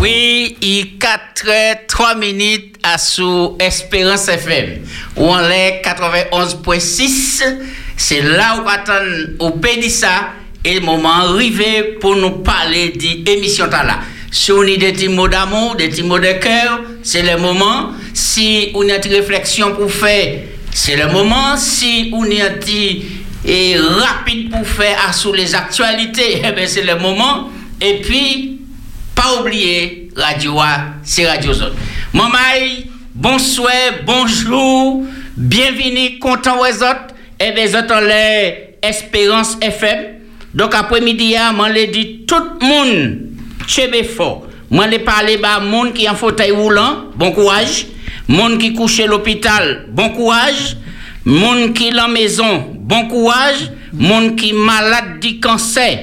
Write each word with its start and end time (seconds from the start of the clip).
Oui, 0.00 0.56
il 0.60 0.98
4 0.98 1.46
h 1.46 1.86
3 1.88 2.14
minutes 2.16 2.76
à 2.82 2.98
sous 2.98 3.56
Espérance 3.58 4.28
FM. 4.28 4.80
Où 5.16 5.24
on 5.24 5.50
est 5.50 5.82
91.6. 5.84 7.42
C'est 7.96 8.22
là 8.22 8.62
où 8.62 8.68
attend 8.68 8.92
au 9.38 9.50
Pédissa 9.52 10.28
et 10.64 10.74
le 10.74 10.80
moment 10.80 11.12
arrivé 11.12 11.96
pour 12.00 12.16
nous 12.16 12.42
parler 12.42 12.90
de 12.90 13.24
l'émission 13.24 13.66
là. 13.66 14.00
Si 14.30 14.50
on 14.50 14.62
a 14.62 14.66
des 14.66 14.92
petits 14.92 15.08
mots 15.08 15.28
d'amour, 15.28 15.76
des 15.76 15.88
petits 15.88 16.02
mots 16.02 16.18
de 16.18 16.32
cœur, 16.32 16.80
c'est 17.02 17.22
le 17.22 17.40
moment. 17.40 17.92
Si 18.12 18.72
on 18.74 18.88
a 18.88 18.98
des 18.98 19.08
réflexions 19.08 19.74
pour 19.74 19.92
faire, 19.92 20.40
c'est 20.72 20.96
le 20.96 21.06
moment. 21.12 21.56
Si 21.56 22.10
on 22.12 22.24
a 22.24 22.48
dit 22.48 23.04
et 23.46 23.76
pour 24.50 24.66
faire 24.66 24.96
à 25.08 25.12
sous 25.12 25.32
les 25.32 25.54
actualités, 25.54 26.42
eh 26.44 26.52
ben, 26.52 26.66
c'est 26.66 26.82
le 26.82 26.96
moment. 26.96 27.50
Et 27.80 28.00
puis, 28.00 28.53
pas 29.24 30.22
Radio 30.22 30.60
A, 30.60 30.80
c'est 31.02 31.26
Radio 31.26 31.52
Zone. 31.54 31.72
Mamaï, 32.12 32.86
bonsoir, 33.14 33.72
bonjour, 34.04 35.04
bienvenue, 35.36 36.18
content 36.18 36.60
aux 36.60 36.82
autres, 36.82 37.14
et 37.40 37.52
les 37.52 37.74
autres 37.74 38.00
les 38.02 38.76
Espérance 38.82 39.56
FM. 39.62 39.98
Donc 40.52 40.74
après-midi, 40.74 41.34
moi, 41.54 41.68
je 41.74 41.90
dit 41.90 42.26
tout 42.26 42.34
le 42.60 42.66
monde, 42.66 43.18
chebe 43.66 44.04
fort. 44.04 44.46
Je 44.70 44.98
parle 44.98 45.30
à 45.42 45.60
monde 45.60 45.94
qui 45.94 46.08
en 46.08 46.14
fauteuil 46.14 46.50
roulant, 46.50 47.06
bon 47.16 47.32
courage. 47.32 47.86
Monde 48.28 48.58
qui 48.58 48.74
couche 48.74 49.00
à 49.00 49.06
l'hôpital, 49.06 49.86
bon 49.88 50.10
courage. 50.10 50.76
Monde 51.24 51.72
qui 51.72 51.90
la 51.90 52.08
maison, 52.08 52.74
bon 52.74 53.08
courage. 53.08 53.70
Monde 53.94 54.36
qui 54.36 54.52
malade 54.52 55.20
du 55.20 55.40
cancer, 55.40 55.98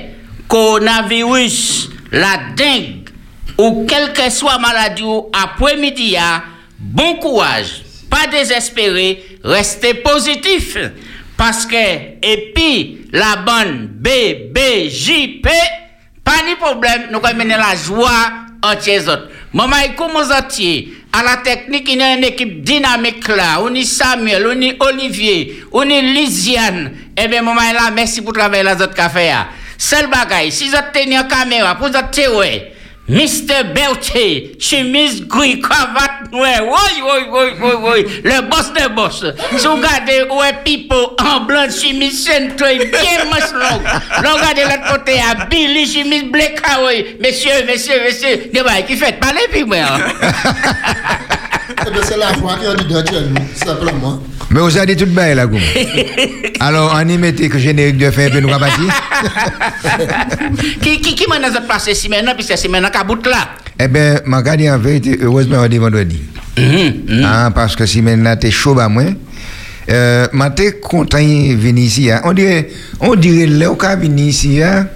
coronavirus, 0.48 1.90
la 2.12 2.38
dengue, 2.56 3.01
ou 3.62 3.86
quelle 3.86 4.12
que 4.12 4.28
soit 4.32 4.58
maladie 4.58 5.04
après-midi, 5.32 6.16
bon 6.80 7.16
courage. 7.16 7.84
Pas 8.10 8.26
désespéré, 8.28 9.24
restez 9.44 9.94
positif. 9.94 10.78
Parce 11.38 11.66
que, 11.66 11.76
et 11.76 12.52
puis, 12.56 13.08
la 13.12 13.36
bonne 13.38 13.88
BBJP, 14.00 15.48
pas 16.24 16.32
de 16.32 16.56
problème, 16.60 17.10
nous 17.12 17.20
allons 17.24 17.38
mener 17.38 17.56
la 17.56 17.76
joie 17.76 18.32
entière 18.64 19.08
autres. 19.08 19.30
Maman, 19.54 19.76
comment 19.96 20.20
entier 20.20 20.94
à 21.14 21.24
la 21.24 21.38
technique, 21.38 21.88
il 21.92 22.00
y 22.00 22.02
a 22.02 22.16
une 22.16 22.24
équipe 22.24 22.64
dynamique 22.64 23.28
là. 23.28 23.60
On 23.62 23.74
est 23.76 23.84
Samuel, 23.84 24.48
on 24.48 24.62
est 24.62 24.78
Olivier, 24.80 25.64
on 25.72 25.84
est 25.84 26.02
Lisiane. 26.02 26.94
Eh 27.18 27.28
bien, 27.28 27.42
maman, 27.42 27.62
là, 27.74 27.92
merci 27.94 28.22
pour 28.22 28.34
travailler 28.34 28.64
la 28.64 28.74
autres 28.74 28.94
café. 28.94 29.32
Seul 29.78 30.08
bagaille, 30.08 30.52
si 30.52 30.70
vous 30.70 30.76
avez 30.76 31.04
une 31.04 31.28
caméra, 31.28 31.76
pour 31.76 31.90
vous 31.90 31.96
avez 31.96 32.71
Mr. 33.12 33.74
Belcher, 33.76 34.56
chemise 34.58 35.28
gris, 35.28 35.60
cravate 35.60 36.32
noire, 36.32 36.62
oui, 36.64 37.02
oui, 37.04 37.20
oui, 37.30 37.48
oui, 37.62 37.72
oui, 37.84 38.22
le 38.24 38.42
boss 38.50 38.72
de 38.72 38.88
boss. 38.96 39.26
Si 39.58 39.68
vous 39.68 39.76
regardez 39.76 40.24
est 40.48 40.64
people 40.64 41.08
en 41.20 41.42
blanc, 41.42 41.68
chemise 41.70 42.24
centrée, 42.24 42.78
bien 42.78 43.26
manche 43.26 43.52
longue. 43.52 43.86
Regardez 44.16 44.62
l'autre 44.62 44.94
côté 44.94 45.20
à 45.20 45.44
Billy, 45.44 45.86
chemise 45.86 46.24
ah 46.64 46.80
oui. 46.88 47.18
Messieurs, 47.20 47.66
messieurs, 47.68 48.02
messieurs, 48.02 48.50
débat, 48.54 48.82
qui 48.88 48.96
fait 48.96 49.20
parler, 49.20 49.42
puis 49.52 49.66
moi. 49.66 49.78
Eh 51.88 51.92
bien, 51.92 52.02
c'est 52.04 52.18
la 52.18 52.34
joie 52.34 52.56
qui 52.60 52.66
est 52.66 52.88
dit 52.88 52.96
actuellement, 52.96 53.42
simplement. 53.56 54.22
Mais 54.50 54.60
vous 54.60 54.78
avez 54.78 54.96
dit 54.96 55.04
tout 55.06 55.10
bien 55.10 55.34
là, 55.34 55.48
Goum. 55.48 55.62
Alors, 56.60 56.94
on 57.02 57.08
y 57.08 57.18
mettait 57.18 57.48
que 57.50 57.58
générique 57.58 57.98
de 57.98 58.12
fin, 58.12 58.30
puis 58.30 58.42
nous 58.42 58.50
va 58.50 58.58
Qui, 60.82 61.00
qui, 61.02 61.16
qui 61.16 61.26
m'a 61.30 61.40
dans 61.40 61.62
passé 61.68 61.94
si 61.94 62.10
maintenant, 62.10 62.34
puis 62.36 62.44
c'est 62.44 62.58
si 62.58 62.68
maintenant 62.68 62.90
qu'à 62.90 63.04
bout 63.04 63.26
là? 63.26 63.50
Eh 63.80 63.88
bien, 63.88 64.20
ma 64.26 64.42
gardé 64.42 64.70
en 64.70 64.78
vérité, 64.78 65.18
heureusement, 65.22 65.58
on 65.62 65.68
dit 65.68 65.78
vendredi. 65.78 66.20
Ah, 67.24 67.50
parce 67.54 67.76
que 67.76 67.86
si 67.86 68.02
maintenant 68.02 68.36
t'es 68.36 68.52
chaud, 68.52 68.74
bah, 68.76 68.90
moi. 68.90 69.04
Euh, 69.90 70.28
ma 70.34 70.50
t'es 70.52 70.74
content 70.74 71.18
de 71.18 71.56
venir 71.56 71.86
ici. 71.86 72.12
hein. 72.12 72.22
On 72.24 72.34
dirait, 72.34 72.70
on 73.00 73.16
dirait, 73.16 73.48
là, 73.48 73.72
au 73.72 73.76
cas 73.76 73.96
venir 73.96 74.28
ici, 74.28 74.62
hein. 74.62 74.88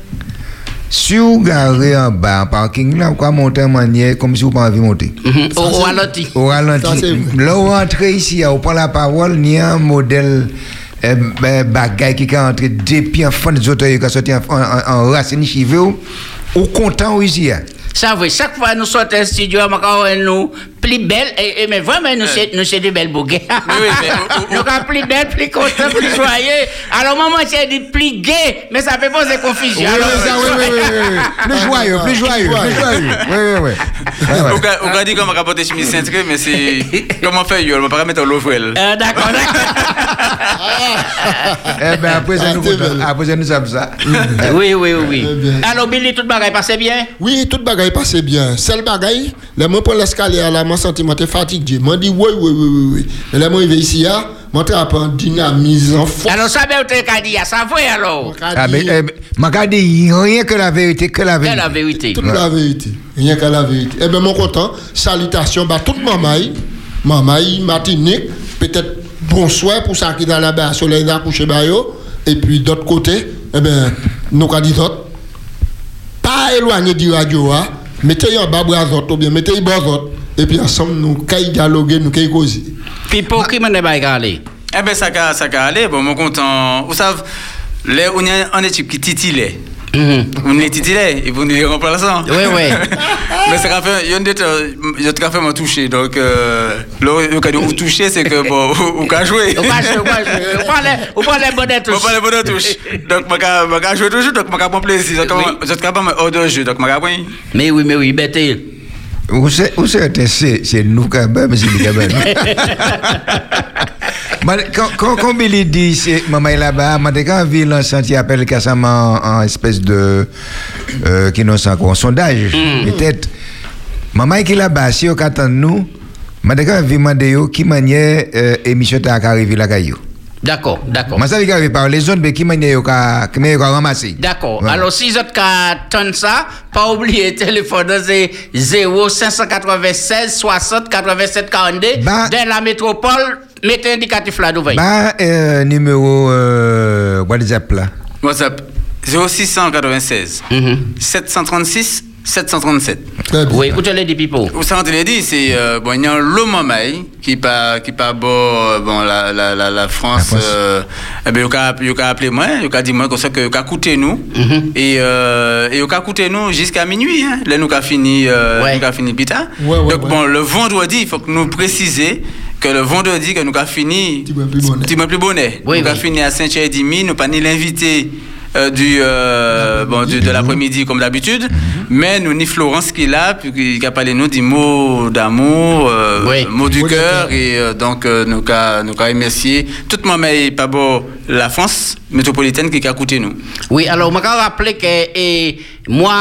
Si 0.89 1.17
vous 1.17 1.41
garez 1.41 1.95
en 1.97 2.11
bas, 2.11 2.43
en 2.43 2.45
parking, 2.47 2.97
là, 2.97 3.09
vous 3.09 3.15
pouvez 3.15 3.31
monter 3.31 3.63
en 3.63 3.69
manière 3.69 4.17
comme 4.17 4.35
si 4.35 4.43
vous 4.43 4.51
pas 4.51 4.67
envie 4.67 4.77
de 4.79 4.83
monter. 4.83 5.13
Au 5.55 5.61
au 5.61 5.79
ralenti. 5.79 6.27
Au 6.35 6.45
ralenti. 6.47 7.15
Là, 7.37 7.53
vous 7.53 7.67
entrez 7.71 8.13
ici, 8.13 8.43
vous 8.43 8.59
prend 8.59 8.73
la 8.73 8.87
parole, 8.87 9.35
ni 9.37 9.57
un 9.59 9.77
modèle 9.77 10.47
euh, 11.03 11.15
ben, 11.41 11.63
bagaille 11.69 12.15
qui 12.15 12.23
est 12.23 12.37
entré 12.37 12.69
depuis 12.69 13.25
en 13.25 13.31
fin 13.31 13.51
de 13.51 13.69
auteurs 13.69 13.89
qui 13.99 14.05
a 14.05 14.09
sorti 14.09 14.33
en, 14.33 14.41
en, 14.47 14.61
en, 14.61 14.93
en 15.07 15.09
racine 15.11 15.43
chivée, 15.43 15.77
ou 15.77 16.65
content 16.73 17.19
ici. 17.21 17.51
hein. 17.51 17.61
Ça 17.93 18.13
veut, 18.15 18.29
chaque 18.29 18.57
fois 18.57 18.75
nous 18.75 18.85
sortons 18.85 19.17
un 19.17 19.25
studio, 19.25 19.59
nous 20.23 20.51
plus 20.85 20.99
belle, 20.99 21.33
et, 21.37 21.63
et 21.63 21.67
mais 21.67 21.79
vraiment 21.79 22.13
nous 22.15 22.27
c'est 22.27 22.53
nous 22.53 22.63
c'est 22.63 22.79
des 22.79 22.91
belles 22.91 23.11
bouguets. 23.11 23.41
oui, 23.49 23.89
mais 24.01 24.09
ou- 24.13 24.41
ou- 24.41 24.47
nous 24.51 24.57
sommes 24.69 24.85
plus 24.87 25.05
belles, 25.05 25.29
plus 25.29 25.49
contents, 25.49 25.89
plus 25.89 26.13
joyeux. 26.15 26.63
Alors 26.99 27.17
maman 27.17 27.37
c'est 27.47 27.65
dit 27.67 27.79
plus 27.91 28.21
gay, 28.21 28.67
mais 28.71 28.81
ça 28.81 28.97
peut 28.97 29.09
poser 29.09 29.37
confusion. 29.41 29.89
Oui, 29.89 29.95
Alors, 29.95 30.07
oui, 30.13 30.21
ça, 30.27 30.33
oui, 30.37 30.49
oui, 30.59 30.79
oui. 31.09 31.19
Plus 31.49 31.59
joyeux, 31.65 31.99
plus 32.03 32.15
joyeux, 32.15 32.49
plus 32.49 32.75
joyeux. 32.75 33.09
Oui, 33.29 33.37
oui, 33.37 33.59
oui. 33.61 33.71
Ouais, 34.29 34.41
ouais. 34.41 34.51
Ou 34.53 34.59
ka- 34.59 34.79
ou 34.85 34.89
ka 34.93 35.03
di 35.03 35.15
kon 35.15 35.25
m'a 35.25 35.33
capoté 35.33 35.63
chemise 35.63 35.89
cintrée, 35.89 36.23
mais 36.27 36.37
c'est 36.37 36.79
comment 37.23 37.43
faire 37.45 37.59
yo, 37.59 37.77
on 37.77 37.81
va 37.87 37.89
pas 37.97 38.05
mettre 38.05 38.23
l'ovrel. 38.23 38.73
euh, 38.77 38.95
d'accord, 38.95 39.29
d'accord. 39.33 40.75
Eh 41.81 41.97
bien, 41.97 42.11
après, 42.17 42.37
ça 42.37 42.53
nous. 42.53 42.63
Après, 43.05 43.25
ça 43.25 43.35
nous 43.35 43.43
sommes 43.45 43.67
ça. 43.67 43.91
oui, 44.53 44.73
oui, 44.73 44.93
oui. 44.93 45.25
Alors 45.69 45.87
Billy, 45.87 46.13
tout 46.13 46.21
le 46.23 46.27
bagage 46.27 46.51
passait 46.53 46.77
bien? 46.77 47.05
Oui, 47.19 47.47
tout 47.49 47.59
bagaille 47.63 47.91
passait 47.91 48.21
bien. 48.21 48.55
Seul 48.57 48.81
bagaille, 48.83 49.33
les 49.57 49.67
moi 49.67 49.83
pour 49.83 49.93
l'escalier 49.93 50.41
là, 50.51 50.63
moi 50.63 50.74
senti 50.74 50.74
moi 51.03 51.15
t'es 51.15 51.27
fatigué. 51.27 51.79
Moi 51.79 51.97
dit 51.97 52.09
oui 52.09 52.29
oui 52.39 52.51
oui 52.51 52.67
oui 52.69 52.89
oui. 52.93 53.07
Mais 53.33 53.39
là 53.39 53.49
moi 53.49 53.59
arrivé 53.59 53.75
ici 53.75 54.03
là, 54.03 54.29
moi 54.53 54.63
t'ai 54.63 54.73
appris 54.73 54.97
en 54.97 55.07
dynamisme 55.09 55.99
en 55.99 56.05
force. 56.05 56.33
Alors 56.33 56.49
ça 56.49 56.61
veut 56.61 56.85
dire 56.87 57.03
qu'à 57.03 57.21
dire, 57.21 57.45
ça 57.45 57.65
veut 57.65 57.83
alors? 57.93 58.33
Ah, 58.41 58.67
mais, 58.67 58.85
eh, 58.87 59.01
m'a 59.37 59.49
gardé 59.49 59.77
rien 60.11 60.43
que 60.43 60.53
la 60.53 60.71
vérité, 60.71 61.09
que 61.09 61.21
la 61.21 61.37
la 61.37 61.67
vérité. 61.69 61.69
vérité. 61.73 62.13
Toute 62.13 62.25
la 62.25 62.49
vérité. 62.49 62.91
Rien 63.17 63.35
qu'à 63.35 63.49
la 63.49 63.63
vérité. 63.63 63.97
Eh 64.01 64.07
bien, 64.07 64.19
mon 64.19 64.33
content. 64.33 64.71
Salutations, 64.93 65.65
bah, 65.65 65.79
toute 65.79 66.03
mamaï, 66.03 66.53
mamaï, 67.03 67.59
Martinique, 67.61 68.23
peut-être 68.59 68.97
bonsoir 69.29 69.83
pour 69.83 69.95
ça 69.95 70.13
qui 70.13 70.23
est 70.23 70.25
dans 70.25 70.39
la 70.39 70.51
baie, 70.51 70.73
soleil 70.73 71.05
coucher 71.23 71.45
bayo. 71.45 71.99
Et 72.25 72.35
puis, 72.35 72.59
d'autre 72.59 72.85
côté, 72.85 73.27
eh 73.53 73.61
bien, 73.61 73.91
nous, 74.31 74.47
quand 74.47 74.61
dit 74.61 74.73
d'autres, 74.73 75.05
pas 76.21 76.55
éloigné 76.57 76.93
du 76.93 77.11
radio, 77.11 77.51
hein. 77.51 77.67
Mettez 78.03 78.37
en 78.37 78.49
bas 78.49 78.63
bras 78.63 78.85
ou 79.09 79.17
bien 79.17 79.29
mettez 79.29 79.59
bas 79.61 79.79
autres. 79.79 80.09
Et 80.37 80.45
puis, 80.45 80.59
ensemble, 80.59 80.93
nous, 80.95 81.15
qu'à 81.15 81.41
dialoguer, 81.41 81.99
nous, 81.99 82.11
qu'à 82.11 82.27
causer. 82.27 82.63
Puis 83.09 83.21
pour 83.23 83.47
qui 83.47 83.59
m'en 83.59 83.67
est 83.69 83.81
aller? 84.13 84.41
Eh 84.77 84.81
ben 84.81 84.93
ça 84.93 85.09
ka 85.09 85.33
ça 85.33 85.47
ka 85.47 85.63
aller, 85.65 85.87
bon 85.87 86.03
mon 86.03 86.15
content. 86.15 86.83
Vous 86.85 86.93
savez, 86.93 87.21
les 87.85 88.09
on 88.13 88.19
est 88.25 88.45
en 88.53 88.61
équipe 88.61 88.89
qui 88.89 88.99
titillait. 88.99 89.57
On 90.45 90.59
est 90.59 90.69
titillé 90.69 91.25
et 91.25 91.31
vous 91.31 91.45
nous 91.45 91.55
les. 91.79 92.25
Oui, 92.27 92.43
oui. 92.53 92.63
Mais 93.49 93.57
ça 93.57 93.81
fait, 93.81 94.03
il 94.03 94.11
y 94.11 94.13
a 94.13 94.17
une 94.17 94.25
je 94.27 95.09
te 95.11 95.21
fait 95.29 95.39
m'a 95.39 95.53
touché. 95.53 95.87
Donc, 95.87 96.17
euh, 96.17 96.81
le 96.99 97.39
cas 97.39 97.51
de 97.51 97.57
vous 97.57 97.71
toucher, 97.71 98.09
c'est 98.09 98.25
que 98.25 98.45
bon, 98.49 98.73
vous 98.73 99.05
pouvez 99.05 99.25
jouer. 99.25 99.57
Ou 99.57 99.61
pas 99.61 99.81
jouer, 99.81 99.97
ou 99.99 100.03
pas 100.03 100.23
jouer. 100.25 100.43
Ou 100.59 100.65
pas 100.67 100.81
les- 100.81 101.13
pas 101.23 101.39
bonnes 101.55 101.69
On 101.77 101.81
touches. 101.83 102.03
pas 102.03 102.13
les 102.13 102.19
bonnes 102.19 102.43
touches. 102.43 102.75
Donc, 103.07 103.25
je 103.29 103.87
vais 103.89 103.95
jouer 103.97 104.09
toujours, 104.09 104.33
donc 104.33 104.45
je 104.51 104.51
vais 104.51 104.57
prendre 104.57 104.81
plaisir. 104.81 105.25
Donc, 105.25 105.41
je 105.61 105.67
vais 105.73 105.77
prendre 105.77 106.13
hors 106.17 106.31
de 106.31 106.47
jeu, 106.49 106.65
donc 106.65 106.75
je 106.81 106.85
vais 106.85 106.99
prendre. 106.99 107.25
Mais 107.53 107.71
oui, 107.71 107.83
mais 107.85 107.95
oui, 107.95 108.11
bête. 108.11 108.37
Où 109.31 109.49
c'est, 109.49 109.73
où 109.77 109.87
c'est, 109.87 110.27
c'est, 110.27 110.63
c'est 110.63 110.83
nous 110.83 111.09
qui 111.09 111.17
avons, 111.17 111.47
mais 111.47 111.57
c'est 111.57 111.65
nous 111.65 111.79
qui 111.79 111.87
avons. 111.87 112.01
Mais 114.45 114.67
quand, 114.75 114.89
quand, 114.95 115.15
quand 115.15 115.33
Billy 115.33 115.65
dit, 115.65 115.95
c'est, 115.95 116.27
maman 116.29 116.49
est 116.49 116.57
là-bas, 116.57 116.99
moi, 116.99 117.11
quand 117.11 117.41
on 117.41 117.45
vit 117.45 117.65
l'ensemble 117.65 118.03
qui 118.03 118.15
appelle 118.15 118.45
quasiment 118.45 119.13
en, 119.13 119.37
en 119.37 119.41
espèce 119.41 119.81
de, 119.81 120.27
euh, 121.07 121.31
qui 121.31 121.41
un 121.41 121.95
sondage, 121.95 122.51
peut-être, 122.51 123.27
maman 124.13 124.43
qui 124.43 124.53
là-bas, 124.53 124.91
si 124.91 125.09
on 125.09 125.15
attend 125.15 125.49
nous, 125.49 125.87
quand 126.47 126.81
vit, 126.83 126.93
demander 126.93 127.35
qui 127.51 127.63
manière, 127.63 128.25
euh, 128.35 128.55
émission 128.65 128.99
t'a 128.99 129.15
arrivé 129.15 129.55
là, 129.55 129.67
caillou. 129.67 129.97
D'accord, 130.45 130.79
d'accord. 130.87 131.17
Moi, 131.17 131.27
ça 131.27 131.39
veut 131.39 131.45
dire 131.45 131.57
par 131.73 131.89
les 131.89 131.99
zones, 131.99 132.19
mais 132.19 132.31
qui 132.31 132.45
manière, 132.45 132.81
ramasser. 133.71 134.15
D'accord. 134.19 134.59
Voilà. 134.61 134.73
Alors, 134.75 134.91
si 134.93 135.09
vous 135.09 135.17
avez 135.17 135.31
ça, 136.13 136.45
pas 136.71 136.91
oublier 136.91 137.31
le 137.31 137.35
téléphone, 137.45 137.91
c'est 138.05 138.29
0 138.53 139.09
596 139.09 140.35
60 140.37 140.87
87 140.89 141.49
42. 141.49 141.87
Bah- 142.03 142.29
dans 142.29 142.47
la 142.47 142.61
métropole, 142.61 143.39
mettez 143.63 143.93
indicatif 143.93 144.37
là, 144.39 144.51
d'ouvrir. 144.51 144.75
Bah, 144.77 145.13
euh, 145.19 145.63
numéro, 145.63 146.29
euh, 146.29 147.23
WhatsApp 147.27 147.71
là. 147.71 147.87
WhatsApp 148.21 148.61
0696 149.03 150.43
Mhm. 150.51 150.77
736 150.99 152.03
737. 152.25 153.23
Très 153.23 153.45
bien. 153.45 153.55
Oui, 153.55 153.71
où 153.77 153.81
tu 153.81 153.93
l'as 153.93 154.03
dit, 154.03 154.15
Pipo? 154.15 154.49
Ou 154.55 154.63
ça, 154.63 154.77
on 154.79 154.83
te 154.83 154.89
l'a 154.89 155.03
dit, 155.03 155.21
c'est 155.21 155.49
euh, 155.53 155.79
bon, 155.79 155.93
il 155.93 156.01
y 156.03 156.07
a 156.07 156.17
le 156.17 156.45
Mamaï 156.51 157.05
qui 157.21 157.37
pas 157.37 157.79
qui 157.79 157.91
pas 157.91 158.13
bon, 158.13 158.27
euh, 158.27 158.79
bon 158.79 158.99
la, 159.01 159.31
la, 159.31 159.53
la, 159.55 159.69
la 159.69 159.87
France. 159.87 160.31
La 160.31 160.39
France. 160.39 160.43
euh, 160.53 160.81
eh 161.27 161.31
ben, 161.31 161.47
il 161.47 161.55
a 162.01 162.07
appelé 162.09 162.29
moi, 162.31 162.47
il 162.63 162.75
a 162.75 162.81
dit 162.81 162.93
moi 162.93 163.07
comme 163.07 163.17
ça 163.19 163.29
que 163.29 163.47
il 163.47 163.55
a 163.57 163.63
coûté 163.63 163.95
nous 163.95 164.19
et 164.75 164.95
euh, 164.99 165.69
et 165.71 165.77
il 165.77 165.83
a 165.93 166.01
coûté 166.01 166.27
nous 166.29 166.51
jusqu'à 166.51 166.85
minuit. 166.85 167.23
Hein. 167.23 167.39
Là 167.45 167.57
nous 167.59 167.69
a 167.71 167.81
fini, 167.81 168.25
euh, 168.27 168.63
Ouais. 168.63 168.77
nous 168.79 168.85
a 168.85 168.91
fini 168.91 169.13
pita. 169.13 169.47
Ouais, 169.61 169.77
ouais, 169.77 169.93
Donc 169.93 170.03
ouais. 170.03 170.09
bon, 170.09 170.23
le 170.25 170.39
vendredi, 170.39 170.97
il 171.01 171.07
faut 171.07 171.19
que 171.19 171.29
nous 171.31 171.47
préciser 171.47 172.23
que 172.59 172.69
le 172.69 172.79
vendredi 172.79 173.33
que 173.35 173.41
nous 173.41 173.51
a 173.55 173.65
fini, 173.67 174.23
Petit 174.25 174.33
peu 174.33 174.45
plus 174.47 174.61
bonnet. 174.61 174.85
petit 174.85 174.95
peu 174.95 175.07
plus 175.07 175.17
bonnet. 175.19 175.61
Oui, 175.65 175.81
nous 175.81 175.87
a 175.87 175.93
oui. 175.93 175.99
fini 175.99 176.21
à 176.21 176.31
Saint-Thierry-et-Demi, 176.31 177.03
nous 177.03 177.13
pas 177.15 177.27
ni 177.27 177.39
l'invité. 177.39 178.09
Euh, 178.55 178.69
du, 178.69 178.97
euh, 179.01 179.85
bon, 179.85 180.05
du- 180.05 180.19
de 180.21 180.31
l'après-midi 180.31 180.85
comme 180.85 180.99
d'habitude, 180.99 181.47
mais 181.89 182.19
nous 182.19 182.33
ni 182.33 182.45
Florence 182.45 182.91
qui 182.91 183.03
est 183.03 183.07
là, 183.07 183.33
puis 183.33 183.51
qui 183.79 183.85
a 183.85 183.91
parlé 183.91 184.13
nous 184.13 184.27
des 184.27 184.41
mots 184.41 185.09
d'amour, 185.09 185.89
euh, 185.89 186.25
Oui. 186.27 186.47
mots 186.49 186.69
du 186.69 186.83
cœur, 186.83 187.31
et 187.31 187.57
euh, 187.57 187.73
donc 187.73 188.05
euh, 188.05 188.25
nous 188.25 188.43
avons 188.47 188.87
nous 188.87 188.93
remercié. 188.97 189.65
Tout 189.89 189.97
le 190.03 190.09
monde, 190.09 190.21
mais 190.21 190.51
pas 190.51 190.67
bon 190.67 191.03
la 191.27 191.49
France 191.49 191.95
métropolitaine 192.11 192.69
qui 192.69 192.87
a 192.87 192.93
coûté 192.93 193.19
nous. 193.19 193.35
Oui, 193.69 193.87
alors, 193.87 194.11
je 194.13 194.19
vais 194.21 194.27
rappeler 194.27 194.73
que 194.75 194.85
et, 194.85 195.59
moi, 195.87 196.13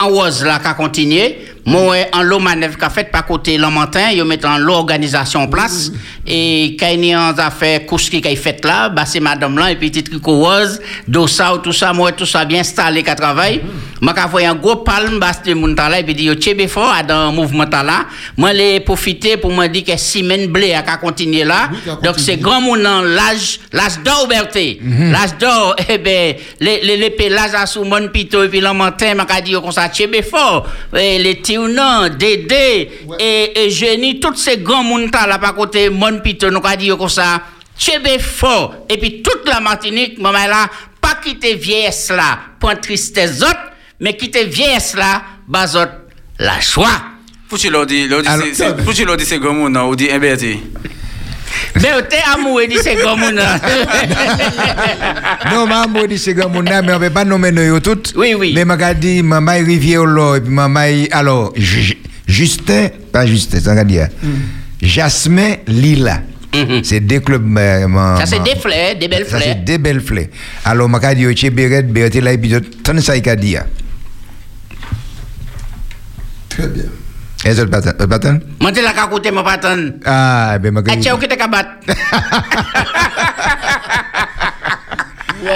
en 0.00 0.10
Oise, 0.10 0.44
là, 0.44 0.58
qui 0.58 0.66
a 0.66 0.74
continué, 0.74 1.38
moi, 1.64 1.96
en 2.12 2.22
l'eau 2.22 2.38
manœuvre 2.38 2.78
qu'a 2.78 2.90
fait 2.90 3.10
par 3.10 3.26
côté 3.26 3.58
Lamantin, 3.58 4.10
ils 4.12 4.22
mettent 4.24 4.44
en 4.44 4.58
l'organisation 4.58 5.40
en 5.40 5.48
place. 5.48 5.90
Et 6.26 6.76
quand 6.78 6.88
il 6.92 7.04
y 7.04 7.12
a 7.12 7.32
des 7.32 7.40
affaires, 7.40 7.86
couche 7.86 8.08
qui 8.08 8.22
a 8.24 8.36
fait 8.36 8.64
là, 8.64 8.88
bah, 8.88 9.04
c'est 9.04 9.20
madame 9.20 9.58
là, 9.58 9.72
et 9.72 9.76
puis 9.76 9.90
petit 9.90 10.04
tricot 10.04 10.46
ou 10.46 11.08
tout 11.08 11.26
ça, 11.26 11.92
moi, 11.92 12.12
tout 12.12 12.26
ça 12.26 12.44
bien 12.44 12.60
installé 12.60 13.02
qu'à 13.02 13.14
travail. 13.14 13.62
Moi, 14.00 14.12
quand 14.14 14.28
voyé 14.28 14.46
un 14.46 14.54
gros 14.54 14.76
palme, 14.76 15.18
bah, 15.18 15.32
c'est 15.44 15.54
mon 15.54 15.68
là, 15.68 15.98
et 15.98 16.04
puis 16.04 16.14
dit, 16.14 16.24
yo, 16.24 16.34
tchébé 16.34 16.68
fort, 16.68 16.92
à 16.92 17.02
dans 17.02 17.30
le 17.30 17.36
mouvement 17.36 17.64
là. 17.64 18.06
Moi, 18.36 18.52
les 18.52 18.80
profiter 18.80 19.36
pour 19.36 19.52
me 19.52 19.66
dire 19.66 19.84
que 19.84 19.96
Simène 19.96 20.46
Blé 20.48 20.74
a 20.74 20.82
qu'à 20.82 20.98
continuer 20.98 21.44
là. 21.44 21.70
Donc, 21.86 22.00
continué. 22.00 22.14
c'est 22.18 22.36
grand 22.36 22.60
nan 22.76 23.04
l'âge 23.04 23.60
l'âge 23.72 23.98
d'or 24.04 24.28
Berté 24.46 24.80
l'âge 25.10 25.36
d'or 25.38 25.76
eh 25.88 25.98
ben 25.98 26.34
les 26.60 26.80
les 26.82 26.96
les 26.96 27.10
pe 27.10 27.28
l'âge 27.28 27.54
à 27.54 27.66
sous 27.66 27.84
mon 27.84 28.08
pito 28.08 28.42
et 28.44 28.48
puis 28.48 28.60
l'amatin 28.60 29.14
m'a 29.14 29.40
dire 29.40 29.60
comme 29.60 29.72
ça 29.72 29.88
tchebe 29.88 30.22
fort 30.22 30.66
et 30.96 31.18
les 31.18 31.40
tiounan 31.42 32.08
dédé 32.10 32.90
et 33.18 33.64
et 33.64 33.70
génie 33.70 34.20
tous 34.20 34.36
ces 34.36 34.58
grands 34.58 34.84
moun 34.84 35.10
ta 35.10 35.26
là 35.26 35.38
par 35.38 35.54
côté 35.54 35.90
mon 35.90 36.20
pito 36.20 36.50
nous 36.50 36.60
ka 36.60 36.76
dire 36.76 36.96
comme 36.96 37.08
ça 37.08 37.40
tchebe 37.78 38.20
fort 38.20 38.74
et 38.88 38.96
puis 38.98 39.22
toute 39.22 39.48
la 39.48 39.60
Martinique 39.60 40.18
maman 40.18 40.46
là 40.46 40.68
pas 41.00 41.18
quitter 41.22 41.54
vieillesse 41.54 42.10
là 42.10 42.38
pour 42.60 42.78
tristesse 42.80 43.42
autres 43.42 43.72
mais 44.00 44.16
quitter 44.16 44.44
vieillesse 44.44 44.94
là 44.96 45.22
bazot 45.48 45.80
la 46.38 46.60
joie. 46.60 46.88
Faut 47.48 47.56
tu 47.56 47.70
leur 47.70 47.86
dire, 47.86 48.08
leur 48.08 48.22
dire, 48.22 48.30
Alors, 48.30 48.46
c'est- 48.46 48.54
c'est- 48.54 48.82
faut 48.82 48.92
tu 48.92 49.04
leur 49.04 49.16
dire 49.16 49.26
c'est 49.26 49.38
comme 49.38 49.60
on 49.60 49.88
ou 49.88 49.96
dit 49.96 50.08
Berté. 51.74 51.88
Berté 51.88 52.16
amour 52.34 52.60
dit 52.68 52.76
ces 52.82 52.94
grands. 52.96 53.16
Non, 55.52 55.66
maman 55.66 56.06
dit 56.08 56.18
c'est 56.18 56.34
grand 56.34 56.48
monde 56.50 56.68
là, 56.68 56.82
mais 56.82 56.92
on 56.92 56.98
ne 56.98 57.06
peut 57.06 57.12
pas 57.12 57.24
nommer 57.24 57.52
nous 57.52 57.80
toutes. 57.80 58.12
Oui, 58.16 58.34
oui. 58.38 58.52
Mais 58.54 58.64
m'a 58.64 58.94
dit 58.94 59.22
maman 59.22 59.52
Rivière 59.52 60.02
et 60.36 60.40
puis 60.40 60.50
maman 60.52 60.80
alors 61.10 61.52
Ju- 61.56 61.98
Justin, 62.26 62.88
pas 63.12 63.26
Justin, 63.26 63.60
ça 63.60 63.74
va 63.74 63.84
dire. 63.84 64.08
Jasmin 64.82 65.54
Lila. 65.66 66.22
Mhm. 66.54 66.82
C'est 66.84 67.00
deux 67.00 67.20
clubs. 67.20 67.44
ma- 67.44 68.16
Ça, 68.18 68.26
c'est 68.26 68.38
ma- 68.38 68.44
des 68.44 68.56
fleurs, 68.56 68.94
des 68.98 69.08
belles 69.08 69.24
Ça, 69.24 69.36
fleurs. 69.38 69.42
c'est 69.42 69.64
des 69.64 69.78
belles 69.78 70.00
fleurs. 70.00 70.26
Alors, 70.64 70.88
m'a 70.88 71.14
dit, 71.14 71.26
Oche 71.26 71.50
Beret, 71.50 71.82
Berté 71.82 72.20
là, 72.20 72.32
et 72.32 72.38
puis 72.38 72.52
tant 72.82 72.98
ça, 73.00 73.16
il 73.16 73.28
a 73.28 73.36
dit. 73.36 73.56
Très 76.48 76.68
bien. 76.68 76.84
Tu 77.54 77.66
pas 78.08 78.18
tant? 78.18 78.38
Moi, 78.60 78.72
je 78.74 78.80
l'ai 78.80 78.86
côté, 79.08 79.30
mon 79.30 79.44
patron. 79.44 79.92
Ah, 80.04 80.58
ben, 80.58 80.72
m'a 80.72 80.80
Et 80.80 80.84
tu 80.94 80.98
dit. 80.98 81.08
as 81.08 81.16
qui 81.16 81.28
te 81.28 81.34
kabat. 81.34 81.66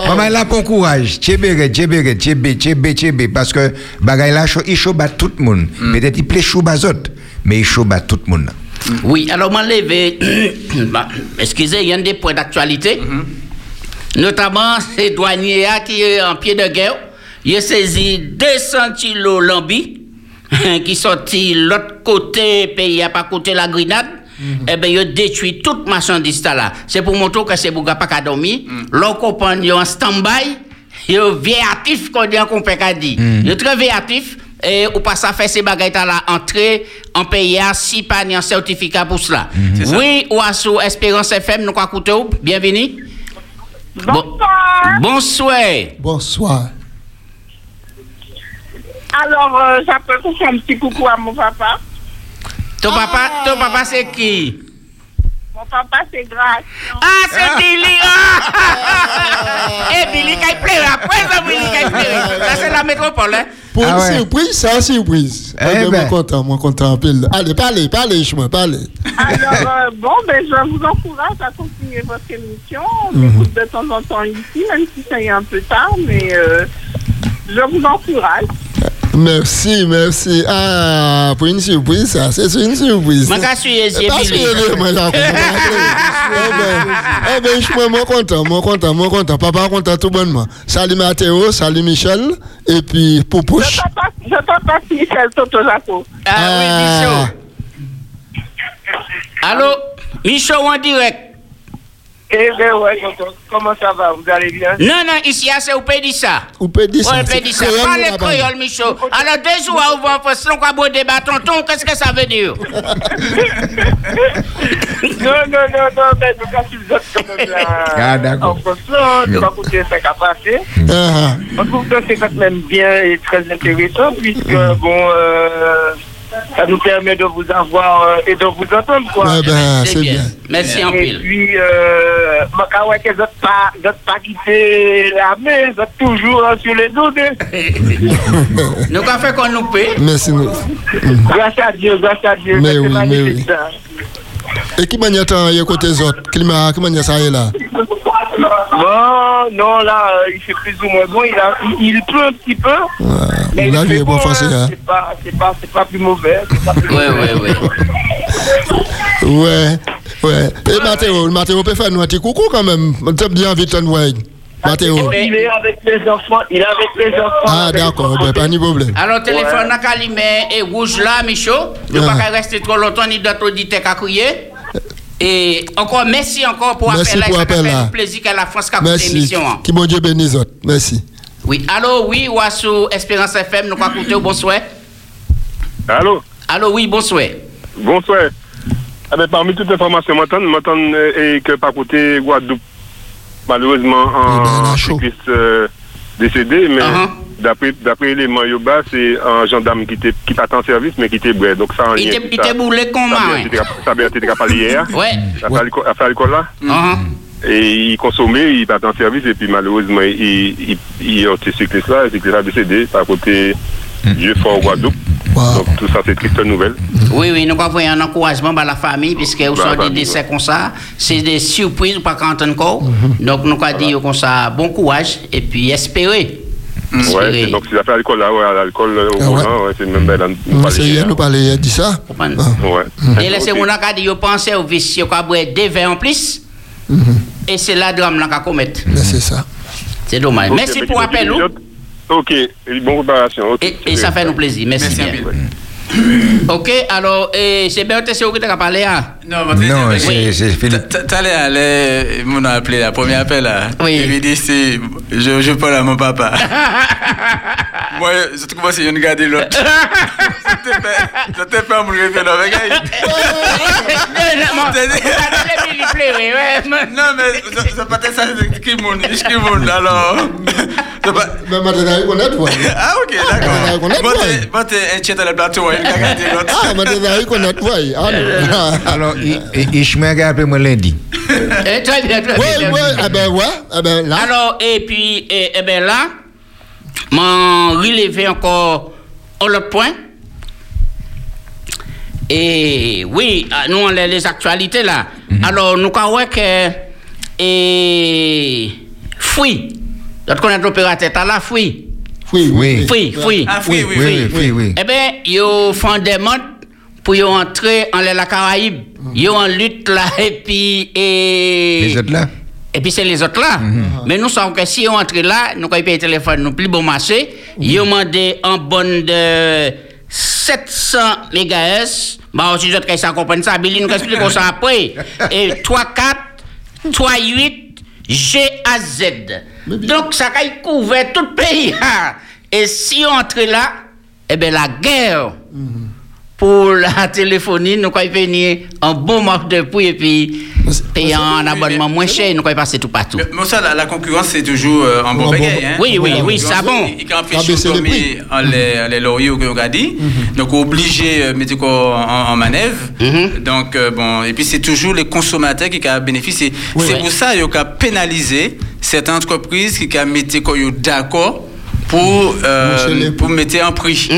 Maman, 0.06 0.28
là, 0.28 0.44
bon 0.44 0.62
courage. 0.62 1.18
Tchéberet, 1.18 1.68
tchéberet, 1.68 2.14
tchébé, 2.14 2.54
tchébé, 2.54 2.94
tchébé. 2.94 3.28
Parce 3.28 3.52
que, 3.52 3.72
bagay 4.00 4.30
là, 4.30 4.44
il 4.66 4.76
chaud 4.76 4.92
bat 4.92 5.08
tout 5.08 5.32
le 5.36 5.44
monde. 5.44 5.66
Peut-être 5.92 6.16
il 6.16 6.26
plaît 6.26 6.42
autres, 6.84 7.10
mais 7.44 7.58
il 7.58 7.64
chaud 7.64 7.84
bat 7.84 8.00
tout 8.00 8.20
le 8.24 8.30
monde. 8.30 8.50
Oui, 9.02 9.28
alors, 9.32 9.50
moi, 9.50 9.64
levé. 9.64 10.18
bah, 10.92 11.08
excusez, 11.38 11.82
il 11.82 11.88
y 11.88 11.92
a 11.92 12.00
des 12.00 12.14
points 12.14 12.34
d'actualité. 12.34 13.00
Notamment, 14.16 14.76
ces 14.96 15.10
douaniers 15.10 15.66
qui 15.84 16.02
est 16.02 16.22
en 16.22 16.36
pied 16.36 16.54
de 16.54 16.68
guerre. 16.72 16.96
Il 17.44 17.56
a 17.56 17.60
saisi 17.60 18.18
200 18.18 18.92
kilos 18.96 19.42
lambi 19.42 19.99
qui 20.84 20.94
sorti 20.94 21.54
l'autre 21.54 22.02
côté 22.04 22.68
pays, 22.68 23.02
à 23.02 23.08
pas 23.08 23.24
côté 23.24 23.54
la 23.54 23.68
grenade. 23.68 24.06
Eh 24.66 24.76
bien, 24.78 24.88
il 24.90 24.98
a 24.98 25.04
détruit 25.04 25.60
toute 25.62 25.86
marchandise 25.86 26.42
là. 26.42 26.72
C'est 26.86 27.02
pour 27.02 27.14
montrer 27.14 27.44
que 27.44 27.56
c'est 27.56 27.70
pour 27.70 27.84
pas 27.84 27.94
qu'à 27.94 28.20
dormir. 28.22 28.60
Leur 28.90 29.18
compagnon 29.18 29.76
en 29.76 29.84
stand-by, 29.84 30.56
il 31.08 31.16
est 31.16 31.34
véatif, 31.40 32.10
qu'on 32.10 32.24
dit 32.26 32.38
en 32.38 32.46
compagnie. 32.46 33.16
Il 33.44 33.50
est 33.50 33.56
très 33.56 33.76
véatif. 33.76 34.38
Et 34.62 34.86
ou 34.94 35.00
pas 35.00 35.16
ça 35.16 35.32
faire 35.32 35.48
ces 35.48 35.62
bagages 35.62 35.92
là 35.94 36.22
entrer 36.28 36.84
en 37.14 37.24
pays 37.24 37.58
si 37.72 38.02
pas 38.02 38.24
ni 38.26 38.34
un 38.34 38.42
certificat 38.42 39.06
pour 39.06 39.18
cela. 39.18 39.48
Ça. 39.82 39.96
Oui, 39.96 40.26
ou 40.30 40.38
à 40.38 40.52
sous 40.52 40.78
Espérance 40.80 41.32
FM, 41.32 41.64
nous 41.64 41.72
quoi 41.72 41.86
coûter 41.86 42.12
Bienvenue. 42.42 43.08
Bonsoir. 43.96 45.00
Bonsoir. 45.00 45.64
Bonsoir. 45.98 46.68
Alors, 49.12 49.56
euh, 49.60 49.80
j'appelle 49.86 50.20
pour 50.22 50.36
faire 50.38 50.48
un 50.48 50.58
petit 50.58 50.78
coucou 50.78 51.06
à 51.08 51.16
mon 51.16 51.34
papa. 51.34 51.78
Ton 52.80 52.90
papa, 52.92 53.30
ton 53.44 53.58
papa 53.58 53.84
c'est 53.84 54.06
qui? 54.10 54.58
Mon 55.54 55.64
papa, 55.66 55.98
c'est 56.10 56.24
Grâce. 56.24 56.62
Ah, 56.94 57.26
c'est 57.30 57.56
Billy. 57.58 57.96
Ah! 58.02 58.06
Eh, 59.92 60.12
Billy, 60.12 60.36
qui 60.36 60.54
pleure 60.62 60.84
après, 60.94 61.18
ça, 61.30 61.40
Billy, 61.42 61.58
qui 61.58 61.90
pleure. 61.90 62.28
Ça, 62.48 62.56
c'est 62.56 62.70
la 62.70 62.82
métropole, 62.84 63.34
hein? 63.34 63.44
Pour 63.74 63.84
Ah 63.84 63.90
une 63.90 63.96
ouais. 63.96 64.16
surprise, 64.18 64.52
c'est 64.52 64.74
une 64.76 64.80
surprise. 64.82 65.54
Eh 65.60 65.64
Eh 65.64 65.74
ben, 65.74 65.90
ben. 65.90 66.00
Moi 66.00 66.08
content, 66.08 66.42
moi 66.42 66.58
content. 66.58 66.96
pile. 66.96 67.28
Allez, 67.32 67.54
parlez, 67.54 67.88
parlez, 67.88 68.24
chemin, 68.24 68.48
parlez. 68.48 68.78
Alors, 69.18 69.52
euh, 69.52 69.90
bon, 69.96 70.12
ben, 70.26 70.42
je 70.44 70.70
vous 70.70 70.82
encourage 70.84 71.36
à 71.40 71.50
continuer 71.52 72.02
votre 72.04 72.24
émission. 72.30 72.82
On 73.12 73.16
Mhm. 73.18 73.34
écoute 73.34 73.52
de 73.54 73.64
temps 73.66 73.90
en 73.90 74.02
temps 74.02 74.22
ici, 74.24 74.64
même 74.70 74.86
si 74.94 75.02
ça 75.08 75.20
y 75.20 75.26
est 75.26 75.30
un 75.30 75.42
peu 75.42 75.60
tard, 75.62 75.90
mais 76.06 76.30
euh, 76.34 76.64
je 77.48 77.60
vous 77.60 77.84
encourage. 77.84 78.44
Merci, 79.12 79.86
merci. 79.86 80.44
Ah, 80.46 81.34
pour 81.36 81.46
une 81.48 81.60
surprise, 81.60 82.12
ça, 82.12 82.30
c'est 82.30 82.42
une 82.54 82.76
surprise. 82.76 83.28
Je 83.28 83.56
suis 83.56 83.70
eh 86.32 86.50
ben, 86.50 86.86
eh 87.36 87.40
ben, 87.40 87.50
je 87.60 87.64
suis 87.64 87.74
moi 87.74 88.04
content, 88.06 88.44
moi 88.44 88.62
content, 88.62 88.94
moi 88.94 89.08
content. 89.08 89.36
Papa 89.36 89.68
content 89.68 89.96
tout 89.96 90.10
bonnement. 90.10 90.46
Salut 90.66 90.94
Mathéo, 90.94 91.50
salut 91.50 91.82
Michel, 91.82 92.30
et 92.68 92.82
puis 92.82 93.18
Je 93.18 93.22
Poupouche. 93.24 93.78
t'entends 93.78 94.12
je 94.24 94.36
t'entends, 94.36 94.80
Michel 94.90 95.28
Toto 95.34 95.58
Jaco. 95.64 96.04
Ah, 96.24 96.60
oui, 96.60 96.66
Michaud. 96.84 98.44
Allô? 99.42 99.74
Michaud 100.24 100.66
en 100.66 100.78
direct. 100.78 101.29
Eh 102.32 102.48
bien, 102.56 102.76
ouais, 102.76 103.00
tonton, 103.00 103.32
comment 103.50 103.74
ça 103.80 103.92
va? 103.92 104.12
Vous 104.12 104.22
allez 104.30 104.52
bien? 104.52 104.76
Non, 104.78 105.02
non, 105.04 105.14
ici, 105.24 105.50
c'est 105.58 105.72
au 105.72 105.80
pays 105.80 106.12
ça. 106.12 106.42
Ou 106.60 106.68
peut 106.68 106.86
dire 106.86 107.04
ça. 107.04 107.16
Ouais, 107.16 107.24
pays 107.24 107.40
dit 107.40 107.52
ça. 107.52 107.66
Créole, 107.66 108.56
Michaud. 108.56 108.96
Alors, 109.10 109.36
deux 109.42 109.64
jours 109.64 109.80
à 109.82 109.94
ouvrir 109.96 110.16
en 110.16 110.20
France, 110.20 110.46
on 110.52 110.58
va 110.58 110.72
boire 110.72 110.90
débat, 110.90 111.20
tonton, 111.24 111.62
qu'est-ce 111.66 111.84
que 111.84 111.96
ça 111.96 112.12
veut 112.12 112.26
dire? 112.26 112.54
Non, 115.02 115.32
non, 115.48 115.58
non, 115.72 115.88
non, 115.96 116.02
mais 116.20 116.34
nous, 116.38 116.46
quand 116.52 116.64
vous 116.70 116.94
êtes 116.94 117.02
quand 117.26 117.36
même 117.36 117.48
là, 117.48 117.84
Ah, 117.96 118.18
d'accord. 118.18 118.50
en 118.50 118.54
France, 118.56 118.78
là, 118.90 119.22
tu 119.24 119.38
vas 119.38 119.48
coûter 119.48 119.82
5 119.88 120.02
à 120.04 120.14
passer. 120.14 120.60
On 121.58 121.64
trouve 121.64 121.88
que 121.88 121.96
c'est 122.06 122.16
quand 122.16 122.32
même 122.32 122.60
bien 122.60 123.02
et 123.02 123.18
très 123.18 123.38
intéressant 123.50 124.12
puisque 124.12 124.52
bon, 124.78 125.08
euh, 125.14 125.92
ça 126.56 126.66
nous 126.66 126.78
permet 126.78 127.16
de 127.16 127.24
vous 127.24 127.44
avoir 127.50 128.02
euh, 128.02 128.16
et 128.26 128.34
de 128.34 128.44
vous 128.44 128.64
entendre 128.74 129.10
quoi. 129.12 129.24
ah, 129.28 129.40
ben, 129.44 129.84
c'est 129.84 130.00
bien. 130.00 130.22
Merci 130.48 130.84
en 130.84 130.92
Et 130.92 131.02
pile. 131.04 131.20
puis, 131.20 131.56
euh, 131.56 132.40
kawa 132.70 132.98
que 132.98 133.12
vous 133.12 133.20
n'êtes 133.20 133.40
pas, 133.40 133.92
pas 134.06 134.18
quitté 134.22 135.10
la 135.14 135.36
main, 135.40 135.70
vous 135.74 135.82
êtes 135.82 135.96
toujours 135.98 136.42
sur 136.60 136.74
les 136.74 136.88
dos. 136.88 137.08
hein. 137.08 137.34
Nous 138.90 139.00
avons 139.00 139.18
fait 139.18 139.34
qu'on 139.34 139.48
nous 139.48 139.64
paie. 139.70 139.90
Merci. 139.98 140.32
nous. 140.32 140.50
Grâce 141.28 141.58
à 141.58 141.72
Dieu, 141.72 141.96
grâce 141.98 142.24
à 142.24 142.36
Dieu. 142.36 142.58
Mais 142.60 142.76
oui, 142.78 142.88
mais 142.88 142.88
magnifique, 142.88 143.36
oui. 143.38 143.44
ça. 143.46 143.70
Et 144.80 144.86
qui 144.86 144.96
m'a 144.98 145.10
dit 145.10 145.18
attends, 145.18 145.48
il 145.48 145.56
y 145.56 145.60
a 145.60 145.64
côté 145.64 145.88
des 145.88 146.00
autres 146.02 146.22
Climat, 146.32 146.72
qui 146.72 146.80
m'a 146.80 146.90
dit 146.90 147.02
ça 147.02 147.18
y 147.18 147.26
est 147.26 147.30
là 147.30 147.50
Bon, 148.72 149.50
non, 149.52 149.78
là, 149.80 150.10
euh, 150.26 150.30
il 150.34 150.40
fait 150.40 150.54
plus 150.54 150.74
ou 150.82 150.88
moins 150.88 151.04
bon. 151.06 151.22
Il, 151.24 151.34
a, 151.38 151.54
il, 151.78 151.88
il 151.96 152.02
pleut 152.04 152.22
un 152.28 152.32
petit 152.32 152.54
peu. 152.54 152.70
mais 153.54 153.70
Là, 153.70 153.82
il 153.82 153.88
fait 153.88 153.96
est 153.96 153.98
pas 153.98 154.04
bon, 154.04 154.18
français. 154.18 154.46
hein. 154.46 154.62
Hein. 154.62 154.66
C'est 154.70 154.84
pas, 154.86 155.12
c'est 155.22 155.38
pas, 155.38 155.52
c'est 155.60 155.70
pas 155.70 155.84
plus 155.84 155.98
mauvais. 155.98 156.40
c'est 156.50 156.64
pas 156.64 156.72
plus 156.72 156.88
Ouais, 156.96 157.08
mauvais. 157.10 157.34
ouais, 157.34 157.50
ouais. 157.50 157.58
Ouais, 159.22 159.78
ouais. 160.22 160.48
Et 160.74 160.82
Mathéo, 160.82 161.30
Mathéo 161.30 161.62
peut 161.62 161.74
faire 161.74 161.90
nous 161.90 162.00
un 162.00 162.06
petit 162.06 162.20
coucou 162.20 162.44
quand 162.50 162.62
même. 162.62 162.94
T'as 163.16 163.28
bien 163.28 163.52
vite, 163.54 163.74
on 163.74 163.82
voit. 163.86 164.00
Mathéo. 164.64 165.10
Il 165.12 165.34
est 165.34 165.46
avec 165.48 165.78
les 165.84 166.08
enfants. 166.08 166.40
Il 166.50 166.58
est 166.58 166.64
avec 166.66 166.88
les 166.96 167.18
enfants. 167.20 167.46
Ah, 167.46 167.70
d'accord, 167.72 168.16
ben, 168.18 168.32
pas 168.32 168.48
de 168.48 168.56
problème. 168.58 168.92
Alors, 168.96 169.22
téléphone 169.22 169.68
Ouais. 169.70 169.78
qu'à 169.82 169.90
allumer 169.90 170.48
et 170.56 170.62
rouge 170.62 170.98
là, 170.98 171.22
Michaud. 171.24 171.74
Ne 171.92 172.00
Ah. 172.00 172.06
pas 172.12 172.14
qu'à 172.18 172.30
rester 172.30 172.60
trop 172.60 172.76
longtemps, 172.76 173.06
ni 173.08 173.18
d'autres 173.18 173.46
auditeurs 173.46 173.82
qu'à 173.82 173.94
crier. 173.94 174.48
Et 175.20 175.66
encore, 175.76 176.04
merci 176.06 176.46
encore 176.46 176.78
pour 176.78 176.92
Merci 176.92 177.16
pour 177.18 177.24
Ça 177.26 177.32
fait 177.32 177.38
l'appel, 177.38 177.64
là. 177.64 177.88
plaisir 177.92 178.22
qu'à 178.22 178.32
la 178.34 178.46
France 178.46 178.70
Merci. 178.82 179.14
l'émission. 179.14 179.46
hein. 179.46 179.60
Qui 179.62 179.70
bon 179.72 179.84
Dieu 179.84 180.00
bénisse. 180.00 180.36
Merci. 180.64 181.04
Oui, 181.44 181.66
allô, 181.68 182.06
oui, 182.08 182.28
ou 182.28 182.38
Espérance 182.90 183.34
FM, 183.34 183.66
nous 183.68 183.74
avons 183.82 184.00
écouté, 184.00 184.14
bonsoir. 184.20 184.60
Allô? 185.88 186.22
Allô, 186.48 186.72
oui, 186.72 186.86
bonsoir. 186.86 187.24
Bonsoir. 187.76 188.30
Ah 189.10 189.16
ben, 189.16 189.26
parmi 189.28 189.54
toutes 189.54 189.68
les 189.68 189.74
informations, 189.74 190.14
m'entendre 190.14 190.92
euh, 190.94 191.36
et 191.36 191.40
que 191.40 191.52
par 191.56 191.74
côté 191.74 192.18
Guadeloupe, 192.20 192.60
malheureusement, 193.48 194.04
Eh 194.06 194.44
ben, 194.44 194.70
en 194.70 194.76
cycliste 194.76 195.28
euh, 195.28 195.68
décédé, 196.18 196.68
mais 196.68 196.80
Uh-huh. 196.80 197.08
D'après 197.40 198.08
l'élément 198.14 198.44
Yoba, 198.44 198.82
c'est 198.90 199.16
un 199.20 199.46
gendarme 199.46 199.86
qui 199.86 199.94
était 199.94 200.12
qui 200.26 200.34
pas 200.34 200.46
en 200.52 200.62
service, 200.62 200.94
mais 200.98 201.08
qui 201.08 201.16
était 201.16 201.32
bré. 201.32 201.54
Donc 201.54 201.72
ça 201.76 201.90
en 201.90 201.94
Il 201.96 202.08
lien, 202.08 202.16
était- 202.16 202.54
boulé 202.54 202.90
comme 202.92 203.10
ça 203.10 203.16
a 203.16 203.34
bien 203.34 203.46
été 203.46 203.58
rap- 203.58 203.68
Ça 203.84 203.90
a 203.90 203.94
bien 203.94 204.06
été 204.06 204.26
rappelé 204.28 204.54
hier. 204.56 204.86
Ouais. 204.94 205.10
À 205.42 205.94
faire 205.94 206.08
l'école- 206.08 206.30
là. 206.30 206.46
Uh-huh. 206.62 207.48
Et 207.48 207.92
il 207.92 207.96
consommait, 207.96 208.54
il 208.54 208.66
pas 208.66 208.78
en 208.84 208.92
service, 208.92 209.24
et 209.24 209.32
puis 209.34 209.48
malheureusement, 209.48 210.02
il, 210.02 210.10
il, 210.20 210.78
il, 211.00 211.08
il 211.20 211.28
ce 211.42 211.50
cycliste 211.52 211.88
là, 211.88 212.04
le 212.04 212.10
cycliste 212.10 212.36
a 212.36 212.42
décédé 212.42 212.86
par 212.86 213.06
côté 213.06 213.54
Dieu 214.04 214.34
fort 214.42 214.60
Guadeloupe. 214.60 214.94
Wow. 215.34 215.54
Donc 215.58 215.76
tout 215.76 215.88
ça, 215.88 216.00
c'est 216.04 216.14
triste 216.16 216.38
nouvelle. 216.44 216.74
Oui, 217.12 217.30
oui, 217.32 217.46
nous 217.46 217.58
avons 217.60 217.78
un 217.78 218.00
encouragement 218.00 218.50
à 218.50 218.64
la 218.64 218.76
famille, 218.76 219.14
puisque 219.14 219.40
vous 219.42 219.54
Bah, 219.54 219.62
sortez 219.74 219.88
des 219.88 220.00
décès 220.00 220.26
comme 220.28 220.40
ça, 220.40 220.72
c'est 220.98 221.22
des 221.22 221.38
surprises, 221.38 221.98
pas 222.00 222.14
quand 222.14 222.42
encore. 222.42 222.82
Mhm. 222.82 223.24
Donc, 223.24 223.44
nous 223.44 223.52
avons 223.62 223.78
dit 223.78 223.92
comme 224.02 224.12
ça, 224.14 224.50
bon 224.50 224.68
courage, 224.70 225.20
et 225.32 225.40
puis 225.40 225.70
espérer. 225.70 226.40
Ouais, 226.92 227.30
c'est- 227.32 227.46
donc 227.50 227.66
si 227.66 227.74
ça 227.74 227.84
fait 227.84 227.92
à 227.92 227.96
l'école 227.96 228.18
là, 228.18 228.32
ouais, 228.32 228.44
à 228.44 228.52
l'alcool 228.52 228.98
au 228.98 229.18
Ah 229.20 229.30
ouais. 229.30 229.42
volant, 229.42 229.64
ouais, 229.66 229.72
c'est 229.78 229.86
même 229.86 230.06
belle. 230.06 230.36
C'est 230.70 230.82
hier, 230.82 231.06
nous 231.06 231.14
parler 231.14 231.38
hier, 231.40 231.58
dit 231.58 231.70
ça. 231.70 232.02
Ah. 232.18 232.24
Ouais. 232.24 233.24
Et 233.24 233.30
laissez-moi 233.30 233.66
dire, 233.66 233.94
dit, 233.94 234.06
vous 234.08 234.16
pensez 234.16 234.54
au 234.54 234.64
vice, 234.64 234.98
vous 234.98 235.14
avez 235.34 235.46
des 235.46 235.68
vins 235.68 235.90
en 235.90 235.96
plus, 235.96 236.42
Mhm. 236.88 237.16
et 237.48 237.58
c'est 237.58 237.76
là 237.76 237.92
drame 237.92 238.18
là 238.18 238.26
qu'on 238.28 238.40
commettre. 238.50 238.80
Mais 238.86 238.96
c'est 238.96 239.20
ça. 239.20 239.44
C'est 240.08 240.18
dommage. 240.18 240.50
Merci 240.50 240.82
pour 240.82 241.00
l'appel, 241.00 241.28
nous. 241.28 241.36
Ok, 242.16 242.32
bonne 242.82 243.04
préparation. 243.04 243.56
Et, 243.62 243.76
et 243.86 243.96
ça 243.96 244.10
fait 244.10 244.24
nous 244.24 244.32
plaisir. 244.32 244.66
Merci, 244.66 244.96
Merci, 244.98 245.12
bien. 245.22 245.30
Ok, 246.48 246.70
alors, 246.88 247.30
et 247.34 247.68
c'est 247.70 248.24
où 248.24 248.32
que 248.32 248.38
tu 248.38 248.44
as 248.44 248.56
parlé, 248.56 248.84
hein? 248.84 249.14
Non, 249.26 249.44
Non, 249.54 249.90
c'est 249.98 250.32
Philippe. 250.50 250.88
T'allais 251.06 251.30
aller, 251.32 252.22
mon 252.24 252.44
a 252.44 252.50
appelé 252.52 252.80
la 252.80 252.92
première 252.92 253.20
appel 253.20 253.44
là. 253.44 253.68
Oui. 253.80 254.00
Il 254.04 254.10
me 254.10 254.18
dit 254.20 254.36
c'est, 254.36 254.80
je, 255.12 255.40
je 255.40 255.52
parle 255.52 255.74
à 255.74 255.82
mon 255.82 255.96
papa. 255.96 256.32
Moi, 257.98 258.10
je 258.32 258.46
trouve 258.46 258.68
que 258.70 258.72
c'est 258.74 258.84
une 258.84 258.98
garder 258.98 259.26
l'autre. 259.26 259.48
C'était 260.64 260.80
pas, 260.80 261.38
c'était 261.38 261.62
pas 261.62 261.82
mon 261.82 261.90
référent, 261.92 262.24
là, 262.24 262.32
regarde. 262.42 262.82
Non, 266.92 267.02
mais 267.16 267.40
c'est 267.54 267.88
pas 267.88 268.00
ça, 268.12 268.24
c'est 268.38 268.60
qui 268.60 268.82
mon, 268.82 268.98
qui 268.98 269.34
mon, 269.36 269.68
alors. 269.68 270.16
On 277.30 277.38
l'autre. 277.38 277.62
Alors, 278.86 279.14
Ishmael 279.72 280.20
a 280.20 280.28
appelé 280.28 280.44
moi 280.44 280.58
lundi. 280.58 280.94
Très 281.28 282.02
bien, 282.02 282.20
très 282.20 282.36
bien. 282.36 282.70
Bien. 282.70 282.96
eh 283.06 283.08
ben, 283.12 283.28
ouais, 283.28 284.02
là. 284.02 284.16
Alors, 284.16 284.58
et 284.60 284.80
puis, 284.80 285.26
eh, 285.30 285.62
ben 285.62 285.84
là, 285.84 286.08
m'en 287.12 287.70
relever 287.70 288.28
encore 288.28 288.92
un 289.40 289.46
autre 289.46 289.68
point. 289.70 289.92
Et 292.28 293.04
oui, 293.08 293.48
ah, 293.50 293.64
nous, 293.68 293.78
on 293.78 293.96
a 293.96 294.06
les 294.06 294.26
actualités 294.26 294.82
là. 294.82 295.06
Alors, 295.42 295.76
nous 295.76 295.90
croyons 295.90 296.28
que. 296.28 296.70
Et. 297.38 298.70
Fouille. 299.18 299.79
D'autres 300.26 300.40
connaissent 300.40 300.62
l'opérateur, 300.62 301.10
t'as 301.12 301.24
la 301.24 301.40
fouille. 301.40 301.86
Oui, 302.32 302.50
Oui. 302.52 302.86
Fouille, 302.86 303.12
fouille. 303.12 303.46
Ah, 303.48 303.60
oui, 303.68 303.84
oui, 303.88 303.94
Oui, 303.96 304.04
oui. 304.04 304.18
oui, 304.22 304.30
oui, 304.32 304.50
oui. 304.50 304.74
Eh 304.78 304.84
bien, 304.84 305.12
ils 305.24 305.74
font 305.74 305.98
des 305.98 306.18
modes 306.18 306.40
pour 307.02 307.14
y 307.16 307.22
entrer 307.22 307.88
en 307.92 308.00
la 308.00 308.26
Caraïbe. 308.26 308.82
Ils 309.14 309.28
en 309.30 309.46
lutte 309.46 309.88
là, 309.88 310.04
et 310.18 310.42
puis. 310.44 310.90
Et... 310.94 311.80
Les 311.88 311.96
autres 311.98 312.12
là? 312.12 312.28
Et 312.72 312.80
puis 312.80 312.92
c'est 312.92 313.02
les 313.04 313.20
autres 313.20 313.40
là. 313.40 313.58
Mais 314.06 314.16
nous 314.16 314.28
savons 314.28 314.52
que 314.52 314.64
si 314.64 314.86
on 314.88 314.94
entre 314.94 315.16
là, 315.20 315.54
nous 315.56 315.64
avons 315.72 315.82
payé 315.82 315.94
le 315.94 315.98
téléphone, 315.98 316.42
nous 316.42 316.52
plus 316.52 316.68
bon 316.68 316.82
marché. 316.82 317.28
Ils 317.58 317.80
ont 317.80 317.84
demandé 317.84 318.36
en 318.44 318.58
bonne 318.58 319.02
de 319.02 319.72
700 320.08 320.98
MHz. 321.34 322.18
Bah, 322.32 322.52
aussi, 322.54 322.70
d'autres 322.70 322.86
qui 322.86 322.96
ça 322.96 323.10
comprennent 323.10 323.42
ça. 323.42 323.58
Billy 323.58 323.80
nous 323.80 323.88
explique 323.88 324.20
ça 324.30 324.42
après. 324.50 324.94
Et 325.32 325.62
3, 325.64 325.84
4, 325.96 326.16
3, 326.92 327.10
8, 327.34 327.78
GAZ. 328.08 329.02
Donc, 329.76 330.14
ça 330.14 330.26
a 330.26 330.48
couvert 330.62 331.12
tout 331.12 331.26
le 331.26 331.34
pays. 331.34 331.74
hein. 331.80 332.14
Et 332.50 332.66
si 332.66 333.04
on 333.06 333.12
entre 333.12 333.40
là, 333.40 333.72
eh 334.28 334.36
bien, 334.36 334.50
la 334.50 334.68
guerre 334.68 335.32
pour 336.36 336.72
la 336.72 337.08
téléphonie, 337.12 337.76
nous 337.76 337.90
avons 337.94 338.10
venir 338.10 338.68
en 338.80 338.94
bon 338.94 339.22
manque 339.22 339.48
de 339.48 339.64
et 339.80 339.94
puis 339.94 340.49
payer 340.94 341.14
un 341.14 341.46
abonnement 341.46 341.88
moins 341.88 342.06
cher, 342.06 342.32
nous 342.34 342.40
avons 342.46 342.54
passer 342.54 342.78
tout 342.78 342.88
partout. 342.88 343.16
Mais, 343.18 343.24
mais 343.32 343.44
ça, 343.44 343.60
la, 343.60 343.74
la 343.74 343.86
concurrence, 343.86 344.28
c'est 344.28 344.42
toujours 344.42 344.84
euh, 344.84 345.02
un 345.04 345.14
bon 345.14 345.24
bon- 345.24 345.30
bagaille. 345.30 345.64
Hein? 345.64 345.76
Oui, 345.80 345.98
oui, 346.00 346.12
oui, 346.24 346.38
ça 346.38 346.62
bon. 346.62 346.90
Il 346.98 347.12
a 347.12 347.22
fait 347.24 347.36
chaud 347.44 347.56
les 347.82 348.20
en 348.30 349.00
lauriers 349.00 349.30
qu'on 349.30 349.56
a 349.56 349.68
dit. 349.68 349.96
Donc, 350.36 350.52
obligé 350.52 351.28
de 351.28 351.32
mettre 351.32 351.56
quoi 351.56 351.96
en, 351.98 352.32
en 352.32 352.36
manœuvre. 352.36 352.76
Mhm. 353.00 353.42
Donc, 353.44 353.76
euh, 353.76 353.90
bon, 353.90 354.22
et 354.24 354.32
puis 354.32 354.44
c'est 354.44 354.60
toujours 354.60 354.94
les 354.94 355.04
consommateurs 355.04 355.70
qui 355.70 355.80
ont 355.88 356.00
bénéficié. 356.00 356.52
c'est 356.78 356.98
pour 356.98 357.10
ça 357.10 357.32
qu'ils 357.34 357.44
ont 357.44 357.50
pénalisé 357.78 358.58
cette 358.80 359.08
entreprise 359.08 359.78
qui 359.78 359.98
a 359.98 360.04
mis 360.04 360.24
d'accord 360.70 361.44
pour, 361.90 362.36
euh, 362.44 363.10
pour 363.18 363.28
mettre 363.28 363.56
un 363.64 363.72
prix. 363.72 364.08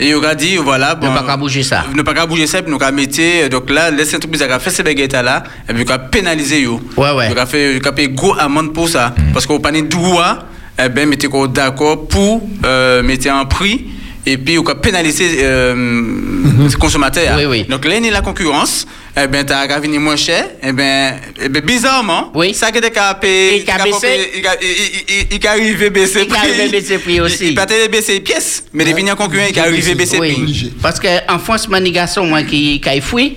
Et 0.00 0.08
ils 0.08 0.16
ont 0.16 0.34
dit, 0.36 0.56
voilà, 0.56 0.96
bon. 0.96 1.08
Mhm. 1.08 1.14
pas 1.14 1.22
qu'à 1.22 1.36
bouger 1.36 1.62
ça. 1.62 1.84
Ne 1.94 2.02
pas 2.02 2.14
qu'à 2.14 2.26
bouger 2.26 2.48
ça, 2.48 2.60
puis 2.60 2.72
nous 2.72 2.82
avons 2.82 2.96
mis, 2.96 3.06
donc 3.48 3.70
là, 3.70 3.90
les 3.90 4.14
entreprises 4.14 4.42
qui 4.42 4.52
ont 4.52 4.58
fait 4.58 4.70
ces 4.70 4.82
bagages 4.82 5.12
là, 5.12 5.44
et 5.68 5.72
puis 5.72 5.84
pénalisé. 6.10 6.62
yo. 6.62 6.80
Ouais, 6.96 7.12
ouais. 7.12 7.28
Ils 7.30 7.38
ont 7.40 7.46
fait, 7.46 7.80
payé 7.94 8.08
gros 8.08 8.34
amende 8.38 8.72
pour 8.74 8.88
ça. 8.88 9.14
Parce 9.32 9.46
qu'on 9.46 9.54
n'a 9.54 9.60
pas 9.60 9.70
de 9.70 9.80
droit, 9.82 10.38
eh 10.84 10.88
ben, 10.88 11.08
mettez 11.08 11.28
d'accord 11.54 12.08
pour 12.08 12.42
euh, 12.66 13.02
mettre 13.02 13.30
un 13.30 13.44
prix. 13.44 13.86
Et 14.24 14.38
puis, 14.38 14.56
on 14.58 14.64
a 14.66 14.74
pénalisé 14.76 15.38
euh, 15.40 15.74
les 16.68 16.74
consommateurs. 16.74 17.34
Oui, 17.36 17.44
oui. 17.44 17.64
Donc, 17.68 17.84
là, 17.84 17.96
il 17.96 18.04
y 18.04 18.08
a 18.08 18.12
la 18.12 18.20
concurrence. 18.20 18.86
Eh 19.14 19.26
ben, 19.26 19.44
t'as 19.44 19.66
qu'à 19.66 19.78
venir 19.78 20.00
moins 20.00 20.16
cher. 20.16 20.46
Eh 20.62 20.72
ben, 20.72 21.16
eh 21.38 21.48
ben 21.50 21.60
bizarrement, 21.62 22.30
Oui. 22.34 22.54
ça 22.54 22.70
qui 22.72 22.80
qu'à 22.80 23.12
payer. 23.12 23.58
Il 23.58 23.64
pas- 23.66 23.84
il 24.36 24.40
qu'a- 24.42 24.56
il- 24.62 24.68
il- 24.68 25.26
il- 25.32 25.46
arrivé 25.46 25.90
baisser 25.90 26.24
baisser 26.70 26.96
prix 26.98 27.20
aussi. 27.20 27.48
Il 27.48 27.54
télé 27.66 27.88
baisser 27.88 28.20
pièces, 28.20 28.64
mais 28.72 28.84
les 28.84 28.94
vignes 28.94 29.14
concurrents, 29.14 29.44
il 29.46 29.52
qu'a 29.52 29.64
arrivé 29.64 29.94
baisser 29.94 30.16
prix. 30.16 30.72
Parce 30.80 30.98
qu'en 30.98 31.38
France, 31.38 31.68
mon 31.68 31.80
garçon, 31.90 32.24
moi, 32.24 32.42
qui, 32.44 32.80
qui 32.80 33.00
fouille, 33.02 33.34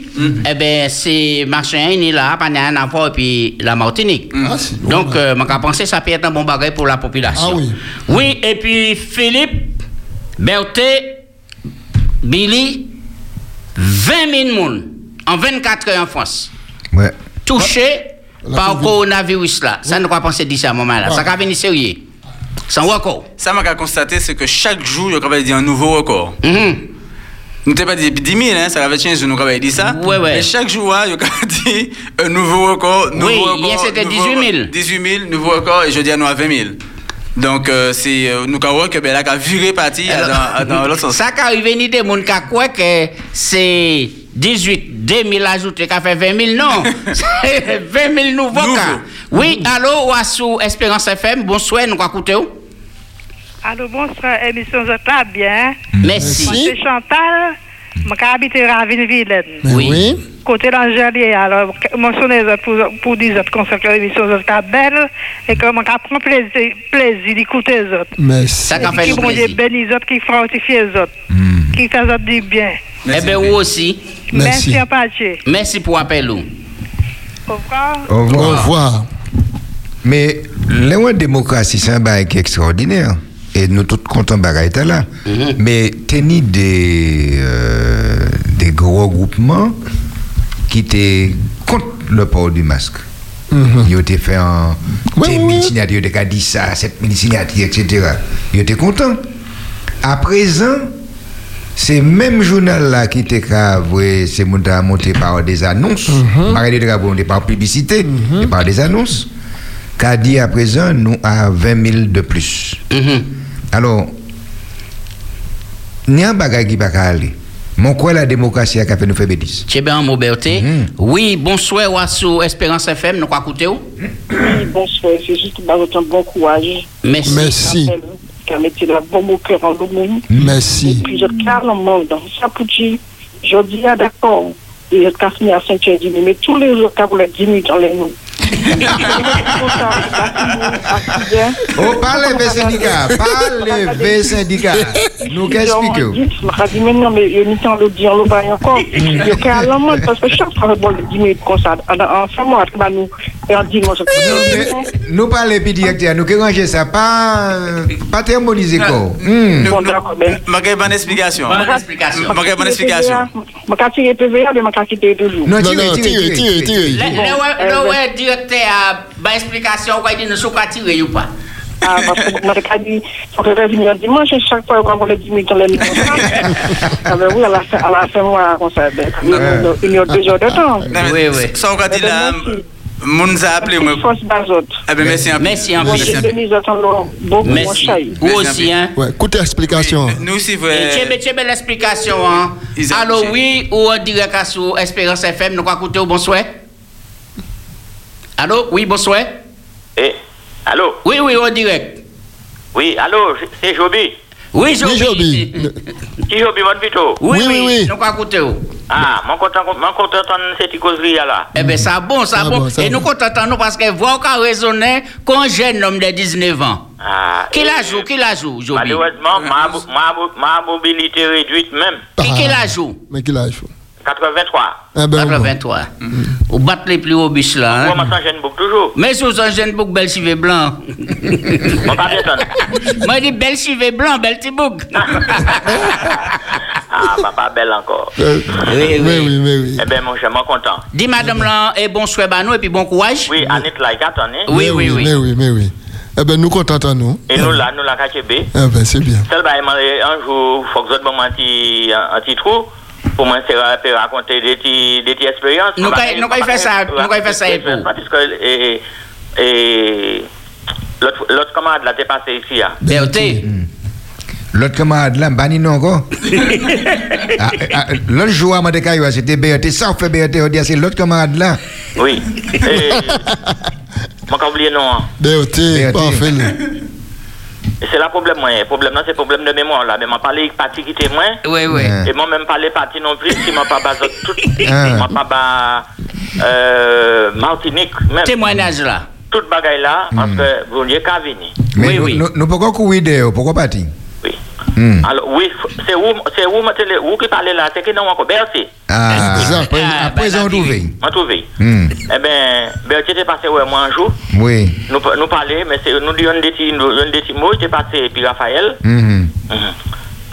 eh 0.50 0.54
ben, 0.54 0.88
c'est 0.89 1.44
machin, 1.46 1.89
il 1.92 2.04
est 2.06 2.12
là, 2.13 2.38
pas 2.38 2.46
à 2.46 2.86
voir, 2.86 3.08
et 3.08 3.12
puis 3.12 3.58
la 3.60 3.75
Martinique. 3.75 4.32
Ah, 4.34 4.56
c'est 4.58 4.80
bon, 4.82 4.89
Donc, 4.89 5.13
là. 5.15 5.20
euh, 5.22 5.36
je 5.38 5.60
pense 5.60 5.77
que 5.77 5.86
ça 5.86 6.00
peut 6.00 6.12
être 6.12 6.24
un 6.25 6.32
bon 6.32 6.46
bagage 6.46 6.74
pour 6.74 6.88
la 6.88 6.96
population. 6.96 7.51
Ah 7.51 7.56
oui. 7.58 7.72
Oui, 8.08 8.39
et 8.42 8.56
puis 8.56 8.96
Philippe, 8.96 9.74
Berthe, 10.38 10.82
Billy, 12.24 12.88
20 13.75 14.13
000 14.32 14.56
personnes 14.56 14.92
en 15.27 15.38
24 15.38 15.89
heures 15.89 16.04
en 16.04 16.08
France, 16.08 16.51
Ouais. 16.94 17.12
touchés 17.46 18.06
par 18.56 18.75
le 18.75 18.82
coronavirus 18.84 19.63
là. 19.63 19.80
Ça, 19.82 20.00
nous 20.00 20.08
pas 20.08 20.22
penser 20.22 20.46
d'ici 20.46 20.68
à 20.68 20.72
un 20.72 20.74
moment 20.74 21.00
là. 21.00 21.10
Ça 21.12 21.24
va 21.24 21.36
venir 21.36 21.56
sérieux. 21.56 21.96
Sans 22.68 22.86
record. 22.88 23.25
Ça, 23.38 23.54
m'a 23.54 23.63
constaté, 23.75 24.20
c'est 24.20 24.36
que 24.36 24.46
chaque 24.46 24.86
jour, 24.86 25.10
il 25.12 25.13
y 25.13 25.34
a 25.36 25.42
dit 25.42 25.54
un 25.54 25.62
nouveau 25.62 25.92
record. 25.94 26.36
Mhm. 26.44 26.89
Nous 27.68 27.74
t'ai 27.74 27.86
pas 27.86 27.96
dit 27.96 28.12
10 28.12 28.32
000, 28.38 28.60
hein, 28.60 28.70
ça 28.70 28.86
avait 28.86 28.98
15 28.98 29.20
jours, 29.20 29.27
nous 29.27 29.39
avons 29.42 29.58
dit 29.58 29.72
ça. 29.72 29.96
Ouais, 30.04 30.18
ouais. 30.18 30.34
Mais 30.36 30.42
chaque 30.44 30.70
jour, 30.70 30.96
il 31.06 31.12
y 31.12 31.13
a 31.13 31.18
dit 31.48 31.89
un 32.24 32.30
nouveau 32.30 32.68
record. 32.68 33.10
Nouveau 33.12 33.27
Oui, 33.27 33.39
record, 33.39 33.58
hier, 33.58 33.80
c'était 33.80 34.06
nouveau 34.06 34.24
18 34.24 34.51
000. 34.51 34.58
record, 34.58 34.72
18 34.72 35.18
000, 35.20 35.30
nouveau 35.32 35.50
record, 35.50 35.84
et 35.86 35.92
jeudi, 35.92 36.12
nous 36.15 36.25
avons 36.25 36.38
20 36.48 36.56
000. 36.58 36.70
Donc, 37.38 37.68
euh, 37.68 37.92
c'est 37.92 38.30
euh, 38.30 38.46
nous 38.48 38.60
avons 38.63 38.88
que 38.88 38.98
là, 39.00 39.24
qu'a 39.24 39.36
viré 39.36 39.74
parti 39.74 40.08
dans, 40.68 40.88
l'autre 40.88 41.01
sens. 41.01 41.15
Ça 41.15 41.32
qui 41.32 41.42
arrive, 41.42 41.77
ni 41.77 41.89
des 41.89 41.98
gens 41.98 42.15
qui 42.15 42.48
croient 42.48 42.70
que 42.70 43.10
c'est 43.34 44.10
18, 44.36 45.06
2000 45.06 45.46
ajoutés 45.46 45.88
qui 45.88 45.94
a 45.94 46.00
fait 46.00 46.15
20 46.15 46.56
000. 46.56 46.58
Non, 46.58 46.84
c'est 47.13 47.80
20 47.80 48.13
000 48.15 48.32
nouveaux 48.32 48.62
Nouveau. 48.62 48.75
cas. 48.75 49.00
Oui, 49.32 49.62
allô, 49.65 50.12
ou 50.12 50.24
sous 50.24 50.60
Espérance 50.62 51.08
FM, 51.08 51.44
bonsoir, 51.44 51.86
nous 51.88 51.96
écoutez. 51.96 52.36
Allô, 53.63 53.88
bonsoir, 53.89 54.44
émission 54.44 54.84
de 54.84 54.98
très 55.04 55.25
bien. 55.34 55.74
Merci. 55.94 56.46
C'est 56.46 56.77
Chantal. 56.77 57.56
Je 57.95 58.33
habite 58.33 58.55
à. 58.55 59.45
Mais 59.63 59.73
Oui. 59.73 59.87
oui. 59.89 60.15
côté 60.43 60.69
l'Angélie, 60.69 61.33
alors, 61.33 61.73
mentionner 61.97 62.43
les 62.43 62.51
autres 62.53 62.63
pour, 62.63 62.75
pour 63.01 63.17
dire 63.17 63.43
que 63.79 63.87
l'émission 63.87 64.29
est 64.29 64.43
belle 64.61 65.09
et 65.47 65.55
que 65.55 65.65
on 65.65 65.73
prend 65.83 66.19
plaisir, 66.19 66.71
plaisir 66.91 67.35
d'écouter 67.35 67.83
les 67.83 67.93
autres. 67.97 68.11
Merci. 68.17 68.67
Ça 68.67 68.79
fait 68.91 69.03
Qui 69.05 69.13
plaisir. 69.37 69.55
bénit 69.55 69.85
les 69.87 69.95
autres, 69.95 70.05
qui 70.05 70.19
fortifie 70.19 70.73
les 70.73 70.89
autres, 71.01 71.11
qui 71.75 71.87
fait 71.89 72.03
les 72.05 72.13
autres 72.13 72.25
du 72.25 72.41
bien. 72.41 72.71
Eh 73.07 73.21
bien, 73.21 73.37
vous 73.39 73.53
aussi. 73.55 73.99
Merci. 74.33 74.71
Merci 74.71 74.77
à 74.77 74.85
Paché. 74.85 75.39
Merci 75.47 75.79
pour 75.79 75.97
l'appel. 75.97 76.29
ou. 76.29 76.43
Au 77.47 77.53
revoir. 77.53 77.97
Au 78.09 78.13
Au 78.13 78.25
revoir. 78.25 78.57
revoir. 78.63 79.05
Mais 80.03 80.41
la 80.69 81.13
démocratie, 81.13 81.79
c'est 81.79 81.91
un 81.91 81.99
bail 81.99 82.27
qui 82.27 82.37
est 82.37 82.41
extraordinaire. 82.41 83.15
Et 83.57 83.67
nous 83.69 83.83
tous 83.83 83.97
contents 83.97 84.38
bagaille 84.38 84.67
était 84.67 84.83
là. 84.85 85.05
Mais 85.57 85.89
tenir 86.07 86.43
des, 86.43 87.31
euh, 87.35 88.27
des 88.59 88.71
gros 88.71 89.09
groupements 89.09 89.71
qui 90.69 90.79
étaient 90.79 91.33
contre 91.65 91.85
le 92.12 92.25
port 92.25 92.51
du 92.51 92.63
masque. 92.63 92.97
Ils 93.88 93.95
ont 93.95 94.00
été 94.01 94.17
fait 94.17 94.38
en 94.38 94.75
Oui, 95.15 95.29
10 95.29 95.29
oui, 95.29 95.38
000 95.38 95.47
oui. 95.47 95.63
signatures, 95.63 96.01
ils 96.03 96.17
ont 96.17 96.29
dit 96.29 96.41
ça, 96.41 96.75
7 96.75 96.95
000 97.01 97.13
signatures, 97.13 97.63
etc. 97.65 98.05
Ils 98.53 98.59
étaient 98.59 98.74
contents. 98.75 99.15
À 100.03 100.17
présent, 100.17 100.75
ces 101.77 102.01
mêmes 102.01 102.41
journal-là 102.41 103.07
qui 103.07 103.19
étaient 103.19 103.39
gravés, 103.39 104.27
c'est 104.27 104.43
monté 104.43 105.13
par 105.13 105.41
des 105.43 105.63
annonces, 105.63 106.12
par 106.53 106.69
des 106.69 106.85
monté 107.01 107.24
par 107.24 107.45
publicité, 107.45 108.05
et 108.43 108.47
par 108.47 108.65
des 108.65 108.79
annonces, 108.81 109.29
qu'a 109.97 110.17
dit 110.17 110.38
à 110.38 110.50
présent, 110.50 110.93
nous 110.93 111.15
à 111.24 111.50
20 111.50 111.85
000 111.91 112.05
de 112.07 112.19
plus. 112.21 112.75
Mhm. 113.75 113.86
Alors, 113.86 114.05
il 116.08 116.20
y 116.20 116.24
a 116.24 116.29
un 116.29 116.34
bagage 116.34 116.67
qui 116.67 116.75
va 116.75 116.89
pas 116.89 117.01
aller. 117.01 117.34
Mon 117.77 117.94
quoi 117.94 118.13
la 118.13 118.25
démocratie 118.25 118.79
a 118.79 118.86
fait 118.86 119.05
nous 119.05 119.15
faire 119.15 119.27
ben 119.82 120.01
Moberté. 120.01 120.62
Mhm. 120.62 120.86
Oui, 120.98 121.36
bonsoir 121.36 121.91
ou 121.91 122.08
sous 122.08 122.41
Espérance 122.41 122.88
FM, 122.88 123.17
nous 123.17 123.27
quoi 123.27 123.39
écouter 123.39 123.67
ou? 123.67 123.79
Oui, 124.32 124.65
bonsoir. 124.72 125.13
C'est 125.25 125.36
juste 125.36 125.60
pour 125.65 125.75
vous 125.77 125.98
un 125.98 126.01
bon 126.01 126.24
courage. 126.24 126.88
Merci. 127.03 127.34
Merci. 127.36 127.89
Qui 128.77 128.86
la 128.86 129.01
bombe 129.01 129.32
au 129.32 129.38
cœur 129.38 129.63
en. 129.63 129.74
Et 129.74 130.10
Merci. 130.29 131.01
puis, 131.03 131.17
je 131.17 131.25
carrément 131.44 132.00
dans 132.10 132.22
ça 132.39 132.48
pour 132.48 132.65
dire, 132.65 132.98
je 133.44 133.62
dis, 133.63 133.82
ah, 133.86 133.96
d'accord. 133.96 134.51
Et 134.91 135.03
je 135.03 135.10
casse 135.10 135.34
à 135.41 135.60
5 135.67 135.88
heures 135.88 136.00
10 136.00 136.10
minutes. 136.10 136.24
Mais 136.25 136.36
tous 136.36 136.58
les 136.58 136.70
autres, 136.70 136.94
quand 136.96 137.08
vous 137.08 137.17
l'avez 137.17 137.32
10 137.32 137.48
minutes, 137.48 137.70
on 137.74 137.77
les 137.79 137.94
nous. 137.94 138.12
Oh, 141.77 141.93
parlez 142.01 142.34
des 142.38 142.50
syndicats, 142.50 143.07
parlez 143.17 143.98
des 143.98 144.24
syndicats. 144.24 144.74
Nous 145.31 145.50
qu'expliquez 145.50 146.03
vous 146.03 146.13
Je 146.15 146.22
me 146.22 146.67
dis, 146.67 146.79
mais 146.79 146.93
non, 146.93 147.12
mais 147.12 147.27
il 147.29 147.31
y 147.34 147.38
a 147.39 147.41
une 147.41 147.57
temps 147.57 147.75
de 147.75 147.88
dire, 147.89 148.15
le 148.15 148.24
bail 148.27 148.51
encore. 148.51 148.79
Il 148.93 149.17
y 149.17 149.31
a 149.31 149.36
carrément, 149.36 149.95
parce 150.05 150.19
que 150.19 150.29
chaque 150.29 150.57
fois, 150.57 150.75
bon, 150.75 150.89
les 150.89 151.03
10 151.03 151.17
minutes 151.17 151.39
comme 151.45 151.60
ça, 151.60 151.75
en 151.89 152.00
en 152.00 152.27
ce 152.27 152.41
moment, 152.41 152.63
nous, 152.91 153.10
et 153.48 153.55
on 153.55 153.63
je 153.63 155.12
Nous 155.12 155.27
parlons 155.27 155.60
puis 155.63 155.74
directeur, 155.74 156.15
nous 156.15 156.25
qui 156.25 156.34
ranger 156.36 156.65
ça, 156.65 156.86
pas, 156.86 157.60
pas 158.12 158.24
thermoliser 158.24 158.79
quoi. 158.79 158.89
Bon, 158.89 159.81
d'accord, 159.81 160.15
ben. 160.19 160.39
Je 160.48 160.51
vais 160.63 160.75
bonne 160.75 160.91
explication. 160.91 161.48
Bonne 161.48 161.69
explication. 161.75 162.24
Je 162.24 162.41
vais 162.41 162.55
bonne 162.55 162.67
explication. 162.67 163.15
Je 163.67 163.72
vais 163.72 163.91
tirer 163.91 164.13
PVA, 164.15 164.51
mais 164.53 164.62
je 164.62 164.79
vais 164.79 164.86
quitter 164.88 165.15
toujours. 165.15 165.48
Non, 165.48 165.57
ouais 167.89 168.13
directeur 168.15 168.54
a 168.63 169.05
ba 169.17 169.35
explication 169.35 169.95
quoi 170.01 170.15
dit 170.15 170.25
nous 170.25 170.35
sous 170.35 170.51
quoi 170.51 170.67
tirer 170.67 171.01
ou 171.01 171.09
pas. 171.09 171.27
Ah, 171.81 171.97
parce 172.07 172.19
que 172.19 172.45
moi, 172.45 172.53
je 172.55 172.83
dit, 172.83 173.01
faut 173.35 173.43
que 173.43 173.50
je 173.50 173.62
le 173.62 173.95
dimanche, 173.95 174.33
et 174.33 174.39
chaque 174.39 174.65
fois, 174.65 174.81
quand 174.83 174.97
on 175.00 175.05
les 175.05 175.17
10 175.17 175.29
minutes, 175.29 175.50
on 175.51 175.55
les 175.55 175.67
met 175.67 175.77
comme 175.77 175.95
ça. 175.95 176.13
Ah, 177.05 177.15
ben 177.15 177.27
oui, 177.35 177.43
à 177.43 177.50
la 177.50 177.59
fin, 177.62 177.77
à 177.77 177.91
la 177.91 178.07
fin, 178.07 178.24
moi, 178.24 178.57
ben, 178.95 179.12
deux 180.05 180.29
heures 180.29 180.39
de 180.39 180.55
temps. 180.55 180.79
Oui, 181.13 181.27
oui. 181.29 182.63
On 183.03 183.43
a 183.43 183.50
appelé 183.50 183.79
moi. 183.79 183.93
Force. 184.01 184.19
Eh 184.89 184.95
bien, 184.95 185.03
merci 185.05 185.29
un 185.29 185.38
peu. 185.38 185.43
Merci 185.43 185.75
beaucoup, 187.21 187.50
Merci. 187.50 187.85
chat. 187.85 187.97
Vous 188.19 188.33
aussi 188.33 188.71
hein. 188.71 188.89
Ouais, 188.95 189.09
écoutez 189.09 189.39
explication. 189.39 190.07
Nous 190.21 190.35
aussi, 190.35 190.53
Et 190.53 190.55
vrai. 190.55 190.91
Tchèbe 190.91 191.21
tchèbe 191.21 191.41
l'explication 191.45 192.15
hein. 192.25 192.53
Allô 193.01 193.25
oui 193.31 193.67
ou 193.69 193.91
en 193.91 193.97
direct 194.01 194.33
à 194.33 194.45
sous 194.45 194.75
Espérance 194.77 195.24
FM 195.24 195.55
nous 195.55 195.63
quoi 195.63 195.74
écouter 195.74 196.00
au 196.00 196.05
bonsoir. 196.05 196.39
Allô? 198.38 198.68
Oui 198.72 198.86
bonsoir. 198.86 199.22
Eh, 199.98 200.15
allô? 200.65 200.96
Oui 201.06 201.20
oui 201.20 201.36
en 201.38 201.50
direct. 201.51 202.00
Oui, 202.74 202.98
allô, 202.98 203.36
c'est 203.62 203.74
Joby. 203.74 204.12
Oui 204.54 204.75
Joby. 204.75 204.92
Oui, 204.92 204.98
Joby. 205.00 205.54
Qui 206.30 206.39
Joby, 206.39 206.62
votre 206.62 206.82
vito 206.82 207.15
Oui 207.22 207.39
Oui, 207.48 207.63
oui, 207.65 207.86
nous 207.88 207.96
quoi 207.96 208.10
écouter 208.10 208.39
au. 208.39 208.56
Ah, 208.89 209.22
mon 209.27 209.38
content, 209.38 209.62
mon 209.65 209.94
content 209.94 210.18
cette 210.60 210.77
causerie 210.80 211.15
là. 211.15 211.48
Eh 211.56 211.63
bien, 211.63 211.77
ça 211.77 212.00
bon, 212.01 212.26
ça 212.26 212.43
Ça 212.43 212.50
bon. 212.50 212.67
Et 212.67 212.89
nous 212.89 213.00
contentons 213.00 213.48
nous 213.50 213.58
parce 213.58 213.78
que 213.78 213.89
voir 213.91 214.19
qu'on 214.19 214.41
raisonner 214.41 215.04
qu'un 215.26 215.48
jeune 215.48 215.84
homme 215.84 215.98
de 216.00 216.12
19 216.12 216.62
ans. 216.62 216.89
Ah, 217.00 217.48
Qui 217.52 217.63
la 217.63 217.82
joue, 217.82 218.04
qui 218.04 218.17
la 218.17 218.36
joue, 218.36 218.62
Joby? 218.62 218.80
Malheureusement, 218.80 219.39
ma, 219.41 219.69
ma, 219.69 220.15
ma 220.38 220.62
mobilité 220.65 221.26
réduite 221.26 221.71
même. 221.71 221.95
Qui, 222.17 222.48
la 222.48 222.67
joue 222.67 222.98
Mais 223.10 223.24
qui 223.24 223.32
l'a 223.32 223.45
fait 223.50 223.65
83. 224.06 224.62
Eh 224.96 225.08
ben, 225.08 225.08
bon. 225.08 225.18
83. 225.18 225.80
Ou 226.52 226.60
battre 226.60 226.84
les 226.86 226.98
plus 227.00 227.13
hauts 227.15 227.30
biches 227.30 227.56
là. 227.56 227.94
Moi, 227.96 228.06
Hein? 228.06 228.18
je 228.20 228.30
jeune 228.30 228.41
beaucoup 228.41 228.56
toujours. 228.58 228.91
Mais 228.96 229.13
sous 229.13 229.39
un 229.41 229.50
jeune 229.50 229.72
bouc 229.74 229.91
bel 229.91 230.08
chivet 230.08 230.36
blanc. 230.36 230.74
Mon 231.86 231.96
pas 231.96 232.08
bien 232.10 232.22
Moi, 233.06 233.15
je 233.15 233.22
dis 233.22 233.32
bel 233.32 233.58
chivet 233.58 233.91
blanc, 233.91 234.18
bel 234.20 234.38
petit 234.39 234.52
bouc. 234.52 234.84
Ah, 236.98 237.18
papa 237.22 237.52
belle 237.54 237.74
encore. 237.74 238.10
Euh, 238.22 238.39
Oui, 238.70 239.00
Mais 239.02 239.20
oui. 239.20 239.26
oui, 239.28 239.39
mais 239.44 239.58
oui. 239.58 239.78
Eh 239.82 239.86
bien, 239.86 240.00
mon 240.02 240.15
cher, 240.15 240.32
mon 240.32 240.44
content. 240.44 240.78
Dis 240.94 241.10
madame 241.10 241.39
là, 241.44 241.74
et 241.76 241.89
bon 241.89 242.06
souhait 242.06 242.34
à 242.34 242.41
nous 242.41 242.54
et 242.54 242.58
puis 242.58 242.70
bon 242.70 242.86
courage. 242.86 243.28
Oui, 243.30 243.46
Annette 243.50 243.78
like, 243.80 244.02
attendez. 244.02 244.38
Oui, 244.48 244.65
Mais 244.68 244.72
oui, 244.72 244.89
oui. 244.91 245.04
Mais 245.04 245.13
oui, 245.15 245.34
mais 245.36 245.50
oui. 245.50 245.72
Eh 246.18 246.24
ben, 246.24 246.39
nous 246.39 246.50
contentons 246.50 246.96
nous. 246.96 247.20
Et 247.30 247.38
nous 247.38 247.52
là, 247.52 247.74
nous 247.76 247.84
là, 247.84 247.98
KTB. 247.98 248.32
Eh 248.32 248.46
ben, 248.54 248.86
c'est 248.86 249.02
bien. 249.02 249.18
Seul 249.30 249.44
bah, 249.44 249.50
un 249.58 250.26
jour, 250.26 250.65
faut 250.74 250.84
que 250.84 250.94
vous 250.94 251.00
petit, 251.36 251.91
un 251.94 252.22
petit 252.22 252.36
trou 252.38 252.63
pour 253.15 253.26
moi 253.26 253.38
c'est 253.48 253.56
ra- 253.56 253.78
raconter 253.94 254.41
des 254.41 254.56
petites 254.58 255.28
expériences. 255.30 255.74
Nous, 255.78 255.89
il 256.38 256.44
fait 256.46 256.58
ça, 256.58 256.86
nous, 256.86 257.12
fait 257.24 257.34
ça. 257.34 257.46
Parce 257.84 258.10
que, 258.10 258.44
et, 258.44 258.82
et, 259.38 260.26
l'autre, 261.02 261.26
l'autre 261.30 261.54
camarade 261.54 261.84
là, 261.84 261.94
t'es 261.94 262.06
passé 262.06 262.41
ici, 262.44 262.62
hein. 262.62 262.72
Berté. 262.82 263.44
L'autre 264.54 264.76
camarade 264.76 265.18
là, 265.18 265.30
bani 265.30 265.60
non. 265.60 265.80
Ah, 267.39 267.52
ah, 267.74 267.86
L'autre 268.08 268.32
jour, 268.32 268.56
à 268.56 268.62
c'était 269.12 269.36
BRT. 269.36 269.70
Ça, 269.72 269.91
on 269.91 269.96
fait 269.96 270.08
on 270.41 270.48
dit, 270.48 270.63
c'est 270.63 270.76
l'autre 270.78 270.96
camarade 270.96 271.36
là. 271.36 271.58
Oui. 271.98 272.22
Quand 274.30 274.50
oublié 274.50 274.70
non, 274.72 274.89
hein. 274.94 275.06
BOT. 275.20 275.91
parfait. 275.91 276.34
C'est 277.79 277.97
là 277.97 278.05
le 278.05 278.09
problème, 278.11 278.38
moi. 278.39 278.49
Le 278.57 278.65
problème, 278.65 278.93
là, 278.93 279.01
c'est 279.05 279.11
le 279.11 279.15
problème 279.15 279.43
de 279.45 279.51
mémoire, 279.51 279.85
là. 279.85 279.97
Mais 279.99 280.05
m'a 280.05 280.19
parlé 280.19 280.51
parti 280.57 280.83
qui 280.83 280.91
était 280.91 281.09
moins. 281.09 281.31
Oui, 281.45 281.65
oui. 281.67 281.83
Ouais. 281.83 282.09
Et 282.09 282.13
moi, 282.13 282.27
même 282.27 282.45
parler 282.45 282.69
parti 282.69 282.99
non 283.01 283.15
plus, 283.17 283.31
si 283.31 283.51
m'a 283.51 283.65
pas 283.65 283.79
basé 283.83 284.05
tout. 284.23 284.33
Ah. 284.69 284.89
m'a 284.97 285.07
pas 285.07 285.23
bas, 285.23 285.85
euh, 286.43 287.31
Martinique, 287.35 287.91
même. 288.11 288.23
Témoignage 288.23 288.81
là. 288.81 289.03
Toute 289.31 289.49
bagaille 289.49 289.81
là, 289.81 290.07
parce 290.15 290.31
que 290.31 290.69
vous 290.71 290.85
n'avez 290.85 291.01
qu'à 291.03 291.19
venir. 291.19 291.49
Mais 291.75 291.88
Oui, 291.88 291.95
nous, 291.97 292.03
oui. 292.05 292.17
nous, 292.17 292.29
nous 292.35 292.47
pourquoi 292.47 292.71
courir 292.71 293.01
dehors, 293.01 293.33
pourquoi 293.33 293.53
partir 293.53 293.85
Hmm. 294.75 295.05
Alors, 295.09 295.27
oui, 295.29 295.49
c'est 295.88 295.95
où, 295.95 296.03
c'est 296.35 296.45
où, 296.45 296.61
ma 296.61 296.73
télé- 296.73 296.97
où 296.97 297.15
qui 297.17 297.27
parle 297.27 297.45
là, 297.55 297.69
c'est 297.73 297.81
que 297.81 297.91
non, 297.91 298.03
encore 298.09 298.25
Berthier. 298.25 298.67
Ah, 298.89 299.35
Exact. 299.39 299.63
après, 299.63 299.81
Ah, 299.83 300.07
après, 300.07 300.29
ben, 300.29 300.39
on 300.39 300.43
la 300.43 300.49
trouve. 300.49 300.67
M'a 301.01 301.09
trouvé. 301.11 301.45
Hmm. 301.59 301.88
Eh 301.91 302.19
bien, 302.19 302.71
Berthier 302.88 303.13
était 303.13 303.25
passé 303.25 303.47
ouais, 303.47 303.61
moi 303.69 303.88
un 303.89 303.91
jour. 303.91 304.11
Oui. 304.38 304.69
Nous, 304.89 304.99
nous 305.17 305.27
parler, 305.27 305.63
mais 305.67 305.79
c'est, 305.83 305.91
nous 305.99 306.13
disons 306.13 306.33
des 306.41 306.51
petits, 306.51 306.73
nous, 306.73 306.88
un 306.89 307.09
des 307.09 307.21
petits 307.21 307.33
mots, 307.33 307.53
était 307.53 307.69
passé, 307.69 308.09
puis 308.13 308.25
Raphaël. 308.25 308.75
Mhm. 308.83 309.27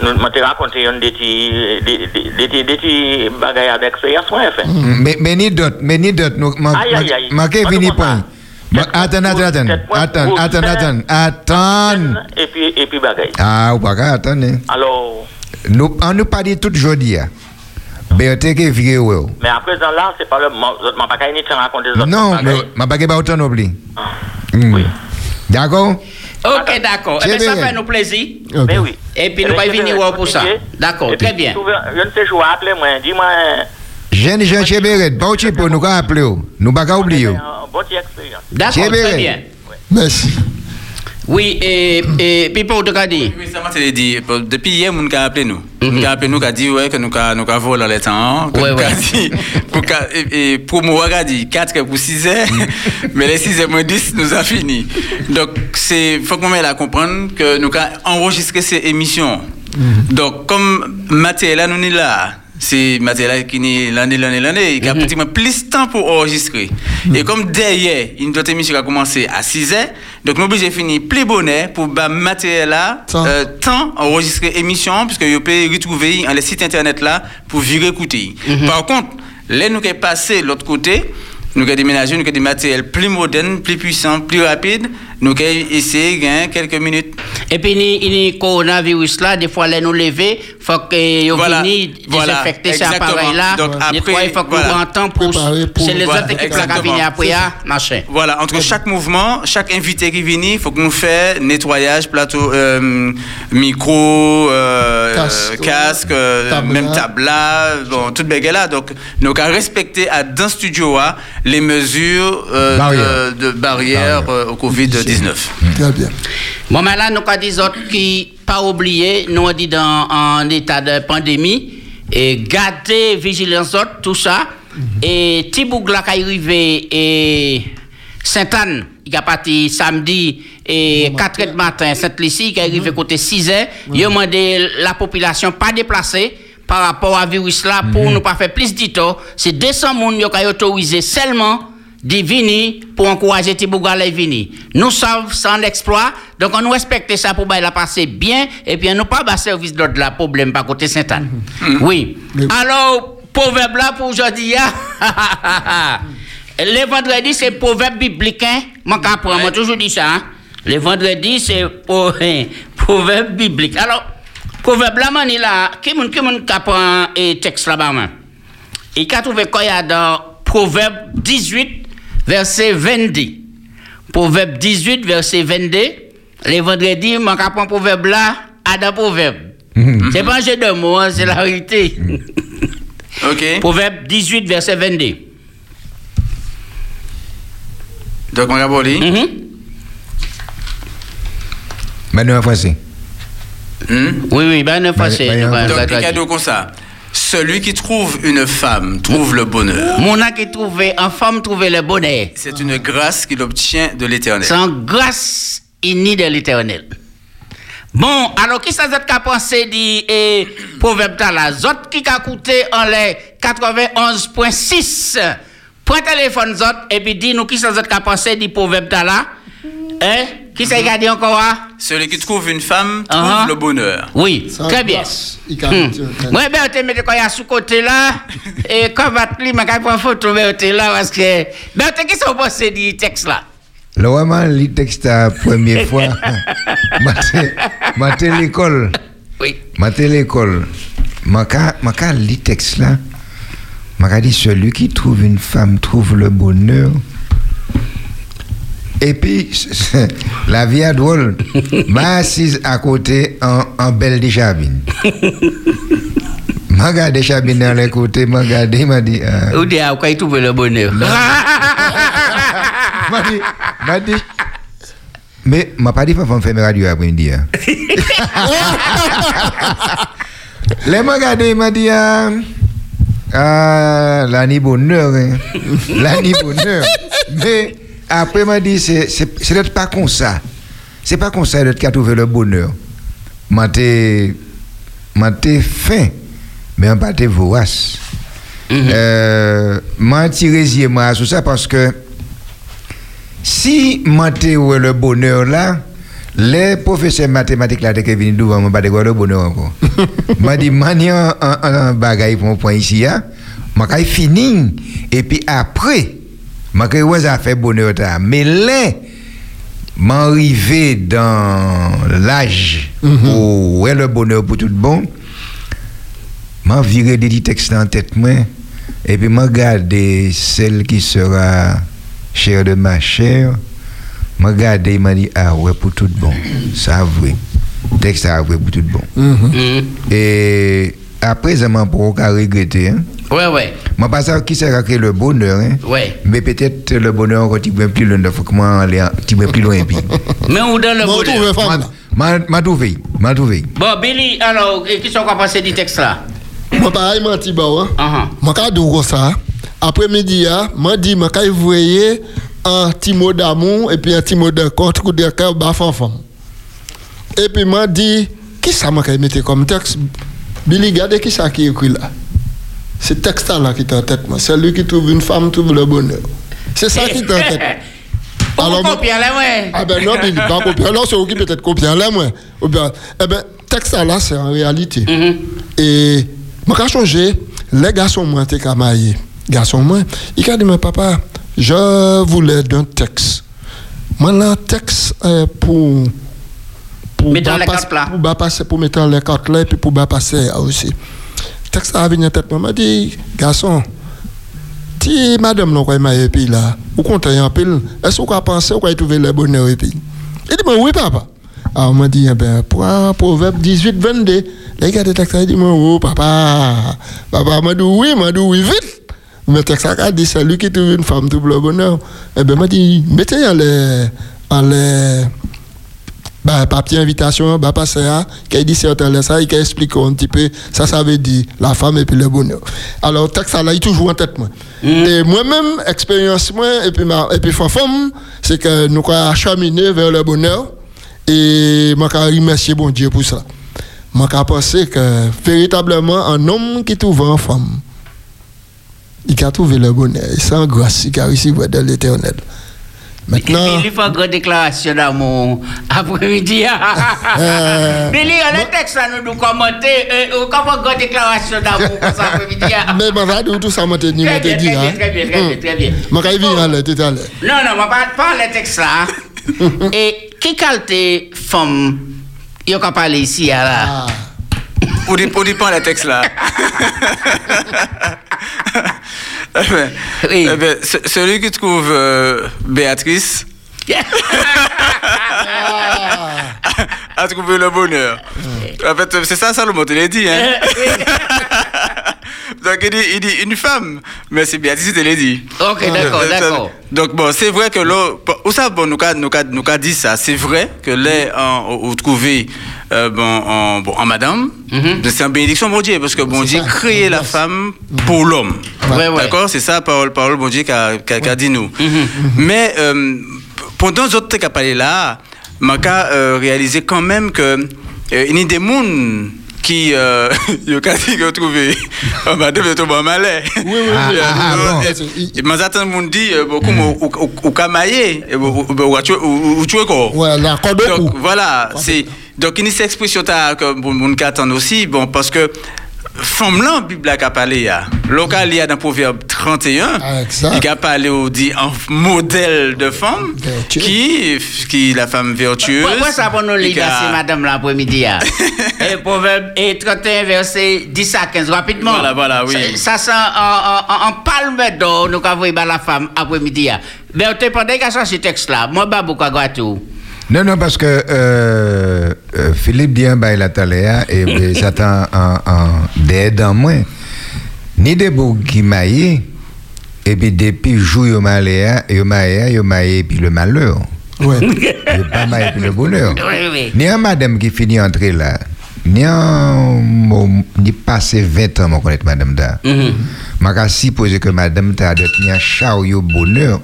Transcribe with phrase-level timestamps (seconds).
[0.01, 1.51] Nous, m'a raconté un des petits,
[3.39, 4.67] bagailles avec expérience, moi, fait.
[4.99, 6.35] Mais, ni d'autres, mais ni d'autres.
[6.37, 7.27] nous- ma- Aïe, aïe, aïe.
[7.31, 8.23] ma- Marquez Pas fini tout point.
[8.75, 9.65] Attends, attends, attends.
[9.93, 10.99] Attends, attends, attends.
[11.07, 12.13] Attends.
[12.37, 13.31] Et puis, et puis bagaille.
[13.39, 14.19] Ah, ou pas hein.
[14.69, 15.27] Alors,
[15.69, 17.17] Nous, on nous pas dit tout jeudi.
[17.17, 17.29] hein.
[18.17, 19.25] Qui est viré, ouais.
[19.41, 22.53] mais à présent là, c'est pas le, m'a pas te raconter des autres Non, mais
[22.75, 23.71] ma baguette pas autant oublié.
[24.53, 24.73] Hmm.
[24.73, 24.85] Oui.
[25.49, 25.95] D'accord?
[26.45, 27.19] Ok, d'accord.
[27.25, 28.19] Eh bien, ça fait nous plaisir.
[28.21, 28.97] Eh Mais ben, oui.
[29.15, 30.41] Et puis, Eh nous bien, allons je venir pour ça.
[30.79, 31.53] D'accord, Et très puis, bien.
[31.95, 33.25] Je ne sais jouer, appelez-moi, dis-moi.
[34.13, 36.29] Jeune Jean Chéberet, pas au pour nous appeler.
[36.59, 37.27] Nous pas qu'à oublier.
[37.27, 38.41] Un bon petit expérience.
[38.51, 39.39] D'accord, très bien.
[39.91, 40.29] Merci.
[41.25, 43.31] Oui, et, et puis pour te dire.
[43.39, 44.17] Oui, ça m'a dit.
[44.45, 45.61] Depuis hier, mon a appelé nous.
[45.81, 48.51] Mon a appelé nous, a dit ouais, que nous avons nous volé le temps.
[48.93, 49.31] dit,
[49.71, 52.47] pour qu'a- et, pour moi, on a dit 4 pour 6 heures,
[53.15, 54.85] mais les 6 heures moins 10 nous a fini.
[55.29, 59.39] Donc, c'est faut qu'on mette à comprendre que nous avons enregistré ces émissions.
[60.11, 62.33] Donc, comme matériel là, nous sommes là.
[62.63, 64.75] C'est matériel qui est l'année, l'année, l'année.
[64.77, 66.69] Il y a pratiquement plus de temps pour enregistrer.
[67.13, 69.87] Et comme derrière, une autre émission a commencé à 6 heures,
[70.23, 73.25] donc nous obligés de finir plus bonnet pour bah, matériel là, Temps.
[73.27, 77.87] euh, temps enregistrer émission, puisque vous pouvez retrouver dans les sites internet là pour virer
[77.87, 78.33] écouter.
[78.65, 79.09] Par contre,
[79.49, 81.03] là, nous avons passé de l'autre côté,
[81.55, 84.87] nous avons déménagé, nous avons des matériels plus modernes, plus puissants, plus rapides.
[85.23, 87.15] Nous de gagner quelques minutes.
[87.49, 91.37] Et puis, il y a coronavirus là, des fois, les nous lever, faut que vous
[91.37, 93.55] Voilà, veniez voilà, désinfecter cet appareil-là.
[93.57, 94.67] Donc, après, il faut que voilà.
[94.73, 95.29] vous pour.
[95.29, 96.81] Préparer pour- C'est les Voilà, autres équipes là qui exactement.
[96.95, 98.01] viennent après, ah, machin.
[98.09, 102.51] Voilà, entre chaque mouvement, chaque invité qui vient, il faut que nous fassions nettoyage, plateau,
[102.53, 103.13] euh,
[103.51, 106.73] micro, euh, Casque, casque, euh, tabla.
[106.81, 108.67] même tabla, bon, tout le là.
[108.67, 113.31] Donc, nous avons respecté à, dans le studio ah, les mesures euh, Barrières.
[113.39, 115.12] de, de barrières euh, au Covid-19.
[115.75, 116.09] Très bien.
[116.69, 120.49] Bon, mais là, nous avons des autres qui, pas oublier, nous avons dit dans en
[120.49, 121.73] état de pandémie,
[122.11, 124.47] et garder vigilance autres, tout ça.
[125.01, 127.63] Et Tiboug là, qui est arrivé, et
[128.23, 133.17] Sainte-Anne, il a parti samedi, et 4 heures du matin, Sainte-Lucie, qui est arrivé côté
[133.17, 138.09] 6 heures, il a demandé la population pas déplacer par rapport à virus là, pour
[138.09, 139.17] ne pas faire plus d'ito.
[139.35, 141.72] C'est 200 personnes qui ont autorisé seulement
[142.03, 144.47] de venir pour encourager Tibouga à venir.
[144.75, 148.93] Nous sommes sans exploit, donc on nous respecte ça pour la passer bien, et puis
[148.93, 151.29] nous pas bas service d'autre là, problème par côté Sainte-Anne.
[151.81, 152.17] Oui.
[152.35, 155.99] Mais- Alors, proverbe là pour aujourd'hui, hein.
[156.59, 158.61] le vendredi c'est proverbe biblique, hein.
[158.85, 160.23] Moi, qu'apprends, moi toujours dit ça, hein.
[160.65, 162.11] Le vendredi c'est pro-
[162.75, 163.77] proverbe biblique.
[163.77, 164.03] Alors,
[164.61, 168.09] proverbe là, man, il a, qui moun, qui moun qu'apprend et texte là-bas, man?
[168.95, 171.82] Il a trouvé quoi il y a dans Proverbe 18,
[172.27, 173.21] verset 22.
[174.11, 175.79] Proverbe 18, verset 22.
[176.45, 179.35] Les vendredis, je prendre Proverbe là, à dans Proverbe.
[180.11, 181.95] C'est pas un jeu de mots, hein, c'est la vérité.
[183.29, 185.15] OK Proverbe 18, verset 22.
[188.33, 188.99] Donc, on va aborder.
[188.99, 189.27] Mhm.
[192.13, 192.75] Maintenant en français.
[193.89, 194.27] Hmm?
[194.31, 195.25] Oui, oui, ben, neuf fois, c'est.
[195.35, 196.01] nous, ben, Donc, il traduit.
[196.01, 196.71] cadeau comme ça.
[197.13, 199.99] Celui qui trouve une femme trouve le bonheur.
[199.99, 202.27] Mon a qui trouvé, en femme trouvé le bonheur.
[202.35, 204.47] C'est une grâce qu'il obtient de l'éternel.
[204.47, 206.89] Sans grâce unie de l'éternel.
[207.93, 210.47] Bon, alors qui ça zot qu'a pensé dit eh,
[210.79, 215.19] proverbe ta la zot qui a coûté en les 91.6
[215.85, 219.03] Prends téléphone zot et puis dis nous qui ça zot qu'a pensé dit proverbe ta
[220.01, 220.25] Hein?
[220.55, 221.41] Qui a dit encore?
[221.79, 224.09] Celui qui trouve une femme trouve le bonheur.
[224.13, 225.01] Oui, Sans très bien.
[226.31, 228.11] Moi, ben, te mette quoi, il y a sous côté là,
[228.69, 231.43] et quand va te lire, je prendre photo, ben, te là, parce que,
[231.75, 233.43] ben, te qui ça pensé du texte là?
[233.95, 236.07] Le vraiment, le texte la première fois,
[237.01, 237.51] maté
[237.97, 238.91] maté l'école,
[239.39, 239.55] Oui.
[239.77, 240.67] maté l'école,
[241.25, 241.75] maka
[242.13, 242.97] le texte là,
[244.21, 246.91] dit celui qui trouve une femme trouve le bonheur.
[249.05, 249.49] Et puis,
[250.47, 251.35] la vie est drôle.
[251.89, 254.79] M'a assise à côté en, en belle des chabines.
[256.69, 260.09] M'a regardé chabine dans les côtés, m'a regardé, m'a dit, ah, Ou dit, ah, quoi,
[260.09, 260.93] il trouve le bonheur?
[263.11, 263.41] m'a dit,
[263.85, 264.15] m'a dit,
[265.45, 267.31] mais m'a pas dit pas faire me radio après-midi.
[267.31, 267.45] hein.
[270.87, 272.29] Les m'a regardé, il m'a dit, ah,
[273.33, 275.37] ah, l'année bonheur, hein.
[275.93, 276.85] l'année bonheur.
[277.43, 277.75] Mais
[278.21, 280.39] après, m'a dit, c'est d'être pas comme ça.
[281.03, 282.71] C'est pas comme ça d'être qu'à trouver le bonheur.
[283.49, 283.67] M'a
[285.15, 286.07] m'a été fin,
[286.77, 287.97] mais m'a pas vorace.
[288.71, 291.93] Euh, m'a tiré moi sur ça parce que
[293.43, 295.79] si ou le bonheur là,
[296.35, 299.73] les professeurs mathématiques là, qui viennent devant moi, pas de quoi le bonheur encore.
[300.39, 303.23] m'a dit, mani un, un, un bagage pour mon point ici, hein,
[303.75, 304.75] m'a qu'à fini,
[305.11, 306.12] et puis après,
[306.73, 307.93] m'a qu'à ouais, ça fait bonheur.
[308.19, 308.91] Mais là,
[309.97, 315.03] m'a arrivé dans l'âge où ouais, le bonheur pour tout le bon,
[316.65, 318.31] m'a viré des textes en tête, moi,
[319.05, 321.79] et puis m'a gardé celle qui sera
[322.33, 323.53] chère de ma chair,
[324.39, 326.33] m'a regardé, il m'a dit, ah ouais, pour tout bon,
[326.75, 327.35] ça vrai.
[327.99, 329.01] Texte ça vrai pour tout bon.
[329.15, 329.53] Mhm.
[330.09, 331.97] Et après, ça m'a pas
[332.31, 332.89] regretté.
[332.89, 333.03] Hein?
[333.33, 333.73] Ouais, ouais.
[333.97, 335.77] Moi, pas ça qui sert à créer le bonheur, hein?
[335.87, 336.19] Ouais.
[336.23, 339.33] Mais peut-être le bonheur, quand tu vas plus loin, il faut que moi, aller tu
[339.35, 339.83] vas plus loin.
[339.85, 339.97] puis.
[340.49, 341.89] Mais où dans le Bon, bonheur?
[342.15, 343.63] Ma ma trouvé, ma trouvé.
[343.75, 346.19] Bon, Billy, alors, qui sont qu'on penser du texte là?
[346.79, 347.63] Moi, pareil, moi, petit bah,
[347.97, 348.29] hein.
[348.39, 349.31] Moi, quand je ça,
[349.81, 352.21] après-midi, moi, dis, moi, quand vous voyez
[352.63, 355.73] un petit mot d'amour et puis un petit mot de contre ou de cœur, bah,
[355.73, 356.11] femme.
[357.43, 358.27] Et puis, moi, dis,
[358.61, 359.97] qui ça m'a mettre comme texte?
[360.67, 362.11] Billy, regardez qui ça qui écrit là?
[363.03, 364.39] C'est texte là qui est en tête, moi.
[364.39, 366.19] C'est lui qui trouve une femme, trouve le bonheur.
[366.73, 367.59] C'est ça qui est en tête.
[368.55, 369.71] Pour Alors, copier là, ouais.
[369.73, 370.85] Ah ben non, Billy, pas copier.
[370.85, 372.27] Alors, c'est vous qui peut-être copier là, moi.
[372.61, 372.89] Ou bien,
[373.21, 375.01] eh ben, texte là, c'est en réalité.
[375.01, 375.35] Mhm.
[375.77, 376.25] Et,
[376.65, 377.37] moi, quand changé,
[377.73, 379.17] les garçons, moi, t'es marier.
[379.49, 379.99] Garçon, moi,
[380.37, 381.19] il a dit, mais papa,
[381.57, 383.43] je voulais d'un texte.
[384.17, 386.05] Moi, là, un texte euh, pour.
[387.17, 388.05] Pour Mettre les cartes là.
[388.05, 390.89] Pour pour mettre les cartes là, et puis pour passer aussi.
[391.73, 393.81] Texte a venu en tête, m'a dit, garçon,
[395.01, 398.75] si madame n'a pas marié, puis là, vous comptez en pile, est-ce que vous pensez
[398.75, 399.91] que vous trouver le bonheur et puis
[400.51, 401.25] Il dit, oui, papa.
[401.73, 404.43] Alors, on m'a dit, eh ben, un proverbe 18, 22,
[404.81, 406.95] les gars de texte, dit, oh, papa.
[407.31, 409.11] Papa m'a dit, oui, m'a dit, oui, vite.
[409.47, 411.97] Mais texte a dit, c'est lui qui trouve une femme, trouve le bonheur.
[412.37, 414.05] Eh ben, m'a dit, mettez en les,
[414.51, 415.23] en les,
[416.43, 420.49] bah, papier invitation, bah, passer à, qui dit tel ça, il explique un petit peu,
[420.71, 422.59] ça, ça veut dire la femme et puis le bonheur.
[423.01, 424.49] Alors, texte là, il est toujours en tête, moi.
[424.83, 429.91] Et moi-même, expérience, moi, et puis ma, et puis femme, c'est que nous avons cheminé
[429.91, 430.67] vers le bonheur,
[431.27, 433.43] et moi, je remercier bon Dieu pour ça.
[434.13, 437.79] Moi, je pensé que véritablement, un homme qui trouve une femme,
[439.25, 442.35] il a trouvé le bonheur, et sans grâce, il a réussi de l'éternel.
[443.27, 446.65] Maintenant, Billy fait une grande déclaration d'amour après-midi.
[447.39, 450.07] Euh, Billy, on le texte là, nous nous commenter.
[450.33, 452.65] euh, Comment une grande déclaration d'amour pour après-midi?
[452.97, 454.65] mais vais dire tout ça, je te Très bien, dit.
[454.67, 455.91] très bien, très bien, très bien, très bien.
[456.11, 457.23] Je vais venir tout à l'heure.
[457.43, 459.07] Non, non, je ne pas le texte là.
[459.93, 461.99] Et qui qualité femme?
[462.67, 463.85] Il a parlé ici là?
[463.87, 464.07] Ah.
[465.09, 466.21] Ou dit, ou dit pas le texte là.
[469.55, 469.91] Eh ben,
[470.29, 470.49] Oui.
[470.51, 473.45] eh ben, ce- celui qui trouve euh, Béatrice
[477.17, 478.17] a trouvé le bonheur.
[478.89, 480.27] En fait, c'est ça, Salomon te l'a dit.
[480.27, 480.53] Hein?
[482.63, 483.99] Donc, il dit, il dit une femme,
[484.31, 485.43] mais c'est Béatrice qui te l'a dit.
[485.59, 486.71] Ok, d'accord, Euh, ça- d'accord.
[486.91, 490.15] Donc, bon, c'est vrai que bon, où ça, bon, nous avons nous, nous dit ça.
[490.17, 492.47] C'est vrai que là, on, on trouvé,
[492.93, 495.01] euh, bon, en, bon, en madame, Mhm.
[495.09, 497.73] c'est une bénédiction, bon Dieu, parce que bon Dieu en la femme
[498.05, 498.53] pour l'homme.
[498.91, 499.17] Ouais, ouais.
[499.23, 499.49] D'accord?
[499.49, 501.69] C'est ça, parole, parole, bon Dieu, qu'a qu'a dit nous.
[501.79, 502.07] Mhm.
[502.37, 503.17] Mais, euh,
[503.77, 505.19] pendant les autres qui ont parlé là,
[505.59, 505.77] m'a
[506.11, 507.41] euh, réalisé quand même que,
[508.13, 508.83] euh, il y a des gens
[509.63, 510.29] qui, euh,
[510.67, 511.75] il y a dit qu'ils ont trouvé,
[512.37, 513.43] madame, est tombée en malais.
[513.57, 514.17] Oui, oui, Ah, oui.
[514.21, 514.89] ah, ah.
[515.35, 518.65] Et mais attends, mon dit, euh, beaucoup, ou ou- ou camaillé, ou
[519.01, 519.13] tu-
[519.85, 520.25] quoi au
[520.97, 522.05] Donc voilà, c'est
[522.37, 525.51] donc une expression que mon attend aussi bon parce que
[526.15, 527.85] femme là Bible a parlé là.
[528.09, 530.21] Local il y a dans proverbe 31 Ah,
[530.61, 533.81] il a parlé au dit en modèle de femme Vertueux.
[533.81, 534.37] qui
[534.69, 535.85] qui la femme vertueuse.
[535.85, 538.05] Pourquoi ça pour nous qui a- c'est madame l'après-midi?
[538.91, 541.93] Et proverbe et 31 verset 10 à 15 rapidement.
[541.93, 542.77] Voilà, voilà, oui.
[542.77, 546.69] Ça ça en, en, en palme d'or nous avons voir la femme après-midi.
[547.13, 549.81] Mais on te pendant qu'à ce texte là, moi pas beaucoup à tout.
[550.33, 555.07] Non, non, parce que euh, euh, Philippe dit un bail la taléa et ça t'a
[555.13, 555.67] en,
[556.07, 556.81] d'aide en moins.
[557.77, 558.09] Ni de
[558.43, 559.21] qui maillé,
[560.07, 563.79] et puis depuis jour yo maléa, yo maillé, yo maillé, puis le malheur.
[564.19, 564.37] Ouais.
[564.97, 566.15] Yo pas maillé, puis le bonheur.
[566.17, 566.71] Oui, oui.
[566.75, 568.39] Ni un madame qui finit entrer là,
[568.85, 572.59] ni un mon- ni passé 20 ans, mon connaître madame da.
[572.63, 572.93] Mhm.
[573.41, 576.59] Je vais supposer que madame t'a de tenir chao yo bonheur.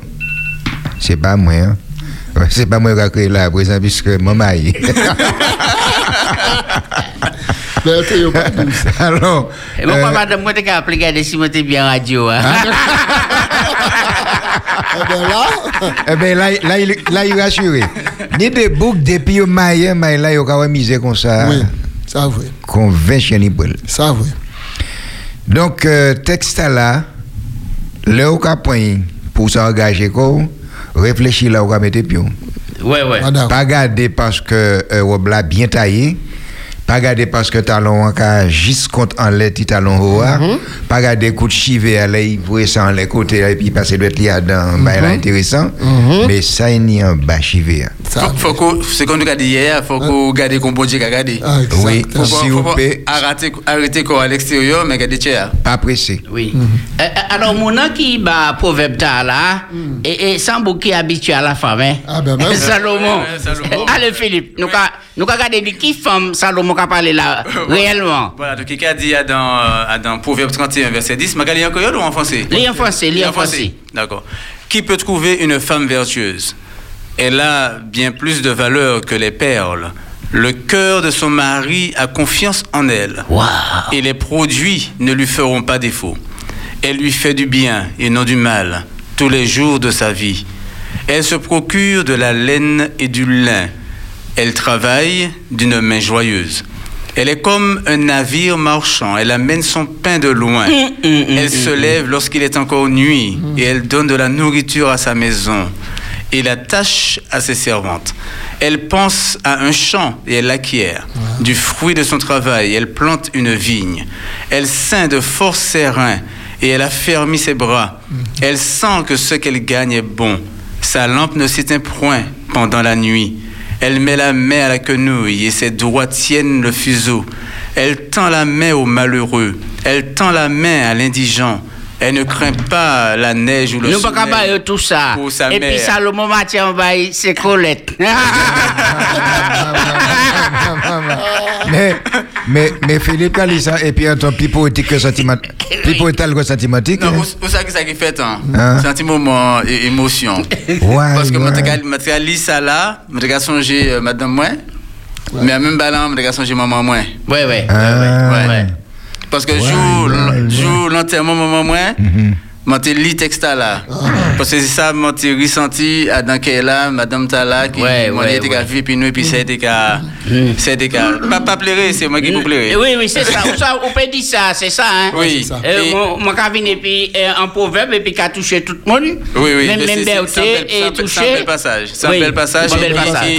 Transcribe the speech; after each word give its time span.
C'est 0.99 1.17
pas 1.17 1.35
moi, 1.35 1.53
hein. 1.53 1.77
C'est 2.49 2.65
pas 2.65 2.79
moi 2.79 2.93
qui 2.93 2.99
ai 3.01 3.09
créé 3.09 3.29
là, 3.29 3.45
à 3.45 3.51
présent, 3.51 3.79
puisque 3.79 4.17
pas 8.31 8.49
douce. 8.49 8.83
Alors. 8.99 9.51
Et 9.77 9.83
pourquoi 9.83 10.09
euh, 10.09 10.11
madame 10.11 10.41
moi 10.41 10.53
t'es 10.53 10.67
appelé 10.69 10.97
garder 10.97 11.23
si 11.23 11.37
moi 11.37 11.49
t'es 11.49 11.63
bien 11.63 11.85
radio 11.85 12.27
hein? 12.29 12.41
Eh 15.01 15.05
bien 15.05 15.27
là, 15.27 15.45
eh 16.07 16.15
ben 16.15 16.37
là, 16.37 16.51
là, 16.63 16.79
il, 16.79 16.95
là, 17.11 17.25
il 17.25 17.37
est 17.37 17.41
rassuré. 17.41 17.83
Ni 18.39 18.49
de 18.49 18.67
bouc 18.75 19.01
depuis 19.01 19.41
au 19.41 19.47
mais 19.47 20.17
là, 20.17 20.31
il 20.31 20.35
y 20.35 20.37
a 20.37 20.67
misé 20.67 20.99
comme 20.99 21.15
ça. 21.15 21.47
oui, 21.49 21.61
ça 22.07 22.27
vrai. 22.27 22.45
Conventionnel. 22.65 23.53
Ça 23.85 24.11
vrai. 24.11 24.29
Donc, 25.47 25.85
euh, 25.85 26.15
texte 26.15 26.59
là, 26.59 27.03
cas 28.37 28.55
point, 28.55 28.97
pour 29.33 29.49
s'engager, 29.49 30.09
quoi, 30.09 30.41
réfléchir 30.99 31.51
là, 31.51 31.63
où 31.63 31.67
va 31.67 31.79
mettre 31.79 31.97
pion. 32.01 32.25
Ouais, 32.83 33.03
ouais. 33.03 33.21
Madame. 33.21 33.47
Pas 33.47 33.65
garder 33.65 34.09
parce 34.09 34.41
que 34.41 34.83
euh, 34.91 35.01
là 35.01 35.43
bien 35.43 35.67
taillé. 35.67 36.17
Pas 36.89 36.99
garder 37.01 37.27
parce 37.27 37.51
que 37.51 37.59
talon 37.59 38.05
en 38.05 38.11
cas 38.11 38.47
juste 38.49 38.87
contre 38.87 39.15
en 39.21 39.29
lait 39.29 39.51
ti 39.51 39.63
talon 39.63 39.99
haut. 39.99 40.23
Mhm. 40.23 40.57
Pas 40.87 41.01
garder 41.03 41.35
coup 41.35 41.47
de 41.47 41.51
chivet 41.53 41.99
à 41.99 42.07
l'œil 42.07 42.37
pour 42.37 42.59
ça 42.65 42.85
en 42.85 42.89
les 42.89 43.05
côtés 43.07 43.47
et 43.47 43.55
puis 43.55 43.69
passer 43.69 43.95
doit 43.99 44.07
être 44.07 44.17
là 44.19 44.41
dans 44.41 44.79
bah, 44.83 44.99
là, 44.99 45.09
intéressant. 45.09 45.65
Mhm. 45.79 46.25
Mais 46.27 46.41
ça 46.41 46.71
il 46.71 46.81
n'y 46.81 47.03
a 47.03 47.11
en 47.11 47.15
bas 47.15 47.39
chivet. 47.41 47.85
Ça, 48.09 48.33
Faut, 48.35 48.55
qu'on, 48.55 48.81
c'est 48.81 49.05
comme 49.05 49.19
nous 49.21 49.27
avons 49.27 49.37
dit 49.37 49.49
hier, 49.49 49.85
faut 49.85 49.99
qu'on 49.99 50.31
garde 50.33 50.57
qu'on 50.57 50.71
bon 50.71 50.83
Dieu 50.85 50.97
qu'a 50.97 51.11
gardé. 51.11 51.39
ah, 51.45 51.59
Oui, 51.83 51.99
exactement. 51.99 52.25
Faut 52.25 52.35
pas, 52.35 52.41
si 52.41 52.49
faut 52.49 52.57
vous 52.57 52.63
pas 52.63 52.75
paie- 52.75 53.03
arrêter, 53.05 53.51
arrêter 53.67 54.03
quoi 54.03 54.23
à 54.23 54.27
l'extérieur, 54.27 54.83
mais 54.83 54.97
garder 54.97 55.19
tiers. 55.19 55.51
Pas 55.63 55.77
pressé. 55.77 56.19
Oui. 56.31 56.53
Euh, 56.55 57.03
euh, 57.03 57.07
alors, 57.35 57.53
mon 57.53 57.69
nom 57.69 57.89
qui 57.93 58.17
bat 58.17 58.55
proverbe 58.57 58.97
ta 58.97 59.23
là, 59.23 59.65
et, 60.03 60.31
et 60.33 60.39
sans 60.39 60.63
qui 60.79 60.89
est 60.89 60.93
habitué 60.93 61.33
à 61.33 61.41
la 61.41 61.53
femme, 61.53 61.81
hein. 61.81 61.97
Ah, 62.07 62.21
ben, 62.21 62.35
même. 62.37 62.55
Salomon. 62.55 63.21
Allez, 63.95 64.11
Philippe, 64.11 64.57
nous 64.57 64.65
avons 64.65 64.77
nous 65.19 65.25
avons 65.25 65.33
regardé 65.33 65.59
de 65.59 65.77
qui 65.77 65.93
femme 65.93 66.33
Salomon 66.33 66.73
a 66.77 66.87
parlé 66.87 67.11
là, 67.11 67.43
réellement. 67.67 68.33
Voilà, 68.37 68.55
donc 68.55 68.69
il 68.69 68.85
a 68.85 68.93
dit 68.93 69.11
dans, 69.27 69.59
euh, 69.59 69.97
dans 70.01 70.17
Proverbe 70.19 70.49
31, 70.49 70.91
verset 70.91 71.17
10, 71.17 71.35
mais 71.35 71.43
il 71.53 71.59
y 71.59 71.63
a 71.63 71.67
encore 71.67 71.93
ou 71.93 71.97
en 72.01 72.09
français? 72.13 72.47
En 72.69 72.73
français, 72.73 73.25
en 73.25 73.33
français. 73.33 73.73
D'accord. 73.93 74.23
Qui 74.69 74.81
peut 74.81 74.95
trouver 74.95 75.43
une 75.43 75.59
femme 75.59 75.87
vertueuse? 75.87 76.55
Elle 77.17 77.41
a 77.41 77.79
bien 77.83 78.13
plus 78.13 78.41
de 78.41 78.49
valeur 78.49 79.01
que 79.01 79.13
les 79.15 79.31
perles. 79.31 79.91
Le 80.31 80.53
cœur 80.53 81.01
de 81.01 81.11
son 81.11 81.29
mari 81.29 81.93
a 81.97 82.07
confiance 82.07 82.63
en 82.71 82.87
elle. 82.87 83.25
Waouh. 83.29 83.45
Et 83.91 84.01
les 84.01 84.13
produits 84.13 84.93
ne 84.99 85.11
lui 85.11 85.27
feront 85.27 85.63
pas 85.63 85.79
défaut. 85.79 86.17
Elle 86.81 86.95
lui 86.95 87.11
fait 87.11 87.33
du 87.33 87.45
bien 87.45 87.89
et 87.99 88.09
non 88.09 88.23
du 88.23 88.37
mal 88.37 88.85
tous 89.17 89.27
les 89.27 89.45
jours 89.47 89.81
de 89.81 89.91
sa 89.91 90.13
vie. 90.13 90.45
Elle 91.07 91.25
se 91.25 91.35
procure 91.35 92.05
de 92.05 92.13
la 92.13 92.31
laine 92.31 92.89
et 92.99 93.09
du 93.09 93.25
lin. 93.25 93.67
Elle 94.41 94.53
travaille 94.53 95.29
d'une 95.51 95.81
main 95.81 95.99
joyeuse. 95.99 96.63
Elle 97.17 97.27
est 97.27 97.41
comme 97.41 97.81
un 97.85 97.97
navire 97.97 98.57
marchand. 98.57 99.17
Elle 99.17 99.31
amène 99.31 99.61
son 99.61 99.85
pain 99.85 100.17
de 100.17 100.29
loin. 100.29 100.65
Elle 101.03 101.49
se 101.49 101.69
lève 101.69 102.07
lorsqu'il 102.09 102.41
est 102.43 102.55
encore 102.55 102.87
nuit 102.87 103.37
et 103.57 103.63
elle 103.63 103.85
donne 103.85 104.07
de 104.07 104.15
la 104.15 104.29
nourriture 104.29 104.87
à 104.87 104.97
sa 104.97 105.13
maison 105.13 105.67
et 106.31 106.41
la 106.41 106.55
tâche 106.55 107.19
à 107.31 107.41
ses 107.41 107.53
servantes. 107.53 108.15
Elle 108.61 108.87
pense 108.87 109.37
à 109.43 109.61
un 109.61 109.73
champ 109.73 110.17
et 110.25 110.35
elle 110.35 110.45
l'acquiert. 110.45 111.05
Du 111.41 111.53
fruit 111.53 111.93
de 111.93 112.03
son 112.03 112.17
travail, 112.17 112.73
elle 112.73 112.93
plante 112.93 113.31
une 113.33 113.53
vigne. 113.53 114.05
Elle 114.51 114.67
ceint 114.67 115.09
de 115.09 115.19
forts 115.19 115.57
ses 115.57 115.89
reins 115.89 116.19
et 116.61 116.69
elle 116.69 116.81
affermit 116.81 117.39
ses 117.39 117.55
bras. 117.55 117.99
Elle 118.41 118.57
sent 118.57 119.03
que 119.05 119.17
ce 119.17 119.35
qu'elle 119.35 119.65
gagne 119.65 119.91
est 119.91 120.01
bon. 120.01 120.39
Sa 120.79 121.07
lampe 121.07 121.35
ne 121.35 121.45
s'éteint 121.45 121.79
point 121.81 122.23
pendant 122.53 122.81
la 122.81 122.95
nuit. 122.95 123.35
Elle 123.81 123.99
met 123.99 124.17
la 124.17 124.33
main 124.33 124.65
à 124.65 124.67
la 124.67 124.79
quenouille 124.79 125.45
et 125.45 125.51
ses 125.51 125.71
doigts 125.71 126.07
tiennent 126.07 126.61
le 126.61 126.71
fuseau. 126.71 127.25
Elle 127.75 128.09
tend 128.09 128.29
la 128.29 128.43
main 128.43 128.73
au 128.73 128.85
malheureux. 128.85 129.57
Elle 129.85 130.13
tend 130.13 130.31
la 130.31 130.49
main 130.49 130.89
à 130.89 130.93
l'indigent. 130.93 131.61
Elle 132.01 132.15
ne 132.15 132.23
craint 132.23 132.53
pas 132.69 133.17
la 133.17 133.33
neige 133.33 133.73
ou 133.73 133.81
le 133.81 133.89
Nous 133.89 133.99
pas 134.27 134.47
tout 134.59 134.77
ça. 134.77 135.13
pour 135.15 135.29
sa 135.31 135.51
Et 135.53 135.59
puis. 135.59 135.79
Salomon 135.79 136.27
Mathieu 136.27 136.61
envahi 136.61 137.09
c'est 137.13 137.33
Colette. 137.33 137.91
mais, 141.69 141.95
mais, 142.47 142.73
mais 142.87 142.99
Philippe 142.99 143.37
et 143.83 143.91
puis 143.91 144.05
plus 144.31 144.47
poétique 144.49 144.87
que 144.87 144.97
sentimental, 144.97 145.51
plus 145.83 145.95
poétal 145.95 146.33
que 146.33 146.43
sentimentique. 146.43 147.01
Non, 147.01 147.07
hein. 147.09 147.21
où, 147.41 147.45
où 147.45 147.49
ça 147.49 147.63
qui 147.63 147.71
ça 147.71 147.83
qui 147.83 147.95
fait 147.95 148.17
hein? 148.19 148.39
Hein? 148.55 148.77
Moment 149.03 149.61
é- 149.63 149.85
émotion. 149.87 150.41
Ouais, 150.69 151.13
Parce 151.15 151.31
que 151.31 151.37
moi, 151.37 151.51
ouais. 151.51 151.57
je 151.57 151.61
ça 152.37 152.61
là, 152.61 153.03
je 153.13 153.39
songer 153.39 153.91
euh, 153.91 154.01
madame 154.01 154.31
moi, 154.31 154.49
mais 155.33 155.53
en 155.53 155.59
même 155.59 155.77
ballon, 155.77 156.15
je 156.15 156.31
songer 156.31 156.53
maman 156.53 156.83
moi. 156.83 156.97
Ouais, 157.27 157.45
ouais. 157.45 157.67
Ah. 157.69 158.29
ouais, 158.31 158.47
ouais. 158.47 158.65
Parce 159.31 159.45
que 159.45 159.53
Ouais, 159.53 159.59
jour, 160.49 160.85
ouais, 160.85 160.93
l'enterrement 160.93 161.35
maman 161.35 161.63
moi, 161.63 161.77
te 162.79 162.89
lis 162.89 163.15
texte 163.15 163.41
là. 163.43 163.81
Parce 164.37 164.51
que 164.51 164.59
c'est 164.59 164.67
ça, 164.67 164.93
je 164.93 165.11
t'ai 165.13 165.33
ressenti 165.33 166.07
à 166.11 166.21
dans 166.21 166.39
là, 166.61 166.91
madame 166.91 167.27
Tala, 167.27 167.67
qui 167.69 167.81
m'a 167.81 167.87
dit 167.87 168.09
ouais. 168.11 168.29
vie, 168.63 168.83
puis 168.83 168.95
nous, 168.95 169.07
et 169.07 169.11
puis 169.11 169.25
cas. 169.57 170.01
C'est 170.57 170.75
des 170.75 170.87
cas. 170.87 171.13
Pas, 171.29 171.39
pas 171.39 171.57
pleurer, 171.57 171.93
c'est 171.93 172.07
moi 172.07 172.21
qui 172.21 172.31
peux 172.31 172.43
pleurer. 172.43 172.75
Oui, 172.75 172.89
oui, 172.97 173.09
c'est 173.09 173.23
ça. 173.23 173.39
Ou 173.51 173.55
ça, 173.57 173.79
on 173.83 173.91
peut 173.91 174.07
dire 174.11 174.23
ça, 174.23 174.53
c'est 174.53 174.69
ça, 174.69 174.85
hein. 174.87 175.11
Oui. 175.15 175.39
c'est 175.41 175.47
ça. 175.49 175.61
Euh, 175.65 175.83
Et- 175.83 175.93
puis 176.75 177.11
euh, 177.15 177.31
un 177.41 177.47
proverbe, 177.47 177.93
et 177.93 178.01
puis 178.01 178.13
qui 178.13 178.21
a 178.21 178.29
touché 178.29 178.61
tout 178.61 178.75
le 178.85 178.91
monde. 178.91 179.03
Oui, 179.35 179.51
oui, 179.57 179.67
Même, 179.67 179.79
un 179.81 179.85
bel- 180.89 180.93
touché. 180.93 181.07
C'est 181.15 181.19
un 181.31 181.33
bel 181.35 181.45
passage. 181.45 181.89
C'est 181.93 182.07
un 182.07 182.09
Oui, 182.11 182.19
bel 182.19 182.33
passage. 182.33 182.71
un 182.71 182.77
Et 182.77 182.79
bel 182.81 182.91
il- 182.91 182.95
passage. 182.95 183.29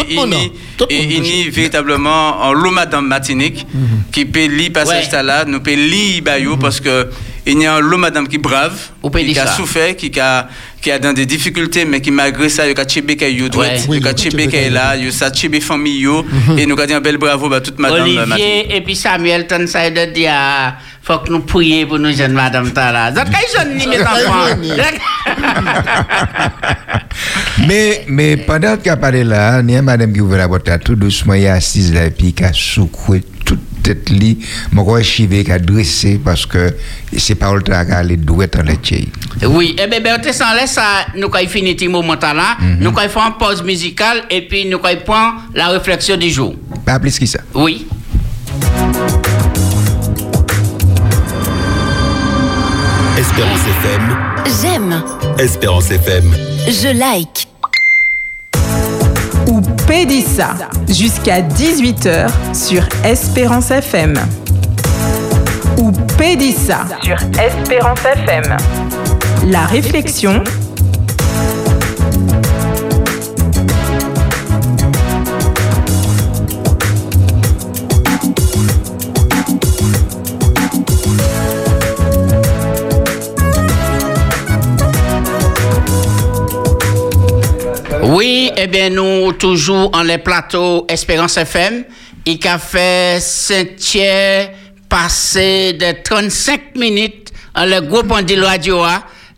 Tout 0.76 0.86
hein. 0.90 0.94
Y 0.98 1.46
a 1.46 1.50
véritablement 1.50 2.40
en 2.42 2.52
l'eau 2.52 2.70
madame 2.72 3.06
Martinique 3.06 3.64
qui 4.12 4.24
peut 4.24 4.46
lire 4.46 4.72
passage 4.72 5.08
là, 5.22 5.44
nous 5.46 5.60
peut 5.60 5.74
lire 5.74 6.22
Bayou 6.22 6.56
parce 6.56 6.80
que 6.80 7.08
il 7.46 7.62
y 7.62 7.66
a 7.66 7.74
un 7.74 7.80
lot 7.80 7.98
madame 7.98 8.28
qui 8.28 8.38
brave, 8.38 8.78
qui 9.12 9.38
a 9.38 9.46
souffert, 9.46 9.96
qui 9.96 10.18
a 10.20 10.48
qui 10.80 10.90
a 10.90 10.98
dans 10.98 11.12
des 11.12 11.26
difficultés 11.26 11.84
mais 11.84 12.00
qui 12.00 12.10
malgré 12.10 12.48
ça 12.48 12.66
il 12.66 12.70
a 12.70 12.72
y 12.72 12.78
a 12.78 12.80
Ouais. 13.60 13.76
Oui, 13.88 13.98
il 14.00 14.06
a 14.06 14.10
il 14.10 14.12
a 14.12 14.12
tchébé 14.14 14.44
tchébé 14.44 14.48
qu'il 14.48 14.72
là, 14.72 14.96
il 14.96 15.08
a 15.08 15.12
sa 15.12 15.30
tchébé 15.30 15.60
famille 15.60 16.00
yo. 16.00 16.24
et 16.56 16.64
nous 16.66 16.74
avons 16.74 16.86
dit 16.86 16.94
un 16.94 17.00
bel 17.00 17.18
bravo 17.18 17.52
à 17.52 17.60
toute 17.60 17.78
madame. 17.78 18.02
Olivier 18.02 18.76
et 18.76 18.80
puis 18.80 18.96
Samuel 18.96 19.46
ton 19.46 19.66
ça 19.66 19.90
de 19.90 20.12
dire 20.12 20.30
ah, 20.32 20.76
faut 21.02 21.18
que 21.18 21.30
nous 21.30 21.40
prions 21.40 21.86
pour 21.86 21.98
nous 21.98 22.12
jeunes 22.12 22.32
madame 22.32 22.72
Tala. 22.72 23.12
Zot 23.12 23.24
kay 23.24 23.46
jeunes 23.54 23.76
ni 23.76 23.86
mes 23.86 24.00
enfants. 24.00 24.56
Mais, 27.66 28.04
mais 28.08 28.36
pendant 28.38 28.76
qu'il 28.76 28.90
a 28.90 28.96
parlé 28.96 29.24
là, 29.24 29.60
il 29.60 29.70
y 29.70 29.76
a 29.76 29.82
madame 29.82 30.12
qui 30.12 30.20
ouvre 30.20 30.36
la 30.36 30.48
boîte 30.48 30.70
tout 30.82 30.94
doucement, 30.94 31.34
il 31.34 31.44
est 31.44 31.48
assise 31.48 31.92
là, 31.92 32.06
et 32.06 32.10
puis 32.10 32.32
qui 32.32 32.44
a 32.44 32.52
secoué 32.52 33.22
toute 33.44 33.60
tête 33.82 34.08
lit, 34.10 34.38
mon 34.72 34.84
quoi 34.84 35.02
chivé, 35.02 35.44
qui 35.44 35.52
a 35.52 35.58
dressé, 35.58 36.20
parce 36.24 36.46
que 36.46 36.74
c'est 37.16 37.34
pas 37.34 37.52
le 37.54 37.62
temps 37.62 37.84
qu'elle 37.84 38.12
est 38.12 38.16
douée 38.16 38.46
dans 38.46 38.62
le 38.62 38.74
tchèque. 38.74 39.08
Oui, 39.42 39.76
eh 39.82 39.86
bien, 39.86 40.00
Berthe 40.00 40.32
sans 40.32 40.54
laisse 40.54 40.72
ça, 40.72 41.06
nous 41.16 41.28
quand 41.28 41.38
il 41.38 41.48
finit 41.48 41.76
ce 41.78 41.86
moment 41.88 42.16
là, 42.20 42.56
nous 42.80 42.92
quand 42.92 43.02
il 43.02 43.08
fait 43.08 43.18
une 43.20 43.34
pause 43.38 43.62
musicale 43.62 44.22
et 44.30 44.42
puis 44.42 44.66
nous 44.66 44.78
quand 44.78 44.88
il 44.90 45.00
prend 45.00 45.32
la 45.54 45.68
réflexion 45.68 46.16
du 46.16 46.30
jour. 46.30 46.54
Pas 46.84 46.98
plus 46.98 47.18
que 47.18 47.26
ça. 47.26 47.40
Oui. 47.54 47.86
Espérance 53.18 53.60
FM, 53.82 54.16
J'aime, 54.62 55.02
Espérance 55.38 55.90
FM. 55.90 56.32
je 56.66 56.88
like. 56.96 57.39
Pédissa 59.90 60.54
jusqu'à 60.88 61.40
18h 61.40 62.30
sur 62.54 62.88
Espérance 63.04 63.72
FM. 63.72 64.14
Ou 65.78 65.90
Pédissa 66.16 66.86
sur 67.02 67.16
Espérance 67.40 67.98
FM. 68.04 68.56
La 69.48 69.66
réflexion. 69.66 70.44
Eh 88.62 88.66
bien, 88.66 88.90
nous, 88.90 89.32
toujours 89.32 89.90
en 89.94 90.02
les 90.02 90.18
plateaux 90.18 90.84
Espérance 90.86 91.38
FM, 91.38 91.84
il 92.26 92.46
a 92.46 92.58
fait 92.58 93.18
Saint-Thier 93.18 94.50
passer 94.86 95.72
de 95.72 96.02
35 96.04 96.76
minutes 96.76 97.32
en 97.54 97.64
le 97.64 97.80
groupe 97.80 98.10
Andil 98.10 98.44
Radio. 98.44 98.82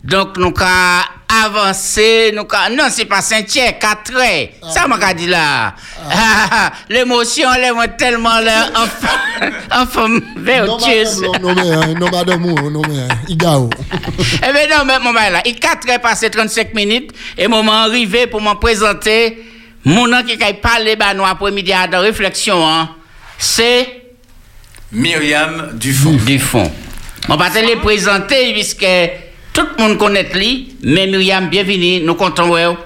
Donc, 0.03 0.37
nous 0.37 0.53
avons 0.57 1.03
avancé, 1.45 2.31
nous 2.35 2.45
ka- 2.45 2.69
non, 2.69 2.85
c'est 2.89 3.05
pas 3.05 3.21
Saint-Thier, 3.21 3.75
4 3.79 4.15
heures. 4.15 4.71
Ça 4.73 4.87
m'a 4.87 5.13
dit 5.13 5.27
là. 5.27 5.73
L'émotion, 6.89 7.49
elle 7.55 7.63
est 7.63 7.97
tellement 7.97 8.39
là, 8.39 8.69
enfin, 8.75 9.51
enfin, 9.71 10.07
Non, 10.09 10.19
vertueuse. 10.37 11.21
madame, 11.21 11.41
non, 11.41 11.55
mais, 11.55 11.71
hein, 11.71 11.93
non, 11.99 12.09
madame, 12.11 12.41
non, 12.71 12.81
mais, 12.87 12.99
hein, 13.01 13.07
Igao. 13.27 13.69
Eh 14.47 14.51
bien 14.51 14.77
non, 14.77 14.85
mais 14.85 14.99
moment 14.99 15.19
là, 15.31 15.41
il 15.45 15.55
4 15.59 15.89
heures 15.89 16.01
passé 16.01 16.29
35 16.29 16.73
minutes 16.73 17.11
et 17.37 17.47
moment 17.47 17.73
arrivé 17.83 18.27
pour 18.27 18.41
me 18.41 18.53
présenter 18.55 19.43
mon 19.85 20.07
nom 20.07 20.23
qui 20.23 20.41
a 20.41 20.53
parlé 20.53 20.95
bah 20.95 21.13
nous 21.13 21.25
après-midi 21.25 21.73
à 21.73 21.87
de 21.87 21.97
réflexion 21.97 22.65
hein, 22.65 22.89
c'est 23.37 24.01
Myriam 24.91 25.71
Dufond. 25.73 26.11
du 26.25 26.39
fond. 26.39 26.71
On 27.29 27.35
va 27.35 27.49
te 27.49 27.57
les 27.59 27.75
présenter 27.77 28.53
puisque 28.53 28.85
tout 29.53 29.65
le 29.77 29.83
monde 29.83 29.97
connaît 29.97 30.29
lui, 30.33 30.75
mais 30.83 31.07
Myriam 31.07 31.47
bienvenue, 31.49 32.01
nous 32.01 32.15
comptons 32.15 32.77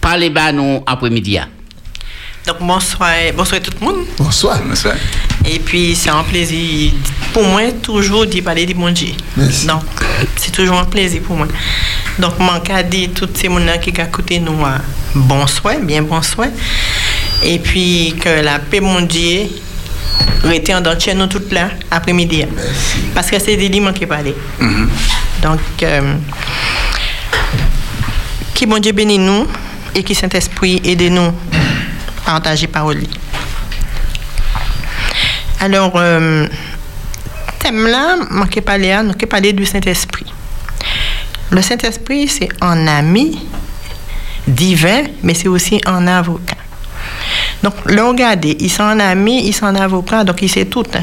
parler 0.00 0.30
bah 0.30 0.52
nous 0.52 0.82
après-midi. 0.86 1.38
hein. 1.38 1.48
Donc 2.46 2.58
bonsoir, 2.60 3.10
bonsoir 3.36 3.60
tout 3.60 3.72
le 3.80 3.86
monde. 3.86 4.06
Bonsoir. 4.18 4.60
Bonsoir. 4.64 4.94
Et 5.44 5.58
puis 5.58 5.94
c'est 5.94 6.10
un 6.10 6.22
plaisir 6.24 6.92
pour 7.32 7.44
moi 7.44 7.72
toujours 7.82 8.26
d'y 8.26 8.42
parler 8.42 8.66
du 8.66 8.74
bon 8.74 8.90
Dieu. 8.92 9.08
Merci. 9.36 9.66
Donc 9.66 9.82
c'est 10.36 10.52
toujours 10.52 10.78
un 10.78 10.84
plaisir 10.84 11.22
pour 11.22 11.36
moi. 11.36 11.46
Donc 12.18 12.38
mon 12.38 12.60
cas 12.60 12.82
dit 12.82 13.08
tous 13.10 13.28
ces 13.34 13.48
gens 13.48 13.78
qui 13.80 13.90
ont 14.00 14.04
écouté 14.04 14.38
nous 14.38 14.64
euh, 14.64 14.78
bonsoir, 15.14 15.74
bien 15.80 16.02
bonsoir. 16.02 16.48
Et 17.44 17.58
puis 17.58 18.14
que 18.20 18.42
la 18.42 18.58
paix 18.58 18.80
mon 18.80 19.02
Dieu 20.42 20.48
reste 20.48 20.70
en 20.70 20.80
dans 20.80 20.96
nous 21.14 21.26
toute 21.26 21.50
là 21.52 21.70
après-midi. 21.90 22.44
Parce 23.14 23.30
que 23.30 23.38
c'est 23.38 23.56
des 23.56 23.68
livres 23.68 23.92
qui 23.92 24.06
parlent. 24.06 24.34
Donc 25.42 25.60
euh, 25.82 26.14
qui 28.54 28.66
bon 28.66 28.78
Dieu 28.80 28.92
bénisse 28.92 29.18
nous 29.20 29.46
et 29.94 30.02
qui 30.02 30.14
Saint-Esprit 30.14 30.80
aide 30.84 31.02
nous 31.12 31.32
partager 32.24 32.66
parole. 32.66 33.02
Alors, 35.60 35.92
euh, 35.96 36.46
thème 37.58 37.86
là, 37.86 38.16
je 38.54 38.60
parler, 38.60 38.90
à- 38.92 39.02
nous 39.02 39.14
parler 39.14 39.52
du 39.52 39.64
Saint-Esprit. 39.64 40.26
Le 41.50 41.62
Saint-Esprit, 41.62 42.28
c'est 42.28 42.48
un 42.60 42.86
ami 42.86 43.38
divin, 44.46 45.04
mais 45.22 45.32
c'est 45.34 45.48
aussi 45.48 45.80
un 45.86 46.06
avocat. 46.06 46.56
Donc, 47.62 47.74
le 47.86 48.02
regardez, 48.02 48.56
ils 48.60 48.70
sont 48.70 48.82
un 48.84 49.00
ami, 49.00 49.46
ils 49.46 49.52
sont 49.52 49.66
un 49.66 49.74
avocat, 49.76 50.24
donc 50.24 50.40
il 50.42 50.48
sait 50.48 50.66
tout. 50.66 50.84
hein. 50.94 51.02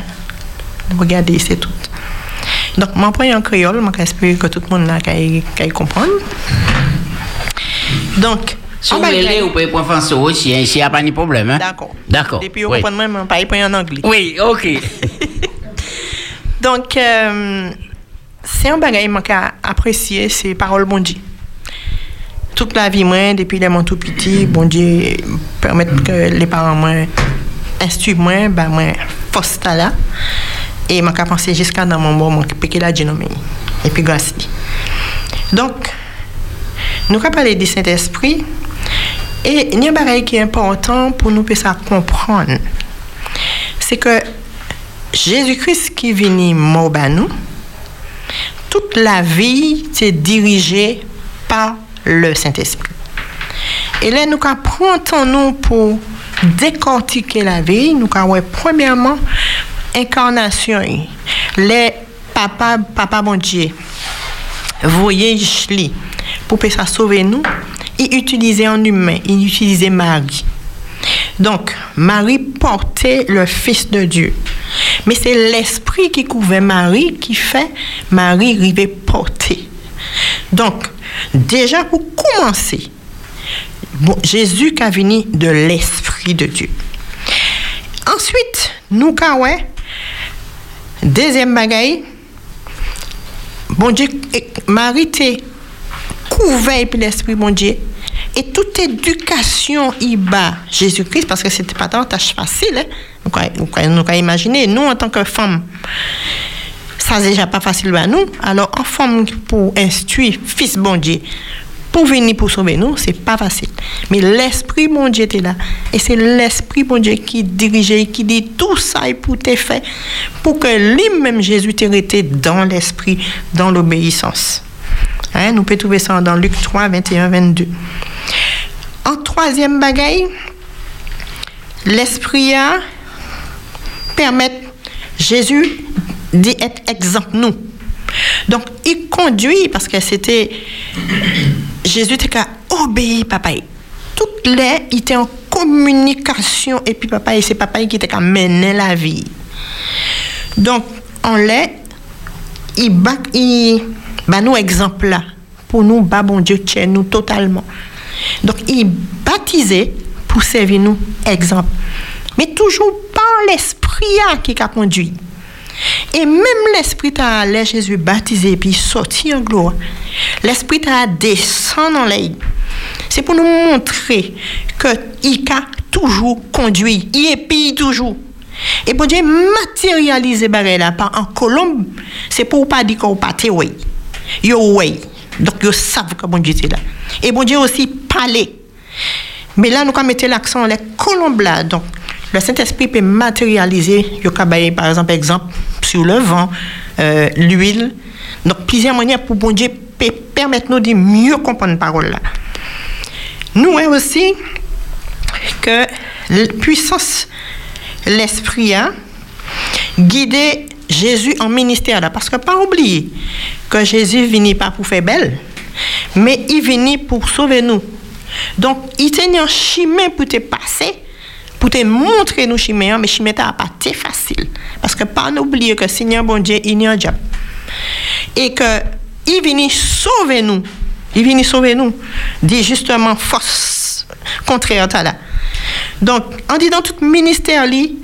Regardez, 0.97 1.33
il 1.33 1.41
sait 1.41 1.55
tout. 1.55 1.69
Donc, 2.77 2.89
je 2.95 3.11
prends 3.11 3.35
en 3.37 3.41
créole, 3.41 3.81
je 3.81 4.01
espère 4.01 4.37
que 4.37 4.47
tout 4.47 4.61
le 4.69 4.77
monde 4.77 4.91
qu'à 5.55 5.67
comprendre. 5.69 6.11
Donc, 8.17 8.57
Si 8.81 8.93
en 8.93 8.97
vous 8.99 9.05
voulez, 9.05 9.41
vous 9.41 9.49
pouvez 9.49 9.67
prendre 9.67 9.85
français 9.85 10.13
aussi, 10.13 10.51
il 10.51 10.63
n'y 10.75 10.81
a 10.81 10.89
pas 10.89 11.01
de 11.01 11.11
problème. 11.11 11.49
Hein? 11.51 11.57
D'accord. 11.57 11.91
D'accord. 12.07 12.39
Depuis, 12.39 12.65
on 12.65 12.71
oui. 12.71 12.81
comprend 12.81 12.95
même 12.97 13.25
pas, 13.27 13.39
il 13.39 13.47
en 13.63 13.73
anglais. 13.73 14.01
Oui, 14.03 14.37
ok. 14.41 14.67
Donc, 16.61 16.95
euh, 16.97 17.69
c'est 18.43 18.69
un 18.69 18.77
bagage 18.77 19.07
que 19.23 19.33
apprécié, 19.63 20.29
c'est 20.29 20.55
parole 20.55 20.85
bon 20.85 20.99
Dieu. 20.99 21.17
Toute 22.55 22.75
la 22.75 22.89
vie, 22.89 23.03
moi, 23.03 23.33
depuis 23.33 23.59
les 23.59 23.69
mon 23.69 23.83
tout 23.83 23.97
petit, 23.97 24.45
bon 24.45 24.65
Dieu 24.65 25.17
permet 25.59 25.85
que 25.85 26.29
les 26.29 26.45
parents 26.45 26.75
moi 26.75 26.91
instruisent 27.81 28.15
moi, 28.17 28.47
ben 28.49 28.69
moi, 28.69 28.93
force 29.31 29.59
là. 29.65 29.91
Et 30.87 30.97
je 30.97 31.03
j'ai 31.03 31.25
pensé 31.25 31.53
jusqu'à 31.55 31.85
dans 31.85 31.99
mon 31.99 32.13
moment 32.13 32.43
que 32.43 32.67
qu'il 32.67 32.83
a 32.83 32.91
dit 32.91 33.05
non, 33.05 33.15
mais- 33.17 33.27
Et 33.85 33.89
puis, 33.89 34.03
grâce. 34.03 34.33
Donc, 35.51 35.73
nous 37.09 37.17
avons 37.19 37.31
parlé 37.31 37.55
du 37.55 37.65
Saint-Esprit. 37.65 38.45
Et 39.45 39.69
il 39.73 39.83
y 39.83 39.87
a 39.87 39.89
un 39.89 39.93
bagage 39.93 40.23
qui 40.23 40.35
est 40.37 40.41
important 40.41 41.11
pour 41.11 41.31
nous 41.31 41.43
ça 41.55 41.75
comprendre. 41.87 42.57
C'est 43.79 43.97
que 43.97 44.21
Jésus-Christ 45.11 45.93
qui 45.95 46.11
est 46.11 46.13
venu 46.13 46.53
mort 46.55 46.91
nous, 47.09 47.27
toute 48.69 48.95
la 48.95 49.21
vie 49.21 49.85
c'est 49.91 50.11
dirigée 50.13 51.01
par 51.47 51.75
le 52.05 52.33
Saint-Esprit. 52.33 52.93
Et 54.01 54.11
là, 54.11 54.25
nous 54.25 54.37
prenons 54.37 55.25
nous 55.25 55.53
pour 55.53 55.97
décortiquer 56.59 57.43
la 57.43 57.61
vie. 57.61 57.93
Nous 57.93 58.09
avons 58.15 58.41
premièrement 58.51 59.17
incarnation. 59.95 60.81
Les 61.57 61.93
papa, 62.33 62.77
papa 62.95 63.21
bon 63.21 63.37
Dieu, 63.37 63.69
pour 66.47 66.59
que 66.59 66.69
ça 66.69 66.85
sauver 66.85 67.23
nous. 67.23 67.43
Il 67.99 68.13
utilisait 68.15 68.65
un 68.65 68.83
humain, 68.83 69.19
il 69.25 69.45
utilisait 69.45 69.89
Marie. 69.91 70.43
Donc, 71.39 71.75
Marie 71.95 72.39
portait 72.39 73.25
le 73.29 73.45
Fils 73.45 73.89
de 73.89 74.05
Dieu. 74.05 74.33
Mais 75.05 75.15
c'est 75.15 75.51
l'Esprit 75.51 76.09
qui 76.11 76.23
couvrait 76.25 76.61
Marie 76.61 77.13
qui 77.19 77.35
fait 77.35 77.69
Marie 78.11 78.55
arriver 78.57 78.87
porter. 78.87 79.69
Donc, 80.53 80.83
déjà 81.33 81.83
pour 81.83 82.01
commencer, 82.15 82.89
Jésus 84.23 84.73
qui 84.73 84.83
a 84.83 84.89
venu 84.91 85.23
de 85.25 85.49
l'Esprit 85.49 86.35
de 86.35 86.45
Dieu. 86.45 86.69
Ensuite, 88.13 88.71
nous 88.91 89.15
avons 89.21 89.57
deuxième 91.01 91.55
bagaille. 91.55 92.03
Bon 93.69 93.89
Dieu, 93.91 94.07
Marie 94.67 95.01
était 95.01 95.37
couvert 96.29 96.87
par 96.87 96.99
l'Esprit, 96.99 97.33
bon 97.33 97.49
Dieu. 97.49 97.75
Et 98.35 98.43
toute 98.51 98.77
éducation, 98.77 99.91
il 100.01 100.17
bat 100.17 100.57
Jésus-Christ, 100.69 101.27
parce 101.27 101.41
que 101.41 101.49
c'était 101.49 101.73
pas 101.73 101.87
tant 101.87 102.03
tâche 102.03 102.35
facile. 102.35 102.77
Hein? 102.77 103.49
Pouvons 103.57 104.13
imaginer, 104.13 104.67
nous, 104.67 104.83
en 104.83 104.95
tant 104.95 105.09
que 105.09 105.23
femmes, 105.23 105.63
ça 106.97 107.19
déjà 107.19 107.47
pas 107.47 107.59
facile 107.59 107.95
à 107.95 108.07
nous. 108.07 108.25
Alors, 108.41 108.71
en 108.79 108.83
femme 108.83 109.25
pour 109.47 109.73
instruire 109.77 110.37
fils 110.45 110.77
bon 110.77 110.97
Dieu, 110.97 111.19
pour 111.91 112.07
venir 112.07 112.35
pour 112.35 112.49
sauver 112.49 112.75
nous, 112.75 112.97
c'est 112.97 113.13
pas 113.13 113.37
facile. 113.37 113.69
Mais 114.09 114.19
l'esprit 114.19 114.87
bon 114.87 115.09
Dieu 115.09 115.25
était 115.25 115.41
là. 115.41 115.55
Et 115.93 115.99
c'est 115.99 116.15
l'esprit 116.15 116.83
bon 116.83 116.99
Dieu 116.99 117.13
qui 117.13 117.43
dirigeait, 117.43 118.07
qui 118.07 118.23
dit 118.23 118.47
tout 118.57 118.75
ça 118.77 119.07
et 119.07 119.13
pour 119.13 119.37
te 119.37 119.55
fait, 119.55 119.83
pour 120.41 120.57
que 120.57 120.95
lui-même 120.95 121.41
Jésus 121.41 121.73
t'ait 121.75 122.23
dans 122.23 122.63
l'esprit, 122.63 123.19
dans 123.53 123.69
l'obéissance. 123.69 124.63
Hein, 125.35 125.51
nous 125.51 125.63
pouvons 125.63 125.77
trouver 125.77 125.99
ça 125.99 126.19
dans 126.19 126.35
Luc 126.35 126.59
3, 126.59 126.89
21, 126.89 127.29
22. 127.29 127.67
En 129.05 129.15
troisième 129.17 129.79
bagaille, 129.79 130.25
l'esprit 131.85 132.53
a 132.53 132.79
permet 134.15 134.61
Jésus 135.19 135.65
d'être 136.33 136.89
exemple 136.89 137.29
nous. 137.33 137.55
Donc, 138.47 138.63
il 138.85 139.07
conduit 139.09 139.69
parce 139.69 139.87
que 139.87 139.99
c'était 139.99 140.49
Jésus 141.85 142.13
était 142.13 142.27
qu'à 142.27 142.47
obéir 142.69 143.25
papa. 143.25 143.51
Toutes 144.15 144.45
les, 144.45 144.87
il 144.91 144.99
était 144.99 145.15
en 145.15 145.29
communication 145.49 146.81
et 146.85 146.93
puis 146.93 147.09
papa, 147.09 147.41
c'est 147.41 147.55
papa 147.55 147.83
qui 147.85 147.95
était 147.95 148.07
qu'à 148.07 148.19
la 148.19 148.95
vie. 148.95 149.23
Donc, 150.57 150.83
on 151.23 151.35
l'est, 151.35 151.73
il 152.77 152.89
bat, 152.91 153.17
il 153.33 153.81
bat 154.27 154.41
nous 154.41 154.55
exemple 154.55 155.07
là 155.07 155.23
pour 155.67 155.83
nous, 155.83 156.01
bah 156.01 156.21
bon 156.21 156.39
Dieu, 156.39 156.59
tient 156.59 156.85
nous 156.85 157.03
totalement. 157.03 157.63
Donc, 158.43 158.57
il 158.67 158.87
baptisait 159.25 159.91
pour 160.27 160.43
servir 160.43 160.79
nous 160.79 160.97
exemple. 161.25 161.69
Mais 162.37 162.53
toujours 162.53 162.91
par 163.11 163.23
l'esprit 163.47 164.05
qui 164.43 164.55
a 164.61 164.67
conduit. 164.67 165.13
Et 166.13 166.25
même 166.25 166.43
l'Esprit 166.75 167.11
t'a 167.11 167.39
allé 167.39 167.65
Jésus 167.65 167.97
baptisé 167.97 168.55
puis 168.57 168.73
sorti 168.73 169.33
en 169.33 169.41
gloire. 169.41 169.73
L'Esprit 170.43 170.81
t'a 170.81 171.07
descendu 171.07 171.93
dans 171.93 172.05
l'air. 172.05 172.29
C'est 173.09 173.21
pour 173.21 173.35
nous 173.35 173.43
montrer 173.43 174.33
que 174.77 174.87
a 174.87 175.61
toujours 175.91 176.39
conduit. 176.51 177.09
Il 177.13 177.31
épille 177.31 177.75
toujours. 177.75 178.15
Et 178.85 178.93
pour 178.93 179.07
Dieu 179.07 179.17
matérialiser 179.23 180.49
par 180.49 181.11
en 181.15 181.25
colombe, 181.25 181.85
c'est 182.29 182.45
pour 182.45 182.67
pas 182.67 182.83
dire 182.83 182.97
qu'on 182.97 183.15
pas 183.15 183.35
oui. 183.49 183.71
Yo 184.43 184.77
oui. 184.77 184.99
Donc 185.39 185.63
yo 185.63 185.71
savent 185.71 186.15
que 186.15 186.25
bon 186.27 186.37
Dieu 186.39 186.53
est 186.63 186.71
là. 186.71 186.77
Et 187.21 187.31
bon 187.31 187.43
Dieu 187.43 187.57
aussi 187.57 187.87
parler. 187.87 188.55
Mais 189.57 189.69
là 189.69 189.83
nous 189.83 190.03
mettre 190.03 190.27
l'accent 190.27 190.65
les 190.65 190.77
colombes. 190.97 191.43
Donc 191.65 191.83
le 192.33 192.39
Saint-Esprit 192.39 192.87
peut 192.87 193.01
matérialiser, 193.01 194.21
par 194.75 194.87
exemple 194.87 195.13
sur 195.93 196.03
le 196.03 196.17
vent, 196.17 196.49
euh, 196.99 197.29
l'huile. 197.37 197.93
Donc 198.47 198.65
plusieurs 198.65 198.95
manières 198.95 199.21
pour 199.21 199.35
bon 199.35 199.51
Dieu 199.51 199.69
peut 199.99 200.09
permettre 200.09 200.71
nous 200.71 200.79
de 200.79 200.91
mieux 200.93 201.37
comprendre 201.37 201.73
la 201.73 201.77
parole 201.77 202.09
là. 202.09 202.19
Nous 203.53 203.77
hein, 203.77 203.85
aussi 203.89 204.33
que 205.61 205.85
la 206.31 206.47
puissance 206.59 207.27
l'esprit 208.07 208.73
a 208.73 208.89
guidé 209.99 210.65
Jésus 210.89 211.35
en 211.39 211.49
ministère 211.49 212.01
là 212.01 212.09
parce 212.09 212.27
que 212.27 212.37
pas 212.37 212.57
oublier 212.57 213.09
que 213.69 213.85
Jésus 213.85 214.25
venu 214.25 214.55
pas 214.55 214.71
pour 214.71 214.87
faire 214.87 215.03
belle 215.03 215.37
mais 216.15 216.43
il 216.49 216.61
venu 216.61 216.97
pour 216.97 217.29
sauver 217.29 217.61
nous. 217.61 217.83
Donc 218.57 218.79
il 218.97 219.11
tenait 219.11 219.37
un 219.37 219.45
chemin 219.45 220.09
pour 220.09 220.25
te 220.25 220.37
passer 220.37 221.02
pour 221.63 221.69
te 221.69 221.81
montrer 221.81 222.45
nous 222.45 222.57
chemin 222.57 222.97
mais 222.97 223.07
chemin 223.07 223.31
n'a 223.31 223.53
pas 223.53 223.69
été 223.79 223.93
facile. 223.93 224.49
Parce 224.81 224.95
que 224.95 225.05
pas 225.05 225.31
oublier 225.31 225.77
que 225.77 225.87
Seigneur 225.87 226.21
bon 226.21 226.43
Dieu 226.43 226.59
il 226.61 226.81
y 226.81 226.85
a 226.85 226.99
job. 226.99 227.15
Et 228.35 228.53
que 228.53 228.81
il 229.25 229.41
venu 229.41 229.69
sauver 229.69 230.41
nous. 230.41 230.61
Il 231.15 231.23
venu 231.23 231.41
sauver 231.41 231.73
nous. 231.73 231.95
Dit 232.41 232.63
justement 232.63 233.15
force 233.15 234.05
contraire 234.45 234.89
à 234.93 235.03
là. 235.03 235.15
Donc 236.01 236.23
on 236.53 236.57
dit 236.57 236.69
dans 236.69 236.81
tout 236.81 236.95
ministère 236.99 237.65
il 237.65 237.95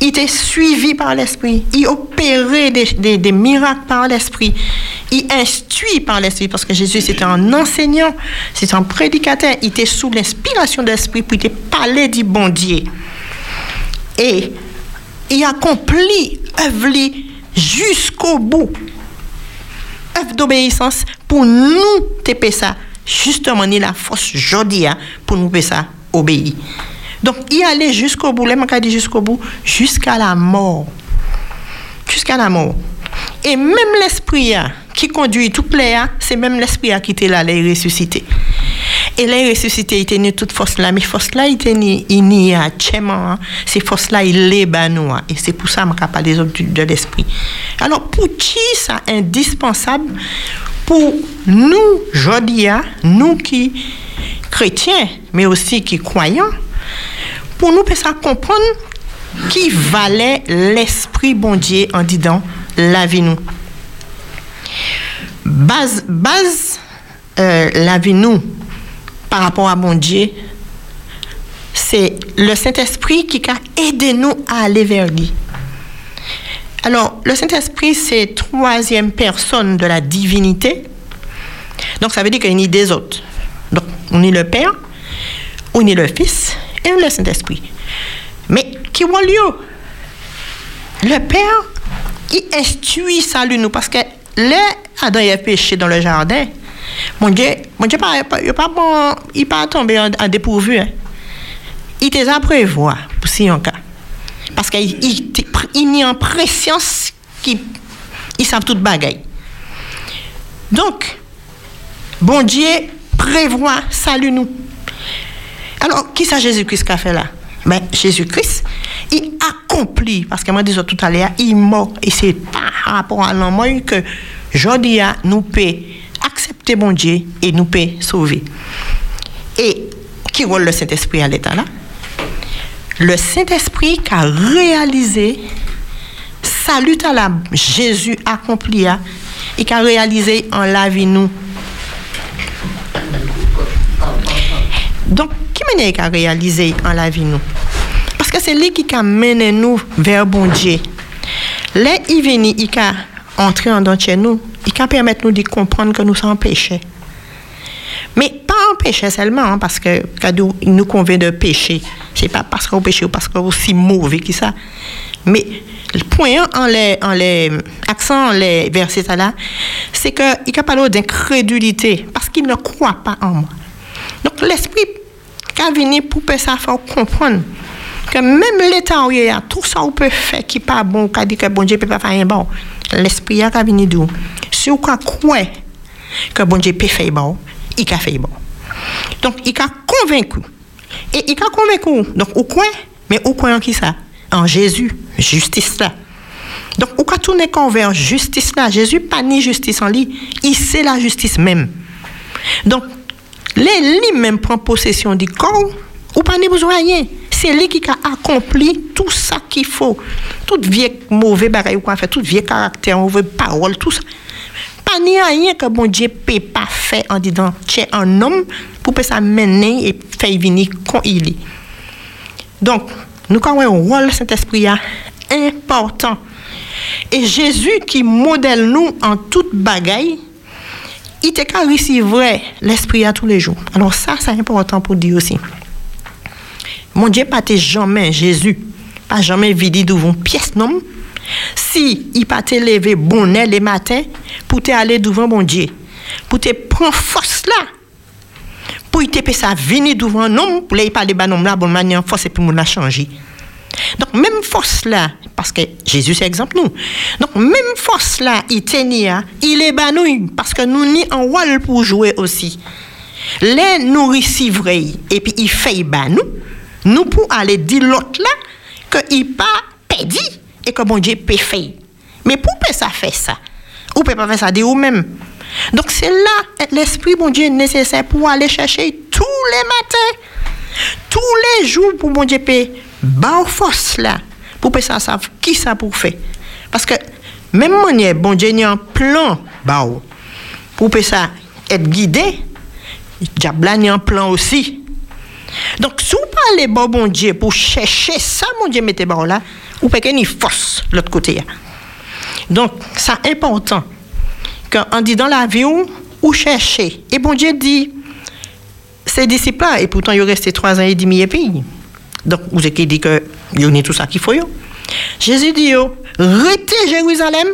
était 0.00 0.28
suivi 0.28 0.94
par 0.94 1.16
l'esprit. 1.16 1.64
Il 1.72 1.88
opérait 1.88 2.70
des 2.70 3.32
miracles 3.32 3.86
par 3.88 4.06
l'esprit 4.06 4.54
il 5.14 5.32
instruit 5.32 6.00
par 6.00 6.20
l'esprit 6.20 6.48
parce 6.48 6.64
que 6.64 6.74
Jésus 6.74 7.00
c'était 7.00 7.24
un 7.24 7.52
enseignant 7.52 8.14
c'était 8.52 8.74
un 8.74 8.82
prédicateur. 8.82 9.54
Il 9.62 9.68
était 9.68 9.86
sous 9.86 10.10
l'inspiration 10.10 10.82
de 10.82 10.88
l'esprit 10.88 11.22
pour 11.22 11.38
il 11.40 11.50
parler 11.50 12.08
du 12.08 12.24
bon 12.24 12.48
Dieu. 12.48 12.82
Et 14.18 14.52
il 15.30 15.44
accomplit 15.44 16.40
œuvre 16.60 16.88
jusqu'au 17.56 18.38
bout. 18.38 18.70
Œuvre 20.18 20.34
d'obéissance 20.34 21.04
pour 21.28 21.44
nous 21.44 22.00
taper 22.24 22.50
ça. 22.50 22.76
Justement 23.06 23.66
ni 23.66 23.78
la 23.78 23.92
force 23.92 24.34
jodia 24.34 24.96
pour 25.26 25.36
nous 25.36 25.50
ça 25.60 25.86
obéir. 26.12 26.54
Donc 27.22 27.36
il 27.50 27.62
allait 27.62 27.92
jusqu'au 27.92 28.32
bout. 28.32 28.46
Les 28.46 28.56
dit 28.80 28.90
jusqu'au 28.90 29.20
bout 29.20 29.40
jusqu'à 29.64 30.18
la 30.18 30.34
mort. 30.34 30.86
Jusqu'à 32.08 32.36
la 32.36 32.48
mort. 32.48 32.74
Et 33.44 33.56
même 33.56 33.76
l'esprit 34.00 34.54
hein, 34.54 34.72
qui 35.04 35.08
conduit 35.08 35.50
tout 35.50 35.66
les 35.74 35.94
c'est 36.18 36.36
même 36.36 36.58
l'esprit 36.58 36.92
hein, 36.92 37.00
qui 37.00 37.10
était 37.10 37.28
là 37.28 37.44
les 37.44 37.68
ressuscité 37.68 38.24
Et 39.18 39.24
il 39.24 39.50
ressuscité, 39.50 39.98
il 39.98 40.02
était 40.02 40.16
né 40.16 40.32
toute 40.32 40.52
force 40.52 40.78
là, 40.78 40.92
mais 40.92 41.02
force 41.02 41.34
là, 41.34 41.46
il 41.46 41.54
était 41.54 41.74
il 42.08 42.24
n'y 42.24 42.54
a 42.54 42.70
hein. 43.10 43.38
ces 43.66 43.80
forces 43.80 44.10
là, 44.10 44.24
il 44.24 44.48
les 44.48 44.64
banoua. 44.64 45.22
Et 45.28 45.34
c'est 45.36 45.52
pour 45.52 45.68
ça 45.68 45.84
je 45.86 46.06
parle 46.06 46.24
des 46.24 46.38
autres 46.38 46.62
de 46.62 46.82
l'esprit. 46.82 47.26
Alors, 47.80 48.08
pour 48.08 48.28
qui 48.38 48.58
ça 48.76 49.02
indispensable 49.06 50.10
pour 50.86 51.12
nous, 51.46 52.02
Jodia, 52.12 52.80
nous 53.02 53.36
qui 53.36 53.72
chrétiens, 54.50 55.08
mais 55.34 55.44
aussi 55.44 55.82
qui 55.82 55.98
croyants, 55.98 56.52
pour 57.58 57.72
nous, 57.72 57.84
ça 57.94 58.14
comprendre 58.14 58.64
qui 59.50 59.68
valait 59.68 60.42
l'esprit 60.48 61.34
bon 61.34 61.56
Dieu 61.56 61.88
en 61.92 62.02
disant 62.02 62.42
la 62.78 63.04
vie 63.04 63.22
nous. 63.22 63.38
Base, 65.54 66.04
base 66.08 66.80
euh, 67.38 67.70
la 67.74 67.98
vie 67.98 68.12
nous 68.12 68.42
par 69.30 69.40
rapport 69.40 69.68
à 69.68 69.76
mon 69.76 69.94
Dieu, 69.94 70.30
c'est 71.72 72.14
le 72.36 72.56
Saint-Esprit 72.56 73.26
qui 73.26 73.40
a 73.48 73.54
aidé 73.80 74.14
nous 74.14 74.32
à 74.48 74.64
aller 74.64 74.84
vers 74.84 75.06
lui. 75.06 75.32
Alors, 76.82 77.20
le 77.24 77.36
Saint-Esprit, 77.36 77.94
c'est 77.94 78.34
troisième 78.34 79.12
personne 79.12 79.76
de 79.76 79.86
la 79.86 80.00
divinité. 80.00 80.82
Donc, 82.00 82.12
ça 82.12 82.24
veut 82.24 82.30
dire 82.30 82.40
qu'il 82.40 82.60
y 82.60 82.64
a 82.64 82.66
des 82.66 82.90
autres. 82.90 83.22
Donc, 83.70 83.84
on 84.10 84.24
est 84.24 84.32
le 84.32 84.42
Père, 84.42 84.72
on 85.72 85.86
est 85.86 85.94
le 85.94 86.08
Fils 86.08 86.56
et 86.84 86.92
on 86.92 86.98
est 86.98 87.04
le 87.04 87.10
Saint-Esprit. 87.10 87.62
Mais 88.48 88.72
qui 88.92 89.04
est 89.04 89.06
lieu? 89.06 89.58
Le 91.04 91.18
Père, 91.20 91.64
il 92.32 92.42
instruit 92.58 93.22
ça 93.22 93.46
lui 93.46 93.56
nous 93.56 93.70
parce 93.70 93.88
que 93.88 93.98
là, 94.36 94.60
Adam 95.02 95.20
a 95.20 95.36
péché 95.36 95.76
dans 95.76 95.88
le 95.88 96.00
jardin. 96.00 96.46
Mon 97.20 97.30
Dieu, 97.30 97.46
mon 97.78 97.86
Dieu, 97.86 97.98
il 98.42 98.52
pas 98.52 98.68
bon, 98.68 99.14
il 99.34 99.46
pas 99.46 99.66
tombé 99.66 99.98
en, 99.98 100.28
dépourvu. 100.28 100.78
Hein. 100.78 100.88
Il 102.00 102.10
te 102.10 102.28
a 102.28 102.40
prévoir 102.40 102.96
pour 103.20 103.28
si 103.28 103.50
en 103.50 103.60
cas. 103.60 103.72
Parce 104.54 104.70
qu'il 104.70 105.04
il, 105.04 105.32
il, 105.74 105.88
il 105.98 106.04
en 106.04 106.14
préscience 106.14 107.12
qu'il 107.42 107.58
il 108.38 108.46
savent 108.46 108.64
toute 108.64 108.80
bagaille. 108.80 109.20
Donc, 110.70 111.16
bon 112.20 112.42
Dieu 112.42 112.68
prévoit 113.16 113.82
salut 113.90 114.30
nous. 114.30 114.48
Alors, 115.80 116.12
qui 116.12 116.24
ça 116.24 116.38
Jésus-Christ 116.38 116.90
a 116.90 116.96
fait 116.96 117.12
là? 117.12 117.26
Ben, 117.66 117.80
Jésus-Christ, 117.92 118.64
il 119.10 119.32
accomplit, 119.40 120.24
parce 120.24 120.44
que 120.44 120.50
moi, 120.50 120.62
disais 120.62 120.84
tout 120.84 120.96
à 121.00 121.10
l'heure, 121.10 121.30
il 121.38 121.56
mort. 121.56 121.92
Et 122.02 122.10
c'est 122.10 122.34
par 122.34 122.72
rapport 122.84 123.24
à 123.24 123.32
l'homme 123.32 123.82
que 123.82 124.02
aujourd'hui, 124.54 125.00
nous 125.24 125.40
peut 125.40 125.74
accepter 126.24 126.76
bon 126.76 126.92
Dieu 126.92 127.22
et 127.40 127.52
nous 127.52 127.64
peut 127.64 127.88
sauver. 128.00 128.42
Et 129.58 129.88
qui 130.32 130.44
rôle 130.44 130.64
le 130.64 130.72
Saint-Esprit 130.72 131.22
à 131.22 131.28
l'état 131.28 131.54
là? 131.54 131.64
Le 132.98 133.16
Saint-Esprit 133.16 133.98
qui 133.98 134.14
a 134.14 134.22
réalisé 134.22 135.40
salut 136.42 136.98
à 137.04 137.12
la 137.12 137.30
Jésus 137.52 138.16
accompli 138.24 138.86
et 139.58 139.64
qui 139.64 139.72
a 139.72 139.80
réalisé 139.80 140.46
en 140.52 140.64
la 140.64 140.88
vie 140.88 141.06
nous. 141.06 141.30
Donc, 145.06 145.30
qui 145.54 145.62
mène 145.76 145.92
a 145.98 146.08
réalisé 146.08 146.74
en 146.84 146.92
la 146.92 147.08
vie 147.08 147.24
nous? 147.24 147.40
Parce 148.18 148.30
que 148.30 148.40
c'est 148.40 148.54
lui 148.54 148.72
qui 148.72 148.94
a 148.94 149.02
mené 149.02 149.52
nous 149.52 149.80
vers 149.96 150.26
bon 150.26 150.46
Dieu. 150.46 150.78
Là, 151.74 151.96
il 152.08 152.22
vient, 152.22 152.42
il 152.42 152.68
a 152.78 152.94
entré 153.38 153.70
en 153.70 153.80
dans 153.80 153.98
chez 153.98 154.16
nous, 154.16 154.40
il 154.66 154.82
a 154.82 154.86
permettre 154.86 155.24
nous 155.24 155.32
de 155.32 155.42
comprendre 155.42 155.92
que 155.92 156.02
nous 156.02 156.14
sommes 156.14 156.36
péchés. 156.36 156.80
Mais 158.16 158.30
pas 158.46 158.54
en 158.72 158.76
péché 158.76 159.10
seulement, 159.10 159.58
parce 159.58 159.80
que 159.80 160.02
nous 160.64 160.84
convient 160.84 161.18
de 161.18 161.30
pécher, 161.30 161.80
c'est 162.14 162.28
pas 162.28 162.44
parce 162.44 162.66
qu'on 162.66 162.80
péché 162.80 163.04
ou 163.04 163.08
parce 163.08 163.28
qu'on 163.28 163.40
est 163.40 163.48
aussi 163.48 163.74
mauvais 163.74 164.20
que 164.20 164.32
ça. 164.32 164.54
Mais 165.26 165.44
le 165.94 166.04
point 166.04 166.44
en 166.54 166.66
les, 166.66 166.98
les 167.16 167.50
accents, 167.88 168.30
les 168.30 168.70
versets 168.70 169.04
là, 169.16 169.32
c'est 169.92 170.12
qu'il 170.12 170.58
a 170.58 170.62
parlé 170.62 170.88
d'incrédulité, 170.88 172.06
parce 172.12 172.28
qu'il 172.28 172.46
ne 172.46 172.54
croit 172.54 172.98
pas 173.04 173.16
en 173.20 173.30
moi. 173.30 173.48
Donc 174.24 174.40
l'esprit 174.42 174.86
qui 175.54 175.62
a 175.62 175.70
venu 175.70 176.02
pour 176.02 176.22
ça 176.38 176.56
faire 176.56 176.78
comprendre 176.94 177.42
que 178.10 178.18
même 178.18 178.70
l'état 178.70 179.06
où 179.06 179.10
il 179.10 179.24
y 179.24 179.28
a 179.28 179.40
tout 179.40 179.60
on 179.76 179.90
peut 179.90 180.10
faire 180.10 180.46
qui 180.46 180.58
n'est 180.58 180.64
pas 180.64 180.82
bon, 180.82 181.08
qui 181.08 181.26
dit 181.26 181.36
que 181.36 181.46
bon 181.48 181.66
peut 181.66 181.86
pas 181.86 181.98
faire 181.98 182.10
un 182.10 182.26
bon, 182.26 182.46
l'esprit 182.92 183.42
a 183.42 183.50
venu 183.50 183.86
d'où? 183.86 184.06
Si 184.50 184.70
on 184.70 184.76
croit 184.76 184.98
que 184.98 186.42
bon 186.42 186.58
Dieu 186.58 186.72
peut 186.72 186.86
faire 186.86 187.10
bon, 187.10 187.36
il 187.76 187.92
a 187.92 187.98
fait 187.98 188.18
bon. 188.18 188.28
Donc, 189.22 189.36
il 189.44 189.54
a 189.60 189.68
convaincu. 189.86 190.40
Et 191.12 191.24
il 191.30 191.32
a 191.32 191.50
convaincu. 191.50 192.10
Donc, 192.14 192.28
au 192.36 192.44
coin, 192.44 192.64
mais 193.10 193.20
au 193.24 193.34
coin 193.34 193.56
en 193.56 193.60
qui 193.60 193.72
ça? 193.72 193.94
En 194.30 194.46
Jésus, 194.46 194.90
justice 195.18 195.78
là. 195.78 195.92
Donc, 196.78 196.90
au 196.98 197.04
cas 197.04 197.18
tourner 197.18 197.48
vers 197.70 197.94
justice 197.94 198.52
là, 198.56 198.70
Jésus 198.70 199.00
pas 199.00 199.22
ni 199.22 199.40
justice 199.40 199.80
en 199.80 199.88
lui, 199.88 200.18
il 200.42 200.54
sait 200.54 200.82
la 200.82 200.98
justice 200.98 201.38
même. 201.38 201.70
Donc, 202.66 202.84
les 203.56 204.12
même 204.14 204.38
prend 204.38 204.58
possession 204.58 205.14
du 205.14 205.26
corps, 205.26 205.70
ou 206.16 206.22
pas 206.22 206.38
ni 206.38 206.48
besoin 206.48 206.76
rien. 206.76 207.04
C'est 207.30 207.52
lui 207.52 207.68
qui 207.68 207.80
a 207.88 208.12
accompli 208.12 208.80
tout 208.94 209.10
ça 209.10 209.36
qu'il 209.48 209.66
faut. 209.66 209.96
Tout 210.46 210.60
vieux 210.62 210.90
mauvais 211.10 211.48
bagaille 211.48 211.76
ou 211.76 211.96
fait, 211.96 212.08
tout 212.08 212.22
vieux 212.22 212.42
caractère, 212.42 212.98
mauvais 212.98 213.22
parole, 213.22 213.76
tout 213.76 213.90
ça 213.90 214.00
pas 214.84 215.00
ni 215.00 215.20
rien 215.20 215.54
que 215.54 215.66
bon 215.66 215.86
Dieu 215.86 216.08
peut 216.08 216.40
pas 216.40 216.66
faire 216.68 217.02
en 217.08 217.18
disant 217.18 217.54
es 217.78 217.88
un 217.92 218.20
homme 218.22 218.44
pour 218.82 218.94
que 218.94 219.02
ça 219.02 219.20
mener 219.20 219.88
et 219.88 219.98
faire 220.18 220.38
venir 220.38 220.68
quand 220.86 221.00
il 221.04 221.28
est. 221.28 221.36
Donc, 222.60 222.90
nous 223.28 223.40
avons 223.44 223.60
un 223.60 223.66
rôle 223.66 224.12
Saint-Esprit 224.12 224.66
important. 225.30 226.18
Et 227.10 227.26
Jésus 227.26 227.80
qui 227.86 228.02
modèle 228.02 228.68
nous 228.68 228.90
en 229.02 229.16
toute 229.16 229.54
bagaille, 229.54 230.18
il 231.24 231.28
était 231.28 231.46
qu'à 231.46 231.64
vrai 232.02 232.42
l'Esprit 232.60 233.04
à 233.06 233.12
tous 233.14 233.26
les 233.26 233.40
jours. 233.40 233.56
Alors 233.74 233.94
ça, 233.94 234.16
c'est 234.20 234.30
important 234.30 234.80
pour 234.82 234.94
dire 234.94 235.16
aussi. 235.16 235.38
Mon 236.94 237.08
Dieu, 237.08 237.24
pas 237.24 237.40
jamais 237.56 238.12
Jésus, 238.12 238.58
pas 239.08 239.22
jamais 239.22 239.54
vidi 239.54 239.84
devant 239.84 240.12
pièce 240.12 240.54
non? 240.54 240.80
Si 241.54 242.10
il 242.14 242.26
pas 242.26 242.42
te 242.42 242.54
lever 242.54 242.94
bonnet 242.94 243.46
le 243.46 243.58
matin 243.58 244.02
pour 244.46 244.60
te 244.60 244.70
aller 244.70 244.98
devant 244.98 245.26
mon 245.26 245.42
Dieu, 245.42 245.66
pour 246.28 246.38
te 246.38 246.52
prendre 246.52 246.94
force 246.94 247.42
là, 247.46 247.66
pour 248.90 249.02
te 249.10 249.32
ça 249.32 249.54
venir 249.54 249.96
devant 249.96 250.28
non, 250.28 250.60
pour 250.60 250.76
les 250.76 250.90
parler 250.90 251.14
de 251.14 251.18
là, 251.18 251.56
bonne 251.56 251.72
manière, 251.72 252.04
force 252.04 252.26
et 252.26 252.28
puis 252.28 252.44
mon 252.44 252.56
a 252.58 252.64
changé. 252.66 253.08
Donc, 253.98 254.14
même 254.14 254.42
force 254.42 254.84
là, 254.84 255.10
parce 255.36 255.52
que 255.52 255.62
Jésus 255.84 256.14
c'est 256.14 256.26
exemple 256.26 256.56
nous. 256.56 256.72
Donc, 257.20 257.34
même 257.34 257.76
force 257.76 258.20
là, 258.20 258.42
il 258.50 258.62
tenait, 258.64 259.10
il 259.42 259.62
est 259.62 259.72
banouille, 259.72 260.26
parce 260.36 260.54
que 260.54 260.62
nous 260.62 260.84
ni 260.84 261.04
en 261.10 261.24
rôle 261.24 261.60
pour 261.60 261.84
jouer 261.84 262.14
aussi. 262.16 262.58
Les 263.40 263.78
nous 263.80 264.08
recevons 264.08 264.92
et 265.10 265.20
puis 265.20 265.34
il 265.38 265.48
fait 265.48 265.82
banou, 265.82 266.22
nous 266.84 267.04
pour 267.06 267.26
aller 267.30 267.56
dire 267.56 267.82
l'autre 267.82 268.20
là, 268.20 268.30
que 268.90 268.98
il 269.10 269.32
pas 269.32 269.44
pédi 269.88 270.20
et 270.66 270.72
que 270.72 270.82
bon 270.82 270.98
Dieu 270.98 271.16
peut 271.16 271.36
faire. 271.36 271.70
Mais 272.24 272.36
pour 272.36 272.52
que 272.58 272.74
ça 272.74 272.88
fait 272.88 273.14
ça, 273.14 273.38
ou 273.96 274.02
peut 274.02 274.14
pas 274.14 274.28
faire 274.28 274.38
ça 274.38 274.52
de 274.52 274.62
vous-même. 274.62 275.04
Donc 275.72 275.90
c'est 275.90 276.10
là 276.10 276.66
l'esprit 276.72 277.14
bon 277.16 277.30
Dieu 277.30 277.48
nécessaire 277.48 278.04
pour 278.04 278.28
aller 278.28 278.48
chercher 278.48 278.98
tous 279.10 279.22
les 279.52 279.68
matins, 279.68 280.18
tous 281.10 281.20
les 281.60 281.68
jours 281.68 281.92
pour 281.98 282.10
bon 282.10 282.24
Dieu 282.24 282.38
peut 282.38 282.68
bah 283.04 283.44
force 283.46 283.98
là 283.98 284.18
pour 284.60 284.72
que 284.72 284.80
ça 284.80 284.98
savent 284.98 285.28
qui 285.40 285.54
ça 285.54 285.74
pour 285.74 285.94
faire. 285.96 286.14
Parce 286.70 286.86
que 286.86 286.94
même 287.52 287.80
manière 287.82 288.14
bon 288.14 288.34
Dieu 288.34 288.50
a 288.64 288.70
un 288.70 288.76
plan 288.76 289.40
bah 289.64 289.86
pour 290.76 290.90
que 290.90 291.02
ça 291.02 291.30
être 291.70 291.88
guidé, 291.88 292.40
diable 293.36 293.68
a 293.68 293.72
un 293.72 293.98
plan 293.98 294.30
aussi. 294.30 294.82
Donc 295.78 296.00
si 296.00 296.16
vous 296.16 296.30
parlez 296.32 296.66
bon, 296.66 296.88
bon 296.88 297.06
Dieu 297.06 297.34
pour 297.34 297.52
chercher 297.52 298.18
ça 298.18 298.46
mon 298.60 298.68
Dieu 298.68 298.82
mettez 298.82 299.06
bah 299.06 299.24
là, 299.26 299.40
ou 299.82 299.88
pas 299.88 300.00
qu'il 300.00 300.18
y 300.18 300.24
force 300.24 300.82
l'autre 300.92 301.10
côté. 301.10 301.40
Donc, 302.50 302.72
c'est 302.96 303.30
important 303.30 303.84
qu'en 304.70 305.00
dit 305.00 305.16
dans 305.16 305.26
la 305.26 305.46
vie 305.46 305.64
ou 305.64 306.32
chercher. 306.32 307.04
Et 307.10 307.18
bon 307.18 307.34
Dieu 307.34 307.52
dit, 307.52 307.90
ces 309.06 309.26
disciples-là, 309.26 309.80
et 309.80 309.86
pourtant, 309.86 310.12
ont 310.12 310.26
resté 310.26 310.52
trois 310.52 310.78
ans 310.78 310.82
et 310.82 310.94
demi 310.94 311.20
et 311.20 311.26
puis. 311.26 311.50
Donc, 312.26 312.40
vous 312.50 312.66
avez 312.66 312.86
dit 312.86 313.00
que 313.00 313.22
y 313.56 313.64
a 313.64 313.82
tout 313.82 313.92
ça 313.92 314.06
qu'il 314.06 314.20
faut. 314.20 314.32
Jésus 315.20 315.52
dit, 315.52 315.74
restez 316.18 316.88
Jérusalem 316.88 317.48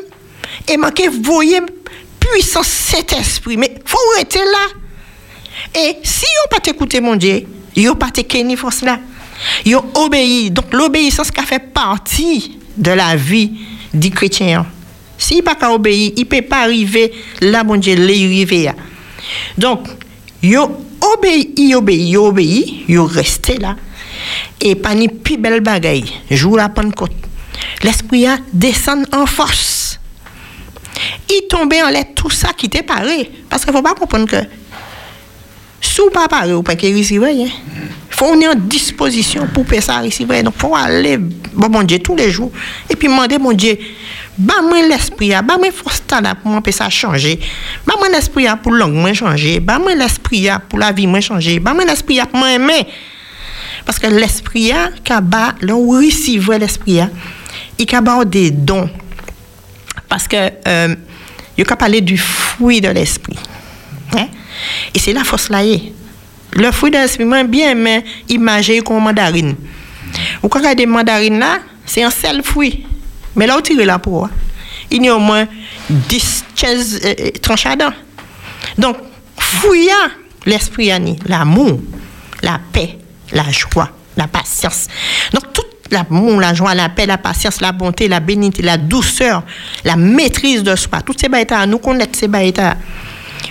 et 0.69 0.77
manquez 0.77 1.09
voyez 1.09 1.61
puissance 2.19 2.67
cet 2.67 3.13
esprit. 3.13 3.57
Mais 3.57 3.75
faut 3.85 3.99
rester 4.17 4.39
là. 4.39 5.81
Et 5.81 5.97
si 6.03 6.27
on 6.47 6.57
pas 6.57 6.71
écouter 6.71 7.01
mon 7.01 7.17
Dieu, 7.17 7.47
a 7.87 7.95
pas 7.95 8.11
ni 8.45 8.57
force 8.57 8.83
là. 8.83 8.99
Ils 9.65 9.77
ont 9.77 9.85
obéi. 9.95 10.51
Donc 10.51 10.73
l'obéissance 10.73 11.31
qui 11.31 11.43
fait 11.45 11.73
partie 11.73 12.59
de 12.77 12.91
la 12.93 13.17
vie 13.17 13.53
du 13.93 14.11
chrétien. 14.11 14.67
S'il 15.19 15.45
n'a 15.45 15.55
pas 15.55 15.73
obéi, 15.73 16.15
il 16.17 16.21
ne 16.21 16.25
peut 16.25 16.43
pas 16.43 16.63
arriver 16.63 17.13
là, 17.41 17.63
mon 17.63 17.77
Dieu, 17.77 17.95
arriver. 17.95 18.71
Donc, 19.59 19.87
ils 20.43 20.57
ont 20.57 20.77
obéi, 21.15 21.53
il 21.57 21.75
obéi, 21.75 22.09
il 22.09 22.17
obéi, 22.17 22.85
il 22.89 22.99
là. 23.61 23.77
Et 24.61 24.75
pas 24.75 24.95
ni 24.95 25.09
plus 25.09 25.37
belle 25.37 25.61
bagaille. 25.61 26.13
Jour 26.31 26.57
la 26.57 26.69
Pentecôte. 26.69 27.13
L'esprit 27.83 28.27
a 28.27 28.39
descend 28.53 29.07
en 29.13 29.27
force. 29.27 29.99
Il 31.31 31.47
tombait 31.49 31.83
en 31.83 31.89
l'air 31.89 32.05
tout 32.15 32.31
ça 32.31 32.53
qui 32.53 32.67
était 32.67 32.83
paré. 32.83 33.31
Parce 33.49 33.65
qu'il 33.65 33.73
ne 33.73 33.79
faut 33.79 33.83
pas 33.83 33.95
comprendre 33.95 34.29
que 34.29 34.37
sous 35.81 36.11
pas 36.11 36.29
paré 36.29 36.53
ou 36.53 36.63
pas 36.63 36.77
qu'il 36.77 36.97
recevoir, 36.97 37.31
hein. 37.31 37.49
faut 38.11 38.27
on 38.27 38.41
est 38.41 38.47
en 38.47 38.55
disposition 38.55 39.47
pour 39.53 39.67
faire 39.67 39.83
ça 39.83 40.01
recevoir. 40.01 40.43
Donc 40.43 40.55
faut 40.57 40.77
aller 40.77 41.17
bon 41.19 41.83
Dieu 41.83 41.99
tous 41.99 42.15
les 42.15 42.31
jours 42.31 42.53
et 42.89 42.97
puis 42.97 43.09
demander 43.09 43.39
mon 43.39 43.53
Dieu 43.53 43.79
bah 44.39 44.63
moi 44.63 44.81
l'esprit 44.83 45.31
bah 45.31 45.57
moi 45.59 45.71
force 45.73 46.03
là 46.11 46.35
pour 46.35 46.51
moi 46.51 46.63
ça 46.71 46.89
changer. 46.89 47.41
Bah 47.87 47.95
moi 47.99 48.09
l'esprit 48.09 48.47
pour 48.63 48.73
langue 48.73 48.95
moi 48.95 49.13
changer. 49.13 49.61
Bah 49.61 49.79
moi 49.79 49.95
l'esprit 49.95 50.49
pour 50.69 50.79
la 50.79 50.93
vie 50.93 51.07
moi 51.07 51.21
changer. 51.21 51.59
Bah 51.59 51.75
moi 51.75 51.85
l'esprit 51.85 52.21
pour 52.31 52.39
moi 52.39 52.53
aimer. 52.53 52.87
Parce 53.85 53.99
que 53.99 54.07
l'esprit 54.07 54.73
a 54.73 54.91
là 55.63 55.75
où 55.75 55.91
receive 55.91 56.53
l'esprit 56.53 57.01
a 57.01 57.09
il 57.79 57.87
kaba 57.87 58.25
des 58.25 58.51
dons. 58.51 58.89
Parce 60.09 60.29
que 60.29 60.37
euh, 60.67 60.95
il 61.57 61.65
a 61.71 61.77
parler 61.77 62.01
du 62.01 62.19
fruit 62.19 62.81
de 62.81 62.89
l'esprit. 62.89 63.39
Hein? 64.17 64.27
Et 64.95 64.99
c'est 64.99 65.13
la 65.13 65.25
force 65.25 65.49
là. 65.49 65.63
Le 66.53 66.71
fruit 66.73 66.91
de 66.91 66.97
l'esprit, 66.97 67.25
moi 67.25 67.43
bien 67.45 67.75
mais 67.75 68.05
imagé 68.29 68.81
comme 68.81 69.03
mandarine. 69.03 69.55
Vous 70.43 70.49
regardez 70.49 70.87
mandarine 70.87 71.39
là, 71.39 71.61
c'est 71.87 72.03
un 72.03 72.11
seul 72.11 72.43
fruit. 72.43 72.85
Mais 73.37 73.47
là, 73.47 73.55
vous 73.57 73.63
tirez 73.63 73.85
la 73.85 73.99
peau. 73.99 74.25
hein. 74.25 74.31
Il 74.91 75.05
y 75.05 75.09
a 75.09 75.15
au 75.15 75.21
moins 75.21 75.47
10, 75.89 76.45
15 76.57 77.01
euh, 77.05 77.15
euh, 77.21 77.31
tranches 77.41 77.67
à. 77.67 77.77
Donc, 78.77 78.97
fruit 79.37 79.89
a 79.89 80.11
l'esprit 80.47 80.91
a 80.91 80.99
l'amour, 81.27 81.81
la 82.43 82.61
paix, 82.73 82.99
la 83.33 83.51
joie, 83.51 83.91
la 84.17 84.27
patience. 84.27 84.89
Donc, 85.33 85.53
tout 85.53 85.63
l'amour, 85.91 86.41
la 86.41 86.55
joie, 86.55 86.75
la 86.75 86.89
paix, 86.89 87.07
la 87.07 87.19
patience, 87.19 87.61
la 87.61 87.73
bonté, 87.73 88.09
la 88.09 88.21
bénignité, 88.21 88.63
la 88.63 88.77
douceur, 88.77 89.43
la 89.85 89.97
maîtrise 89.97 90.63
de 90.63 90.77
soi, 90.77 91.01
toutes 91.03 91.21
ces 91.21 91.29
baïtas, 91.29 91.67
nous 91.67 91.79
connaissons 91.79 92.11
ces 92.13 92.29
baïtas. 92.29 92.77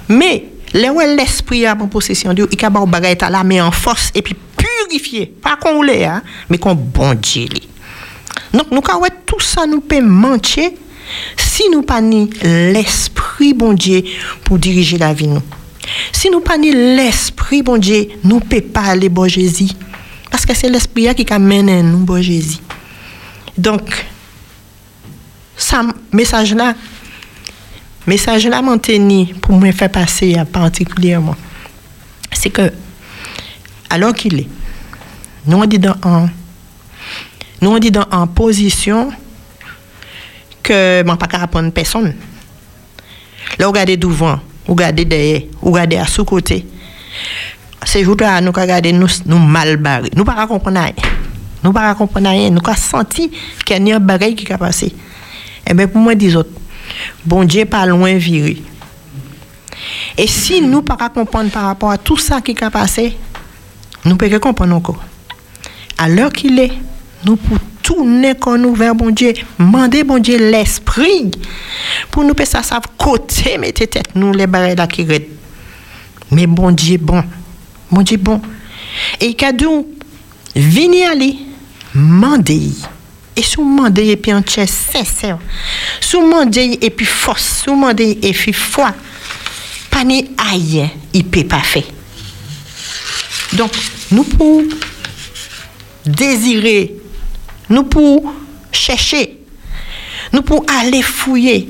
Mais, 0.08 0.46
là 0.74 0.92
où 0.92 1.00
l'esprit 1.00 1.66
a 1.66 1.74
en 1.74 1.88
possession 1.88 2.30
de 2.30 2.46
Dieu, 2.46 2.50
il 2.52 2.66
a 2.66 3.30
la 3.30 3.44
met 3.44 3.62
en 3.62 3.72
force 3.72 4.12
et 4.16 4.22
puis 4.22 4.36
purifier. 4.58 5.26
Pas 5.26 5.56
qu'on 5.58 5.82
l'ait, 5.82 6.06
hein, 6.06 6.22
mais 6.50 6.58
qu'on 6.58 6.76
bon 6.76 7.14
Dieu. 7.16 7.48
Donc, 8.54 8.72
nous, 8.72 8.82
quand 8.82 9.02
tout 9.26 9.40
ça 9.40 9.66
nous 9.66 9.82
peut 9.82 10.02
mentir 10.02 10.72
si 11.38 11.64
nous 11.72 11.82
pas 11.82 12.02
l'esprit, 12.02 13.54
bon 13.54 13.74
Dieu, 13.74 14.04
pour 14.44 14.58
diriger 14.58 14.98
la 14.98 15.14
vie, 15.14 15.28
nous. 15.28 15.42
Si 16.12 16.30
nous 16.30 16.42
pas 16.42 16.58
l'esprit, 16.58 17.62
bon 17.62 17.78
Dieu, 17.78 18.08
nous 18.24 18.36
ne 18.36 18.42
pouvons 18.42 18.62
pas 18.74 18.82
aller 18.82 19.10
bon 19.10 19.28
Jésus. 19.28 19.70
Parce 20.30 20.46
que 20.46 20.54
c'est 20.54 20.70
l'esprit 20.70 21.14
qui 21.16 21.32
amène 21.32 21.92
nous 21.92 22.00
bon 22.00 22.22
Jésus. 22.22 22.60
Donc, 23.58 24.06
ça, 25.58 25.84
message 26.12 26.54
là, 26.56 26.74
message 28.08 28.48
là, 28.48 28.62
maintenu 28.62 29.36
pour 29.42 29.58
me 29.60 29.72
faire 29.72 29.92
passer 29.92 30.36
particulièrement, 30.52 31.36
c'est 32.32 32.50
que, 32.50 32.72
alors 33.90 34.14
qu'il 34.14 34.40
est, 34.40 34.48
nous 35.46 35.58
on 35.58 35.66
dit 35.66 35.80
dans 35.80 35.96
en, 38.12 38.28
position 38.28 39.12
que 40.64 41.04
je 41.06 41.10
ne 41.10 41.16
pas 41.16 41.28
apprendre 41.38 41.72
personne. 41.72 42.16
Là, 43.58 43.68
regardez 43.68 43.98
devant, 43.98 44.40
vous 44.70 44.76
regardez 44.76 45.04
derrière, 45.04 45.42
vous 45.64 45.72
regardez 45.72 45.98
à 45.98 46.06
sous-côté. 46.06 46.64
Ces 47.84 48.04
jours-là, 48.04 48.40
nous 48.40 48.52
regardons 48.52 48.94
nous, 48.94 49.08
nous 49.26 49.40
mal 49.40 49.78
barrés. 49.78 50.12
Nous 50.16 50.22
ne 50.22 50.28
pas 50.28 50.46
comprendre 50.46 50.80
rien. 50.80 50.94
Nous 51.64 51.72
ne 51.72 51.74
pas 51.74 51.96
comprendre 51.96 52.30
rien. 52.30 52.52
Nous 52.52 52.62
avons 52.64 52.78
senti 52.78 53.32
qu'il 53.66 53.88
y 53.88 53.92
a 53.92 53.96
un 53.96 54.00
bagage 54.00 54.36
qui 54.36 54.54
a 54.54 54.60
passé. 54.60 54.94
Et 55.66 55.74
bien, 55.74 55.88
pour 55.88 56.00
moi, 56.00 56.14
dis 56.14 56.36
autres, 56.36 56.52
bon 57.26 57.46
Dieu 57.46 57.66
pas 57.66 57.88
loin 57.88 58.14
viré. 58.18 58.62
Et 60.16 60.28
si 60.28 60.62
nous 60.62 60.82
ne 60.82 60.82
pas 60.82 61.10
comprendre 61.10 61.50
par 61.50 61.64
rapport 61.64 61.90
à 61.90 61.98
tout 61.98 62.18
ça 62.18 62.40
qui 62.40 62.56
a 62.64 62.70
passé, 62.70 63.18
nous 64.06 64.18
pouvons 64.18 64.30
pas 64.30 64.40
comprendre 64.40 64.76
encore. 64.76 65.04
À 65.98 66.08
l'heure 66.08 66.32
qu'il 66.32 66.60
est, 66.60 66.74
nous 67.26 67.36
pouvons 67.36 67.60
tourner 67.84 68.34
quand 68.40 68.58
nous 68.58 68.74
vers 68.76 68.96
bon 68.96 69.10
Dieu, 69.10 69.34
demander 69.58 70.04
bon 70.04 70.20
Dieu 70.20 70.38
l'esprit 70.38 71.32
pour 72.12 72.24
nous 72.24 72.34
ça, 72.46 72.64
ça 72.64 72.80
côté, 72.98 73.58
mettez 73.58 73.88
tête 73.88 74.10
nous 74.16 74.32
les 74.34 74.48
barres 74.48 74.76
là 74.76 74.88
qui. 74.88 75.06
Mais 76.32 76.48
bon 76.48 76.72
Dieu 76.72 76.98
bon, 76.98 77.24
bon 77.92 78.02
Dieu 78.02 78.18
bon. 78.18 78.42
Et 79.20 79.34
cadeau, 79.34 79.88
venez 80.56 81.06
aller, 81.06 81.36
mandez. 81.94 82.72
Et 83.36 83.42
sous 83.42 83.64
mandez 83.64 84.10
et 84.10 84.18
puis 84.18 84.34
en 84.34 84.42
sincère. 84.46 85.40
Sous 86.02 86.22
mandez 86.22 86.78
et 86.82 86.90
puis 86.90 87.06
force, 87.06 87.64
sous 87.64 87.76
mandez 87.76 88.20
et 88.22 88.34
puis 88.34 88.54
foi. 88.54 88.94
Pas 89.90 90.04
ni 90.04 90.30
aïe, 90.38 90.90
il 91.14 91.26
peut 91.26 91.46
pas 91.46 91.60
faire. 91.60 91.84
Donc, 93.54 93.72
nous 94.12 94.24
pour 94.24 94.64
désirer, 96.06 96.96
nous 97.70 97.84
pour 97.84 98.34
chercher, 98.72 99.40
nous 100.34 100.42
pour 100.42 100.66
aller 100.82 101.02
fouiller. 101.02 101.70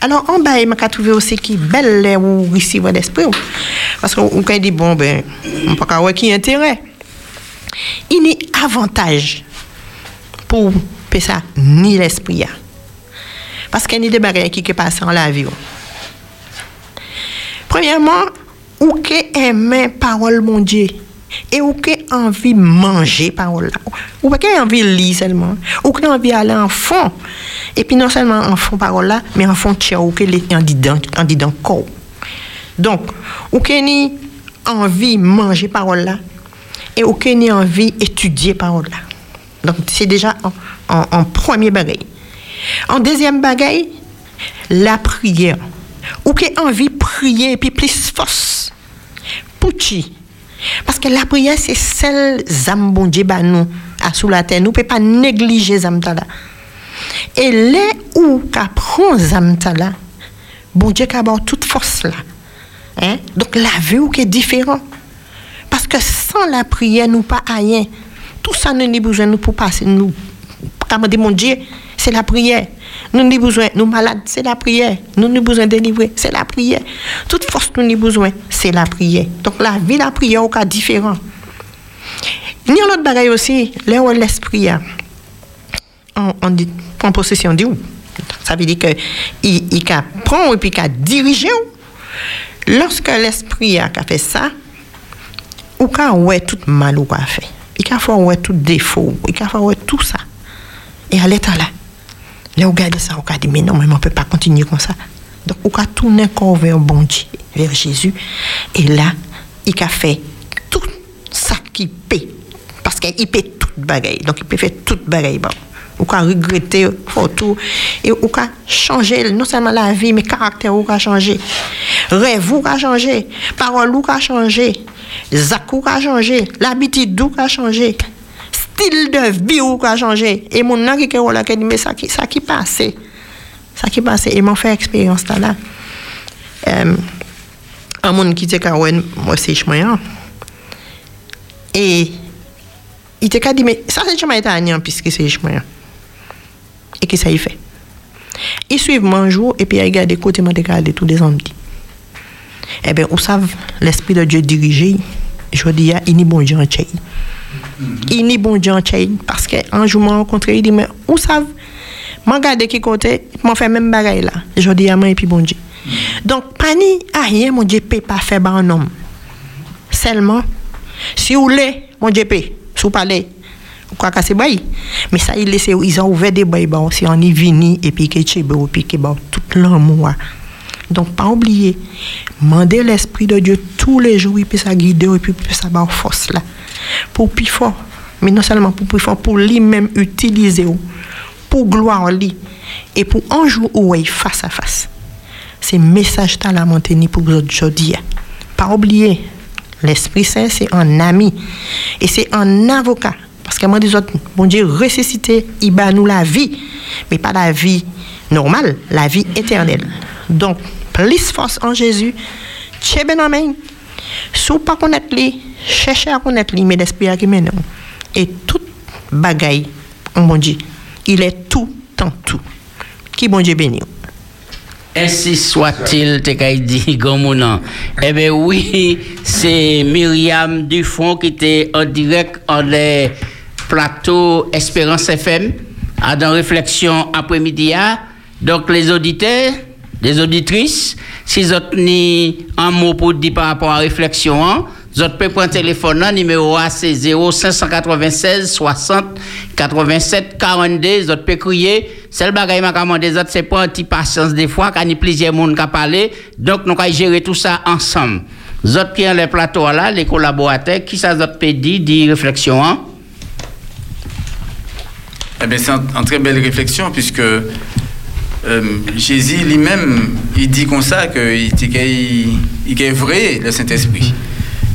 Alors, 0.00 0.28
en 0.28 0.38
bas, 0.40 0.60
il 0.60 0.68
m'a 0.68 0.76
trouvé 0.76 1.10
aussi 1.10 1.36
qui 1.36 1.56
belle 1.56 2.18
ou 2.18 2.44
recevoir 2.52 2.92
l'esprit. 2.92 3.24
Parce 4.00 4.14
qu'on 4.14 4.42
peut 4.42 4.58
dire, 4.58 4.72
bon, 4.72 4.94
ben, 4.94 5.22
on 5.66 5.74
peut 5.74 5.86
pas 5.86 6.12
qui 6.12 6.32
intérêt. 6.32 6.82
Il 8.10 8.22
n'y 8.22 8.38
a 8.52 8.64
avantage 8.64 9.44
pour 10.46 10.72
ça, 11.18 11.42
ni 11.56 11.96
l'esprit. 11.96 12.42
a. 12.44 12.48
Parce 13.70 13.86
qu'il 13.86 14.04
y 14.04 14.06
a 14.06 14.10
des 14.10 14.18
bagages 14.18 14.50
qui 14.50 14.62
passent 14.74 15.00
en 15.02 15.10
la 15.10 15.30
vie. 15.30 15.46
Premièrement, 17.68 18.26
ou 18.80 19.00
que 19.02 19.36
aimer 19.38 19.88
parole 19.88 20.40
mon 20.40 20.60
Dieu 20.60 20.88
et 21.50 21.60
ou 21.60 21.72
que 21.74 21.90
envie 22.14 22.54
manger 22.54 23.30
parole 23.30 23.66
là 23.66 23.92
ou 24.22 24.30
pas 24.30 24.38
envie 24.60 24.82
lire 24.82 25.16
seulement 25.16 25.56
ou 25.84 25.92
que 25.92 26.06
envie 26.06 26.32
aller 26.32 26.54
en 26.54 26.68
fond 26.68 27.10
et 27.74 27.84
puis 27.84 27.96
non 27.96 28.08
seulement 28.08 28.40
en 28.40 28.56
fond 28.56 28.76
parole 28.76 29.06
là 29.06 29.22
mais 29.34 29.46
en 29.46 29.54
fond 29.54 29.74
tiens 29.74 30.00
ou 30.00 30.10
que 30.10 30.24
en 30.54 30.60
dedans 30.60 30.98
en 31.16 31.24
dedans 31.24 31.52
corps 31.62 31.86
donc 32.78 33.02
ou 33.52 33.60
que 33.60 33.80
ni 33.84 34.12
envie 34.66 35.18
manger 35.18 35.68
parole 35.68 36.00
là 36.00 36.18
et 36.96 37.04
ou 37.04 37.14
que 37.14 37.28
ni 37.28 37.50
envie 37.50 37.94
étudier 38.00 38.54
parole 38.54 38.88
là 38.90 38.98
donc 39.64 39.76
c'est 39.88 40.06
déjà 40.06 40.36
en, 40.44 40.52
en, 40.88 41.04
en 41.10 41.24
premier 41.24 41.70
bagaille 41.70 42.06
en 42.88 43.00
deuxième 43.00 43.40
bagaille 43.40 43.88
la 44.70 44.98
prière. 44.98 45.58
Ou 46.24 46.32
que 46.32 46.60
envie 46.60 46.90
prier 46.90 47.56
puis 47.56 47.70
plus 47.70 48.10
force. 48.10 48.72
Pour 49.58 49.74
qui 49.74 50.12
parce 50.84 50.98
que 50.98 51.08
la 51.08 51.26
prière, 51.26 51.56
c'est 51.58 51.74
celle 51.74 52.42
zam 52.48 52.92
bon 52.92 53.06
Dieu 53.06 53.24
ba 53.24 53.42
nous 53.42 53.66
à 54.02 54.12
sous 54.12 54.28
la 54.28 54.42
terre. 54.42 54.60
Nous 54.60 54.68
ne 54.68 54.72
pouvons 54.72 54.86
pas 54.86 54.98
négliger 54.98 55.78
zam. 55.78 56.00
Et 57.36 57.50
là 57.72 57.92
où 58.14 58.42
qu'a 58.50 58.68
prend 58.74 59.18
zam 59.18 59.56
là, 59.76 59.92
bon 60.74 60.90
Dieu 60.90 61.06
avoir 61.14 61.44
toute 61.44 61.64
force 61.64 62.02
là. 62.04 62.10
Hein? 63.00 63.16
Donc 63.36 63.54
la 63.54 63.78
vie 63.80 63.98
ou 63.98 64.08
qui 64.08 64.22
est 64.22 64.26
différent. 64.26 64.80
Parce 65.68 65.86
que 65.86 65.98
sans 66.00 66.46
la 66.46 66.64
prière, 66.64 67.08
nous 67.08 67.22
pas 67.22 67.42
rien. 67.46 67.84
Tout 68.42 68.54
ça 68.54 68.72
nous 68.72 68.84
avons 68.84 69.00
besoin 69.00 69.26
nous 69.26 69.38
pour 69.38 69.54
passer 69.54 69.84
nous. 69.84 70.12
Comme 70.88 71.06
dit 71.08 71.18
mon 71.18 71.30
Dieu, 71.30 71.56
c'est 71.96 72.12
la 72.12 72.22
prière. 72.22 72.66
Nous 73.12 73.20
avons 73.20 73.36
besoin, 73.36 73.68
nous 73.74 73.86
malades, 73.86 74.20
c'est 74.24 74.42
la 74.42 74.56
prière. 74.56 74.96
Nous 75.16 75.26
avons 75.26 75.40
besoin 75.40 75.66
de 75.66 75.70
délivrer, 75.70 76.12
c'est 76.16 76.32
la 76.32 76.44
prière. 76.44 76.80
Toute 77.28 77.44
force 77.50 77.70
nous 77.76 77.84
avons 77.84 77.96
besoin, 77.96 78.30
c'est 78.50 78.72
la 78.72 78.84
prière. 78.84 79.26
Donc 79.42 79.54
la 79.60 79.78
vie, 79.78 79.98
la 79.98 80.10
prière, 80.10 80.44
au 80.44 80.48
cas 80.48 80.64
différent. 80.64 81.16
Il 82.68 82.74
y 82.74 82.80
a 82.80 82.84
un 82.84 82.88
autre 82.88 83.02
bagaille 83.02 83.28
aussi, 83.28 83.72
là 83.86 84.02
où 84.02 84.10
l'esprit 84.10 84.68
a, 84.68 84.80
on, 86.16 86.32
on 86.42 86.50
dit, 86.50 86.68
prend 86.98 87.12
possession 87.12 87.54
de 87.54 87.64
vous. 87.64 87.76
Ça 88.42 88.56
veut 88.56 88.64
dire 88.64 88.78
que 88.78 88.88
il, 89.42 89.84
prend 90.24 90.52
et 90.52 90.56
puis 90.56 90.70
il 90.74 90.80
a 90.80 90.88
dirigé. 90.88 91.48
Lorsque 92.66 93.08
l'esprit 93.08 93.78
a 93.78 93.90
fait 94.06 94.18
ça, 94.18 94.50
ou 95.78 95.86
qu'a 95.88 96.12
ouais 96.12 96.40
tout 96.40 96.58
mal 96.66 96.98
ou 96.98 97.06
fait. 97.26 97.46
Il 97.78 97.92
a 97.92 97.98
fait 97.98 98.42
tout 98.42 98.52
défaut, 98.52 99.14
il 99.28 99.42
a 99.42 99.48
fait 99.48 99.86
tout 99.86 100.00
ça. 100.02 100.18
Et 101.10 101.20
à 101.20 101.28
l'état 101.28 101.54
là, 101.56 101.66
Là, 102.56 102.66
on 102.66 102.70
regarde 102.70 102.98
ça, 102.98 103.16
on 103.16 103.38
dit, 103.38 103.48
mais 103.48 103.62
non, 103.62 103.74
mais 103.74 103.84
on 103.84 103.94
ne 103.94 103.98
peut 103.98 104.10
pas 104.10 104.24
continuer 104.24 104.64
comme 104.64 104.78
ça. 104.78 104.94
Donc, 105.46 105.58
on 105.64 105.80
a 105.80 105.86
tourné 105.86 106.24
encore 106.24 106.56
vers 106.56 106.78
bon 106.78 107.02
Dieu, 107.02 107.24
vers 107.54 107.72
Jésus. 107.72 108.14
Et 108.74 108.82
là, 108.82 109.12
il 109.64 109.82
a 109.82 109.88
fait 109.88 110.20
tout 110.70 110.82
ça 111.30 111.56
qui 111.72 111.86
paie. 111.86 112.28
Parce 112.82 112.98
qu'il 112.98 113.26
paie 113.26 113.42
toute 113.58 113.78
bagaille. 113.78 114.18
Donc, 114.18 114.38
il 114.38 114.44
peut 114.44 114.56
faire 114.56 114.70
toute 114.84 115.08
bagaille. 115.08 115.38
Bon. 115.38 115.50
ou 115.98 116.04
ka 116.04 116.20
regretter 116.20 116.88
faut 117.06 117.28
tout 117.28 117.56
et 118.04 118.12
ou 118.12 118.28
ka 118.28 118.48
changer 118.66 119.32
non 119.32 119.44
seulement 119.44 119.70
la 119.70 119.92
vie 119.92 120.12
mais 120.12 120.22
caractère 120.22 120.74
ou 120.74 120.82
ka 120.82 120.98
changer 120.98 121.38
rêve 122.10 122.52
ou 122.52 122.60
ka 122.60 122.76
changer 122.78 123.26
parole 123.56 123.94
ou 123.94 124.02
ka 124.02 124.20
changer 124.20 124.84
zac 125.32 125.72
ou 125.72 125.80
ka 125.80 126.00
changer 126.00 126.44
l'habitude 126.60 127.18
ou 127.20 127.30
ka 127.30 127.48
changer 127.48 127.96
style 128.76 129.10
de 129.10 129.30
vie 129.48 129.60
ou 129.60 129.78
ka 129.78 129.96
changer 129.96 130.44
et 130.50 130.62
mon 130.62 130.76
nan 130.76 130.98
qui 130.98 131.08
ke 131.08 131.18
wala 131.18 131.44
ke 131.44 131.56
di 131.56 131.64
mais 131.64 131.78
ça 131.78 131.94
qui 131.94 132.08
ça 132.08 132.26
qui 132.26 132.40
passe 132.40 132.82
ça 133.74 133.88
qui 133.88 134.02
passe 134.02 134.26
et 134.26 134.42
m'en 134.42 134.54
fait 134.54 134.72
expérience 134.72 135.26
là 135.28 135.56
euh, 136.68 136.94
un 138.02 138.12
monde 138.12 138.34
qui 138.34 138.46
te 138.46 138.56
ka 138.56 138.76
ouais 138.76 138.92
moi 139.16 139.36
c'est 139.36 139.54
chemin 139.54 139.98
et 141.72 142.10
il 143.20 143.28
te 143.28 143.52
dit 143.54 143.64
mais 143.64 143.82
ça 143.88 144.02
c'est 144.06 144.18
chemin 144.18 144.36
italien 144.36 144.80
puisque 144.80 145.10
c'est 145.10 145.28
chemin. 145.28 145.62
Et 147.02 147.06
que 147.06 147.16
ça 147.16 147.30
y 147.30 147.38
fait? 147.38 147.58
Ils 148.70 148.78
suivent 148.78 149.02
mon 149.02 149.28
jour 149.28 149.54
et 149.58 149.66
puis 149.66 149.78
ils 149.78 149.82
regardent 149.82 150.16
côté 150.18 150.42
moi 150.42 150.52
regarder 150.56 150.92
tous 150.92 151.04
des 151.04 151.20
hommes. 151.20 151.38
Eh 152.84 152.92
bien 152.94 153.06
vous 153.10 153.18
savez 153.18 153.46
l'esprit 153.80 154.14
de 154.14 154.24
Dieu 154.24 154.42
dirigé 154.42 154.96
je 155.52 155.68
dis 155.70 155.92
il 156.06 156.16
n'y 156.16 156.24
bon 156.24 156.40
Dieu 156.40 156.56
en 156.56 156.66
il 158.10 158.26
n'y 158.26 158.38
bon 158.38 158.56
Dieu 158.56 158.72
en 158.72 158.80
parce 159.26 159.46
que 159.46 159.56
un 159.72 159.86
jour 159.86 160.02
m'a 160.02 160.16
rencontré 160.16 160.56
il 160.56 160.62
dit 160.62 160.72
mais 160.72 160.86
vous 161.06 161.18
savez 161.18 161.46
moi 162.24 162.36
regarde 162.36 162.66
qui 162.66 162.80
côté 162.80 163.28
m'a 163.44 163.54
fait 163.54 163.68
même 163.68 163.90
bagaille 163.90 164.22
là. 164.22 164.32
Je 164.56 164.70
dis 164.72 164.90
à 164.90 164.96
moi 164.96 165.08
et 165.08 165.14
puis 165.14 165.26
bon 165.26 165.40
Dieu. 165.40 165.56
Donc 166.24 166.56
pas 166.58 166.74
ni 166.74 166.98
à 167.12 167.22
rien 167.22 167.52
mon 167.52 167.62
Dieu 167.62 167.80
peut 167.80 168.00
pas 168.00 168.18
faire 168.18 168.44
un 168.46 168.68
homme. 168.70 168.88
Seulement 169.90 170.42
si 171.14 171.34
vous 171.34 171.42
voulez 171.42 171.84
mon 172.00 172.10
Dieu 172.10 172.24
peut 172.24 172.42
si 172.74 172.82
vous 172.82 172.90
parlez 172.90 173.28
quoi 173.96 174.10
que 174.10 174.22
c'est 174.24 174.34
bail 174.34 174.60
mais 175.12 175.18
ça 175.18 175.36
il 175.36 175.48
laisse 175.50 175.68
ils 175.68 176.00
ont 176.00 176.08
ouvert 176.08 176.32
des 176.32 176.44
bails 176.44 176.66
bon 176.66 176.90
si 176.90 177.06
on 177.06 177.20
y 177.20 177.32
vini 177.32 177.78
et 177.82 177.92
puis 177.92 178.08
que 178.08 178.18
tu 178.20 178.40
et 178.40 178.44
puis 178.70 178.84
que 178.84 178.96
bon 178.96 179.16
tout 179.30 179.40
l'amour 179.54 180.10
donc 180.90 181.08
pas 181.10 181.26
oublier. 181.26 181.78
Demander 182.40 182.82
l'esprit 182.82 183.26
de 183.26 183.38
Dieu 183.38 183.60
tous 183.76 183.98
les 184.00 184.18
jours 184.18 184.38
et 184.38 184.44
puis 184.44 184.58
ça 184.58 184.74
guider 184.74 185.08
et 185.14 185.18
puis 185.18 185.34
ça 185.50 185.68
va 185.68 185.86
force 185.86 186.32
là. 186.32 186.42
Pour 187.12 187.30
plus 187.30 187.46
fort. 187.46 187.76
Mais 188.22 188.30
non 188.30 188.42
seulement 188.42 188.72
pour 188.72 188.86
plus 188.86 188.98
fort 188.98 189.16
pour 189.16 189.36
lui-même 189.38 189.88
utiliser 189.94 190.66
pour 191.50 191.66
gloire 191.66 192.10
lui. 192.10 192.36
Et 192.94 193.04
pour 193.04 193.22
un 193.30 193.46
jour 193.48 193.70
où 193.74 193.94
il 193.94 194.08
face 194.08 194.44
à 194.44 194.48
face. 194.48 194.88
C'est 195.60 195.78
message 195.78 196.38
ta 196.38 196.52
la 196.52 196.64
maintenir 196.64 197.08
pour 197.08 197.22
vous 197.22 197.32
aujourd'hui 197.32 197.94
pas 198.56 198.72
oublier. 198.72 199.20
L'esprit 199.82 200.24
saint 200.24 200.48
c'est 200.48 200.72
un 200.72 201.00
ami. 201.00 201.34
Et 202.00 202.08
c'est 202.08 202.34
un 202.34 202.68
avocat. 202.68 203.14
Parce 203.44 203.58
que 203.58 203.66
moi, 203.66 203.78
des 203.78 203.94
autres, 203.94 204.12
bon 204.36 204.46
Dieu, 204.46 204.66
ressuscité, 204.66 205.46
il 205.60 205.70
bat 205.70 205.92
nous 205.92 206.04
la 206.04 206.24
vie, 206.24 206.58
mais 207.10 207.18
pas 207.18 207.32
la 207.32 207.52
vie 207.52 207.84
normale, 208.30 208.76
la 208.90 209.06
vie 209.06 209.24
éternelle. 209.36 209.86
Donc, 210.28 210.58
plus 210.96 211.30
force 211.30 211.58
en 211.62 211.74
Jésus, 211.74 212.14
tchè 212.80 213.04
ben 213.04 213.20
amen. 213.20 213.54
Si 214.32 214.50
vous 214.50 214.58
pas 214.58 214.76
connaître 214.76 215.14
lui, 215.14 215.42
cherchez 215.66 216.10
à 216.10 216.18
connaître 216.18 216.54
lui, 216.54 216.64
mais 216.64 216.76
l'esprit 216.76 217.08
qui 217.18 217.26
mène. 217.26 217.50
Et 218.14 218.26
tout 218.46 218.60
bagaille, 219.12 219.66
bon 220.14 220.36
Dieu, 220.36 220.56
il 221.06 221.22
est 221.22 221.48
tout 221.50 221.68
en 222.00 222.10
tout. 222.24 222.40
Qui 223.14 223.28
bon 223.28 223.40
Dieu 223.42 223.54
béni. 223.54 223.80
Ainsi 224.96 225.36
soit-il, 225.36 226.22
te 226.22 226.56
dit 226.56 226.96
Gomounan. 226.98 227.60
Eh 228.02 228.14
bien 228.14 228.30
oui, 228.30 228.98
c'est 229.22 229.84
Myriam 229.84 230.66
Dufont 230.66 231.16
qui 231.16 231.26
était 231.26 231.70
en 231.74 231.84
direct 231.84 232.40
en 232.48 232.62
les 232.62 233.10
plateau 233.68 234.48
Espérance 234.50 235.10
FM 235.10 235.52
à 236.00 236.16
dans 236.16 236.32
réflexion 236.32 237.12
après-midi. 237.12 237.74
Donc 238.40 238.70
les 238.70 238.90
auditeurs, 238.90 239.52
les 240.02 240.20
auditrices, 240.20 240.96
si 241.24 241.42
vous 241.42 241.52
avez 241.52 242.38
un 242.56 242.70
mot 242.70 242.94
pour 242.94 243.14
dire 243.14 243.34
par 243.34 243.46
rapport 243.46 243.70
à 243.70 243.78
réflexion, 243.78 244.66
vous 244.94 245.08
pouvez 245.10 245.28
prendre 245.28 245.50
téléphone, 245.50 246.04
numéro 246.14 246.56
A 246.56 246.70
c'est 246.70 246.94
0596 246.94 248.50
60 248.50 249.04
87 249.54 250.36
42, 250.38 251.02
vous 251.06 251.16
pouvez 251.16 251.38
crier. 251.38 251.90
C'est 252.10 252.26
le 252.26 252.32
bagage 252.32 252.62
que 252.62 252.98
des 252.98 253.16
autres, 253.16 253.28
c'est 253.28 253.42
pas 253.42 253.62
un 253.62 253.68
petit 253.68 253.84
patience 253.84 254.32
des 254.32 254.48
fois, 254.48 254.70
quand 254.72 254.80
il 254.80 254.90
y 254.90 254.92
a 254.92 254.96
plusieurs 254.96 255.34
monde 255.34 255.54
qui 255.54 255.66
parlé. 255.66 256.12
Donc 256.38 256.62
nous 256.64 256.74
allons 256.78 256.92
gérer 256.92 257.20
tout 257.20 257.34
ça 257.34 257.60
ensemble. 257.66 258.22
Vous 258.62 258.78
ont 258.78 258.86
les 258.96 259.26
plateaux 259.26 259.70
là, 259.70 259.90
les 259.90 260.06
collaborateurs, 260.06 260.84
qui 260.84 260.96
ça 260.96 261.14
vous 261.14 261.24
peut 261.38 261.52
dire, 261.52 261.80
dire 261.80 262.08
réflexion, 262.08 262.64
hein? 262.64 262.80
Eh 265.42 265.46
bien, 265.46 265.58
c'est 265.58 265.70
une 265.70 266.04
très 266.06 266.18
belle 266.18 266.42
réflexion, 266.42 266.90
puisque 266.90 267.20
euh, 268.46 268.62
Jésus 268.96 269.38
lui-même, 269.38 270.10
il 270.36 270.48
dit 270.48 270.66
comme 270.66 270.82
ça 270.82 271.06
qu'il 271.08 271.50
il, 272.66 272.82
est 272.82 272.90
vrai, 272.90 273.40
le 273.42 273.50
Saint-Esprit. 273.50 274.14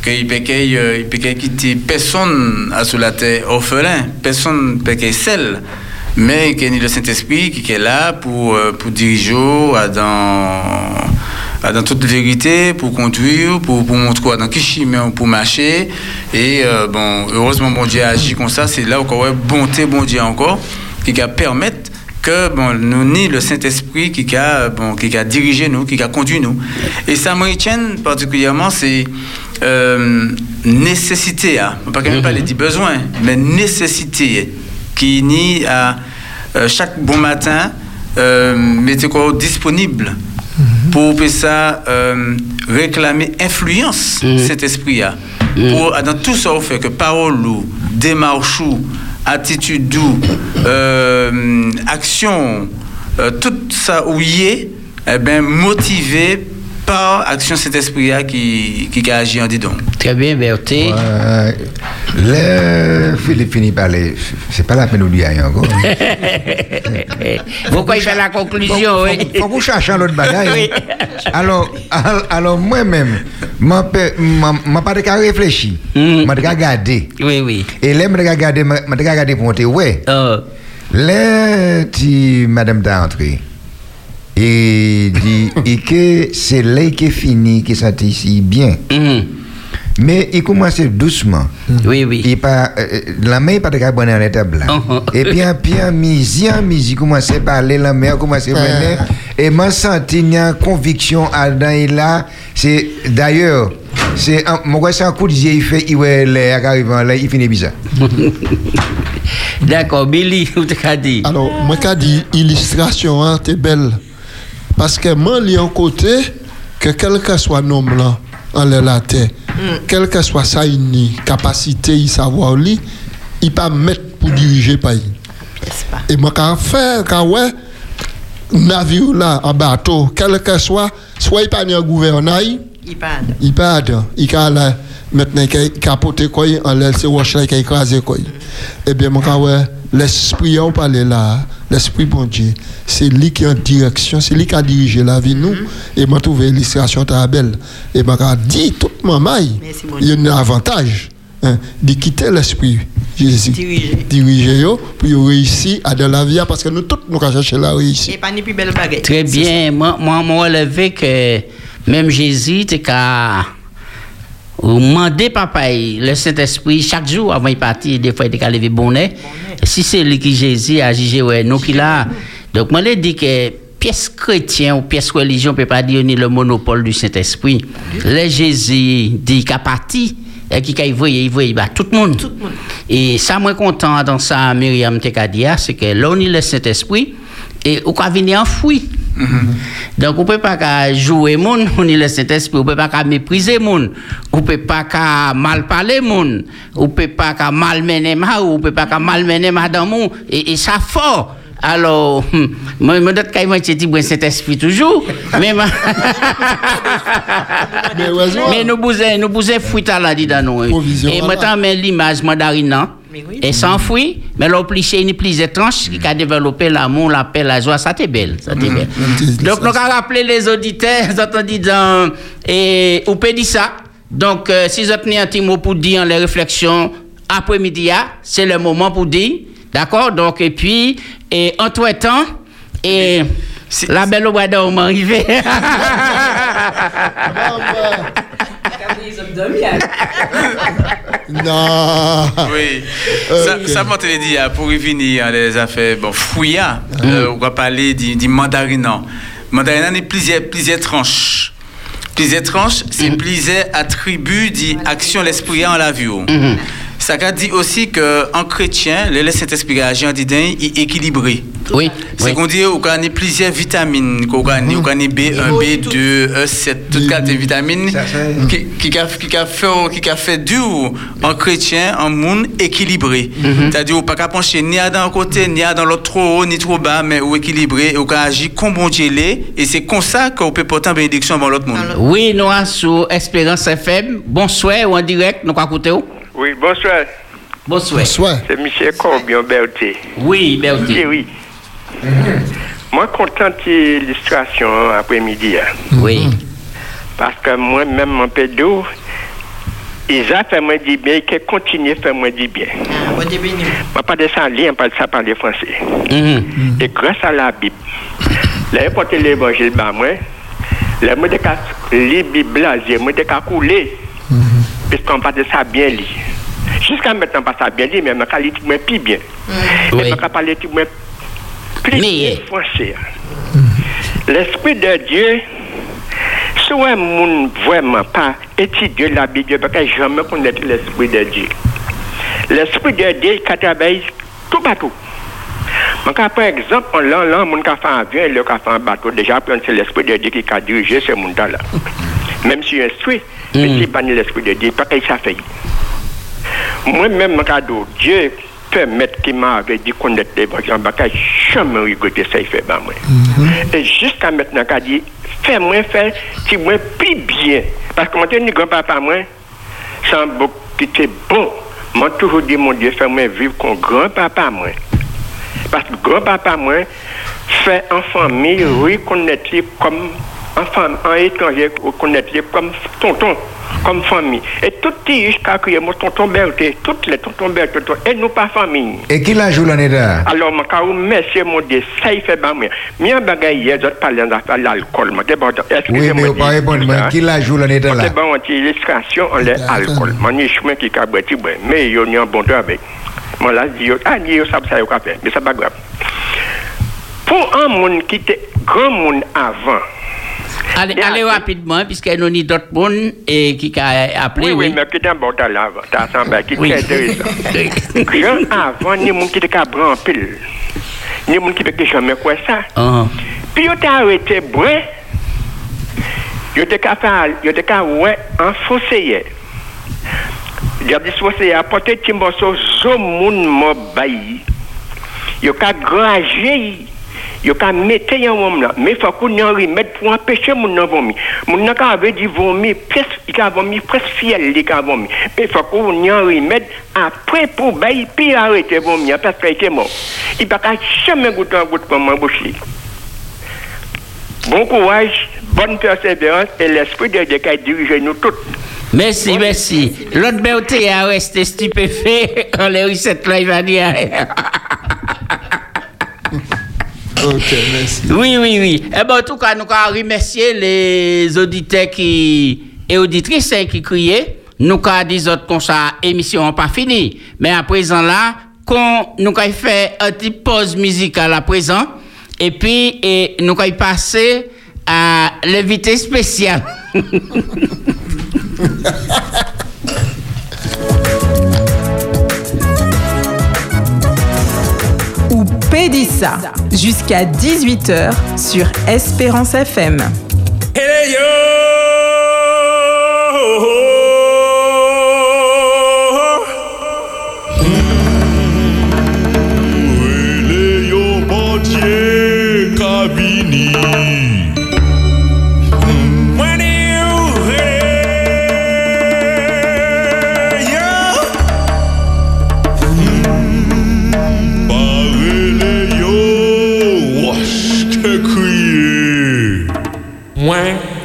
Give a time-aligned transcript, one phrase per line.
[0.03, 5.61] Qu'il peut il peut quitter personne sous la terre orphelin, personne ne peut seul,
[6.17, 9.33] mais qu'il y a le Saint-Esprit qui est là pour, pour diriger
[9.93, 10.91] dans
[11.69, 15.89] dans toute vérité, pour conduire, pour, montrer dans qui chemin pour marcher.
[16.33, 18.67] Et euh, bon, heureusement, bon Dieu agit comme ça.
[18.67, 20.59] C'est là où on bonté, bon Dieu encore,
[21.05, 21.90] qui va permettre
[22.21, 26.07] que bon, nous ni le Saint-Esprit qui a bon, qui a dirigé nous, qui a
[26.07, 26.57] conduit nous.
[27.07, 29.05] Et retient particulièrement, c'est
[29.63, 30.29] euh,
[30.65, 31.77] nécessité, hein.
[31.91, 34.53] pas quand même pas les dix besoins, mais nécessité
[34.95, 35.97] qui ni à
[36.55, 37.71] euh, chaque bon matin
[38.17, 40.15] euh, mettez quoi disponible
[40.91, 42.35] pour ça euh,
[42.67, 45.15] réclamer influence cet esprit là
[45.55, 48.79] pour dans tout ça on fait que parole ou démarche ou
[49.25, 50.19] attitude ou
[50.65, 52.67] euh, action
[53.19, 54.69] euh, tout ça où y est
[55.07, 56.47] eh ben motivé
[56.85, 61.55] par action cet esprit là qui qui agit en dedans très bien Berté ouais,
[62.15, 64.15] le Philippe finit par les
[64.49, 65.67] c'est pas la peine de dire encore
[67.71, 69.19] pourquoi il fait la conclusion oui?
[69.37, 70.49] faut que cherche l'autre bagaille.
[70.53, 70.69] Oui.
[71.33, 71.73] alors
[72.29, 73.19] alors moi-même
[73.59, 73.89] m'a
[74.65, 77.65] m'a pas de qu'à réfléchir m'a de regarder oui oui.
[77.81, 80.01] Et là m'a de regarder m'a de regarder pour monter ouais.
[80.07, 80.37] Oh.
[80.93, 83.39] là tu madame t'a entré
[84.41, 88.75] et dit et que c'est là qui est fini qui ça ici bien.
[88.91, 89.19] Mm.
[89.99, 91.45] mais il commence doucement.
[91.85, 92.21] Oui oui.
[92.25, 94.65] Il pas euh, la main pas de bonne à la table
[95.13, 98.97] et puis puis en midi en midi commence à parler la main commence à mener.
[99.37, 103.71] Et m'a senti une conviction à là c'est d'ailleurs
[104.15, 106.03] c'est moi c'est un coup de il fait il
[106.37, 107.73] est arrivant là il finit bizarre.
[109.61, 111.21] D'accord Billy ou t'as dit?
[111.23, 113.91] Alors moi qu'a dit illustration hein t'es belle
[114.81, 116.33] parce que moi, il y a un côté
[116.79, 118.17] que quel que soit l'homme là,
[118.55, 119.85] en la terre, mm.
[119.87, 120.63] quelle que soit sa
[121.23, 122.79] capacité, il savoir lui,
[123.43, 125.03] il pas mettre pour diriger le pays.
[126.09, 127.53] Et moi, quand faire, quand ouais,
[128.51, 134.03] navire là, en bateau, quel que soit, soit il pas un gouvernail, Il pas il.
[134.17, 134.77] Il a là,
[135.11, 138.17] maintenant qu'il a capoté quoi, en l'air, c'est Wash là qui a écrasé quoi.
[138.85, 139.63] Eh bien, mon ouais,
[139.93, 142.53] l'esprit, on parle là, l'esprit bon Dieu,
[142.85, 145.55] c'est lui qui est en direction, c'est lui qui a dirigé la vie nous.
[145.95, 147.53] Et m'a trouvé l'illustration très belle.
[147.93, 149.37] Et m'a dit, tout maman,
[149.99, 151.09] il y a un avantage
[151.43, 152.79] hein, de quitter l'esprit.
[153.17, 153.51] Jésus.
[153.51, 154.05] Diriger.
[154.09, 157.73] Diriger pour réussir à dans la vie, parce que nous tous, nous avons cherché la
[157.73, 158.15] réussite.
[158.15, 159.03] Et pas ni plus belle baguette.
[159.03, 159.71] Très bien.
[159.71, 161.41] Moi, moi, moi, relevé que
[161.87, 163.45] même Jésus, t'es qu'à
[164.61, 169.13] demander papa, le Saint-Esprit, chaque jour avant de partir, des fois, il était lever bonnet.
[169.63, 172.07] Si c'est lui qui Jésus a jugé, ouais, nous qui là.
[172.53, 176.15] Donc, moi, je dis que pièce chrétien ou pièce religion ne peut pas dire ni
[176.15, 177.63] le monopole du Saint-Esprit.
[178.05, 180.11] Le Jésus dit qu'à partir,
[180.51, 182.31] et qui il voit, il voit, bah, tout le monde.
[182.89, 187.15] Et ça, moi, content dans ça, Myriam Tekadia, c'est que là, on est le Saint-Esprit,
[187.65, 188.83] et on peut venir enfoui.
[189.97, 193.91] Donc, on peut pas jouer monde, on est le Saint-Esprit, on peut pas mépriser monde,
[194.31, 196.45] on peut pas mal parler monde,
[196.75, 199.93] on peut pas malmener ma, on peut pas malmener madame,
[200.29, 201.35] et, et ça fort.
[201.63, 205.03] Alors, hum, moi, moi, d'autres cas, moi, j'ai dit, bon, Saint-Esprit toujours,
[205.39, 205.65] mais, ma-
[208.49, 210.63] mais nous bousez, nous bousez fruit à la dit dans nous.
[211.07, 212.95] Et maintenant, mais l'image mandarina,
[213.41, 217.77] et s'enfuit, mais l'obliché, il plus étrange, qui a développé l'amour, la paix, la joie,
[217.77, 218.87] ça t'est belle, ça t'est belle.
[219.43, 222.09] Donc, nous avons rappelé les auditeurs, vous entendez dans,
[222.47, 223.73] et, ou dire ça.
[224.09, 226.91] Donc, euh, si vous avez un petit mot pour dire les réflexions
[227.29, 229.31] après-midi, ah, c'est le moment pour dire,
[229.73, 230.11] d'accord?
[230.11, 230.97] Donc, et puis,
[231.31, 232.25] et entre-temps,
[232.83, 233.23] et
[233.87, 235.25] la belle au bois d'or m'est arrivée.
[241.29, 242.31] Non.
[242.51, 242.83] Oui.
[243.29, 247.51] Ça, ça m'a te dit, pour revenir à des affaires, bon, fouilla, euh, on va
[247.51, 249.05] parler du, du mandarinant.
[249.51, 251.53] Mandarinant, il plusieurs, plusieurs tranches.
[252.15, 256.07] Plusieurs tranches, c'est plusieurs attributs d'action l'esprit en la vie.
[257.01, 261.43] Ça dire aussi qu'en chrétien, le Saint-Esprit agit en disant il est équilibré.
[261.73, 261.89] Oui.
[262.17, 267.07] C'est qu'on dit qu'on a plusieurs vitamines, qu'on a qu'on a B1, B2, E7, toutes
[267.07, 267.91] quatre vitamines
[268.47, 269.67] qui qui a qui a fait
[269.99, 273.31] qui a fait du en chrétien un monde équilibré.
[273.71, 276.45] C'est-à-dire on pas qu'à pencher ni à d'un côté ni à dans l'autre trop haut
[276.45, 279.41] ni trop bas mais ou équilibré et on agit comme bon Dieu l'est.
[279.57, 281.95] et c'est comme ça qu'on peut porter en bénédiction avant l'autre monde.
[281.97, 284.21] Oui, nous sommes sur Espérance FM.
[284.27, 285.91] Bonsoir ou en direct, nous écouter.
[286.33, 287.05] Oui, bonsoir.
[287.67, 288.37] Bonsoir.
[288.47, 289.95] C'est Michel Corbion Berthe.
[290.17, 290.87] Oui, Berthe.
[290.87, 291.27] Oui, oui.
[292.91, 295.55] Moi, content de l'illustration après-midi.
[295.57, 295.73] hein.
[295.93, 296.27] Oui.
[297.17, 298.83] Parce que moi-même, mon pédo,
[300.09, 302.67] ils ont fait moi du bien et qu'ils continuent à faire moi du bien.
[303.15, 305.75] Moi, pas de ça, lien, pas de ça parler français.
[306.79, 307.75] Et grâce à la Bible,
[308.73, 310.07] là, porté l'évangile, bah, moi,
[311.01, 311.57] là, moi, de cas,
[311.91, 313.97] les Bibles, là, moi, de cas couler.
[314.91, 316.07] Puisqu'on parle de ça bien lit.
[316.87, 319.17] Jusqu'à maintenant, pas ça bien dit, mais ma qualité, moi, plus bien.
[319.93, 320.83] Et ma qualité, moi,
[321.81, 322.93] plus bien français.
[324.27, 325.41] L'Esprit de Dieu,
[326.67, 331.47] si un monde vraiment pas étudier la Bible, parce que jamais connaître l'Esprit de Dieu.
[332.49, 334.03] L'Esprit de Dieu, il travaille
[334.49, 334.91] tout partout.
[336.05, 339.11] Donc, par exemple, on l'a, là, a fait un avion qui a fait un bateau,
[339.11, 341.57] déjà, c'est l'Esprit de Dieu qui a dirigé ce monde-là.
[342.43, 343.21] Même si instruit,
[343.53, 345.35] mais c'est pas l'Esprit de Dieu, pas qu'il ça fait.
[346.85, 348.31] Moi-même, mon cadeau, Dieu
[348.71, 351.11] permettre qu'il m'avait dit connaître l'évangile, je n'ai
[351.51, 352.93] jamais regretté ça, il fait ben moi.
[353.73, 355.03] Et jusqu'à maintenant, il dit,
[355.43, 356.13] fais-moi faire,
[356.47, 357.63] si moi plus bien.
[357.95, 359.15] Parce que mon Dieu, grand-papa, moi,
[360.09, 361.49] c'est un beau qui était bon.
[361.93, 364.69] Moi, toujours dit, mon Dieu, fais-moi vivre comme grand-papa, moi.
[365.69, 366.75] Parce que grand-papa, moi,
[367.47, 369.49] fait en famille, reconnaître
[369.79, 370.09] comme
[370.57, 373.35] en femme, en étranger, reconnaître comme tonton,
[373.85, 374.41] comme famille.
[374.63, 378.47] Et tout les jusqu'à crier mon tonton Berthe, toutes les tontons Berthe, et nous pas
[378.49, 378.97] famille.
[379.09, 382.35] Et qui l'a joué l'année là Alors, mon cas, merci, mon Dieu, ça il fait
[382.35, 382.53] bien.
[382.99, 385.13] Moi, un bagage hier, je parlais d'affaire l'alcool.
[385.27, 386.85] d'abord, Oui, excusez-moi, mais vous pas répondre.
[386.85, 390.13] mais Qui l'a joué l'année là c'est bon, on dit illustration, on l'est alcool.
[390.19, 392.79] Mon y chemin qui bon, mais il y a un bon avec.
[393.39, 395.53] Moi, là, je dis, ah, il ça, ça, il y a fait, mais c'est pas
[395.53, 395.71] grave.
[397.25, 399.79] Pour un monde qui était grand monde avant,
[400.77, 404.47] Allez, allez rapidement, puisque nous avons d'autres monde et qui a appelé.
[404.47, 406.71] oui, oui, mais qui était un bon avant, t'as semblé, qui Oui.
[406.71, 407.19] était
[407.53, 408.03] intéressant.
[408.03, 410.37] Grand avant, ni monde qui était qu'à prendre en pile,
[411.27, 412.59] ni monde qui était jamais quoi ça.
[412.75, 413.05] Ah.
[413.53, 414.79] Puis, il t'a arrêté, boin.
[416.55, 419.23] Il était qu'à faire, il était qu'à ouais, en fossé.
[420.85, 424.41] Il a dit, fossé, petit morceau, zo moun mo bayi.
[425.43, 426.87] Il a qu'à grager,
[427.43, 431.15] yo ka mette yon wom la, me fakou yon remèd pou empêcher moun nan vomi.
[431.47, 435.09] Moun nan ka ave di vomi, pres, i ka vomi pres fiel li ka vomi.
[435.37, 436.69] Me fakou yon remèd
[437.01, 439.89] apre pou bay pi arete vomi, apes ka ite mou.
[440.39, 442.53] I pa ka chame goutan gout pou man bouch li.
[444.49, 445.11] Bon kouaj,
[445.53, 448.35] bonne persévérance et l'esprit de Dieu qui dirige nous toutes.
[448.93, 450.07] Merci, merci.
[450.13, 453.93] L'autre beauté a resté stupéfait en les recettes là, il va dire.
[457.23, 458.83] Oui, oui, oui.
[458.87, 463.81] Eh ben, en tout cas, nous allons remercier les auditeurs qui, et auditrices hein, qui
[463.81, 464.39] criaient.
[464.59, 467.19] Nous allons dire autres comme ça, émission n'est pas finie.
[467.39, 468.35] Mais à présent là,
[468.69, 471.85] nous allons faire une petite pause musicale à présent.
[472.39, 474.49] Et puis, et, nous allons passer
[474.85, 476.63] à l'invité spécial.
[485.71, 486.37] Pédissa
[486.69, 489.97] jusqu'à 18h sur Espérance FM.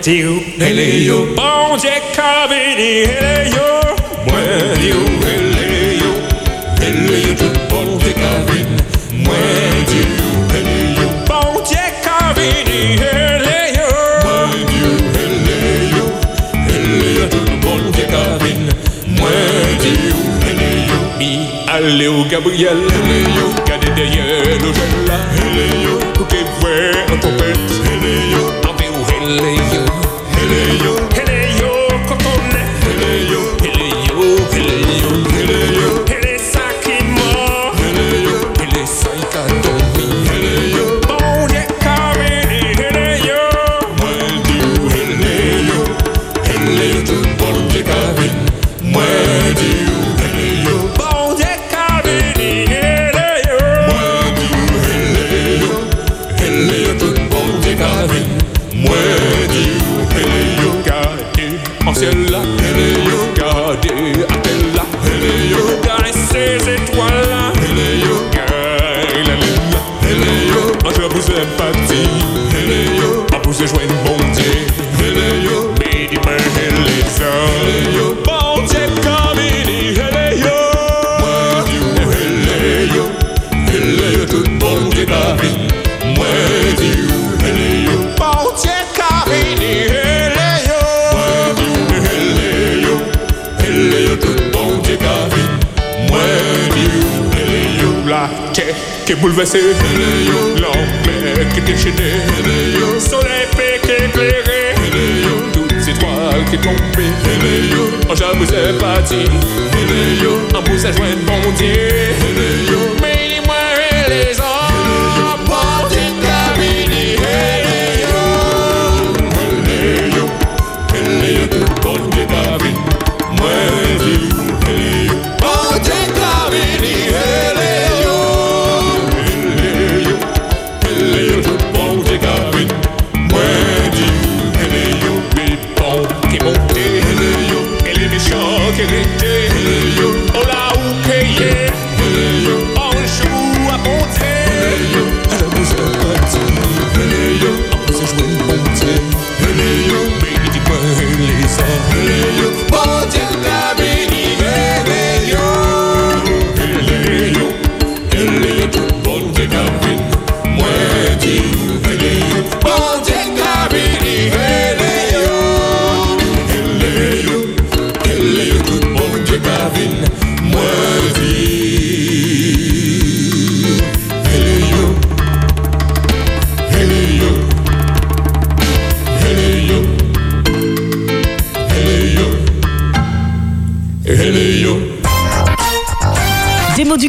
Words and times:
Mwen 0.07 0.15
di 0.15 0.25
ou 0.25 0.41
hele 0.61 1.05
yo, 1.05 1.27
bon 1.35 1.77
Dieu 1.79 1.91
Kabini 2.15 3.07
hele 3.11 3.51
yo. 3.51 3.67
Mwen 4.27 4.79
di 4.79 4.93
ou 4.93 5.07
hele 5.27 5.99
yo, 5.99 6.11
hele 6.79 7.17
yo 7.27 7.35
tout 7.35 7.59
bon 7.69 7.99
Dieu 7.99 8.15
Kabini. 8.15 8.77
Mwen 9.11 9.83
di 9.91 10.05
ou 10.07 10.45
hele 10.53 10.95
yo, 10.95 11.09
bon 11.27 11.59
Dieu 11.67 11.91
Kabini 12.05 12.79
hele 13.03 13.59
yo. 13.75 13.89
Mwen 14.23 14.63
di 14.69 14.79
ou 14.87 14.95
hele 15.17 15.75
yo, 15.97 16.05
hele 16.55 17.09
yo 17.19 17.27
tout 17.29 17.51
bon 17.65 17.83
Dieu 17.91 18.07
Kabini. 18.07 18.71
Mwen 19.19 19.75
di 19.83 19.91
ou 20.13 20.39
hele 20.45 20.71
yo, 20.87 21.01
mi 21.19 21.49
ale 21.67 22.07
ou 22.07 22.25
Gabriel. 22.31 22.79
Hele 22.95 23.19
yo, 23.35 23.51
gade 23.67 23.91
derrière 23.97 24.55
le 24.63 24.71
jeune 24.71 25.03
là. 25.09 25.19
Hele 25.35 25.67
yo, 25.83 25.99
pour 26.15 26.29
que 26.29 26.37
vrai 26.61 26.93
en 27.13 27.19
trompette. 27.19 27.86
Yo, 100.27 100.57
l'enfer 100.61 101.49
qui 101.55 101.61
déchaîné. 101.61 102.13
Soleil 102.99 103.47
qui 103.53 104.05
éclairé. 104.05 104.75
Toutes 105.53 105.73
ces 105.81 105.91
étoiles 105.91 106.45
qui 106.51 106.57
yo, 107.73 107.85
en. 108.79 109.15
Hele 109.73 110.23
yo, 110.23 110.33
en 110.55 110.63
vous 110.71 110.87
a 110.87 110.93
joint 110.93 111.17
bon 111.27 111.53
Dieu. 111.57 112.76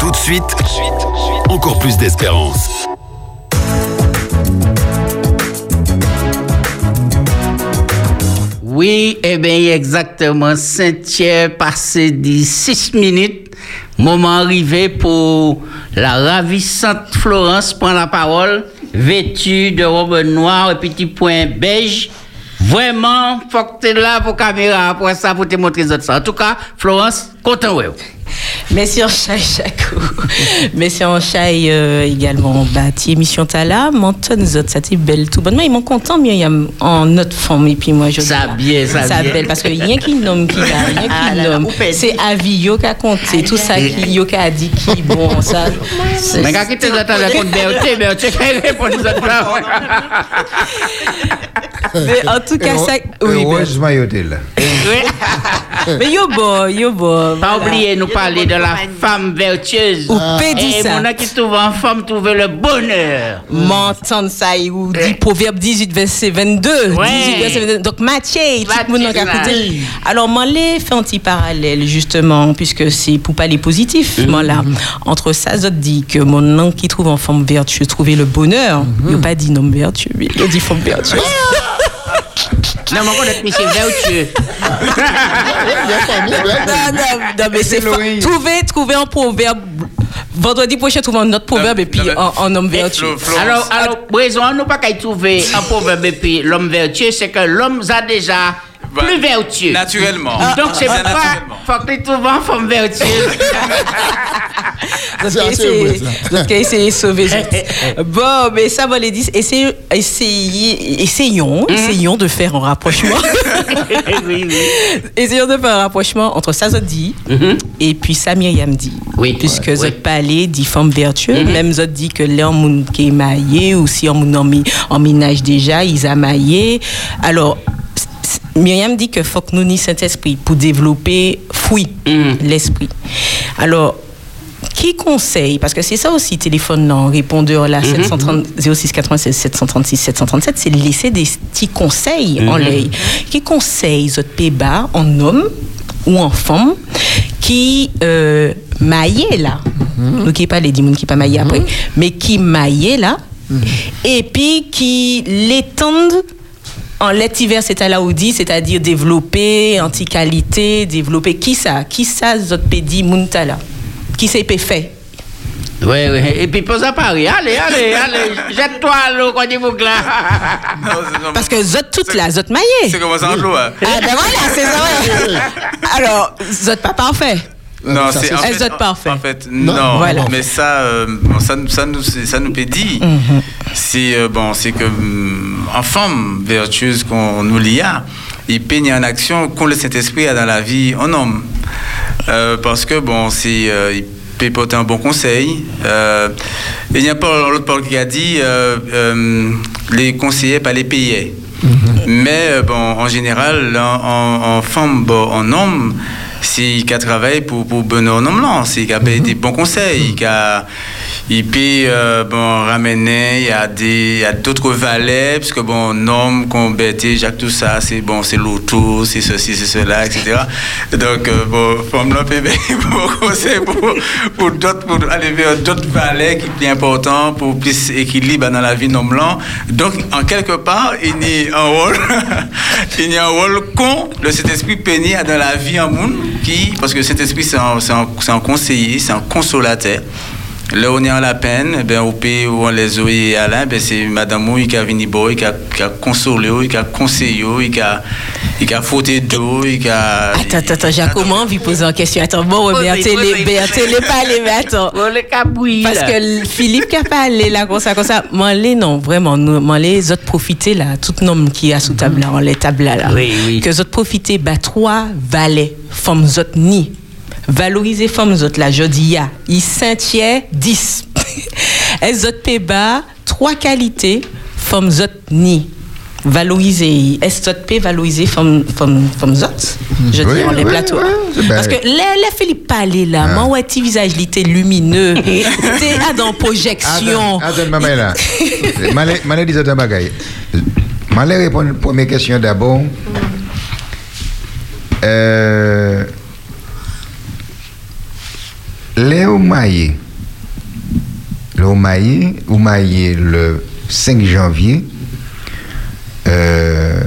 Tout 0.00 0.10
de 0.10 0.16
suite, 0.16 0.42
encore 1.48 1.78
plus 1.78 1.96
d'espérance. 1.96 2.86
Oui, 8.62 9.18
eh 9.22 9.38
bien, 9.38 9.72
exactement. 9.72 10.56
Saint-Pierre 10.56 11.56
passé 11.56 12.10
de 12.10 12.42
6 12.42 12.94
minutes. 12.94 13.50
Moment 13.98 14.38
arrivé 14.40 14.88
pour 14.88 15.62
la 15.94 16.14
ravissante 16.14 17.14
Florence 17.14 17.72
prendre 17.72 17.94
la 17.94 18.08
parole, 18.08 18.64
vêtue 18.92 19.70
de 19.70 19.84
robe 19.84 20.18
noire 20.24 20.72
et 20.72 20.74
petit 20.80 21.06
point 21.06 21.46
beige. 21.46 22.10
Vraiment, 22.74 23.38
faut 23.50 23.62
que 23.64 23.80
tu 23.82 23.86
es 23.86 23.94
là 23.94 24.20
pour 24.20 24.34
caméra 24.34 24.96
pour 24.98 25.08
ça, 25.10 25.32
pour 25.32 25.46
te 25.46 25.54
montrer 25.54 25.84
ça. 26.00 26.16
En 26.16 26.20
tout 26.20 26.32
cas, 26.32 26.56
Florence, 26.76 27.28
content, 27.44 27.72
ouais. 27.76 27.88
Merci 28.72 29.04
en 29.04 29.08
chai 29.08 29.38
Jaco. 29.38 30.00
Merci 30.74 31.04
en 31.04 31.20
chai 31.20 31.66
euh, 31.68 32.02
également 32.04 32.66
bâti 32.74 33.12
émission 33.12 33.46
Tala. 33.46 33.92
Monton 33.92 34.44
zot, 34.44 34.62
ça 34.66 34.80
t'est 34.80 34.96
belle 34.96 35.30
tout 35.30 35.40
bonnement. 35.40 35.62
Ils 35.62 35.70
m'ont 35.70 35.82
content 35.82 36.18
Myriam 36.18 36.68
en 36.80 37.06
notre 37.06 37.36
forme 37.36 37.68
et 37.68 37.76
puis 37.76 37.92
moi 37.92 38.10
je 38.10 38.20
Ça 38.22 38.48
bien, 38.58 38.84
ça 38.88 39.04
ça 39.04 39.22
bien. 39.22 39.32
belle 39.34 39.46
parce 39.46 39.62
que 39.62 39.68
rien 39.68 39.96
qui 39.98 40.14
nomme 40.14 40.48
qui 40.48 40.58
a 40.58 40.64
rien 40.64 41.08
Ah, 41.10 41.30
qui 41.30 41.36
là, 41.36 41.42
là, 41.44 41.50
nomme. 41.50 41.68
C'est 41.92 42.16
Avi 42.18 42.56
yo 42.56 42.76
qui 42.76 42.86
a 42.86 42.94
compté 42.94 43.44
tout 43.44 43.56
ça 43.58 43.76
qui 43.76 44.10
yo 44.10 44.24
qui 44.24 44.34
a 44.34 44.50
dit 44.50 44.70
qui 44.70 45.00
bon 45.02 45.30
ça. 45.40 45.66
Mais 46.42 46.52
quand 46.52 46.64
tu 46.68 46.76
te 46.78 46.86
attends 46.86 47.14
le 47.18 47.32
compte 47.32 47.50
Berthier, 47.52 47.94
Berthier, 47.96 48.30
quelle 48.36 48.58
réponse 48.60 48.90
nous 48.98 49.06
autres 49.06 49.26
là? 49.26 49.48
Mais 52.06 52.28
en 52.28 52.40
tout 52.40 52.58
cas 52.58 52.76
ça 52.78 52.94
oui 53.22 53.42
Heureusement, 53.44 53.88
il 53.88 54.00
était 54.02 54.22
là. 54.24 54.36
mais 55.98 56.10
yo 56.12 56.26
bon 56.28 56.66
yo 56.68 56.92
bon. 56.92 57.36
Pas 57.40 57.58
oublier 57.58 57.94
nous 57.96 58.06
parler 58.06 58.46
de 58.46 58.54
la 58.54 58.76
femme 59.00 59.34
vertueuse. 59.34 60.06
Ou 60.08 60.18
pédit 60.38 60.74
Et 60.84 60.88
mon 60.88 61.04
a 61.04 61.12
qui 61.12 61.26
trouve 61.28 61.52
en 61.54 61.72
femme 61.72 62.04
trouver 62.04 62.34
le 62.34 62.48
bonheur. 62.48 63.44
M'entendre 63.50 64.30
ça 64.30 64.56
ou 64.72 64.92
dit 64.92 65.14
proverbe 65.14 65.58
18 65.58 65.92
verset 65.92 66.30
22 66.30 66.70
Ouais. 66.94 67.06
18 67.26 67.38
verset 67.38 67.60
22 67.60 67.78
donc 67.78 68.00
Matthieu 68.00 68.40
tout 68.64 68.92
le 68.92 68.98
monde 68.98 69.16
a 69.16 69.24
Matthieu, 69.24 69.52
écouté. 69.52 69.80
alors 70.04 70.28
moi 70.28 70.46
les 70.46 70.80
fait 70.80 70.94
un 70.94 71.02
petit 71.02 71.18
parallèle 71.18 71.86
justement 71.86 72.52
puisque 72.54 72.90
c'est 72.90 73.18
pour 73.18 73.34
parler 73.34 73.58
positif 73.58 74.18
moi 74.28 74.42
là. 74.42 74.62
Entre 75.06 75.32
ça 75.32 75.52
je 75.60 75.68
dis 75.68 76.04
que 76.08 76.18
mon 76.18 76.40
nom 76.40 76.72
qui 76.72 76.88
trouve 76.88 77.08
en 77.08 77.16
forme 77.16 77.44
vertueuse 77.44 77.86
trouver 77.88 78.16
le 78.16 78.24
bonheur. 78.24 78.84
Il 79.08 79.14
a 79.16 79.18
pas 79.18 79.34
dit 79.34 79.50
non 79.50 79.68
vertueux 79.70 80.10
mais 80.16 80.28
il 80.34 80.42
a 80.42 80.46
dit 80.46 80.60
forme 80.60 80.80
vertueuse 80.80 81.20
Non, 82.92 83.00
mais 83.02 83.10
on 83.10 83.14
connaît 83.18 83.42
monsieur 83.42 83.64
vertueux. 83.66 84.28
non, 86.26 86.92
non, 86.92 87.18
non, 87.38 87.44
mais 87.52 87.62
c'est 87.62 87.80
fort. 87.80 87.98
trouver 88.20 88.60
trouver 88.66 88.94
un 88.94 89.06
proverbe 89.06 89.60
vendredi 90.34 90.76
prochain 90.76 91.00
trouver 91.00 91.18
un 91.20 91.32
autre 91.32 91.46
proverbe 91.46 91.80
et 91.80 91.86
puis 91.86 92.02
en, 92.16 92.32
en 92.36 92.54
homme 92.54 92.68
vertueux 92.68 93.16
Alors, 93.40 93.68
alors, 93.72 93.98
raison, 94.12 94.42
nous 94.54 94.64
pas 94.64 94.78
qu'à 94.78 94.90
y 94.90 94.98
trouver 94.98 95.44
un 95.54 95.62
proverbe 95.62 96.04
et 96.04 96.12
puis 96.12 96.42
l'homme 96.42 96.68
vertueux, 96.68 97.10
c'est 97.10 97.30
que 97.30 97.38
l'homme 97.40 97.82
a 97.88 98.02
déjà 98.02 98.56
plus 99.02 99.20
vertueux. 99.20 99.72
Naturellement. 99.72 100.38
Donc, 100.56 100.70
c'est 100.74 100.86
pas, 100.86 101.02
naturellement. 101.02 101.56
faut 101.66 101.86
que 101.86 101.92
tu 101.94 102.02
trouves 102.02 102.26
en 102.26 102.40
femme 102.40 102.68
vertueuse. 102.68 103.38
Donc, 105.22 105.32
ça. 105.32 106.36
donc, 106.36 106.50
essayer 106.50 106.90
de 106.90 106.94
sauver. 106.94 107.26
Bon, 108.06 108.50
mais 108.52 108.68
ça 108.68 108.86
va 108.86 108.98
les 108.98 109.10
dire. 109.10 109.24
Essayons, 109.32 109.72
essayez- 109.90 111.02
essayons, 111.02 111.66
essayons 111.68 112.16
de 112.16 112.28
faire 112.28 112.54
un 112.54 112.60
rapprochement. 112.60 113.16
oui, 114.26 114.44
oui. 114.46 114.54
essayons 115.16 115.46
de 115.46 115.56
faire 115.56 115.76
un 115.76 115.82
rapprochement 115.82 116.36
entre 116.36 116.52
ça, 116.52 116.68
dit 116.80 117.14
et 117.80 117.94
puis 117.94 118.14
ça, 118.14 118.34
Myriam 118.34 118.74
dit. 118.74 118.92
Oui. 119.16 119.36
Puisque 119.38 119.68
Ouais, 119.68 119.76
Zot 119.76 119.90
parlé 120.02 120.46
dit 120.46 120.64
femme 120.64 120.90
vertueuse, 120.90 121.44
même 121.44 121.72
Zot 121.72 121.86
dit 121.86 122.08
que 122.08 122.24
on 122.44 122.82
qui 122.92 123.08
est 123.08 123.12
maillé, 123.12 123.74
ou 123.74 123.86
si 123.86 124.08
on 124.08 124.34
en, 124.34 124.98
ménage 124.98 125.42
déjà, 125.42 125.84
ils 125.84 126.06
a 126.06 126.14
maillé. 126.14 126.80
Alors, 127.22 127.56
Myriam 128.56 128.96
dit 128.96 129.08
que 129.08 129.22
faut 129.22 129.40
que 129.40 129.54
nous 129.56 129.64
ni 129.64 129.76
Saint-Esprit 129.78 130.36
pour 130.36 130.56
développer 130.56 131.40
fruit, 131.52 131.88
l'esprit. 132.42 132.88
Alors, 133.58 133.96
qui 134.74 134.94
conseille, 134.96 135.58
parce 135.58 135.74
que 135.74 135.82
c'est 135.82 135.96
ça 135.96 136.10
aussi, 136.10 136.38
téléphone 136.38 136.86
non, 136.86 137.06
répondeur 137.06 137.68
là, 137.68 137.82
730 137.82 138.46
06 138.58 138.92
96 138.92 139.36
736 139.36 139.96
737, 139.96 140.54
c'est 140.58 140.70
de 140.70 140.78
laisser 140.78 141.10
des 141.10 141.24
petits 141.24 141.68
conseils 141.68 142.40
en 142.48 142.56
Mhm. 142.58 142.64
l'air. 142.64 142.84
Qui 143.30 143.40
conseille 143.42 144.08
votre 144.08 144.28
péba 144.30 144.88
en 144.94 145.20
homme 145.20 145.48
ou 146.06 146.18
en 146.18 146.30
femme 146.30 146.74
qui 147.40 147.90
euh, 148.02 148.52
maillait 148.80 149.36
là, 149.36 149.60
nous 149.98 150.32
qui 150.32 150.46
pas 150.46 150.60
les 150.60 150.72
démons 150.72 150.92
qui 150.92 151.06
pas 151.06 151.16
maillé 151.16 151.38
après, 151.40 151.62
mais 151.96 152.10
qui 152.12 152.38
maillait 152.38 152.96
là, 152.96 153.18
et 154.04 154.22
puis 154.22 154.66
qui 154.70 155.22
l'étendent 155.26 156.22
en 157.04 157.10
l'étiver, 157.10 157.60
c'est 157.60 157.80
à 157.82 157.88
la 157.88 158.00
Audi, 158.00 158.32
c'est-à-dire 158.32 158.80
développer 158.80 159.80
anti-qualité, 159.80 160.86
développer 160.86 161.36
qui 161.36 161.54
ça? 161.54 161.84
Qui 161.84 162.04
ça, 162.04 162.38
zot 162.38 162.58
pédi 162.58 163.02
muntala 163.02 163.58
Qui 164.16 164.28
c'est 164.28 164.44
fait? 164.58 164.90
Oui, 165.82 166.08
oui. 166.10 166.20
Et 166.36 166.46
puis, 166.46 166.62
pose 166.62 166.82
à 166.82 166.92
Paris. 166.92 167.26
Allez, 167.26 167.56
allez, 167.56 167.92
allez. 167.92 168.54
Jette-toi 168.54 168.90
à 168.90 169.12
l'eau, 169.12 169.32
quand 169.32 169.42
il 169.50 169.58
vous 169.58 169.72
glace. 169.72 170.04
Parce 171.34 171.48
que 171.48 171.62
zot 171.62 171.78
toute 171.92 172.14
là, 172.14 172.30
zot 172.30 172.42
maillé. 172.48 172.90
C'est 172.90 172.98
comment 172.98 173.18
ça 173.18 173.30
en 173.30 173.38
joue, 173.38 173.54
hein? 173.54 173.72
Ah 173.82 174.00
ben 174.00 174.14
voilà, 174.14 174.54
c'est 174.54 174.64
ça. 174.64 175.40
Alors, 175.96 176.34
zot 176.50 176.76
pas 176.76 176.94
parfait. 176.94 177.36
Non, 177.86 178.00
c'est 178.12 178.32
en 178.34 178.42
Elles 178.42 178.54
fait, 178.54 178.72
parfait. 178.78 179.10
En 179.10 179.18
fait, 179.18 179.46
non. 179.50 179.98
Voilà. 179.98 180.24
Mais 180.30 180.42
ça, 180.42 180.78
euh, 180.80 181.06
bon, 181.22 181.38
ça, 181.38 181.54
nous- 181.56 181.68
ça 181.68 181.84
nous, 181.86 182.02
ça 182.02 182.40
nous 182.40 182.52
peut 182.52 182.64
dire. 182.64 183.00
Mhm. 183.02 183.42
C'est 183.74 184.14
euh, 184.16 184.28
bon, 184.28 184.54
c'est 184.54 184.72
que 184.72 184.84
hum, 184.84 185.66
en 185.74 185.82
femme 185.82 186.42
vertueuse 186.46 187.04
qu'on 187.04 187.42
nous 187.42 187.58
lia, 187.58 188.04
il 188.48 188.62
peigne 188.62 188.92
en 188.94 189.02
action 189.02 189.48
qu'on 189.48 189.66
le 189.66 189.74
Saint-Esprit 189.74 190.26
a 190.28 190.34
dans 190.34 190.46
la 190.46 190.60
vie 190.60 190.94
en 190.98 191.12
homme. 191.12 191.42
Euh, 192.28 192.56
parce 192.56 192.84
que 192.86 192.98
bon, 193.00 193.28
c'est 193.30 193.68
euh, 193.70 193.92
il 193.94 194.04
peut 194.38 194.50
porter 194.50 194.76
un 194.76 194.84
bon 194.84 194.98
conseil. 194.98 195.64
Euh, 195.84 196.28
et 196.94 196.98
il 196.98 197.04
y 197.04 197.10
a 197.10 197.14
pas 197.14 197.48
l'autre 197.50 197.64
Paul 197.66 197.82
qui 197.82 197.96
a 197.96 198.04
dit 198.04 198.38
euh, 198.40 198.76
euh, 198.92 199.50
les 199.90 200.16
conseillers 200.16 200.60
pas 200.60 200.72
les 200.72 200.84
payer. 200.84 201.34
Mais 202.06 202.48
euh, 202.50 202.62
bon, 202.62 202.74
en 202.74 203.08
général, 203.08 203.74
en, 203.76 203.80
en, 203.80 204.56
en 204.58 204.62
femme, 204.62 205.04
bon, 205.04 205.24
en 205.30 205.50
homme, 205.52 205.94
c'est 206.44 206.82
qu'il 206.86 206.98
travaille 206.98 207.40
pour, 207.40 207.66
pour 207.66 207.82
homme 208.26 208.40
là, 208.40 208.62
c'est 208.64 208.82
qu'il 208.82 208.92
a 208.92 209.00
des 209.00 209.34
bons 209.34 209.52
conseils, 209.52 210.14
qu'il 210.14 210.26
a, 210.26 210.66
il 211.30 211.46
peut 211.46 211.58
euh, 211.60 212.24
bon, 212.24 212.64
ramener, 212.66 213.40
il 213.40 214.18
y 214.20 214.24
a 214.24 214.32
d'autres 214.32 214.72
valets, 214.72 215.38
parce 215.38 215.52
que 215.52 215.60
bon, 215.60 215.94
qu'on 216.48 216.70
bêté, 216.70 217.16
Jacques, 217.16 217.38
tout 217.38 217.50
ça, 217.50 217.80
c'est 217.80 218.00
bon, 218.00 218.22
c'est 218.22 218.36
l'auto, 218.36 219.04
c'est 219.04 219.20
ceci, 219.20 219.54
c'est 219.56 219.66
cela, 219.66 220.04
etc. 220.04 220.36
Donc, 220.92 221.28
euh, 221.28 221.44
bon, 221.46 221.76
pour, 223.64 223.94
pour 224.36 224.50
d'autres, 224.52 224.86
pour 224.86 225.10
aller 225.10 225.30
vers 225.32 225.56
d'autres 225.58 225.88
valets 225.88 226.38
qui 226.38 226.46
sont 226.46 226.52
plus 226.58 226.66
importants, 226.68 227.32
pour 227.32 227.58
plus 227.58 227.90
équilibre 227.90 228.50
dans 228.50 228.60
la 228.60 228.74
vie 228.74 228.94
homme 228.94 229.08
blanc. 229.08 229.38
Donc, 229.70 229.94
en 230.12 230.24
quelque 230.24 230.56
part, 230.56 230.94
il 231.02 231.26
y 231.26 231.48
a 231.50 231.58
un 231.58 231.68
rôle, 231.68 231.96
il 232.98 233.12
y 233.12 233.16
a 233.16 233.24
un 233.26 233.28
rôle 233.28 233.64
con, 233.74 234.10
le 234.22 234.30
Saint-Esprit 234.30 234.76
péni 234.76 235.14
dans 235.26 235.38
la 235.38 235.56
vie 235.56 235.80
en 235.80 235.90
monde, 235.90 236.14
qui, 236.42 236.74
parce 236.80 236.92
que 236.92 236.98
le 236.98 237.04
Saint-Esprit, 237.04 237.44
c'est 237.44 237.56
un, 237.56 237.78
un, 237.78 238.34
un 238.34 238.40
conseiller, 238.40 238.98
c'est 238.98 239.12
un 239.12 239.20
consolateur. 239.20 240.00
Là, 240.74 240.90
on 240.90 241.04
est 241.04 241.10
en 241.10 241.20
la 241.20 241.34
peine, 241.34 241.76
eh 241.78 241.84
ben, 241.84 242.00
au 242.00 242.10
pays 242.10 242.48
où 242.48 242.64
on 242.64 242.68
les 242.68 242.98
a 242.98 243.08
et 243.08 243.36
Alain, 243.36 243.64
ben, 243.64 243.78
c'est 243.78 244.06
Madame 244.06 244.42
Mou 244.42 244.56
qui 244.66 244.76
a 244.76 244.82
venu 244.82 245.06
boire, 245.06 245.30
qui 245.36 245.44
a, 245.44 245.52
qui 245.52 245.84
a 245.84 245.88
consolé, 245.88 246.66
qui 246.66 246.76
a 246.76 246.82
conseillé, 246.82 247.44
qui 247.70 247.80
a, 247.80 248.02
qui 248.58 248.74
a 248.74 248.80
d'eau, 249.20 249.62
qui 249.62 249.88
a. 249.88 250.30
Attends, 250.32 250.56
attends, 250.56 250.74
attends, 250.74 250.90
j'ai 250.90 251.04
comment 251.14 251.36
envie 251.36 251.58
de 251.58 251.62
poser 251.62 251.84
une 251.84 251.92
question? 251.92 252.24
Attends, 252.24 252.42
bon, 252.42 252.72
Berthe, 252.72 253.04
les 253.04 254.00
pas 254.00 254.24
les 254.28 254.40
mais 254.40 254.50
attends. 254.50 254.90
Parce 254.90 256.10
que 256.10 256.44
Philippe 256.44 256.88
qui 256.88 256.96
a 256.96 257.04
parlé 257.04 257.50
là, 257.50 257.66
comme 257.66 257.78
ça, 257.78 257.94
comme 257.94 258.02
ça, 258.02 258.24
moi, 258.32 258.52
les 258.52 258.74
non, 258.74 258.98
vraiment, 258.98 259.36
nous, 259.36 259.60
moi, 259.60 259.78
les 259.78 260.10
autres 260.10 260.24
profiter 260.24 260.74
là, 260.74 260.96
tout 261.00 261.14
nom 261.24 261.44
qui 261.46 261.72
a 261.72 261.78
sous 261.78 261.94
table 261.94 262.20
là, 262.20 262.30
on 262.32 262.38
les 262.38 262.56
tables 262.56 262.82
là, 262.82 262.96
là. 262.96 263.10
Oui, 263.14 263.32
oui. 263.46 263.60
Que 263.60 263.68
les 263.68 263.80
autres 263.80 263.90
profiter, 263.90 264.38
bah, 264.38 264.56
trois 264.56 265.06
valets, 265.30 265.76
femmes 265.88 266.24
autres 266.24 266.56
ni. 266.56 266.90
Valoriser 267.48 268.08
femmes 268.08 268.32
autres 268.42 268.58
là, 268.58 268.70
je 268.70 268.84
dis 268.84 269.10
ya, 269.10 269.28
ils 269.48 269.60
Saint-Tiers 269.60 270.42
10. 270.52 271.04
Elles 272.00 272.26
autres 272.26 272.42
péba, 272.42 273.02
trois 273.24 273.54
qualités, 273.54 274.20
femmes 274.56 274.88
autres 274.88 275.20
ni. 275.30 275.68
valoriser, 276.24 277.18
est-ce 277.20 277.50
que 277.50 277.56
peut 277.66 277.78
valoriser 277.80 278.24
femme, 278.26 278.64
femme, 278.76 279.08
femme 279.18 279.32
autres, 279.32 279.76
je 280.12 280.22
Oui, 280.22 280.34
dis, 280.36 280.40
on 280.48 280.52
les 280.52 280.64
oui, 280.64 280.70
plateaux. 280.70 280.98
oui, 281.36 281.44
Parce 281.48 281.68
que 281.68 281.74
les, 281.84 281.90
les 281.92 282.34
Philippe 282.36 282.66
là, 283.10 283.26
moi, 283.34 283.44
ouais, 283.44 283.62
petit 283.62 283.82
visage, 283.82 284.12
était 284.18 284.42
lumineux, 284.42 285.14
t'es 285.24 285.44
ah, 286.08 286.12
dans 286.14 286.32
projection. 286.32 287.38
Attends, 287.40 287.68
maman 287.70 287.88
est 287.88 287.96
là. 287.96 288.14
Malé, 288.94 289.14
malé 289.26 289.44
un 289.68 289.76
bagay. 289.76 290.10
Malé 291.14 291.36
répond 291.36 291.60
à 291.60 291.64
la 291.64 291.74
première 291.74 292.06
question 292.06 292.38
d'abord. 292.38 292.80
Euh, 295.04 296.04
Léo 298.96 299.38
Maillé. 299.38 299.96
Léo 301.56 301.74
Maillé, 301.74 302.36
ou 302.48 302.58
Maillé 302.58 303.14
le 303.14 303.64
5 303.88 304.24
janvier. 304.24 304.84
Euh, 306.26 307.00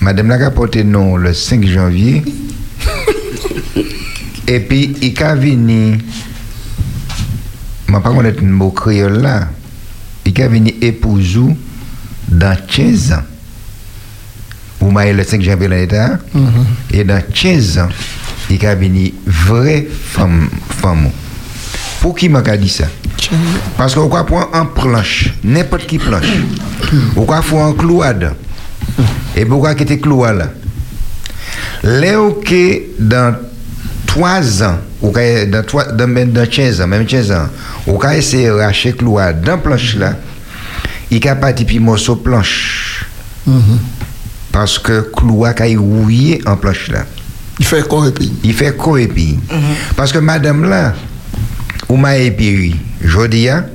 Madame 0.00 0.28
l'a 0.28 0.38
rapporté 0.38 0.84
non 0.84 1.16
le 1.16 1.32
5 1.34 1.64
janvier. 1.66 2.22
Et 4.48 4.60
puis, 4.60 4.96
il 5.00 5.22
a 5.22 5.34
venu 5.34 5.98
je 7.92 7.98
ne 7.98 8.02
pas 8.02 8.10
connaître 8.10 8.42
un 8.42 8.46
mot 8.46 8.70
créole 8.70 9.20
là. 9.20 9.48
Il 10.24 10.40
a 10.40 10.48
venu 10.48 10.72
épousou 10.80 11.54
dans 12.26 12.56
15 12.66 13.12
ans. 13.12 13.22
M'avez 14.90 15.12
le 15.12 15.22
5 15.22 15.42
janvier 15.42 15.68
l'année 15.68 15.86
dernière. 15.86 16.18
Et 16.90 17.04
dans 17.04 17.22
15 17.22 17.78
ans, 17.80 17.88
il 18.50 18.66
a 18.66 18.74
venu 18.74 19.12
vraie 19.26 19.86
femme. 19.90 20.48
femme. 20.80 21.10
Pour 22.00 22.14
qui 22.16 22.28
m'a 22.28 22.42
dit 22.56 22.68
ça? 22.68 22.84
Parce 23.76 23.94
qu'on 23.94 24.08
va 24.08 24.24
prendre 24.24 24.48
en 24.52 24.66
planche, 24.66 25.32
n'importe 25.44 25.86
qui 25.86 25.98
planche. 25.98 26.26
On 27.16 27.22
va 27.24 27.40
faire 27.42 27.60
un 27.64 27.72
clouade. 27.72 28.34
Et 29.36 29.44
pourquoi 29.44 29.74
quitter 29.74 29.98
clouade? 30.00 30.50
Là 31.84 32.00
Léo 32.00 32.40
que 32.44 32.82
dans 32.98 33.34
3 34.06 34.62
ans, 34.64 34.78
ou 35.00 35.10
dans, 35.12 35.64
trois- 35.66 35.92
dans, 35.92 36.06
même 36.08 36.32
dans 36.32 36.46
15 36.46 36.80
ans, 36.80 36.86
même 36.86 37.06
15 37.06 37.30
ans, 37.32 37.48
ou 37.86 37.96
ka 37.98 38.16
essayer 38.16 38.46
de 38.48 38.52
racheter 38.52 38.92
clouade 38.92 39.42
dans 39.42 39.58
planche 39.58 39.96
là, 39.96 40.16
il 41.10 41.26
a 41.28 41.34
parti 41.36 41.64
puis 41.64 41.78
morceau 41.78 42.16
planche. 42.16 43.06
Parce 44.52 44.78
que 44.78 45.00
clouade 45.16 45.60
a 45.60 45.64
rouillé 45.78 46.42
en 46.46 46.56
planche 46.56 46.88
là. 46.88 47.04
Il 47.58 47.64
fait 47.66 47.86
quoi 47.86 48.08
et 48.08 48.12
puis 48.12 48.32
Il 48.44 48.54
fait 48.54 48.76
quoi 48.76 49.00
et 49.00 49.08
puis 49.08 49.38
Parce 49.96 50.12
que 50.12 50.18
madame 50.18 50.68
là, 50.68 50.94
ou 51.88 51.96
m'a 51.96 52.16
épiri, 52.16 52.74
je 53.02 53.26
dis, 53.26 53.48
hein, 53.48 53.66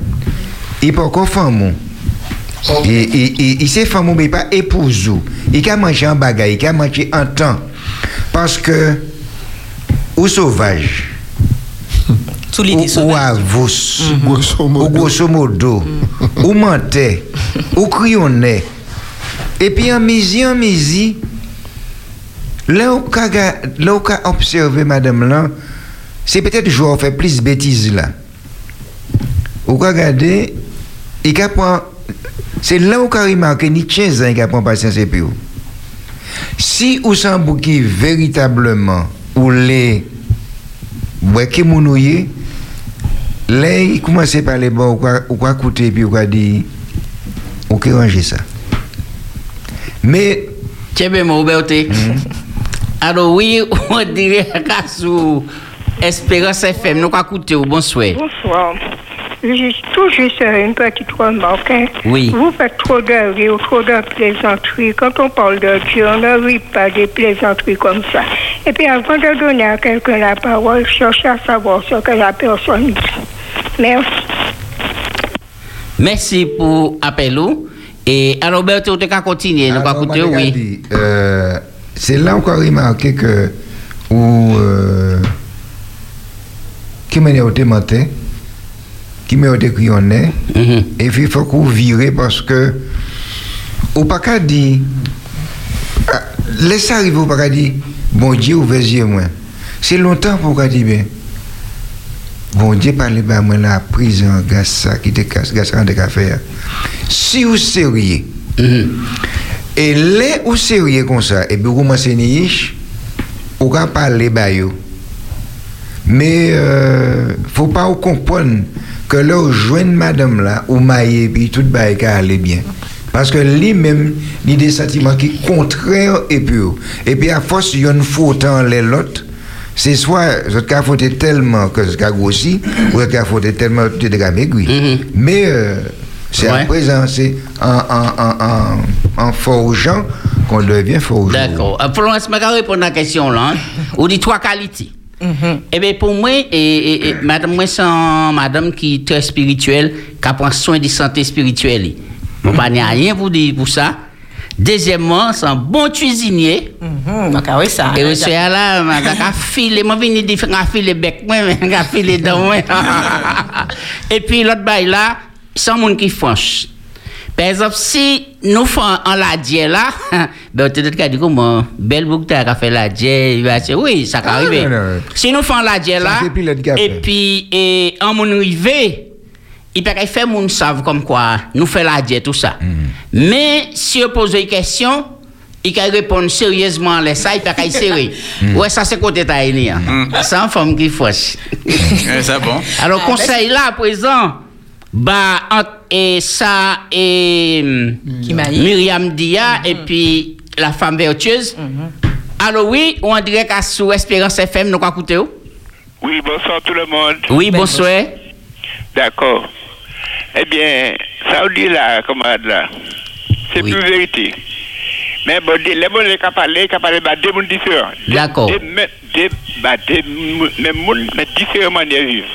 il 0.81 0.93
peut 0.93 1.01
encore 1.01 1.29
femme. 1.29 1.73
Il, 2.83 2.91
il, 2.91 3.41
il, 3.41 3.61
il 3.61 3.69
sait 3.69 3.85
femme, 3.85 4.13
mais 4.15 4.27
pas 4.27 4.47
épouse. 4.51 5.11
Il 5.53 5.69
a 5.69 5.77
mangé 5.77 6.07
en 6.07 6.15
bagaille, 6.15 6.57
il 6.59 6.65
a 6.65 6.73
mangé 6.73 7.09
en 7.13 7.25
temps. 7.25 7.59
Parce 8.33 8.57
que, 8.57 8.99
ou 10.15 10.27
sauvage, 10.27 11.09
ou, 12.59 13.15
avos, 13.15 14.01
ou 14.25 14.89
grosso 14.89 15.27
modo, 15.27 15.83
ou 16.43 16.53
mentait, 16.53 17.23
ou 17.75 17.87
crayonnait. 17.87 18.63
Et 19.59 19.69
puis 19.69 19.91
en 19.93 19.99
misi, 19.99 20.45
en 20.45 20.55
misi, 20.55 21.17
Lè 22.67 22.87
ou 22.91 23.05
ka, 23.07 23.29
ka 23.31 24.17
observe 24.27 24.83
madame 24.87 25.27
lan, 25.29 25.51
se 26.27 26.41
petèt 26.43 26.67
jou 26.67 26.91
an 26.91 26.99
fè 26.99 27.13
plis 27.15 27.39
betiz 27.43 27.87
la. 27.95 28.09
Ou 29.67 29.77
ka 29.79 29.93
gade, 29.95 30.33
i 31.23 31.31
ka 31.35 31.47
pon, 31.53 31.79
se 32.59 32.79
lè 32.81 32.97
ou 32.99 33.07
ka 33.11 33.23
rimanke 33.27 33.69
ni 33.71 33.85
tchen 33.87 34.11
zan 34.19 34.33
i 34.33 34.37
ka 34.37 34.49
pon 34.51 34.65
pasyans 34.65 34.99
epi 34.99 35.23
ou. 35.23 35.31
Si 36.59 36.97
ou 37.05 37.15
san 37.15 37.45
bouki 37.45 37.79
veritableman 37.79 39.07
ou 39.37 39.53
lè 39.53 40.03
wè 41.37 41.45
ki 41.51 41.63
moun 41.67 41.87
ou 41.87 41.99
ye, 41.99 42.25
lè 43.47 43.71
i 43.93 44.01
koumanse 44.03 44.43
pale 44.43 44.67
bon 44.75 44.97
ou 44.97 45.39
kwa 45.39 45.53
koute 45.55 45.87
epi 45.87 46.03
ou 46.03 46.11
kwa 46.11 46.25
di, 46.27 46.65
ou 47.71 47.79
ki 47.79 47.95
ranje 47.95 48.25
sa. 48.27 48.41
Me... 50.03 50.25
Chebe 50.97 51.23
mou 51.23 51.47
beote. 51.47 51.85
Alors 53.01 53.33
oui, 53.33 53.61
on 53.89 54.03
dirait 54.13 54.45
qu'à 54.65 54.87
sous 54.87 55.45
Espérance 56.01 56.63
FM, 56.63 56.99
nous 56.99 57.07
écouté 57.09 57.55
au 57.55 57.63
bonsoir. 57.65 58.07
Bonsoir. 58.17 58.75
Juste, 59.43 59.83
tout 59.93 60.09
juste 60.09 60.41
une 60.41 60.73
petite 60.73 61.11
remarque. 61.11 61.69
hein. 61.69 61.85
Oui. 62.05 62.29
Vous 62.35 62.51
faites 62.57 62.75
trop 62.77 62.99
de 63.01 63.33
rire, 63.35 63.55
trop 63.63 63.81
de 63.83 64.01
plaisanteries. 64.15 64.93
Quand 64.95 65.19
on 65.19 65.29
parle 65.29 65.59
de 65.59 65.79
Dieu, 65.93 66.05
on 66.07 66.17
ne 66.17 66.45
rit 66.45 66.59
pas 66.59 66.89
des 66.89 67.05
plaisanteries 67.07 67.75
comme 67.77 68.01
ça. 68.11 68.21
Et 68.65 68.73
puis 68.73 68.87
avant 68.87 69.15
de 69.17 69.39
donner 69.39 69.63
à 69.63 69.77
quelqu'un 69.77 70.17
la 70.17 70.35
parole, 70.35 70.85
cherchez 70.87 71.27
à 71.27 71.37
savoir 71.45 71.83
ce 71.87 71.95
que 72.01 72.11
la 72.11 72.33
personne 72.33 72.87
dit. 72.87 72.93
Merci. 73.79 74.09
Merci 75.99 76.47
pour 76.57 76.97
l'appel. 77.03 77.39
Et 78.05 78.37
alors, 78.41 78.63
Berthe, 78.63 78.89
on 78.89 78.97
va 78.97 79.21
continuer. 79.21 79.69
Nous 79.71 79.81
écouter, 79.81 80.23
oui. 80.23 80.81
Euh, 80.93 81.59
c'est 81.99 82.17
là 82.17 82.35
qu'on 82.35 82.51
a 82.51 82.55
remarqué 82.55 83.13
que 83.13 83.51
où 84.09 84.55
euh, 84.57 85.19
qui 87.09 87.19
m'a 87.19 87.31
été 87.31 87.63
menté, 87.63 88.07
qui 89.27 89.35
m'a 89.35 89.55
été 89.55 89.71
crayonné, 89.73 90.31
et 90.99 91.09
puis 91.09 91.23
il 91.23 91.27
faut 91.29 91.45
qu'on 91.45 91.65
vire 91.65 92.11
parce 92.15 92.41
que 92.41 92.73
ou 93.95 94.05
pas 94.05 94.39
dire 94.39 94.79
ah, 96.13 96.21
laisse 96.59 96.91
arriver 96.91 97.17
ou 97.17 97.25
pas 97.25 97.49
bon 98.13 98.33
Dieu 98.35 98.55
ouvert 98.55 98.79
les 98.79 99.03
moi 99.03 99.23
c'est 99.81 99.97
longtemps 99.97 100.37
pour 100.37 100.55
qu'à 100.55 100.67
dire 100.67 100.85
bien 100.85 101.05
bon 102.55 102.73
Dieu 102.75 102.93
parle 102.93 103.21
ben 103.21 103.41
moi 103.41 103.57
la 103.57 103.79
prison 103.79 104.43
gars 104.47 104.63
ça 104.63 104.97
qui 104.97 105.11
te 105.11 105.21
casse 105.21 105.53
ça 105.53 105.83
de 105.83 105.93
café 105.93 106.35
si 107.09 107.43
vous 107.43 107.57
sérieux 107.57 108.23
et 109.77 109.93
là 109.93 110.41
où 110.45 110.55
sérieux 110.55 111.05
comme 111.05 111.21
ça 111.21 111.43
et 111.45 111.55
puis 111.57 111.65
vous 111.65 111.75
commencez 111.75 112.15
niche 112.15 112.75
ou 113.59 113.69
qu'à 113.69 113.87
parler 113.87 114.29
bah 114.29 114.51
yo 114.51 114.73
mais 116.07 116.51
euh, 116.53 117.33
faut 117.53 117.67
pas 117.67 117.85
comprendre 118.01 118.61
que 119.07 119.17
là 119.17 119.51
joindre 119.51 119.91
madame 119.91 120.41
là 120.41 120.65
ou 120.67 120.79
maillé 120.79 121.29
puis 121.29 121.49
tout 121.49 121.63
va 121.71 121.81
aller 121.81 122.37
bien. 122.37 122.59
Parce 123.11 123.31
que 123.31 123.37
lui-même 123.39 124.13
il 124.45 124.53
a 124.53 124.55
des 124.57 124.71
sentiments 124.71 125.15
qui 125.15 125.39
contraires 125.41 126.21
et 126.29 126.39
puis 126.39 126.59
et 127.05 127.15
puis 127.15 127.29
à 127.31 127.41
force 127.41 127.73
il 127.73 127.81
y 127.81 127.87
a 127.87 127.91
une 127.91 128.03
faute 128.03 128.45
en 128.45 128.63
les 128.63 128.81
l'autre 128.81 129.25
c'est 129.75 129.95
soit 129.95 130.49
cas 130.61 130.81
fauté 130.81 131.11
tellement 131.15 131.69
que 131.69 131.85
ce 131.85 131.95
cas 131.97 132.11
grossi 132.11 132.61
ou 132.93 132.99
ce 132.99 133.05
cas 133.05 133.25
fauté 133.25 133.53
tellement 133.53 133.87
que 133.89 134.31
maigri 134.31 135.01
mais 135.13 135.43
euh, 135.45 135.75
c'est 136.31 136.47
à 136.47 136.65
présent 136.65 137.05
c'est 137.07 137.35
en, 137.61 137.77
en, 137.77 138.05
en, 138.17 138.29
en, 138.39 138.77
en 139.17 139.31
forgeant 139.33 140.03
qu'on 140.47 140.61
devient 140.63 140.99
forgeant 140.99 141.33
D'accord. 141.33 141.77
Euh, 141.81 141.89
Pour 141.89 142.03
l'instant, 142.03 142.31
je 142.35 142.39
vais 142.39 142.45
répondre 142.45 142.83
à 142.83 142.89
la 142.89 142.91
question 142.91 143.29
là. 143.29 143.51
hein. 143.53 143.57
On 143.97 144.07
dit 144.07 144.19
trois 144.19 144.39
qualités. 144.39 144.91
Eh 145.71 145.79
bien, 145.79 145.93
pour 145.95 146.13
moi, 146.13 146.29
et, 146.31 146.45
et- 146.51 147.09
et 147.09 147.13
madame, 147.23 147.55
moi, 147.55 147.65
c'est 147.65 147.81
madame 147.83 148.71
qui 148.71 148.95
est 148.95 149.07
très 149.07 149.21
spirituelle, 149.23 149.91
qui 150.21 150.33
prend 150.33 150.51
soin 150.51 150.77
de 150.77 150.87
santé 150.87 151.23
spirituelle. 151.23 151.93
Je 152.43 152.49
ne 152.49 152.55
pas 152.55 152.63
rien 152.65 153.15
vous 153.15 153.29
dire 153.31 153.55
pour 153.55 153.67
ça. 153.67 153.95
Deuxièmement, 154.59 155.33
c'est 155.33 155.45
un 155.47 155.55
bon 155.55 155.89
cuisinier. 155.91 156.75
Donc, 157.31 157.43
ah 157.47 157.57
oui, 157.59 157.67
ça. 157.69 157.93
Et 157.97 158.15
c'est 158.15 158.29
là, 158.31 158.83
je 158.83 158.87
vais 158.87 159.15
filer, 159.41 159.81
je 159.83 159.87
vais 159.87 160.21
venir 160.21 160.39
faire 160.39 160.49
un 160.61 160.65
filet 160.65 160.93
bec, 160.93 161.23
moi, 161.27 161.37
je 161.39 161.65
vais 161.67 161.77
filer 161.91 162.17
dans 162.19 162.39
moi. 162.39 162.55
Et 164.11 164.19
puis 164.19 164.43
l'autre 164.43 164.63
bail 164.63 164.85
là, 164.85 165.17
c'est 165.55 165.71
un 165.71 165.77
monde 165.77 165.97
qui 165.97 166.09
franche. 166.09 166.67
Par 167.35 167.47
exemple, 167.47 167.75
si 167.75 168.25
nous 168.47 168.65
faisons 168.65 168.81
en 169.05 169.15
la 169.15 169.37
dière 169.37 169.69
là, 169.69 169.87
ben 170.53 170.69
peut-être 170.69 170.95
qu'à 170.95 171.09
dire 171.09 171.19
comment, 171.19 171.65
belle 171.77 172.05
boucle 172.05 172.33
a 172.33 172.55
fait 172.55 172.69
la 172.69 172.89
dière, 172.89 173.33
il 173.37 173.43
va 173.43 173.59
dire 173.59 173.77
oui, 173.79 174.05
ça 174.05 174.21
peut 174.21 174.29
Ah, 174.31 174.35
arriver. 174.37 174.63
non, 174.63 174.69
non. 174.69 175.01
Si 175.13 175.31
nous 175.31 175.41
faisons 175.43 175.61
la 175.61 175.79
dière 175.79 176.01
Ça, 176.01 176.07
là, 176.09 176.19
c'est 176.21 176.81
et 176.81 176.89
puis 177.01 177.47
et, 177.51 177.95
en 178.01 178.13
mon 178.13 178.31
arrivé, 178.31 179.11
il 179.75 179.83
peut 179.83 179.91
faire 180.07 180.27
moun 180.27 180.49
savent 180.49 180.81
comme 180.83 181.03
quoi 181.03 181.37
nous 181.53 181.65
fait 181.65 181.83
la 181.83 182.01
dière 182.01 182.23
tout 182.23 182.33
ça. 182.33 182.57
Mais 183.13 183.69
si 183.73 184.03
on 184.03 184.09
pose 184.09 184.33
une 184.33 184.47
question, 184.47 185.05
il 185.63 185.73
peut 185.73 185.81
répondre 185.91 186.29
sérieusement 186.29 186.97
à 186.97 187.15
ça, 187.15 187.35
il 187.35 187.41
peut 187.41 187.49
être 187.49 187.71
sérieux. 187.71 188.11
Ouais, 188.55 188.69
ça 188.69 188.85
c'est 188.85 188.99
côté 188.99 189.25
taïni. 189.25 189.69
C'est 190.23 190.35
une 190.35 190.49
femme 190.49 190.75
qui 190.75 190.89
fausse. 190.89 191.37
ça 192.21 192.39
bon. 192.39 192.61
Alors, 192.81 193.03
conseil 193.03 193.49
là, 193.49 193.67
à 193.67 193.71
présent, 193.73 194.33
bah, 194.97 195.41
entre 195.51 195.77
et 195.91 196.19
ça 196.21 196.79
et 196.91 197.61
Myriam 198.03 199.09
Dia 199.11 199.61
et 199.63 199.75
puis 199.75 200.37
la 200.57 200.71
femme 200.73 200.97
vertueuse. 200.97 201.55
Alors, 202.39 202.67
oui, 202.67 202.97
on 203.01 203.19
dirait 203.19 203.45
qu'à 203.47 203.61
sous 203.61 203.91
Espérance 203.91 204.39
FM, 204.39 204.69
nous 204.69 204.77
avons 204.77 204.89
écouté. 204.89 205.17
Oui, 206.01 206.21
bonsoir 206.23 206.61
tout 206.63 206.73
le 206.73 206.85
monde. 206.85 207.17
Oui, 207.29 207.51
bonsoir. 207.51 208.03
D'accord. 208.95 209.47
Eh 210.35 210.45
bien, 210.45 210.93
ça 211.29 211.43
veut 211.43 211.53
dire 211.53 211.71
là, 211.71 212.01
camarade 212.01 212.45
là. 212.45 212.69
c'est 213.53 213.61
plus 213.61 213.79
vérité. 213.79 214.33
Mais 215.25 215.39
bon, 215.41 215.53
les 215.63 215.79
gens 215.81 215.89
qui 215.89 216.33
parlent, 216.33 216.53
qui 216.53 216.79
parlent 216.79 216.99
de 216.99 217.21
deux 217.21 217.31
mondes 217.33 217.47
différents. 217.47 217.91
D'accord. 218.07 218.47
Des 218.47 218.59
mêmes 220.59 220.75
mondes, 220.75 221.09
mais 221.15 221.27
différentes 221.35 221.73
manières 221.73 222.01
de 222.01 222.07
vivre. 222.07 222.27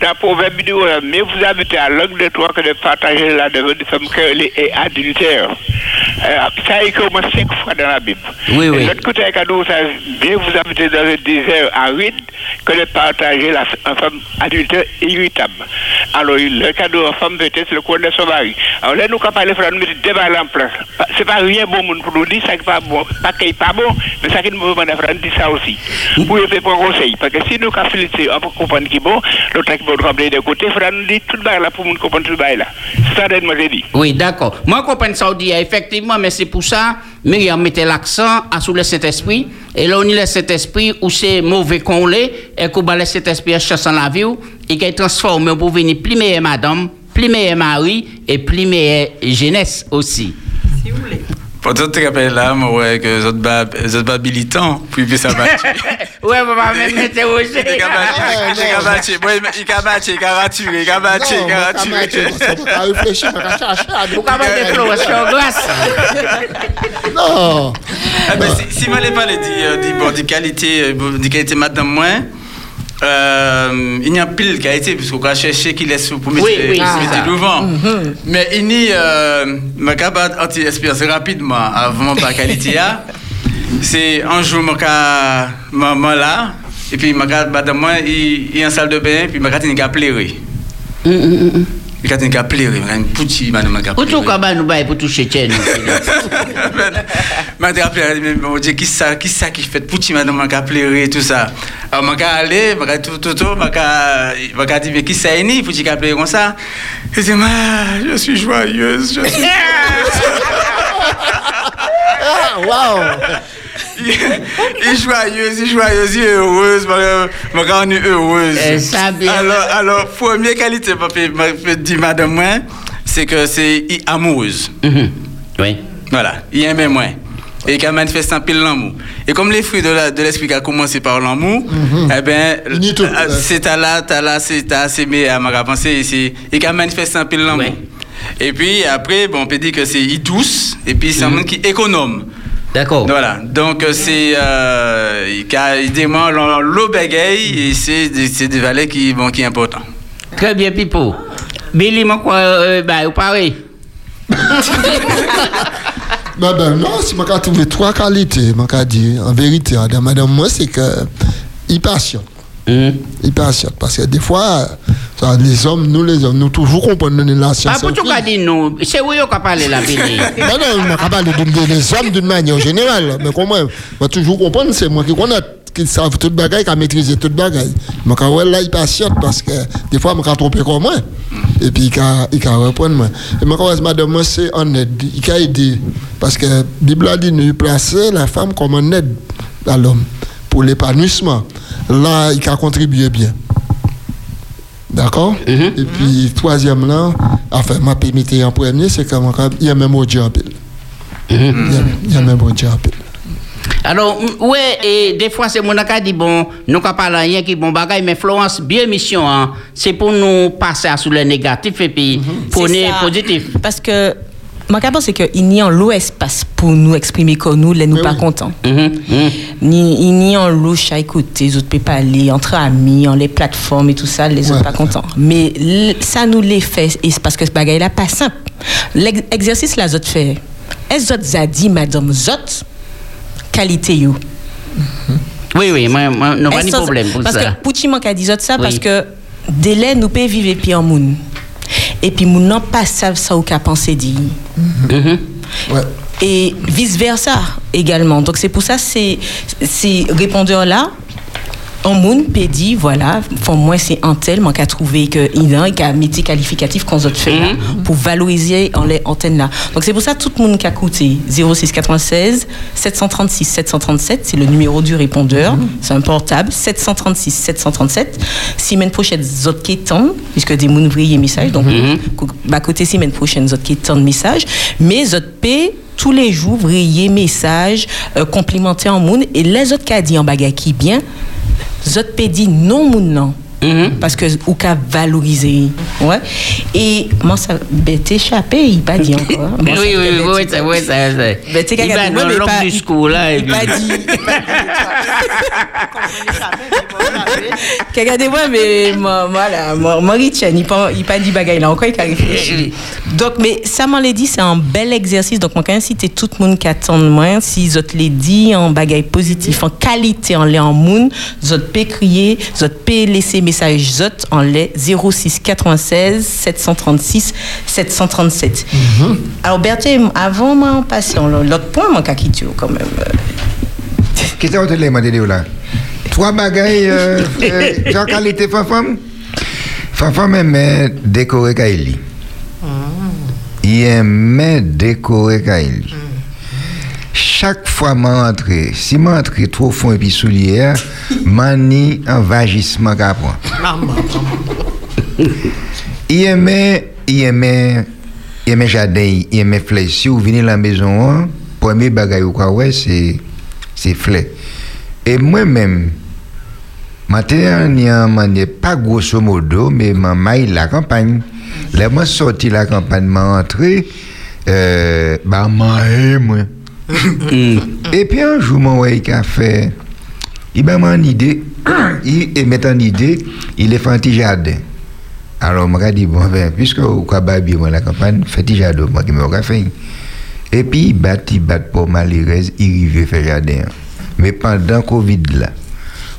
Dans 0.00 0.14
proverbe 0.14 0.56
vidéo, 0.56 0.84
mais 1.02 1.22
vous 1.22 1.44
habitez 1.44 1.78
à 1.78 1.88
l'angle 1.88 2.18
de 2.18 2.28
toi 2.28 2.48
que 2.54 2.60
de 2.60 2.74
partager 2.74 3.34
la 3.34 3.48
devant 3.48 3.68
de 3.68 3.84
femme 3.84 4.06
qu'elle 4.14 4.42
est 4.42 4.72
adultère. 4.72 5.56
Ça 6.66 6.82
est 6.82 6.92
comme 6.92 7.20
cinq 7.32 7.52
fois 7.62 7.74
dans 7.74 7.86
la 7.86 8.00
Bible. 8.00 8.20
Oui, 8.50 8.68
oui. 8.68 8.86
L'autre 8.86 9.02
côté, 9.02 9.22
cadeau, 9.32 9.64
ça 9.64 9.74
bien 10.20 10.36
vous 10.36 10.58
habitez 10.58 10.88
dans 10.88 10.98
un 11.00 11.16
désert 11.24 11.70
aride 11.74 12.14
que 12.64 12.72
de 12.72 12.84
partager 12.86 13.52
la 13.52 13.64
femme 13.64 14.20
adultère 14.40 14.84
irritable. 15.02 15.52
Alors, 16.14 16.36
le 16.36 16.72
cadeau 16.72 17.06
en 17.06 17.12
femme 17.12 17.36
peut-être 17.36 17.72
le 17.72 17.80
coin 17.80 17.98
de 17.98 18.10
son 18.16 18.26
mari. 18.26 18.56
Alors 18.82 18.96
là, 18.96 19.06
nous, 19.08 19.18
quand 19.18 19.32
parlons, 19.32 19.54
il 19.56 19.62
faut 19.62 19.76
mettre 19.76 20.14
balles 20.14 20.36
en 20.36 20.46
place. 20.46 20.72
C'est 21.16 21.24
pas 21.24 21.36
rien 21.36 21.66
bon 21.66 21.82
pour 22.02 22.14
nous 22.14 22.26
dire, 22.26 22.42
ça 22.46 22.52
n'est 22.52 22.58
pas 22.58 22.80
bon, 22.80 23.04
pas 23.22 23.32
qu'il 23.32 23.54
pas 23.54 23.72
bon, 23.74 23.94
mais 24.22 24.28
ça 24.30 24.42
qui 24.42 24.50
nous 24.50 24.58
demande 24.58 24.90
à 24.90 25.14
dire 25.14 25.32
ça 25.36 25.50
aussi. 25.50 25.76
Pour 26.26 26.38
y 26.38 26.46
faire 26.48 26.58
un 26.58 26.76
conseil. 26.76 27.14
Parce 27.16 27.32
que 27.32 27.38
si 27.48 27.58
nous, 27.58 27.70
quand 27.70 27.88
féliciter, 27.90 28.28
on 28.30 28.40
peut 28.40 28.48
comprendre 28.56 28.88
qui 28.88 28.96
est 28.96 29.00
bon, 29.00 29.20
l'autre 29.54 29.74
qui 29.74 29.84
bon 29.84 29.96
remplir 30.02 30.30
de 30.30 30.40
côté, 30.40 30.66
il 30.66 30.96
nous 30.96 31.06
dire 31.06 31.20
tout 31.28 31.36
le 31.36 31.44
là 31.44 31.70
pour 31.70 31.84
nous 31.84 31.94
comprendre 31.96 32.26
tout 32.26 32.36
le 32.36 32.56
là. 32.56 32.66
C'est 33.14 33.20
ça 33.20 33.40
moi 33.42 33.54
j'ai 33.58 33.68
dit. 33.68 33.84
Oui, 33.92 34.12
d'accord. 34.12 34.56
Moi, 34.66 34.78
je 34.80 34.90
comprends 34.90 35.14
ça, 35.14 35.34
dit, 35.34 35.52
mais 36.18 36.30
c'est 36.30 36.46
pour 36.46 36.62
ça, 36.62 36.96
Myriam 37.24 37.60
mettait 37.60 37.84
l'accent 37.84 38.42
sur 38.60 38.72
le 38.72 38.82
Saint-Esprit. 38.82 39.48
Et 39.74 39.86
là, 39.86 39.98
on 39.98 40.02
a 40.02 40.20
le 40.20 40.26
Saint-Esprit 40.26 40.94
où 41.00 41.10
c'est 41.10 41.42
mauvais 41.42 41.80
qu'on 41.80 42.06
l'est, 42.06 42.52
et 42.56 42.68
qu'on 42.68 42.82
le 42.82 43.04
Saint-Esprit 43.04 43.54
à 43.54 43.58
chasser 43.58 43.90
la 43.90 44.08
vie, 44.08 44.24
et 44.68 44.78
qu'il 44.78 44.94
transforme 44.94 45.56
pour 45.56 45.70
venir 45.70 45.96
plus 46.02 46.16
meilleure 46.16 46.42
madame, 46.42 46.88
plus 47.12 47.28
meilleure 47.28 47.56
mari, 47.56 48.06
et 48.26 48.38
plus 48.38 48.66
meilleure 48.66 49.08
jeunesse 49.22 49.86
aussi. 49.90 50.34
Si 50.82 50.90
vous 50.90 51.02
voulez. 51.02 51.20
Pourtant, 51.66 51.86
tu 51.86 52.00
te 52.00 52.06
rappelles 52.06 52.32
là, 52.32 52.54
moi, 52.54 52.70
ouais, 52.70 53.00
que 53.00 53.26
autres 53.26 53.38
bas 53.38 54.18
militants, 54.18 54.80
puis 54.92 55.04
puis 55.04 55.18
ça 55.18 55.30
va. 55.30 55.46
Ouais, 56.22 56.38
on 56.40 56.54
va 56.54 56.72
même 56.72 56.94
m'interroger. 56.94 57.64
Il 57.76 57.82
a 57.82 57.88
battu, 57.88 58.20
il 58.56 58.72
a 58.72 58.80
battu, 58.80 59.12
il 59.60 59.72
a 59.72 59.82
battu, 59.82 60.12
il 60.12 60.24
a 60.24 60.34
raturé, 60.34 60.82
il 60.82 60.90
a 60.90 61.00
battu, 61.00 61.34
il 61.44 61.52
a 61.52 61.64
raturé. 61.64 62.30
À 62.72 62.80
réfléchir, 62.82 63.32
on 63.34 63.40
va 63.40 63.58
chercher 63.58 63.92
à 63.92 64.06
Vous 64.06 64.24
avez 64.28 64.64
des 64.64 64.72
fleurs 64.72 64.96
sur 64.96 65.28
glace. 65.28 65.68
Non. 67.16 67.72
Ben, 68.38 68.48
si, 68.54 68.82
si 68.82 68.88
moi, 68.88 68.98
je 69.04 69.10
parle 69.10 69.30
de, 69.30 69.98
bon, 69.98 70.12
de 70.12 70.22
qualité, 70.22 70.94
de 70.94 71.28
qualité 71.28 71.54
madame 71.56 71.88
moi, 71.88 72.06
euh, 73.02 73.98
il 74.02 74.14
y 74.14 74.18
a 74.18 74.26
pile 74.26 74.58
qualité, 74.58 74.94
puisqu'on 74.94 75.18
va 75.18 75.34
chercher 75.34 75.74
qui 75.74 75.84
laisse 75.84 76.08
pour 76.08 76.32
mettre, 76.32 76.46
Oui, 76.46 76.56
oui, 76.70 76.80
devant. 77.26 77.68
Mais 78.24 78.48
il 78.56 78.72
y 78.72 78.92
a, 78.92 79.44
ma 79.76 79.94
capable 79.94 80.36
anti-espérance 80.40 81.02
rapidement, 81.02 81.56
avant 81.74 82.16
pas 82.16 82.32
qualité, 82.32 82.74
là. 82.74 83.04
c'est 83.82 84.22
un 84.22 84.42
jour, 84.42 84.62
ma 84.62 85.48
maman 85.72 86.14
là, 86.14 86.54
et 86.90 86.96
puis 86.96 87.12
ma 87.12 87.26
moi, 87.74 87.98
il 88.00 88.56
est 88.56 88.66
en 88.66 88.70
salle 88.70 88.88
de 88.88 88.98
bain, 88.98 89.26
puis 89.30 89.40
ma 89.40 89.50
carte, 89.50 89.64
il 89.66 89.80
a 89.80 89.88
pleuré. 89.88 90.36
Il 92.08 92.36
a 92.36 92.44
pleuré, 92.44 92.80
il 92.84 92.90
a 92.90 92.94
une 92.94 93.06
petite 93.06 93.50
madame 93.50 93.82
qui 93.82 93.88
a 93.88 93.94
Pour 93.94 94.06
pleuré. 94.06 94.22
tout 94.24 94.30
cas, 94.30 94.54
nous 94.54 94.64
bail 94.64 94.86
pour 94.86 94.96
toucher 94.96 95.26
tienne. 95.26 95.52
m'a 97.58 97.72
rappelé, 97.72 98.20
mais 98.22 98.34
mon 98.34 98.58
Dieu, 98.58 98.72
qui 98.72 98.86
ça, 98.86 99.16
qui 99.16 99.28
ça 99.28 99.50
qui 99.50 99.62
fait 99.62 99.80
pour 99.80 99.98
petit 99.98 100.12
madame 100.12 100.36
m'a 100.36 100.46
pleuré 100.62 101.10
tout 101.10 101.20
ça. 101.20 101.48
Alors 101.90 102.04
m'a 102.04 102.12
aller, 102.24 102.76
m'a 102.76 102.98
tout 102.98 103.18
tout 103.18 103.34
tout, 103.34 103.56
m'a 103.56 103.70
m'a 104.54 104.78
dit 104.78 104.90
mais 104.92 105.02
qui 105.02 105.14
ça 105.14 105.30
est 105.30 105.42
ni 105.42 105.62
pour 105.64 105.72
qu'il 105.72 105.84
pleurer 105.84 106.12
comme 106.12 106.26
ça. 106.26 106.54
Il 107.16 107.24
dit 107.24 107.32
ma, 107.32 107.48
je 108.08 108.16
suis 108.16 108.36
joyeuse, 108.36 109.12
je 109.14 109.28
suis 109.28 109.42
Ah, 112.28 112.58
waouh. 112.60 113.00
Il 113.98 114.10
est 114.10 114.96
joyeuse, 114.96 115.58
il 115.58 115.64
est 115.64 115.66
joyeuse, 115.66 116.14
il 116.14 116.22
est 116.22 116.32
heureuse, 116.34 116.86
m'a 116.86 117.62
rendu 117.62 117.98
heureuse. 118.04 118.58
Ça 118.80 119.10
bien. 119.12 119.32
Alors 119.32 119.66
alors 119.72 120.06
première 120.08 120.54
qualité 120.54 120.94
papa 120.94 121.20
m'a 121.34 121.74
dit 121.74 121.96
madame 121.96 122.32
moi, 122.34 122.58
c'est 123.04 123.26
que 123.26 123.46
c'est 123.46 123.86
amoureuse. 124.06 124.70
Oui. 125.58 125.76
Voilà, 126.10 126.42
il 126.52 126.64
aime 126.64 126.88
moins. 126.92 127.08
Et 127.68 127.78
qui 127.78 127.86
a 127.86 127.90
manifesté 127.90 128.32
un 128.32 128.40
pile 128.40 128.60
l'amour. 128.60 128.92
Et 129.26 129.32
comme 129.32 129.50
les 129.50 129.60
fruits 129.60 129.82
de 129.82 129.88
la- 129.88 130.12
de 130.12 130.22
l'esprit 130.22 130.46
qui 130.46 130.54
a 130.54 130.60
commencé 130.60 131.00
par 131.00 131.18
l'amour, 131.20 131.64
eh 132.16 132.22
bien, 132.22 132.58
euh, 132.68 133.26
c'est 133.40 133.66
à 133.66 133.76
là, 133.76 134.02
t'as 134.02 134.20
là, 134.20 134.38
c'est 134.38 134.70
à 134.70 134.88
s'aimer 134.88 135.28
à 135.28 135.40
ma 135.40 135.64
pensée 135.64 135.94
ici. 135.94 136.32
Et 136.52 136.60
qui 136.60 136.66
a 136.66 136.72
manifesté 136.72 137.18
un 137.18 137.24
pile 137.24 137.40
l'amour. 137.40 137.74
Et 138.38 138.52
puis 138.52 138.84
après, 138.84 139.26
bon, 139.26 139.40
on 139.42 139.46
peut 139.46 139.58
dire 139.58 139.72
que 139.72 139.84
c'est 139.84 140.00
il 140.00 140.22
douce, 140.22 140.76
et 140.86 140.94
puis 140.94 141.12
c'est 141.12 141.24
un 141.24 141.30
monde 141.30 141.44
qui 141.44 141.56
est 141.56 141.66
économe. 141.66 142.26
D'accord. 142.76 143.06
Voilà, 143.06 143.38
donc 143.42 143.82
euh, 143.82 143.94
c'est. 143.94 144.34
Euh, 144.36 145.24
demande 145.94 146.34
l'eau 146.60 146.90
bagaille, 146.90 147.70
et 147.70 147.72
c'est 147.72 148.10
des- 148.10 148.28
valeurs 148.60 148.86
qui, 148.86 149.14
bon, 149.14 149.30
qui 149.30 149.40
est 149.40 149.46
important. 149.46 149.78
Très 150.36 150.54
bien, 150.54 150.70
Pipo. 150.70 151.14
Billy, 151.72 152.04
moi, 152.04 152.18
quoi, 152.22 152.34
euh, 152.34 152.82
bah, 152.82 153.06
vous 153.06 153.12
parlez. 153.12 153.56
Ben, 156.38 156.52
ben, 156.52 156.76
non, 156.76 157.00
si 157.00 157.14
je 157.16 157.16
trouvé 157.40 157.64
trois 157.64 157.94
qualités, 157.94 158.52
je 158.54 158.84
dire, 158.84 159.26
en 159.26 159.32
vérité, 159.32 159.78
madame, 160.02 160.30
moi, 160.30 160.48
c'est 160.50 160.66
que 160.66 160.82
il 161.70 161.80
patiente. 161.80 162.26
Il 162.66 163.32
patiente. 163.34 163.72
Parce 163.78 163.96
que 163.96 164.02
des 164.02 164.20
fois, 164.20 164.68
ça, 165.18 165.36
les 165.38 165.66
hommes, 165.66 165.86
nous, 165.86 166.04
les 166.04 166.24
hommes, 166.24 166.36
nous 166.38 166.50
toujours 166.50 166.82
comprenons 166.86 167.24
la 167.24 167.48
Ah, 167.50 167.54
science. 167.54 167.80
pour 167.80 167.92
tout 167.92 168.04
dit 168.24 168.38
nous, 168.38 168.76
c'est 168.82 169.00
où 169.00 169.06
vous 169.06 169.40
parlez 169.42 169.66
la 169.68 169.80
Billy. 169.86 170.18
Non, 170.38 170.58
non, 170.58 170.82
je 170.84 170.88
ne 170.92 170.96
parle 170.96 171.10
pas 171.10 171.22
des 171.66 171.94
hommes 171.94 172.10
d'une 172.10 172.26
manière 172.26 172.58
générale. 172.58 173.16
Mais 173.24 173.30
comment 173.34 173.56
Je 173.56 173.64
vais 174.04 174.08
toujours 174.08 174.38
comprendre, 174.38 174.72
c'est 174.72 174.88
moi 174.90 175.04
qui 175.04 175.14
connais, 175.14 175.36
qui 175.72 175.86
savent 175.86 176.18
tout 176.18 176.28
bagaille, 176.30 176.64
qui 176.64 176.76
maîtriser 176.76 177.16
tout 177.16 177.30
bagaille. 177.30 177.72
Mais 178.04 178.14
quand 178.14 178.44
là, 178.44 178.60
il 178.60 178.68
patiente 178.70 179.14
parce 179.20 179.40
que 179.40 179.52
des 179.90 179.98
fois, 179.98 180.12
je 180.12 180.18
me 180.30 180.36
tromper 180.36 180.60
comme 180.62 180.82
moi. 180.82 180.96
Et 181.62 181.70
puis, 181.70 181.84
il 181.84 181.90
can- 181.90 182.28
il 182.30 182.38
can 182.38 182.60
reprendre 182.60 182.94
moi. 182.94 183.08
Et 183.40 183.44
moi, 183.46 183.56
quand 183.56 183.80
madame, 183.80 184.22
c'est 184.22 184.52
en 184.54 184.74
aide. 184.74 185.02
Il 185.14 185.30
a 185.30 185.38
aidé. 185.40 185.78
Parce 186.20 186.36
que 186.36 186.44
la 186.46 186.62
Bible 186.82 187.08
a 187.08 187.16
dit, 187.16 187.32
nous 187.32 187.54
placer 187.54 188.10
la 188.10 188.26
femme 188.26 188.52
comme 188.52 188.74
en 188.74 188.92
aide 188.92 189.14
à 189.66 189.78
l'homme 189.78 190.04
pour 190.50 190.62
l'épanouissement. 190.62 191.42
Là, 191.88 192.32
il 192.34 192.46
a 192.48 192.56
contribué 192.56 193.08
bien. 193.08 193.32
D'accord? 194.90 195.34
Et 195.46 195.56
puis, 195.84 196.32
troisième 196.34 196.86
là, 196.86 197.10
enfin, 197.50 197.78
ma 197.82 197.94
permettez 197.96 198.44
en 198.44 198.52
premier, 198.52 198.88
c'est 198.88 199.04
qu'il 199.06 199.66
y 199.66 199.68
a 199.70 199.74
même 199.74 199.94
au 199.94 200.04
Dieu 200.06 200.22
en 200.22 200.30
pile. 200.30 200.52
Il 201.28 201.36
y 202.12 202.16
a- 202.16 202.20
même 202.22 202.40
au 202.42 202.50
Dieu 202.52 202.68
en 202.68 202.76
pile. 202.76 202.92
Alors, 203.82 204.18
ouais, 204.40 204.78
et 204.84 205.12
des 205.14 205.28
fois, 205.30 205.48
c'est 205.48 205.60
mon 205.60 205.74
qui 205.76 206.02
dit, 206.02 206.12
bon, 206.12 206.46
nous 206.68 206.78
ne 206.78 206.92
parlons 206.92 207.18
rien 207.18 207.42
qui 207.42 207.54
bon 207.56 207.72
bagage, 207.72 208.02
mais 208.02 208.14
Florence, 208.14 208.60
bien 208.60 208.86
mission, 208.86 209.28
hein, 209.28 209.52
c'est 209.74 209.92
pour 209.92 210.12
nous 210.12 210.50
passer 210.50 210.88
à 210.88 210.96
sous 210.96 211.10
le 211.10 211.22
négatif 211.24 211.80
et 211.80 211.88
puis 211.88 212.20
pour 212.50 212.68
C'est 212.68 212.86
le 212.86 212.88
ça. 212.88 212.98
positif. 213.00 213.56
Parce 213.62 213.80
que, 213.80 214.14
mon 214.68 214.80
cas, 214.80 214.90
c'est 215.00 215.12
qu'il 215.12 215.46
n'y 215.46 215.60
a 215.60 215.70
l'eau 215.70 215.92
espace 215.92 216.44
pour 216.56 216.70
nous 216.70 216.94
exprimer 216.94 217.36
que 217.36 217.50
nous, 217.50 217.72
les 217.72 217.86
nous 217.86 218.02
pas 218.02 218.14
contents. 218.14 218.50
Ni, 219.62 220.08
il 220.08 220.14
n'y 220.14 220.36
a 220.36 220.48
louche 220.48 220.90
à 220.92 220.98
écouter, 220.98 221.44
les 221.44 221.56
autres 221.56 221.68
peuvent 221.68 221.80
pas 221.80 221.94
aller 221.94 222.30
entre 222.30 222.54
amis, 222.54 223.06
en 223.06 223.14
les 223.14 223.28
plateformes 223.28 223.90
et 223.90 223.94
tout 223.94 224.06
ça, 224.06 224.28
les 224.28 224.50
autres 224.50 224.64
pas 224.64 224.72
contents. 224.72 225.04
Mais 225.16 225.52
ça 226.00 226.26
nous 226.26 226.40
les 226.40 226.60
fait, 226.60 226.98
et 227.02 227.10
c'est 227.10 227.20
parce 227.20 227.36
que 227.36 227.46
ce 227.46 227.50
bagage 227.50 227.78
là 227.78 227.90
pas 227.90 228.08
simple. 228.08 228.36
L'exercice 228.94 229.76
là, 229.76 229.86
autres 229.86 230.08
fait. 230.08 230.36
Est-ce 230.90 231.14
que 231.14 231.36
a 231.36 231.46
dit, 231.46 231.68
madame 231.68 232.12
Zot, 232.12 232.64
qualité 233.52 233.96
you? 233.96 234.16
Oui, 235.54 235.70
oui, 235.72 235.88
moi, 235.88 236.08
non, 236.10 236.50
pas 236.50 236.62
de 236.62 236.70
problème 236.70 237.08
pour 237.08 237.22
parce 237.22 237.36
ça. 237.36 237.52
que 237.52 237.62
Pouti 237.62 237.88
manque 237.88 238.06
à 238.06 238.14
dire 238.14 238.36
ça 238.38 238.58
parce 238.58 238.78
que 238.78 239.04
délai 239.48 239.94
nous 239.94 240.08
peut 240.08 240.26
vivre 240.26 240.48
et 240.48 240.54
puis 240.54 240.74
moun. 242.02 242.08
Et 242.08 242.10
puis 242.10 242.26
n'en 242.26 242.60
pas 242.60 242.84
savent 242.84 243.16
ça 243.16 243.36
ou 243.36 243.42
qu'a 243.42 243.58
pensé 243.58 243.94
dit. 243.94 244.16
Et 246.22 246.54
vice 246.66 246.96
versa 246.96 247.38
également. 247.72 248.22
Donc 248.22 248.36
c'est 248.38 248.48
pour 248.48 248.62
ça 248.62 248.78
c'est 248.78 249.18
ces 249.62 250.06
répondeurs 250.10 250.64
en 251.86 251.94
moun 251.94 252.24
peut 252.24 252.46
dire 252.46 252.78
voilà. 252.80 253.20
Pour 253.44 253.54
moi 253.56 253.78
c'est 253.78 253.98
un 254.02 254.14
tel 254.14 254.40
manque 254.40 254.60
à 254.60 254.66
trouver 254.66 255.06
que 255.06 255.30
il 255.34 255.54
a 255.54 255.62
un 255.62 255.92
métier 255.92 256.22
qualificatif 256.22 256.84
qu'on 256.84 256.96
autres 256.96 257.16
fait 257.16 257.38
là, 257.38 257.46
pour 257.84 257.94
valoriser 257.94 258.70
en 258.74 258.84
les 258.84 259.00
antennes 259.04 259.38
là 259.38 259.48
donc 259.72 259.84
c'est 259.84 259.92
pour 259.92 260.02
ça 260.02 260.14
tout 260.14 260.30
le 260.36 260.42
monde 260.42 260.58
qui 260.58 260.66
a 260.66 260.70
coûté 260.72 261.16
06 261.30 261.72
96 261.72 262.46
736 262.74 263.44
737 263.44 264.20
c'est 264.26 264.36
le 264.36 264.46
numéro 264.46 264.82
du 264.82 264.94
répondeur. 264.96 265.56
C'est 265.80 265.94
un 265.94 266.00
portable 266.00 266.50
736 266.52 267.30
737 267.30 268.18
semaine 268.58 268.90
prochaine 268.90 269.22
autres 269.46 269.62
qui 269.62 269.78
tendent 269.78 270.14
puisque 270.32 270.52
des 270.54 270.68
moun 270.68 270.86
ouvriers 270.86 271.18
message 271.18 271.52
donc 271.52 271.66
cou- 272.16 272.26
bah 272.44 272.60
côté 272.60 272.84
semaine 272.84 273.12
prochaine 273.12 273.44
autres 273.44 273.62
qui 273.62 273.76
tendent 273.76 274.02
message. 274.02 274.42
Mais 274.80 275.14
autres 275.14 275.30
paient 275.40 275.72
tous 275.96 276.12
les 276.12 276.32
jours 276.32 276.54
ouvriers 276.54 277.08
message 277.08 277.86
euh, 278.16 278.24
complémentaires 278.24 278.94
en 278.94 279.00
moun 279.00 279.24
et 279.32 279.42
les 279.42 279.72
autres 279.72 279.84
qui 279.84 279.92
a 279.92 280.02
dit 280.02 280.18
en 280.18 280.24
bagarre 280.24 280.52
qui 280.54 280.72
bien 280.72 281.00
Zot 281.84 282.14
pe 282.16 282.28
di 282.28 282.46
non 282.48 282.90
moun 282.90 283.12
nan. 283.12 283.34
Parce 284.00 284.16
que 284.16 284.24
ou 284.46 284.54
qu'à 284.54 284.76
valoriser 284.90 285.68
ouais. 286.00 286.20
Et 286.74 287.08
moi 287.22 287.36
ça 287.36 287.58
ben 287.70 288.00
échappé 288.08 288.64
il 288.64 288.80
pas 288.82 288.98
dit 288.98 289.14
encore. 289.14 289.50
Oui 289.60 289.94
oui 289.96 289.96
oui 289.96 290.20
oui 290.24 290.46
vrai 290.60 290.80
ça 290.80 291.10
c'est 291.10 291.42
ben 291.52 291.64
t'es 291.64 291.86
il 291.86 291.92
va 291.92 292.10
dans 292.10 292.28
l'homme 292.28 292.48
du 292.62 292.70
school 292.70 293.12
là 293.12 293.34
il 293.34 293.46
pas 293.46 293.66
dit. 293.66 293.92
regardez-moi 297.96 298.48
mais 298.48 298.92
moi 298.96 299.48
là 299.50 299.74
moi 299.74 300.16
il 300.18 300.64
pas 300.64 300.90
il 300.92 301.04
pas 301.04 301.18
dit 301.18 301.30
bagaille 301.30 301.58
là 301.58 301.70
encore 301.70 301.88
il 301.88 302.00
a 302.00 302.04
réfléchi. 302.04 302.72
Donc 303.14 303.34
mais 303.38 303.60
ça 303.64 303.86
m'en 303.86 304.00
l'a 304.00 304.12
dit 304.12 304.26
c'est 304.26 304.40
un 304.40 304.56
bel 304.56 304.92
exercice. 304.92 305.38
Donc 305.38 305.54
moi 305.54 305.64
quand 305.64 305.72
inciter 305.72 306.08
tout 306.08 306.28
le 306.38 306.46
monde 306.46 306.58
qui 306.58 306.68
attend 306.68 306.98
moi 306.98 307.40
si 307.40 307.70
autres 307.76 307.96
les 307.96 308.08
dit 308.08 308.54
en 308.54 308.70
bagaille 308.70 309.02
positif 309.02 309.62
en 309.62 309.70
qualité 309.70 310.36
en 310.36 310.44
l'air 310.44 310.66
en 310.66 310.72
moun 310.72 311.10
autres 311.44 311.72
peut 311.72 311.84
crier 311.84 312.38
autres 312.62 312.78
peut 312.84 313.04
laisser 313.04 313.40
message 313.60 313.92
zot 313.92 314.26
en 314.30 314.42
lait 314.42 314.72
06 314.76 315.40
96 315.40 316.26
736 316.26 317.32
737. 317.66 318.66
Alors 319.42 319.58
Berthier, 319.58 319.98
avant 320.14 320.54
moi 320.54 320.84
passer 320.86 321.18
l'autre 321.18 321.70
point, 321.70 321.90
mon 321.90 322.02
kakitio 322.02 322.52
quand 322.56 322.68
même. 322.68 322.86
Qu'est-ce 324.14 324.34
que 324.34 324.46
tu 324.46 324.58
as 324.58 325.00
dit 325.00 325.26
là? 325.26 325.44
Trois 326.10 326.32
bagailles 326.32 326.88
euh, 326.88 327.20
euh, 327.42 327.72
en 327.96 328.04
qualité 328.04 328.48
femme 328.48 328.96
Fafam 329.92 330.34
aimait 330.34 330.92
décorer 331.04 331.54
Kaili. 331.54 331.98
Il 333.64 333.82
aimait 333.84 334.60
décorer 334.60 335.42
Kaili. 335.42 335.94
Chaque 337.38 337.68
fois 337.68 337.94
que 337.94 338.70
je 338.70 338.72
si 338.72 338.94
je 338.94 339.06
rentre 339.06 339.46
trop 339.50 339.70
fond 339.70 339.92
et 339.92 339.98
puis 339.98 340.10
soulière, 340.10 340.74
mani 341.26 342.00
un 342.06 342.20
vagissement 342.20 342.96
qu'après. 342.96 343.28
il 346.08 346.24
aimait, 346.24 346.94
il 347.06 347.24
aimait, 347.24 347.84
il 348.46 348.54
aimait 348.54 348.66
jardin, 348.66 349.20
il 349.30 349.38
aimait 349.38 349.60
fleurs. 349.60 349.86
Si 349.86 350.08
vous 350.08 350.18
venez 350.18 350.40
à 350.40 350.44
la 350.44 350.56
maison, 350.56 351.28
premier 351.60 351.90
bagage 351.90 352.22
ou 352.22 352.32
quoi, 352.32 352.50
ouais, 352.50 352.72
c'est, 352.72 353.20
c'est 353.74 353.92
fleurs. 353.92 354.24
Et 355.04 355.18
moi-même, 355.18 355.90
Maintenant, 357.06 357.68
je 357.76 358.44
pas 358.46 358.76
grosso 358.76 359.20
modo, 359.20 359.68
mais 359.68 359.92
je 359.92 360.54
la 360.54 360.68
campagne. 360.68 361.20
Là, 361.74 361.90
je 361.90 362.04
sorti 362.06 362.48
la 362.48 362.64
campagne, 362.64 363.06
je 363.12 363.18
rentré, 363.18 363.86
euh, 364.48 365.18
bah, 365.26 365.48
moi. 365.48 365.82
Et 367.92 368.04
puis 368.04 368.20
un 368.20 368.40
jour, 368.40 368.60
mon 368.60 368.84
il 368.84 369.10
a 369.10 369.22
fait, 369.22 369.72
il 370.54 370.64
m'a 370.64 370.94
une 370.94 371.04
idée, 371.04 371.42
il 372.04 372.46
met 372.46 372.64
une 372.64 372.80
idée, 372.80 373.18
il 373.58 373.74
est 373.74 373.78
fait 373.78 373.90
un 373.90 373.98
petit 373.98 374.14
jardin. 374.14 374.56
Alors, 375.40 375.68
je 375.68 375.90
dit, 375.90 376.06
bon, 376.06 376.24
ben, 376.28 376.50
puisque 376.50 376.78
vous 376.78 377.06
avez 377.12 377.40
bien 377.42 377.68
la 377.68 377.80
campagne, 377.80 378.22
faites 378.26 378.50
un 378.50 378.54
jardin, 378.54 378.86
moi 378.90 379.02
qui 379.02 379.12
me 379.12 379.42
fait. 379.42 379.64
Et 380.52 380.64
puis, 380.64 380.88
il 380.88 380.94
bat, 380.94 381.16
il 381.30 381.40
bat 381.40 381.58
pour 381.58 381.88
malheureuse, 381.88 382.52
il 382.58 382.88
veut 382.88 383.04
faire 383.04 383.24
jardin. 383.24 383.64
Mais 384.18 384.32
pendant 384.32 384.80
Covid 384.80 385.22
là, 385.34 385.50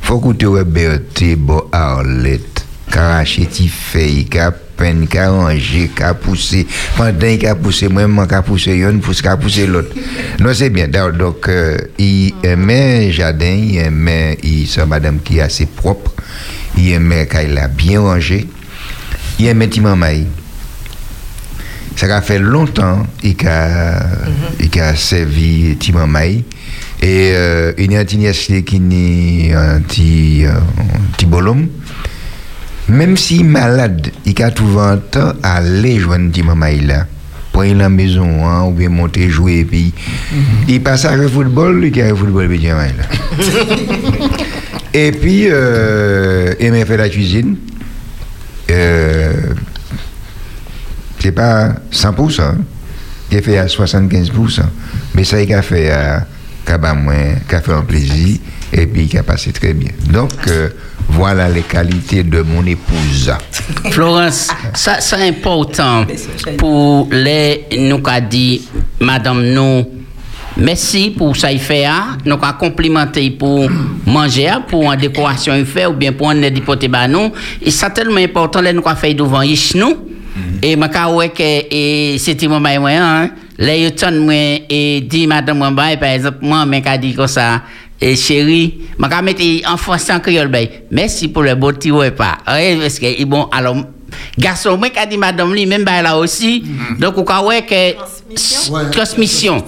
faut 0.02 0.20
que 0.20 0.34
tu 0.34 1.26
aies 1.26 1.36
bon, 1.36 1.64
Arlette, 1.72 2.66
Karacheti, 2.92 3.68
Feuille, 3.68 4.26
Cap, 4.26 4.67
peine 4.78 5.08
qu'à 5.08 5.30
ranger, 5.32 5.90
qu'à 5.94 6.14
pousser. 6.14 6.68
Pendant 6.96 7.18
qu'il 7.20 7.48
a 7.48 7.56
poussé, 7.56 7.90
moi-même, 7.90 8.28
qu'à 8.28 8.42
pousser, 8.42 8.78
il 8.78 9.00
pousse, 9.00 9.22
qu'à 9.22 9.36
pousser 9.36 9.66
l'autre. 9.66 9.94
Non, 10.40 10.54
c'est 10.54 10.70
bien. 10.70 10.88
Donc, 10.88 11.50
euh, 11.50 11.78
il 11.98 12.34
aimait 12.44 13.12
jardin, 13.12 13.46
il 13.46 13.78
aimait, 13.78 14.38
il, 14.44 14.68
c'est 14.68 14.86
madame 14.86 15.20
qui 15.24 15.40
est 15.40 15.42
assez 15.42 15.66
propre, 15.66 16.14
il 16.78 16.92
aimait 16.92 17.28
qu'il 17.28 17.58
a 17.58 17.68
bien 17.68 18.00
rangé, 18.00 18.48
il 19.40 19.48
aimait 19.48 19.68
Timamaï. 19.68 20.28
Ça 21.96 22.16
a 22.16 22.22
fait 22.22 22.38
longtemps 22.38 23.08
qu'il 23.20 23.36
a, 23.48 24.00
il 24.60 24.80
a 24.80 24.96
servi 24.96 25.76
Timamaï. 25.78 26.44
Et 27.02 27.32
euh, 27.34 27.74
il 27.78 27.92
y 27.92 27.96
a 27.96 28.00
un 28.00 28.06
petit 28.06 28.18
qui 28.64 28.76
est 28.76 29.54
un 29.54 29.82
petit, 29.82 30.46
petit 31.16 31.26
bolom 31.26 31.68
même 32.90 33.18
si 33.18 33.44
malade, 33.44 34.12
il 34.26 34.44
a 34.44 34.52
trouvé 34.52 34.80
un 34.80 34.98
temps 34.98 35.34
à 35.44 35.58
aller 35.58 36.00
joindre 36.00 36.32
petit 36.32 36.44
maman 36.44 36.68
là. 36.84 37.06
Pour 37.52 37.62
aller 37.64 37.72
à 37.72 37.76
la 37.76 37.90
maison, 37.90 38.46
hein, 38.46 38.66
ou 38.66 38.72
bien 38.72 38.90
monter 38.90 39.30
jouer, 39.30 39.66
puis 39.66 39.94
mm 40.32 40.38
-hmm. 40.38 40.74
il 40.74 40.84
passe 40.84 41.06
à 41.06 41.16
le 41.16 41.28
football, 41.28 41.84
il 41.86 42.02
a 42.02 42.10
le 42.10 42.16
football, 42.16 42.48
petit 42.50 42.68
maman 42.68 42.92
là. 42.98 43.06
Et 44.94 45.12
puis, 45.12 45.48
euh, 45.50 46.54
il 46.60 46.72
m'a 46.72 46.86
fait 46.86 46.98
la 46.98 47.10
cuisine. 47.10 47.56
Euh, 48.72 49.54
c'est 51.20 51.32
pas 51.32 51.76
100%, 51.92 52.42
il 53.32 53.38
a 53.38 53.42
fait 53.42 53.58
à 53.58 53.66
75%, 53.68 54.62
mais 55.16 55.24
ça, 55.24 55.42
il 55.42 55.54
a 55.54 55.62
fait 55.62 55.90
à, 55.92 56.26
qui 56.66 56.72
a 57.56 57.62
fait 57.62 57.74
un 57.74 57.82
plaisir, 57.82 58.38
et 58.74 58.88
puis 58.88 59.08
qui 59.08 59.18
a 59.18 59.24
passé 59.24 59.52
très 59.52 59.74
bien. 59.74 59.92
Donc, 60.12 60.32
euh, 60.48 60.70
voilà 61.18 61.50
les 61.50 61.64
qualités 61.64 62.24
de 62.24 62.44
mon 62.44 62.64
épouse. 62.64 63.34
Florence, 63.92 64.50
ça 64.76 64.98
c'est 65.00 65.28
important 65.28 66.06
pour 66.60 67.08
les 67.12 67.66
nous 67.80 67.98
qu'a 67.98 68.22
dit 68.22 68.62
madame 69.00 69.44
nous. 69.44 69.86
Merci 70.58 71.10
pour 71.18 71.36
ça 71.36 71.52
il 71.52 71.60
fait 71.60 71.86
nous 72.24 72.38
a 72.42 72.54
complimenté 72.54 73.32
pour 73.32 73.68
manger 74.06 74.52
pour 74.68 74.92
une 74.92 75.00
décoration 75.00 75.56
il 75.56 75.66
fait 75.66 75.88
ou 75.88 75.94
bien 75.94 76.14
pour 76.14 76.30
un 76.30 76.36
dépoter 76.36 76.88
ba 76.88 77.08
nous. 77.08 77.32
Et 77.64 77.72
ça 77.72 77.90
tellement 77.90 78.18
important 78.18 78.62
les 78.62 78.74
nous 78.74 78.84
a 78.86 78.96
fait 78.96 79.16
devant 79.16 79.42
nous. 79.42 79.98
Et 80.62 80.76
ma 80.76 80.88
que 80.88 82.18
c'était 82.20 82.48
mon 82.48 82.60
moi 82.60 82.92
hein. 82.92 83.30
Les 83.58 83.82
yo 83.82 83.90
moi 84.12 84.34
et 84.70 85.02
dit 85.02 85.26
madame 85.26 85.58
moi 85.58 85.72
par 85.72 86.10
exemple 86.10 86.38
moi 86.42 86.64
mais 86.68 86.84
qu'a 86.84 86.96
dit 86.96 87.16
comme 87.16 87.26
ça 87.26 87.64
et 88.00 88.16
chérie, 88.16 88.80
je 89.00 89.08
vais 89.08 89.22
mettre 89.22 89.72
en 89.72 89.78
français 89.78 90.14
en 90.14 90.20
créole. 90.20 90.52
Merci 90.92 91.28
pour 91.28 91.44
le 91.44 91.56
beau 91.56 91.72
petit 91.72 91.92
repas. 91.92 92.38
Parce 92.46 93.00
que, 93.00 93.24
bon, 93.26 93.48
alors, 93.52 93.76
garçon, 94.38 94.78
moi, 94.78 94.90
qui 94.90 95.08
dit 95.08 95.18
madame, 95.18 95.54
lui, 95.54 95.66
même 95.66 95.84
là 95.84 96.18
aussi. 96.18 96.64
Donc, 97.00 97.18
on 97.18 97.24
voit 97.24 97.62
que 97.62 97.94
transmission, 98.92 99.64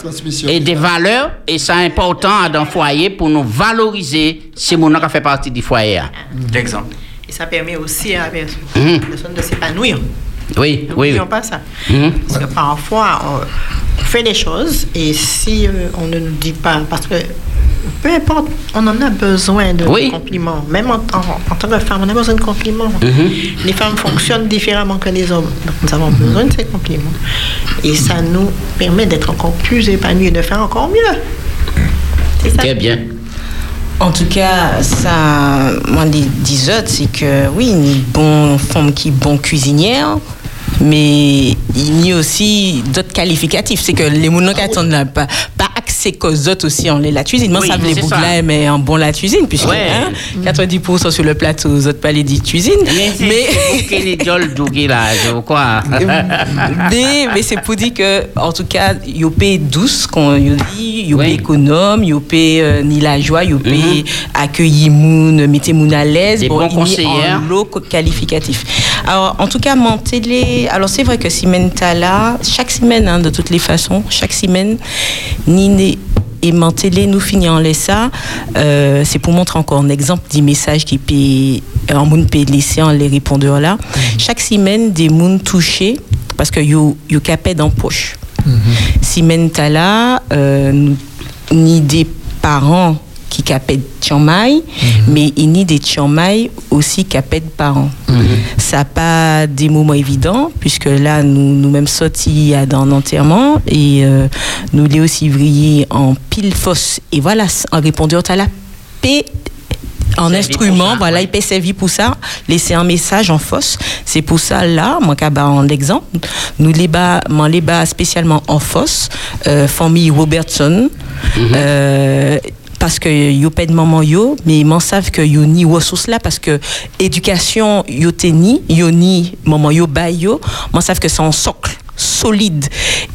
et 0.47 0.59
des 0.59 0.75
valeurs, 0.75 1.31
et 1.47 1.57
c'est 1.57 1.71
important 1.71 2.49
dans 2.51 2.65
le 2.65 2.69
foyer 2.69 3.09
pour 3.09 3.29
nous 3.29 3.43
valoriser 3.43 4.51
ces 4.53 4.75
gens 4.77 4.89
qui 4.91 5.09
fait 5.09 5.21
partie 5.21 5.49
du 5.49 5.61
foyer. 5.61 6.01
D'exemple. 6.31 6.95
Et 7.27 7.31
ça 7.31 7.45
permet 7.45 7.77
aussi 7.77 8.15
à 8.15 8.25
la 8.25 8.29
personne 8.29 9.33
de 9.35 9.41
s'épanouir. 9.41 9.99
Oui, 10.57 10.87
oui. 10.95 11.07
N'oublions 11.09 11.27
pas 11.27 11.43
ça. 11.43 11.61
Parce 12.27 12.39
que 12.39 12.53
parfois, 12.53 13.21
on 13.99 14.03
fait 14.03 14.23
des 14.23 14.33
choses 14.33 14.87
et 14.95 15.13
si 15.13 15.67
on 15.97 16.07
ne 16.07 16.19
nous 16.19 16.35
dit 16.39 16.53
pas, 16.53 16.81
parce 16.89 17.07
que 17.07 17.15
peu 18.01 18.09
importe, 18.09 18.47
on 18.73 18.85
en 18.87 19.01
a 19.01 19.09
besoin 19.09 19.73
de 19.73 19.85
compliments. 20.09 20.65
Même 20.69 20.89
en, 20.91 20.99
tant 20.99 21.67
que 21.67 21.79
femme, 21.79 22.01
on 22.03 22.09
a 22.09 22.13
besoin 22.13 22.35
de 22.35 22.41
compliments. 22.41 22.91
Les 23.65 23.73
femmes 23.73 23.97
fonctionnent 23.97 24.47
différemment 24.47 24.97
que 24.97 25.09
les 25.09 25.31
hommes. 25.31 25.49
Donc 25.65 25.75
nous 25.83 25.93
avons 25.93 26.11
besoin 26.11 26.45
de 26.45 26.53
ces 26.53 26.65
compliments. 26.65 27.13
Et 27.83 27.95
ça 27.95 28.21
nous 28.21 28.51
permet 28.77 29.05
d'être 29.05 29.29
encore 29.29 29.53
plus 29.53 29.87
épanouis 29.89 30.27
et 30.27 30.31
de 30.31 30.41
faire 30.41 30.61
encore 30.61 30.89
mieux. 30.89 31.19
C'est 32.41 32.49
ça. 32.49 32.57
Très 32.57 32.75
bien. 32.75 32.99
En 33.99 34.11
tout 34.11 34.25
cas, 34.25 34.81
ça, 34.81 35.71
moi, 35.89 36.05
dis 36.05 36.69
autres, 36.69 36.87
c'est 36.87 37.11
que 37.11 37.49
oui, 37.49 37.71
une 37.71 38.01
bonne 38.13 38.57
femme 38.57 38.93
qui 38.93 39.09
est 39.09 39.11
bonne 39.11 39.39
cuisinière, 39.39 40.17
mais 40.81 41.55
il 41.75 42.05
y 42.05 42.11
a 42.11 42.17
aussi 42.17 42.83
d'autres 42.93 43.13
qualificatifs. 43.13 43.81
C'est 43.81 43.93
que 43.93 44.03
les 44.03 44.29
mounons 44.29 44.53
qui 44.53 44.61
attendent 44.61 45.07
pas, 45.13 45.27
pas 45.57 45.69
accès 45.75 46.13
qu'aux 46.13 46.47
autres 46.47 46.67
aussi 46.67 46.89
en 46.89 46.99
la 46.99 47.23
cuisine. 47.23 47.51
Moi, 47.51 47.65
ça 47.65 47.77
veut 47.77 47.87
les 47.87 48.01
bougla 48.01 48.41
mais 48.41 48.69
en 48.69 48.79
bon 48.79 48.95
la 48.95 49.11
cuisine, 49.11 49.47
puisque 49.47 49.67
hein, 49.67 50.11
90% 50.43 51.11
sur 51.11 51.23
le 51.23 51.33
plateau, 51.33 51.69
aux 51.69 51.87
autres 51.87 51.99
pas 51.99 52.11
les 52.11 52.23
dit 52.23 52.41
cuisine. 52.41 52.79
Mais, 52.85 53.11
mais... 53.19 53.47
mais, 57.33 57.41
c'est 57.41 57.61
pour 57.61 57.75
dire 57.75 57.93
que, 57.93 58.23
en 58.35 58.51
tout 58.51 58.65
cas, 58.65 58.93
yopé 59.05 59.57
douce, 59.57 60.07
qu'on 60.07 60.37
dit, 60.37 61.05
yopé 61.07 61.33
économe, 61.33 62.03
yopé 62.03 62.59
euh, 62.61 62.81
ni 62.81 62.99
la 62.99 63.19
joie, 63.19 63.43
yopé 63.43 63.69
mm 63.69 64.03
accueillir 64.33 64.91
moun, 64.91 65.47
mettez 65.47 65.73
moun 65.73 65.93
à 65.93 66.05
l'aise. 66.05 66.41
Des 66.41 66.49
bons 66.49 66.69
conseillers. 66.69 67.37
lot 67.49 67.65
qualificatif. 67.89 68.63
Alors, 69.07 69.35
en 69.39 69.47
tout 69.47 69.59
cas, 69.59 69.75
mon 69.75 69.97
télé, 69.97 70.67
alors 70.69 70.89
c'est 70.89 71.03
vrai 71.03 71.17
que 71.17 71.27
là, 71.99 72.37
chaque 72.43 72.71
semaine, 72.71 73.07
hein, 73.07 73.19
de 73.19 73.29
toutes 73.29 73.49
les 73.49 73.59
façons, 73.59 74.03
chaque 74.09 74.33
semaine, 74.33 74.77
ni 75.47 75.97
et 76.41 76.51
Mantelé 76.51 77.05
nous 77.07 77.19
finissons 77.19 77.57
les 77.57 77.73
ça 77.73 78.09
euh, 78.57 79.03
c'est 79.05 79.19
pour 79.19 79.33
montrer 79.33 79.59
encore 79.59 79.79
un 79.79 79.89
exemple 79.89 80.23
des 80.31 80.41
messages 80.41 80.85
qui 80.85 80.97
peut 80.97 81.93
en 81.95 82.05
monde 82.05 82.29
peut 82.29 82.43
laisser 82.43 82.81
en 82.81 82.91
les 82.91 83.07
répondeurs 83.07 83.59
là 83.59 83.75
mm-hmm. 83.75 84.19
chaque 84.19 84.39
semaine 84.39 84.91
des 84.93 85.09
monde 85.09 85.43
touchés 85.43 85.99
parce 86.37 86.49
que 86.51 86.59
yo 86.61 86.95
yo 87.09 87.19
capé 87.19 87.55
dans 87.55 87.69
poche 87.69 88.15
mm 88.45 88.51
-hmm. 88.51 89.69
là 89.69 90.21
euh, 90.31 90.93
ni 91.51 91.81
des 91.81 92.07
parents 92.41 92.95
qui 93.29 93.43
capètent 93.43 94.01
Tchamaï, 94.01 94.63
mais 95.07 95.31
il 95.35 95.57
y 95.57 95.61
a 95.61 95.63
des 95.63 95.77
Tchamaï 95.77 96.49
aussi 96.71 97.03
qui 97.03 97.11
capètent 97.11 97.49
parents. 97.51 97.89
Ça 98.57 98.77
n'a 98.77 98.85
pas 98.85 99.47
des 99.47 99.69
moments 99.69 99.93
évidents, 99.93 100.51
puisque 100.59 100.85
là, 100.85 101.23
nous 101.23 101.55
nous-mêmes 101.55 101.87
sortis 101.87 102.53
dans 102.67 102.85
l'enterrement 102.85 103.61
et 103.67 104.03
euh, 104.03 104.27
nous 104.73 104.85
les 104.85 104.99
aussi 104.99 105.29
vrillés 105.29 105.85
en 105.89 106.15
pile 106.29 106.53
fosse. 106.53 106.99
Et 107.11 107.19
voilà, 107.19 107.45
en 107.71 107.81
répondant 107.81 108.21
à 108.27 108.35
la 108.35 108.47
paix 109.01 109.25
en 110.17 110.33
instrument, 110.33 110.97
voilà, 110.97 111.21
il 111.21 111.27
peut 111.27 111.41
servir 111.41 111.75
pour 111.75 111.89
ça, 111.89 112.15
laisser 112.47 112.73
un 112.73 112.83
message 112.83 113.29
en 113.29 113.37
fosse. 113.37 113.77
C'est 114.05 114.21
pour 114.21 114.39
ça, 114.39 114.65
là, 114.65 114.99
moi, 115.01 115.15
en 115.37 115.67
exemple, 115.67 116.05
nous 116.57 116.71
les 116.71 116.87
bas, 116.87 117.21
les 117.49 117.61
bas 117.61 117.85
spécialement 117.85 118.43
en 118.47 118.59
fosse, 118.59 119.09
euh, 119.47 119.67
famille 119.67 120.09
Robertson, 120.09 120.89
euh, 121.37 122.37
parce 122.79 122.97
que 122.97 123.09
yo 123.31 123.49
pas 123.49 123.65
de 123.65 123.73
maman 123.73 124.01
yo 124.01 124.35
mais 124.45 124.59
ils 124.59 124.81
savent 124.81 125.11
que 125.11 125.21
yo 125.21 125.45
ni 125.45 125.65
ressources 125.65 126.07
là 126.07 126.19
parce 126.19 126.39
que 126.39 126.59
éducation 126.97 127.83
yo 127.87 128.11
teni 128.11 128.61
yo 128.69 128.89
ni 128.89 129.37
maman 129.43 129.71
yo 129.71 129.85
ba 129.85 130.09
yo 130.09 130.39
savent 130.79 130.99
que 130.99 131.09
c'est 131.09 131.21
un 131.21 131.31
socle 131.31 131.78
solide. 131.99 132.65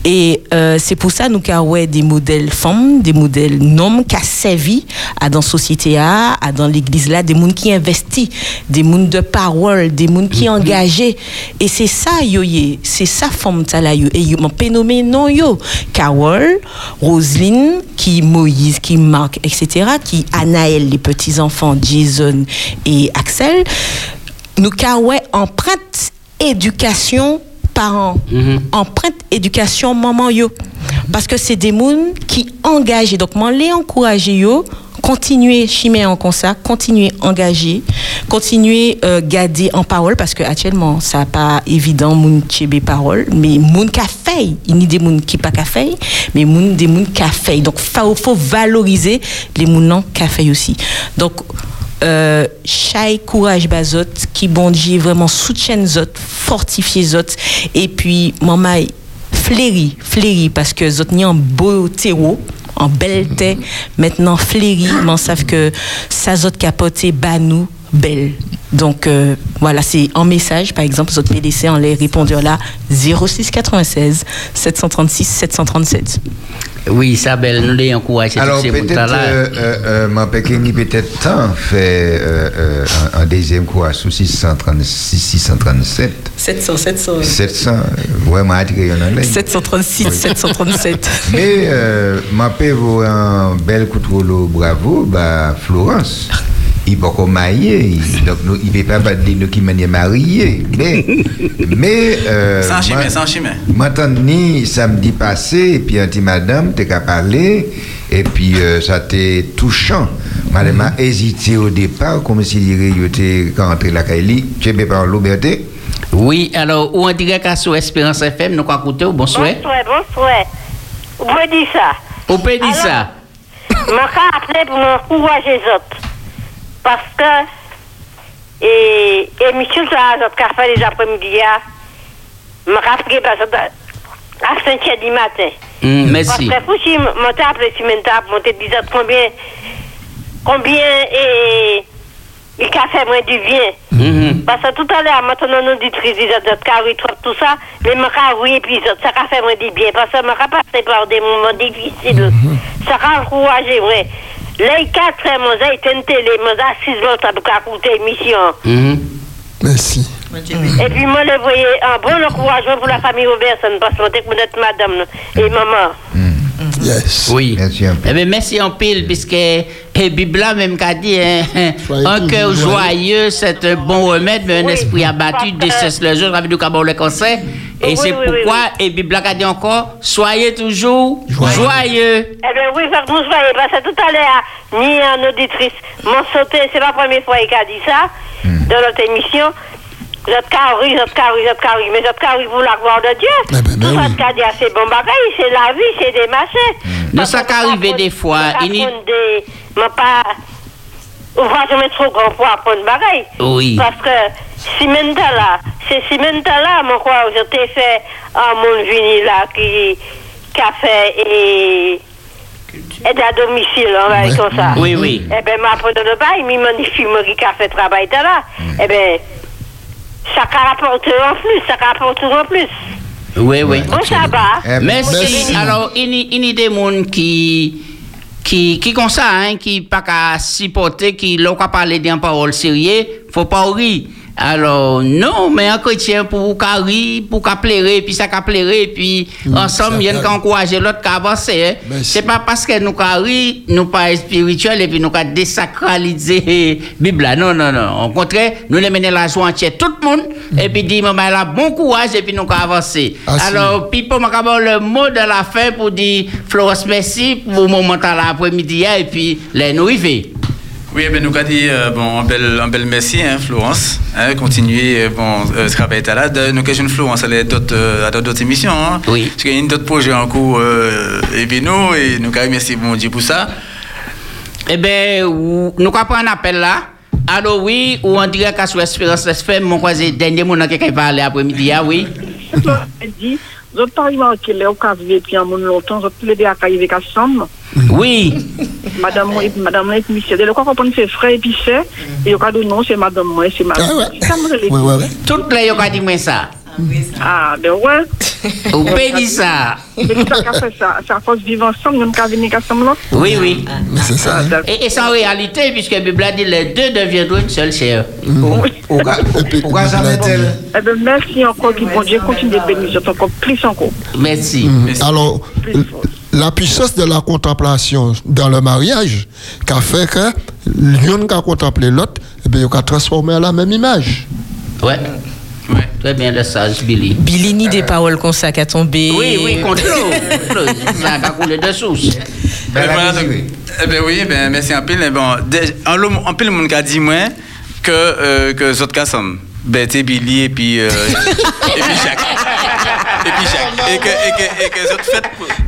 Et 0.05 0.43
euh, 0.53 0.77
c'est 0.79 0.97
pour 0.97 1.11
ça 1.11 1.29
nous 1.29 1.43
avons 1.49 1.85
des 1.87 2.03
modèles 2.03 2.51
femmes 2.51 3.01
des 3.01 3.13
modèles 3.13 3.59
noms 3.59 4.03
qui 4.03 4.17
a 4.17 4.23
servi 4.23 4.85
à 5.21 5.31
dans 5.31 5.43
société 5.43 5.97
à, 5.99 6.35
à 6.35 6.53
dans 6.53 6.67
l'église 6.67 7.09
là 7.09 7.23
des 7.23 7.35
gens 7.35 7.51
qui 7.51 7.73
investissent 7.73 8.29
des 8.69 8.83
gens 8.83 8.99
de 8.99 9.21
parole 9.21 9.95
des 9.95 10.07
gens 10.07 10.27
qui 10.29 10.49
engagés. 10.49 11.17
Et 11.59 11.69
c'est 11.69 11.87
ça 11.87 12.23
yo 12.23 12.43
c'est 12.83 13.07
ça 13.07 13.29
femme 13.31 13.65
ça 13.67 13.81
là 13.81 13.95
yo. 13.95 14.09
Et 14.13 14.21
yo 14.21 14.39
m'en 14.39 14.51
nommé 14.71 15.03
non 15.03 15.29
yo. 15.29 15.59
Carole 15.93 16.59
Roselyne 17.01 17.81
qui 17.97 18.23
Moïse 18.23 18.79
qui 18.79 18.97
Marc 18.97 19.39
etc 19.43 19.87
qui 20.03 20.27
Anaël 20.33 20.89
les 20.89 20.99
petits 20.99 21.41
enfants 21.41 21.77
Jason 21.81 22.45
et 22.85 23.11
Axel. 23.15 23.65
Nous 24.59 24.71
avons 24.87 25.11
empreinte 25.33 26.13
éducation 26.41 27.41
parents, 27.75 28.17
empreinte 28.73 29.17
éducation 29.31 29.95
maman 29.95 30.31
yo. 30.31 30.51
Parce 31.13 31.27
que 31.27 31.37
c'est 31.37 31.57
des 31.57 31.71
gens 31.71 32.13
qui 32.27 32.47
engagent. 32.63 33.17
Donc, 33.19 33.35
moi, 33.35 33.51
les 33.53 33.73
encourager 33.73 34.37
yo, 34.39 34.65
continuer 35.03 35.67
chimer 35.67 36.07
en 36.07 36.19
ça, 36.31 36.55
continuer 36.55 37.13
engager, 37.21 37.83
continuer 38.29 38.99
euh, 39.05 39.21
garder 39.23 39.69
en 39.75 39.85
parole 39.85 40.17
parce 40.17 40.33
que 40.33 40.43
actuellement 40.43 40.99
ça 40.99 41.27
pas 41.27 41.63
évident 41.67 42.15
moun 42.15 42.41
tchébé 42.49 42.81
parole, 42.81 43.27
mais 43.31 43.59
moun 43.59 43.91
ka 43.91 44.05
fait, 44.05 44.57
il 44.67 44.81
y 44.81 44.85
a 44.85 44.87
des 44.87 44.99
moun 44.99 45.21
qui 45.21 45.37
pas 45.37 45.51
ka 45.51 45.67
fait, 45.67 45.91
mais 46.35 46.47
moun 46.47 46.75
des 46.75 46.87
moun 46.87 47.07
ka 47.07 47.29
fait. 47.29 47.61
Donc 47.61 47.79
faut 47.79 48.15
faut 48.15 48.35
valoriser 48.35 49.21
les 49.57 49.67
moun 49.67 49.87
non 49.87 50.03
ka 50.15 50.27
fait 50.27 50.49
aussi. 50.49 50.75
Donc 51.19 51.33
euh, 52.03 52.47
chai 52.65 53.21
courage 53.25 53.69
bazot 53.69 54.05
qui 54.33 54.49
bon 54.49 54.71
Dieu 54.71 54.99
vraiment 54.99 55.29
soutient 55.29 55.87
zot 55.87 56.13
fortifier 56.17 57.03
zot. 57.05 57.37
Et 57.75 57.89
puis 57.89 58.35
maman 58.43 58.85
fléri 59.33 59.97
fléri 60.01 60.49
parce 60.51 60.73
que 60.73 60.89
zot 60.89 61.13
ni 61.13 61.25
en 61.25 61.35
beau 61.35 61.89
terreau 61.89 62.41
en 62.77 62.89
belle 62.89 63.29
terre. 63.29 63.57
Maintenant 63.99 64.37
fléri 64.37 64.89
mais 65.05 65.17
savent 65.17 65.45
que 65.45 65.71
ça 66.09 66.37
zot 66.37 66.51
capoté 66.51 67.13
banou 67.13 67.69
belle 67.95 68.33
donc 68.75 69.07
euh, 69.07 69.37
voilà, 69.61 69.83
c'est 69.83 70.11
en 70.15 70.25
message, 70.25 70.75
par 70.75 70.85
exemple, 70.85 71.13
votre 71.13 71.33
PDC 71.33 71.69
en 71.69 71.79
les 71.79 71.95
répondeurs 71.95 72.43
là 72.43 72.59
06 72.91 73.51
96 73.53 74.25
736 74.53 75.25
737. 75.25 76.21
Oui, 76.91 77.11
Isabelle, 77.11 77.65
nous 77.65 77.73
les 77.73 77.95
encourageons. 77.95 78.41
Alors 78.41 78.61
peut-être, 78.61 78.99
euh, 78.99 79.49
euh, 79.57 80.09
ma 80.09 80.27
péqueni 80.27 80.73
peut-être 80.73 81.21
temps 81.21 81.49
fait 81.55 82.19
euh, 82.21 82.85
un, 83.15 83.23
un, 83.23 83.27
deuxième 83.27 83.65
courage 83.65 83.95
sous 83.95 84.11
636, 84.11 85.19
637. 85.19 86.33
700, 86.37 86.77
700. 86.77 87.23
700, 87.23 87.77
vraiment 88.27 88.55
attiré 88.55 88.91
en 88.93 89.23
736, 89.23 90.11
737. 90.11 91.11
Mais 91.33 91.69
ma 92.33 92.51
paix 92.51 92.73
un 93.07 93.55
bel 93.65 93.87
coup 93.87 94.01
de 94.01 94.07
rouleau, 94.09 94.47
bravo, 94.53 95.05
bah, 95.07 95.57
Florence 95.59 96.29
il 96.87 96.99
peut 96.99 97.09
pas 97.17 97.25
marier, 97.27 97.99
donc 98.27 98.39
nous, 98.45 98.57
il 98.63 98.67
ne 98.67 98.83
peut 98.83 98.93
pas 98.93 98.99
battre 98.99 99.23
nous 99.27 99.49
qui 99.49 99.61
manier 99.61 99.87
marié. 99.87 100.65
Mais, 100.77 101.05
mais 101.77 102.19
euh, 102.27 102.63
sans 102.63 102.83
chemin, 102.83 103.09
sans 103.09 103.27
chemin. 103.27 103.55
Maintenant, 103.75 104.65
samedi 104.67 105.13
passé, 105.13 105.75
et 105.75 105.79
puis 105.79 105.99
un 105.99 106.07
petit 106.07 106.21
madame, 106.21 106.75
qu'à 106.75 107.01
parler, 107.01 107.71
et 108.11 108.23
puis 108.23 108.55
euh, 108.57 108.81
ça 108.81 109.01
t'est 109.01 109.57
touchant. 109.57 110.09
Madame 110.53 110.81
a 110.83 110.93
hésité 111.01 111.57
au 111.57 111.71
départ, 111.71 112.23
comme 112.23 112.45
si 112.45 112.59
il 112.59 113.05
était 113.05 113.53
rentré 113.57 113.91
la 113.91 114.03
Kaili. 114.03 114.45
Tu 114.61 114.69
es 114.69 114.87
par 114.87 115.07
liberté? 115.07 115.65
Oui, 116.13 116.53
alors, 116.55 116.95
ou 116.95 117.09
en 117.09 117.13
direct 117.13 117.57
sur 117.57 117.75
Espérance 117.75 118.23
FM, 118.23 118.55
nous 118.55 118.65
quoi 118.65 118.81
écouter, 118.81 119.07
bonsoir. 119.07 119.49
Bonsoir, 119.55 119.77
bonsoir. 119.85 120.45
Vous 121.19 121.25
pouvez 121.25 121.47
dire 121.49 121.67
ça? 121.73 121.97
Vous 122.29 122.39
pouvez 122.39 122.59
dire 122.59 122.75
ça? 122.75 123.11
Je 123.71 123.93
vais 123.93 124.01
appeler 124.01 124.65
pour 124.67 124.79
m'encourager 124.79 125.59
les 125.59 125.75
autres. 125.75 126.14
Parce 126.85 127.01
que, 127.17 128.65
et, 128.65 129.31
émission 129.51 129.85
ça, 129.91 130.17
notre 130.21 130.37
café 130.37 130.75
les 130.77 130.83
après-midi, 130.83 131.39
je 132.67 132.71
me 132.71 132.77
rappelle 132.77 133.23
à 134.43 134.65
5 134.65 134.81
h 134.81 135.01
du 135.01 135.11
matin. 135.11 135.49
Mm, 135.83 136.11
merci. 136.11 136.49
Parce 136.49 136.65
que 136.65 136.83
si 136.83 136.93
je 136.93 137.33
t'ai 137.33 137.43
appelé, 137.43 137.73
si 137.77 137.83
je 137.83 138.39
t'ai 138.41 138.53
dit 138.53 138.75
combien, 138.93 139.29
combien, 140.45 141.03
et, 141.11 141.85
il 142.59 142.67
a 142.67 142.87
fait 142.93 143.07
moins 143.07 143.23
du 143.23 143.39
bien. 143.39 143.73
Mm-hmm. 143.95 144.45
Parce 144.45 144.61
que 144.63 144.75
tout 144.75 144.87
à 144.95 145.03
l'heure, 145.03 145.23
maintenant, 145.23 145.63
nous 145.63 145.79
dit 145.79 145.91
notre 145.91 146.63
carré, 146.63 146.95
tout 147.23 147.35
ça, 147.41 147.57
mais 147.83 147.93
je 147.93 148.41
oui, 148.41 148.61
puis 148.61 148.81
ça 148.85 149.09
a 149.09 149.27
fait 149.27 149.41
moins 149.41 149.57
du 149.57 149.71
bien. 149.71 149.89
Parce 149.93 150.11
que 150.11 150.19
je 150.19 150.23
me 150.23 150.35
passé 150.35 150.83
par 150.85 151.07
des 151.07 151.21
moments 151.21 151.53
difficiles. 151.59 152.31
Mm-hmm. 152.31 152.87
Ça 152.87 152.99
a 153.03 153.23
encouragé, 153.23 153.81
ouais. 153.81 154.07
Les 154.59 154.89
quatre, 154.89 155.41
moi, 155.41 155.55
j'ai 155.61 155.75
été 155.75 155.93
une 155.93 156.05
télé, 156.05 156.31
moi, 156.41 156.53
j'ai 156.57 156.85
six 156.93 157.01
mois, 157.01 157.17
ça 157.21 157.29
a 157.29 157.61
coûté 157.61 157.97
émission. 157.97 158.39
Mm-hmm. 158.65 158.99
Merci. 159.63 160.09
Et 160.37 160.91
puis, 160.91 161.07
moi, 161.07 161.21
je 161.25 161.41
voyais 161.41 161.81
un 161.83 161.99
bon 161.99 162.25
encouragement 162.25 162.77
pour 162.77 162.89
la 162.89 162.99
famille 163.01 163.27
Robertson, 163.27 163.79
parce 163.81 163.95
que 163.95 164.25
vous 164.25 164.33
êtes 164.33 164.57
madame 164.57 165.05
et 165.37 165.49
maman. 165.49 165.93
Yes. 166.85 167.31
Oui. 167.33 167.57
Merci 167.59 167.87
un 167.87 167.95
peu. 167.95 168.09
Eh 168.11 168.13
bien, 168.13 168.25
merci 168.27 168.61
en 168.61 168.71
pile, 168.71 169.07
puisque 169.07 169.33
la 169.33 170.09
Bible 170.11 170.45
même 170.57 170.77
qu'a 170.77 170.95
dit, 170.95 171.19
hein, 171.19 171.73
un 171.91 172.27
cœur 172.27 172.53
joyeux, 172.53 173.31
c'est 173.31 173.65
un 173.65 173.77
bon 173.77 174.07
remède, 174.07 174.43
mais 174.47 174.63
un 174.63 174.69
esprit 174.69 175.05
abattu 175.05 175.53
décesse 175.53 176.01
le 176.03 176.15
jour, 176.15 176.31
ravi 176.31 176.49
du 176.49 176.59
cabot 176.59 176.83
le 176.83 176.95
conseil. 176.95 177.39
Et 177.81 177.89
Oui, 177.89 177.97
c'est 177.97 178.13
oui, 178.13 178.19
oui, 178.21 178.27
pourquoi, 178.43 178.59
et 178.79 178.91
Bible 178.91 179.15
a 179.17 179.35
dit 179.35 179.45
encore, 179.45 179.97
soyez 180.01 180.55
toujours 180.55 181.25
joyeux. 181.29 182.27
Eh 182.39 182.55
bien, 182.55 182.65
oui, 182.75 182.83
faut 182.85 183.05
que 183.07 183.11
vous 183.13 183.25
soyez, 183.31 183.53
parce 183.55 183.73
que 183.73 183.89
tout 183.89 183.97
à 184.07 184.13
l'heure, 184.13 184.81
ni 184.81 185.01
un 185.01 185.29
auditrice 185.29 185.73
m'ont 186.05 186.25
sauté, 186.33 186.59
c'est 186.73 186.81
la 186.81 186.93
première 186.93 187.23
fois 187.25 187.37
qu'il 187.39 187.55
a 187.55 187.65
dit 187.65 187.83
ça, 187.85 188.09
dans 188.45 188.81
notre 188.87 189.01
émission. 189.11 189.47
Vous 190.27 190.33
êtes 190.33 190.49
carré, 190.49 190.95
vous 190.95 191.01
êtes 191.03 191.13
carré, 191.13 191.43
vous 191.43 191.49
êtes 191.49 191.61
carré, 191.61 191.89
mais 191.93 192.01
vous 192.01 192.07
êtes 192.07 192.19
carré 192.19 192.45
pour 192.45 192.61
la 192.61 192.77
gloire 192.81 193.01
de 193.03 193.19
Dieu. 193.19 193.29
ben, 193.51 193.63
ben 193.63 193.81
tout 193.81 193.89
oui. 193.89 193.97
dit, 194.35 194.41
c'est 194.59 194.73
bon 194.75 194.87
bagaille, 194.87 195.33
c'est 195.37 195.51
la 195.51 195.73
vie, 195.73 195.83
c'est 195.99 196.13
des 196.13 196.27
machins. 196.29 197.11
Nous, 197.13 197.25
ça 197.27 197.45
qu'arrive 197.45 197.95
des 197.95 198.11
fois, 198.11 198.41
il 198.63 198.75
y- 198.75 198.87
des. 198.87 199.45
Mais 199.77 199.89
pas. 199.97 200.23
On 201.37 201.45
va 201.47 201.67
jamais 201.69 201.89
trop 201.91 202.11
grand 202.11 202.31
pour 202.31 202.47
apprendre 202.47 202.85
bagaille. 202.85 203.27
Oui. 203.41 203.77
Parce 203.77 203.97
que 203.97 204.33
si 204.79 204.87
maintenant 204.87 205.31
là, 205.35 205.59
c'est 205.89 206.03
si 206.09 206.17
maintenant 206.17 206.59
là, 206.63 206.83
moi 206.85 207.01
quoi, 207.03 207.25
je 207.35 207.43
fait 207.67 208.03
un 208.35 208.55
monde 208.55 208.87
vini 208.89 209.23
là 209.25 209.45
qui, 209.55 209.99
qui 210.55 210.61
a 210.61 210.73
fait 210.81 211.15
et. 211.19 212.01
aide 213.05 213.21
à 213.21 213.33
domicile, 213.33 213.97
on 214.07 214.09
va 214.09 214.27
dire 214.29 214.37
comme 214.37 214.57
ça. 214.57 214.75
Oui, 214.77 214.95
oui. 214.97 215.27
Eh 215.37 215.43
bien, 215.43 215.57
ma 215.59 215.77
de 215.93 216.01
le 216.01 216.17
bail, 216.17 216.43
mais 216.45 216.57
mon 216.57 216.83
fille 216.85 217.37
qui 217.37 217.45
a 217.45 217.53
fait 217.53 217.69
travail 217.69 218.07
de 218.07 218.13
là. 218.15 218.43
Eh 218.83 218.87
bien, 218.87 219.19
ça 220.35 220.43
rapporte 220.43 221.07
en 221.09 221.35
plus, 221.35 221.61
ça 221.67 221.77
rapporte 221.81 222.23
en 222.23 222.45
plus. 222.45 222.69
Oui, 223.37 223.63
oui. 223.63 223.83
Bon, 223.83 223.99
ça 224.05 224.27
va. 224.31 224.61
Eh 224.65 224.81
Merci. 224.81 225.17
Merci. 225.17 225.57
Alors, 225.57 225.91
il 225.97 226.15
y, 226.15 226.29
il 226.37 226.45
y 226.45 226.51
a 226.51 226.53
des 226.53 226.75
gens 226.75 227.03
qui, 227.11 227.83
qui, 228.45 228.79
qui 228.79 228.93
comme 228.93 229.09
ça, 229.09 229.25
hein, 229.31 229.57
qui 229.57 229.81
pas 229.81 230.03
qu'à 230.03 230.39
supporter, 230.39 231.17
qui 231.17 231.37
l'ont 231.37 231.57
qu'à 231.57 231.69
parler 231.69 231.99
d'une 231.99 232.21
parole 232.21 232.53
sérieuse, 232.53 233.07
faut 233.33 233.47
pas 233.47 233.65
rire. 233.73 234.05
Alors, 234.37 235.01
non, 235.03 235.49
mais 235.51 235.69
un 235.69 235.79
chrétien 235.79 236.25
pour 236.25 236.57
rire, 236.85 237.23
pour 237.31 237.41
qu'à 237.41 237.55
plairer, 237.57 238.03
puis 238.03 238.15
ça 238.15 238.27
qu'à 238.27 238.43
plairer, 238.43 238.89
puis 238.95 239.29
ensemble, 239.55 239.97
il 240.01 240.07
y 240.07 240.09
a 240.09 240.31
encourager 240.31 240.81
l'autre 240.81 241.01
qu'à 241.01 241.15
avancer. 241.15 241.65
hein. 241.65 241.95
C'est 242.03 242.23
pas 242.23 242.41
parce 242.45 242.67
que 242.67 242.79
nous 242.81 242.95
rire, 242.97 243.55
nous 243.69 243.87
pas 243.87 244.15
spirituel, 244.17 244.83
et 244.83 244.89
puis 244.89 244.99
nous 244.99 245.11
qu'à 245.11 245.23
désacraliser 245.25 246.81
Bible. 247.01 247.23
là. 247.23 247.37
Non, 247.37 247.55
non, 247.55 247.71
non. 247.71 248.05
Au 248.07 248.09
contraire, 248.11 248.53
nous 248.69 248.79
les 248.79 248.91
mener 248.91 249.11
la 249.11 249.29
joie 249.29 249.47
entière, 249.49 249.77
tout 249.79 249.93
le 250.03 250.07
monde, 250.07 250.23
et 250.61 250.69
puis 250.69 250.83
dire, 250.83 251.05
maman, 251.05 251.31
là, 251.31 251.45
bon 251.45 251.71
courage, 251.71 252.15
et 252.15 252.23
puis 252.23 252.35
nous 252.35 252.47
avancer. 252.51 253.17
Ah, 253.27 253.39
si. 253.39 253.47
Alors, 253.47 253.89
puis 253.89 254.03
pour 254.03 254.19
le 254.59 254.81
mot 254.81 255.09
de 255.11 255.15
la 255.15 255.45
fin 255.45 255.71
pour 255.77 255.91
dire, 255.93 256.25
Florence, 256.49 256.87
merci 256.87 257.37
pour 257.37 257.63
le 257.63 257.69
moment 257.69 257.95
à 257.95 258.15
l'après-midi, 258.15 258.85
hein, 258.85 258.97
et 258.99 259.05
puis 259.05 259.39
les 259.55 259.73
nous 259.73 259.85
arriver. 259.85 260.33
Oui, 260.95 261.03
eh 261.07 261.11
ben, 261.11 261.21
nous 261.23 261.37
avons 261.37 261.49
dit 261.49 261.69
euh, 261.69 261.91
bon, 261.91 262.21
un, 262.21 262.25
bel, 262.25 262.61
un 262.63 262.69
bel 262.69 262.87
merci, 262.87 263.21
hein, 263.21 263.39
Florence. 263.39 263.99
Hein, 264.17 264.35
continuer, 264.37 265.05
euh, 265.05 265.09
bon, 265.09 265.41
euh, 265.57 265.67
ce 265.69 265.75
travail 265.75 265.99
est 265.99 266.07
là. 266.15 266.29
De- 266.29 266.53
Nous 266.53 266.61
avons 266.61 266.89
Florence, 266.89 267.23
elle 267.25 267.33
est 267.33 267.45
d'autres, 267.45 267.75
euh, 267.75 268.07
à 268.07 268.11
d'autres 268.13 268.41
émissions. 268.43 268.71
Hein, 268.71 269.01
oui. 269.09 269.25
Parce 269.27 269.43
qu'il 269.43 269.57
y 269.57 269.59
a 269.59 269.67
d'autres 269.67 269.85
projets 269.85 270.13
en 270.13 270.29
cours, 270.29 270.59
euh, 270.61 271.21
et 271.37 271.47
puis 271.47 271.61
nous, 271.61 271.95
et 271.95 272.19
nous 272.21 272.31
avons 272.37 272.51
merci, 272.51 272.77
bon 272.77 272.95
Dieu, 272.95 273.11
pour 273.11 273.23
ça. 273.23 273.49
Eh 274.71 274.77
bien, 274.77 275.27
ou- 275.27 275.75
nous 275.77 275.89
avons 275.93 276.15
un 276.15 276.27
appel 276.29 276.57
là. 276.61 276.83
Alors 277.27 277.63
oui, 277.65 277.99
ou 278.05 278.17
en 278.17 278.27
direct 278.29 278.61
à 278.61 278.67
sur 278.69 278.81
Espérance 278.81 279.27
FM, 279.27 279.65
mon 279.65 279.79
croisé, 279.79 280.13
dernier 280.13 280.45
moment 280.45 280.69
qui 280.69 280.79
va 280.79 280.93
parler 280.93 281.23
après-midi, 281.23 281.73
ah 281.73 281.83
oui. 281.83 282.07
Vous 283.75 283.87
pas 283.89 284.05
remarqué, 284.05 284.53
là, 284.53 284.71
au 284.71 284.75
cas 284.75 284.95
où 284.95 285.21
puis 285.21 285.37
en 285.37 285.45
mon 285.45 285.57
longtemps, 285.57 285.99
vous 285.99 286.09
tous 286.09 286.27
les 286.27 286.37
deux 286.37 286.45
à 286.45 286.55
arriver 286.61 286.89
à 286.93 287.01
Somme. 287.13 287.47
Oui. 287.91 288.33
Madame, 289.01 289.33
moi, 289.33 289.45
et- 289.45 289.53
madame, 289.57 289.87
moi, 289.87 289.97
et 289.99 290.05
monsieur, 290.09 290.37
dès 290.37 290.45
le 290.47 290.53
qu'on 290.65 290.93
fait 290.93 291.09
frais 291.09 291.35
épicé, 291.35 291.79
et 292.25 292.35
au 292.35 292.39
cas 292.39 292.53
où 292.53 292.63
non, 292.63 292.83
c'est 292.85 292.97
madame, 292.97 293.27
moi, 293.27 293.47
c'est 293.57 293.65
madame. 293.65 293.89
Toutes 295.27 295.53
les 295.53 295.69
gens 295.69 295.75
ont 295.77 295.91
dit 295.93 296.01
moi 296.01 296.17
ça. 296.19 296.51
Ah, 297.21 297.55
ben 297.63 297.73
ouais. 297.73 298.05
Ou 298.75 298.85
béni 298.85 299.27
ça. 299.27 299.77
C'est 299.97 301.11
à 301.13 301.21
cause 301.25 301.41
de 301.41 301.45
vivre 301.45 301.67
ensemble, 301.67 302.05
nous 302.05 302.13
qu'à 302.13 302.27
venir 302.27 302.51
ensemble 302.55 302.85
là. 302.85 302.95
Oui, 303.13 303.37
oui. 303.41 303.65
c'est 304.03 304.19
ça. 304.19 304.43
Et, 304.67 304.85
et 304.85 304.91
c'est 304.91 305.01
en 305.01 305.11
réalité, 305.11 305.73
puisque 305.73 305.93
la 305.93 306.01
Bible 306.01 306.23
a 306.23 306.33
dit 306.33 306.45
les 306.45 306.67
deux 306.67 306.91
deviendront 306.91 307.39
une 307.39 307.49
seule 307.49 307.73
chair. 307.73 308.05
Pourquoi 309.63 309.89
ça 309.89 310.03
met-elle 310.03 310.55
Eh 310.77 310.81
ben, 310.83 310.97
merci 311.03 311.45
encore, 311.45 311.75
que 311.75 311.85
bon 311.85 312.03
Dieu 312.03 312.21
continue 312.21 312.51
de 312.53 312.61
bénir, 312.67 313.01
encore 313.07 313.31
plus 313.41 313.65
encore. 313.65 313.91
Merci. 314.19 314.65
Mhm. 314.69 314.95
Alors, 315.01 315.41
la 316.33 316.51
puissance 316.51 316.95
de 316.95 317.05
la 317.05 317.21
contemplation 317.21 318.13
dans 318.27 318.49
le 318.49 318.61
mariage, 318.61 319.29
qu'a 319.67 319.81
fait 319.81 320.09
que 320.11 320.33
l'un 320.77 321.27
qui 321.27 321.35
a 321.35 321.41
contemplé 321.43 321.91
l'autre, 321.91 322.21
eh 322.45 322.49
bien, 322.49 322.69
il 322.71 322.77
a 322.77 322.83
transformé 322.83 323.35
à 323.35 323.41
la 323.41 323.53
même 323.53 323.73
image. 323.73 324.27
Ouais. 324.83 324.99
Très 326.05 326.13
bien, 326.13 326.33
le 326.33 326.43
sage, 326.45 326.83
Billy. 326.83 327.15
Billy 327.15 327.55
ni 327.55 327.67
des 327.67 327.83
paroles 327.83 328.19
comme 328.19 328.35
ça 328.35 328.53
qui 328.53 328.61
a 328.61 328.67
tombé. 328.67 329.11
Oui, 329.17 329.39
oui, 329.43 329.61
contre 329.63 329.85
l'eau. 329.85 330.11
Ça 331.01 331.15
a 331.15 331.31
coulé 331.31 331.57
de 331.57 331.73
source. 331.73 332.11
Ben 332.75 332.91
voilà, 332.93 333.13
donc, 333.13 333.25
eh 333.31 333.87
ben 333.87 334.03
oui, 334.07 334.23
ben 334.29 334.51
merci 334.51 334.75
un 334.75 334.83
pile. 334.83 334.99
Eh 335.03 335.09
Bon, 335.09 335.23
en 335.87 336.27
en 336.29 336.35
pile, 336.35 336.51
mon 336.51 336.69
cas 336.69 336.83
dit 336.83 337.01
moi 337.01 337.29
que 337.83 337.91
euh, 337.91 338.53
que 338.53 338.65
les 338.65 338.83
autres 338.83 338.93
cas 338.93 339.07
sont 339.07 339.37
ben 339.65 339.89
t'es 339.89 340.03
Billy 340.03 340.43
et 340.43 340.49
puis 340.51 340.79
euh, 340.79 340.91
et 341.09 341.81
puis 341.81 341.95
Jacques. 342.05 342.27
Et 343.25 343.31
puis 343.31 343.47
Jacques. 343.47 343.64
Et 343.93 343.99
que 343.99 344.09
et 344.09 344.33
que 344.39 344.65
et 344.65 344.71
que 344.71 344.79
les 344.81 344.93
autres 344.93 345.05
faites 345.05 345.25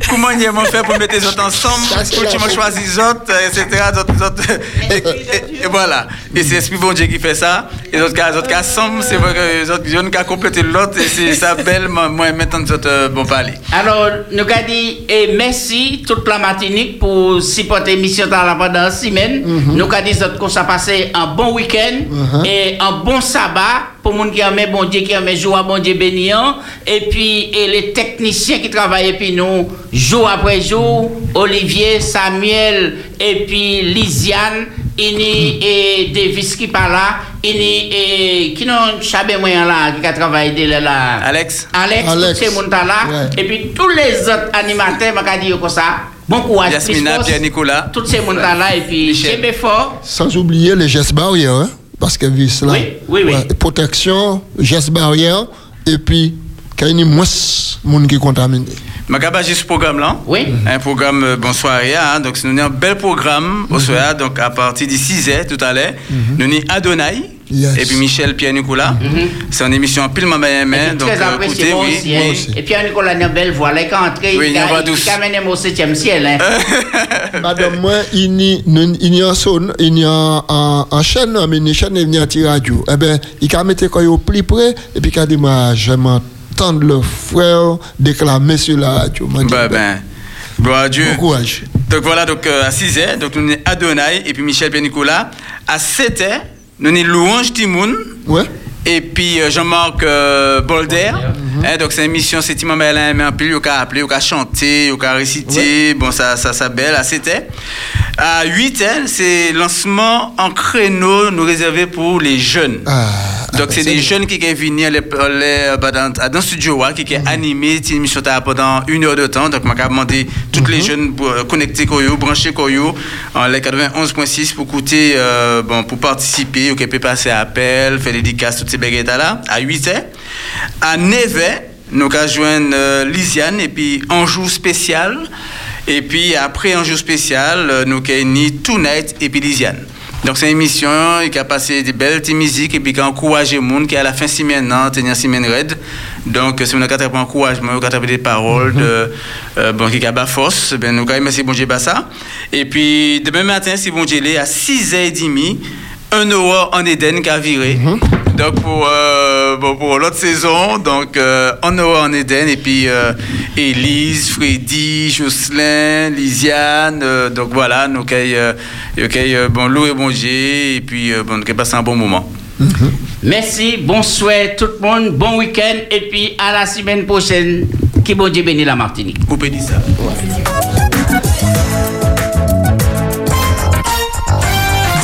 comment 0.09 0.29
ils 0.31 0.49
m'ont 0.51 0.65
fait 0.65 0.81
pour 0.83 0.97
mettre 0.97 1.13
les 1.15 1.25
autres 1.25 1.43
ensemble, 1.43 1.85
pour 2.15 2.27
tu 2.29 2.37
m'as 2.39 2.49
choisi 2.49 2.79
les 2.81 2.99
autres, 2.99 3.31
etc. 3.47 3.83
autres- 4.25 4.43
et, 4.89 5.67
voilà. 5.69 6.07
Et 6.35 6.43
c'est 6.43 6.55
l'esprit 6.55 6.77
bon 6.77 6.93
Dieu 6.93 7.05
qui 7.07 7.19
fait 7.19 7.35
ça. 7.35 7.69
Et 7.91 7.97
les 7.97 8.01
autres 8.03 8.13
cas, 8.13 8.31
les 8.31 8.37
autres 8.37 8.47
cas 8.47 8.59
ensemble, 8.61 9.03
c'est 9.03 9.15
vrai 9.17 9.33
que 9.33 9.63
les 9.63 9.69
autres 9.71 9.87
jeunes 9.87 10.09
qui 10.11 10.17
a 10.17 10.23
complété 10.23 10.61
l'autre 10.63 10.97
et 10.99 11.07
c'est 11.07 11.33
ça 11.33 11.55
belle 11.55 11.87
moi 11.87 12.09
maintenant 12.31 12.59
les 12.59 12.71
autres 12.71 12.89
euh, 12.89 13.09
bon 13.09 13.25
parler. 13.25 13.53
Alors, 13.71 14.09
nous 14.31 14.39
avons 14.39 14.65
dit 14.67 15.05
et 15.09 15.33
merci 15.37 16.03
toute 16.07 16.27
la 16.27 16.37
Martinique 16.39 16.99
pour 16.99 17.41
supporter 17.41 17.95
l'émission 17.95 18.27
dans 18.27 18.43
la 18.43 18.55
pendant 18.55 18.89
six 18.91 19.09
semaines. 19.09 19.43
Nous 19.45 19.83
avons 19.83 20.03
dit 20.05 20.17
que 20.39 20.47
ça 20.49 20.63
passé 20.63 21.11
un 21.13 21.27
bon 21.27 21.53
week-end 21.53 21.97
Mhm. 22.09 22.45
et 22.45 22.77
un 22.79 23.03
bon 23.03 23.19
sabbat 23.21 23.93
pour 24.03 24.13
les 24.13 24.19
gens 24.19 24.29
qui 24.31 24.39
aiment 24.41 24.71
bon 24.71 24.85
Dieu, 24.85 25.01
qui 25.01 25.11
aiment 25.11 25.35
jour 25.35 25.57
à 25.57 25.63
bon 25.63 25.79
Dieu 25.79 25.93
bénissant. 25.95 26.57
Et 26.85 27.01
puis, 27.09 27.49
et 27.53 27.67
les 27.67 27.93
techniciens 28.11 28.59
qui 28.59 28.69
travaillent 28.69 29.17
puis 29.17 29.33
nous, 29.33 29.67
jour 29.91 30.27
après 30.27 30.61
jour, 30.61 31.11
Olivier, 31.35 31.99
Samuel, 31.99 32.95
et 33.19 33.45
puis 33.45 33.81
Lisiane, 33.93 34.65
Ini 34.97 35.59
et 35.61 36.11
Davis 36.13 36.55
qui 36.55 36.67
parle 36.67 36.93
là, 36.93 37.17
Ini 37.43 37.89
et 37.91 38.53
qui 38.53 38.65
n'ont 38.65 38.99
chabé 39.01 39.37
moyen 39.37 39.65
là, 39.65 39.91
qui 39.99 40.05
a 40.05 40.13
travaillé 40.13 40.51
de 40.51 40.71
là. 40.71 41.17
Alex. 41.23 41.67
Alex, 41.71 42.09
Alex. 42.09 42.39
tous 42.39 42.45
ces 42.45 42.55
gens 42.55 42.67
là. 42.69 43.29
Et 43.37 43.43
puis 43.43 43.71
tous 43.75 43.89
les 43.89 44.21
autres 44.23 44.49
animateurs, 44.53 45.13
je 45.15 45.23
vais 45.39 45.45
dire 45.45 45.59
comme 45.59 45.69
ça. 45.69 45.83
Bon 46.27 46.41
courage, 46.41 46.73
Yasmina, 46.73 46.99
plus 47.11 47.15
force. 47.15 47.27
Pierre-Nicolas. 47.27 47.89
Tous 47.93 48.05
ces 48.05 48.17
gens 48.17 48.33
là. 48.33 48.75
Et 48.75 48.81
puis, 48.81 49.13
j'ai 49.13 49.53
fort. 49.53 49.99
Sans 50.03 50.35
oublier 50.35 50.75
les 50.75 50.89
gestes 50.89 51.13
barrières, 51.13 51.53
hein, 51.53 51.69
parce 51.99 52.17
que 52.17 52.25
vu 52.25 52.49
cela, 52.49 52.73
Oui, 52.73 52.79
oui, 53.07 53.21
oui. 53.25 53.33
ouais, 53.33 53.45
protection, 53.57 54.41
gestes 54.59 54.89
barrières, 54.89 55.45
et 55.85 55.97
puis, 55.97 56.33
qu'il 56.77 56.97
y 56.97 57.01
ait 57.01 57.05
moins 57.05 57.25
de 57.25 57.89
monde 57.89 58.07
qui 58.07 58.15
est 58.15 58.19
contaminé. 58.19 58.65
Je 59.09 59.53
ce 59.53 59.63
programme 59.65 59.99
là. 59.99 60.17
Oui. 60.27 60.45
Un 60.67 60.79
programme 60.79 61.23
euh, 61.23 61.35
bon 61.37 61.53
soirée. 61.53 61.95
Hein, 61.95 62.19
donc, 62.19 62.37
nous 62.43 62.49
avons 62.59 62.67
un 62.67 62.69
bel 62.69 62.95
programme 62.97 63.65
Mhm. 63.69 63.75
au 63.75 63.79
soir. 63.79 64.15
Donc, 64.15 64.37
à 64.39 64.49
partir 64.49 64.85
de 64.87 64.91
6 64.93 65.27
h 65.29 65.47
tout 65.47 65.63
à 65.63 65.71
l'heure, 65.73 65.93
nous 66.37 66.43
avons 66.45 66.59
Adonai. 66.69 67.31
Yes. 67.49 67.77
Et 67.77 67.85
puis 67.85 67.95
Michel 67.95 68.35
Pierre-Nicolas. 68.35 68.95
C'est 69.49 69.65
une 69.65 69.73
émission 69.73 70.03
en 70.03 70.09
pile 70.09 70.25
ma 70.25 70.37
main. 70.37 70.65
Donc, 70.99 71.07
Très 71.07 71.21
euh, 71.21 71.33
apprécié, 71.35 71.55
écoutez, 71.69 71.71
moi 71.73 71.85
oui. 71.87 71.95
aussi. 71.97 72.15
hein. 72.17 72.53
Et 72.57 72.61
puis, 72.63 72.75
Nicolas 72.85 73.11
a 73.11 73.13
une 73.13 73.27
belle 73.29 73.53
voix. 73.53 73.71
Là, 73.71 73.81
il 73.83 73.87
est 73.87 73.93
entré, 73.95 74.37
Oui, 74.37 74.47
il 74.47 74.49
il 74.49 74.53
y 74.55 74.57
a 74.57 74.63
une 74.63 74.67
voix 74.67 74.79
a 74.79 74.83
douce. 74.83 75.05
il 75.05 75.09
a 75.09 75.17
mené 75.17 75.39
au 75.49 75.55
7e 75.55 75.95
ciel. 75.95 76.25
hein. 76.27 76.37
Madame, 77.41 77.79
moi, 77.79 77.93
il 78.13 78.33
n'y 78.35 79.21
a 79.23 79.33
son, 79.33 79.69
il 79.79 79.93
n'y 79.93 80.03
a 80.03 80.43
en 80.49 81.01
chaîne, 81.03 81.37
mais 81.47 81.57
une 81.57 81.73
chaîne, 81.73 81.95
il 81.95 82.09
n'y 82.09 82.17
a 82.17 82.23
un 82.23 82.47
radio. 82.49 82.83
Eh 82.91 82.97
bien, 82.97 83.17
il 83.39 83.55
a 83.55 83.63
mis 83.63 83.75
quoi 83.89 84.03
au 84.03 84.17
plus 84.17 84.43
près, 84.43 84.75
et 84.93 84.99
puis 84.99 85.11
il 85.15 85.19
a 85.19 85.25
dit, 85.25 85.37
moi, 85.37 85.73
j'aime 85.73 86.19
entendre 86.57 86.83
le 86.83 87.01
frère 87.01 87.77
déclamer 87.99 88.57
sur 88.57 88.77
la 88.77 88.89
radio. 88.89 89.27
Bah, 89.27 89.67
ben, 89.67 90.01
à 90.73 90.89
Dieu. 90.89 91.05
Bon 91.11 91.17
courage. 91.17 91.63
Donc 91.87 92.01
voilà, 92.03 92.25
donc 92.25 92.45
euh, 92.47 92.65
à 92.65 92.71
6 92.71 92.97
h 92.97 93.17
donc 93.19 93.35
nous 93.35 93.51
avons 93.51 93.61
Adonai 93.63 94.23
et 94.25 94.33
puis 94.33 94.41
Michel 94.41 94.71
Pierre-Nicolas. 94.71 95.29
À 95.67 95.77
7 95.77 96.19
h 96.19 96.41
nous 96.79 96.89
avons 96.89 97.03
Louange 97.03 97.53
Timoun. 97.53 97.95
Ouais. 98.25 98.43
Et 98.89 99.01
puis 99.01 99.41
euh, 99.41 99.51
Jean-Marc 99.51 100.01
euh, 100.01 100.61
Bolder. 100.61 101.11
Hein, 101.65 101.75
donc 101.77 101.91
c'est 101.91 102.05
une 102.05 102.11
émission, 102.11 102.39
c'est 102.41 102.55
Timon 102.55 102.77
Merlin, 102.77 103.13
mais 103.13 103.25
en 103.25 103.33
plus, 103.33 103.49
il 103.49 103.69
a 103.69 103.79
appelé, 103.81 104.01
il 104.07 104.13
a 104.13 104.19
chanté, 104.21 104.87
il 104.87 105.05
a 105.05 105.13
récité. 105.13 105.93
Bon, 105.93 106.11
ça, 106.11 106.37
ça, 106.37 106.53
ça 106.53 106.69
belle. 106.69 106.95
À 106.95 107.03
7 107.03 107.27
h 107.27 107.43
À 108.17 108.45
8 108.45 108.81
h 108.81 109.07
c'est 109.07 109.51
lancement 109.51 110.33
en 110.37 110.51
créneau 110.51 111.31
nous 111.31 111.43
réservé 111.43 111.85
pour 111.85 112.21
les 112.21 112.39
jeunes. 112.39 112.79
Donc, 113.57 113.69
c'est 113.71 113.83
des 113.83 113.99
jeunes 113.99 114.27
qui 114.27 114.39
sont 114.39 114.53
venus 114.53 114.89
les, 114.91 114.99
les, 114.99 115.75
bah, 115.81 115.91
dans, 115.91 116.11
dans 116.11 116.29
le 116.31 116.41
studio 116.41 116.83
hein, 116.83 116.93
qui 116.93 117.15
ont 117.15 117.25
animé 117.25 117.77
cette 117.77 117.91
émission 117.91 118.21
là 118.23 118.39
pendant 118.41 118.83
une 118.87 119.03
heure 119.03 119.15
de 119.15 119.25
temps. 119.25 119.49
Donc, 119.49 119.63
je 119.65 119.73
vais 119.73 119.89
demander 119.89 120.27
toutes 120.51 120.69
les 120.69 120.81
jeunes 120.81 121.13
pour, 121.15 121.27
euh, 121.27 121.43
connectés 121.43 121.85
Koyo, 121.85 122.17
branchés 122.17 122.53
Koyo, 122.53 122.93
en 123.33 123.47
les 123.47 123.59
91.6 123.59 124.53
pour 124.53 124.67
écouter, 124.67 125.13
euh, 125.15 125.63
bon, 125.63 125.83
pour 125.83 125.97
participer, 125.97 126.71
ou 126.71 126.75
qui 126.75 126.85
peut 126.87 126.99
passer 126.99 127.29
à 127.29 127.39
appel, 127.39 127.99
faire 127.99 128.13
des 128.13 128.21
dédicaces, 128.21 128.57
toutes 128.57 128.69
ces 128.69 128.76
là, 128.79 129.41
à 129.47 129.59
8 129.59 129.87
h 129.87 130.03
À 130.81 130.97
9 130.97 131.35
h 131.35 131.61
nous 131.91 132.09
allons 132.13 132.27
joindre 132.27 132.67
euh, 132.73 133.05
Lisiane 133.05 133.61
et 133.61 133.69
puis 133.69 134.01
un 134.09 134.25
jour 134.25 134.49
spécial. 134.49 135.17
Et 135.87 136.01
puis 136.01 136.35
après 136.35 136.73
un 136.73 136.83
jour 136.83 136.97
spécial, 136.97 137.69
euh, 137.69 137.85
nous 137.85 137.97
avons 137.97 138.49
Tonight 138.61 139.15
et 139.21 139.29
puis 139.29 139.39
Lisiane. 139.39 139.85
Donc 140.25 140.37
c'est 140.37 140.47
une 140.47 140.57
émission 140.57 140.89
qui 141.31 141.39
a 141.39 141.45
passé 141.45 141.83
des 141.83 141.93
belles 141.93 142.19
petites 142.19 142.35
musiques 142.35 142.73
et 142.73 142.79
puis 142.81 142.91
qui 142.91 142.99
a 142.99 143.07
encouragé 143.07 143.55
le 143.55 143.61
monde 143.61 143.87
qui 143.87 143.95
à 143.95 144.03
la 144.03 144.11
fin 144.11 144.27
semaine, 144.27 144.69
hein, 144.71 144.89
tenir 144.89 145.15
semaine 145.15 145.45
raide. 145.45 145.77
Donc 146.25 146.61
si 146.65 146.75
on 146.75 146.81
a 146.81 146.93
un 146.93 147.19
encouragement, 147.21 147.73
on 147.79 147.79
a 147.79 147.99
des 147.99 148.17
paroles 148.17 148.73
de, 148.73 149.13
euh, 149.57 149.71
bon, 149.71 149.89
qui 149.89 150.05
a 150.05 150.25
force, 150.25 150.73
ben, 150.73 150.93
nous 150.93 151.09
avons 151.09 151.23
merci 151.23 151.43
bon 151.43 151.53
Dieu 151.53 151.67
ça. 151.79 152.09
Et 152.51 152.65
puis 152.65 153.21
demain 153.21 153.43
matin, 153.43 153.77
si 153.77 153.91
bon 153.91 154.03
Dieu 154.03 154.17
à 154.37 154.43
6h30, 154.43 155.57
un 156.11 156.25
euro 156.25 156.69
en 156.73 156.85
Éden 156.85 157.21
qui 157.21 157.29
a 157.29 157.37
viré. 157.37 157.77
Donc 158.37 158.61
pour, 158.61 158.87
euh, 158.87 159.57
bon, 159.57 159.75
pour 159.75 159.97
l'autre 159.97 160.15
saison, 160.15 160.77
donc 160.77 161.17
euh, 161.17 161.53
un 161.63 161.71
euro 161.71 161.97
en 161.97 162.13
Éden 162.13 162.47
et 162.47 162.57
puis 162.57 162.87
euh, 162.87 163.13
Élise, 163.55 164.29
Freddy, 164.29 165.09
Jocelyn, 165.09 166.11
Lisiane, 166.11 167.01
euh, 167.01 167.29
donc 167.29 167.49
voilà, 167.51 167.87
nous 167.87 168.01
avons 168.01 168.11
euh, 168.11 168.53
euh, 168.97 169.49
bon, 169.49 169.67
loué 169.67 169.93
bon 169.93 170.09
Dieu 170.09 170.75
et 170.75 170.81
puis 170.85 171.11
euh, 171.11 171.23
bon, 171.23 171.37
nous 171.37 171.43
avons 171.43 171.55
passé 171.55 171.75
un 171.75 171.83
bon 171.83 171.95
moment. 171.95 172.31
Merci, 173.23 173.77
bonsoir 173.77 174.55
tout 174.57 174.67
le 174.79 174.87
monde, 174.87 175.17
bon 175.17 175.37
week-end 175.37 175.77
et 175.89 176.01
puis 176.09 176.35
à 176.37 176.51
la 176.53 176.65
semaine 176.65 177.05
prochaine. 177.05 177.67
Qui 178.05 178.13
bon 178.15 178.29
Dieu 178.31 178.43
bénit 178.43 178.63
la 178.63 178.75
Martinique. 178.75 179.17
Vous 179.27 179.35
dire 179.35 179.59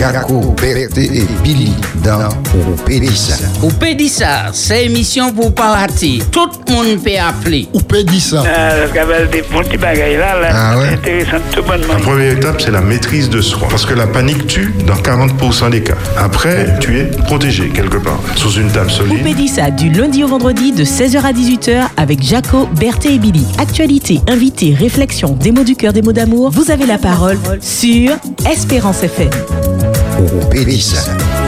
Jaco, 0.00 0.54
Berté 0.58 1.10
et 1.14 1.26
Billy 1.44 1.74
dans 2.02 2.30
Oupédissa. 2.72 3.34
Oupédissa, 3.62 4.46
c'est 4.50 4.86
émission 4.86 5.30
pour 5.30 5.54
pas 5.54 5.74
rater. 5.74 6.22
Tout 6.32 6.48
le 6.68 6.72
monde 6.72 7.02
peut 7.04 7.10
appeler. 7.20 7.68
Oupédissa. 7.74 8.42
Ah, 8.46 8.70
parce 8.80 8.92
qu'avec 8.92 9.30
des 9.30 9.42
bons 9.42 9.62
petits 9.62 9.76
bagailles 9.76 10.16
là, 10.16 10.40
là 10.40 10.48
Ah 10.54 10.78
ouais? 10.78 10.86
c'est 10.88 10.94
intéressant 10.94 11.44
tout 11.52 11.62
bonnement. 11.62 11.92
La 11.92 11.98
première 12.00 12.32
étape, 12.32 12.62
c'est 12.62 12.70
la 12.70 12.80
maîtrise 12.80 13.28
de 13.28 13.42
soi. 13.42 13.68
Parce 13.68 13.84
que 13.84 13.92
la 13.92 14.06
panique 14.06 14.46
tue 14.46 14.72
dans 14.86 14.94
40% 14.94 15.68
des 15.68 15.82
cas. 15.82 15.96
Après, 16.16 16.78
tu 16.80 16.98
es 16.98 17.04
protégé 17.04 17.68
quelque 17.68 17.98
part, 17.98 18.20
sous 18.36 18.52
une 18.52 18.70
table 18.70 18.90
solide. 18.90 19.20
Oupédissa 19.20 19.70
du 19.70 19.90
lundi 19.90 20.24
au 20.24 20.28
vendredi 20.28 20.72
de 20.72 20.82
16h 20.82 21.18
à 21.22 21.32
18h 21.34 21.88
avec 21.98 22.22
Jaco, 22.22 22.66
Berthé 22.74 23.16
et 23.16 23.18
Billy. 23.18 23.44
Actualité, 23.58 24.22
invité, 24.28 24.74
réflexion, 24.74 25.34
des 25.34 25.52
mots 25.52 25.62
du 25.64 25.76
cœur, 25.76 25.92
des 25.92 26.00
mots 26.00 26.14
d'amour. 26.14 26.50
Vous 26.50 26.70
avez 26.70 26.86
la 26.86 26.96
parole 26.96 27.38
sur 27.60 28.12
Espérance 28.50 29.02
FM. 29.02 29.28
Oupédissa. 30.20 31.39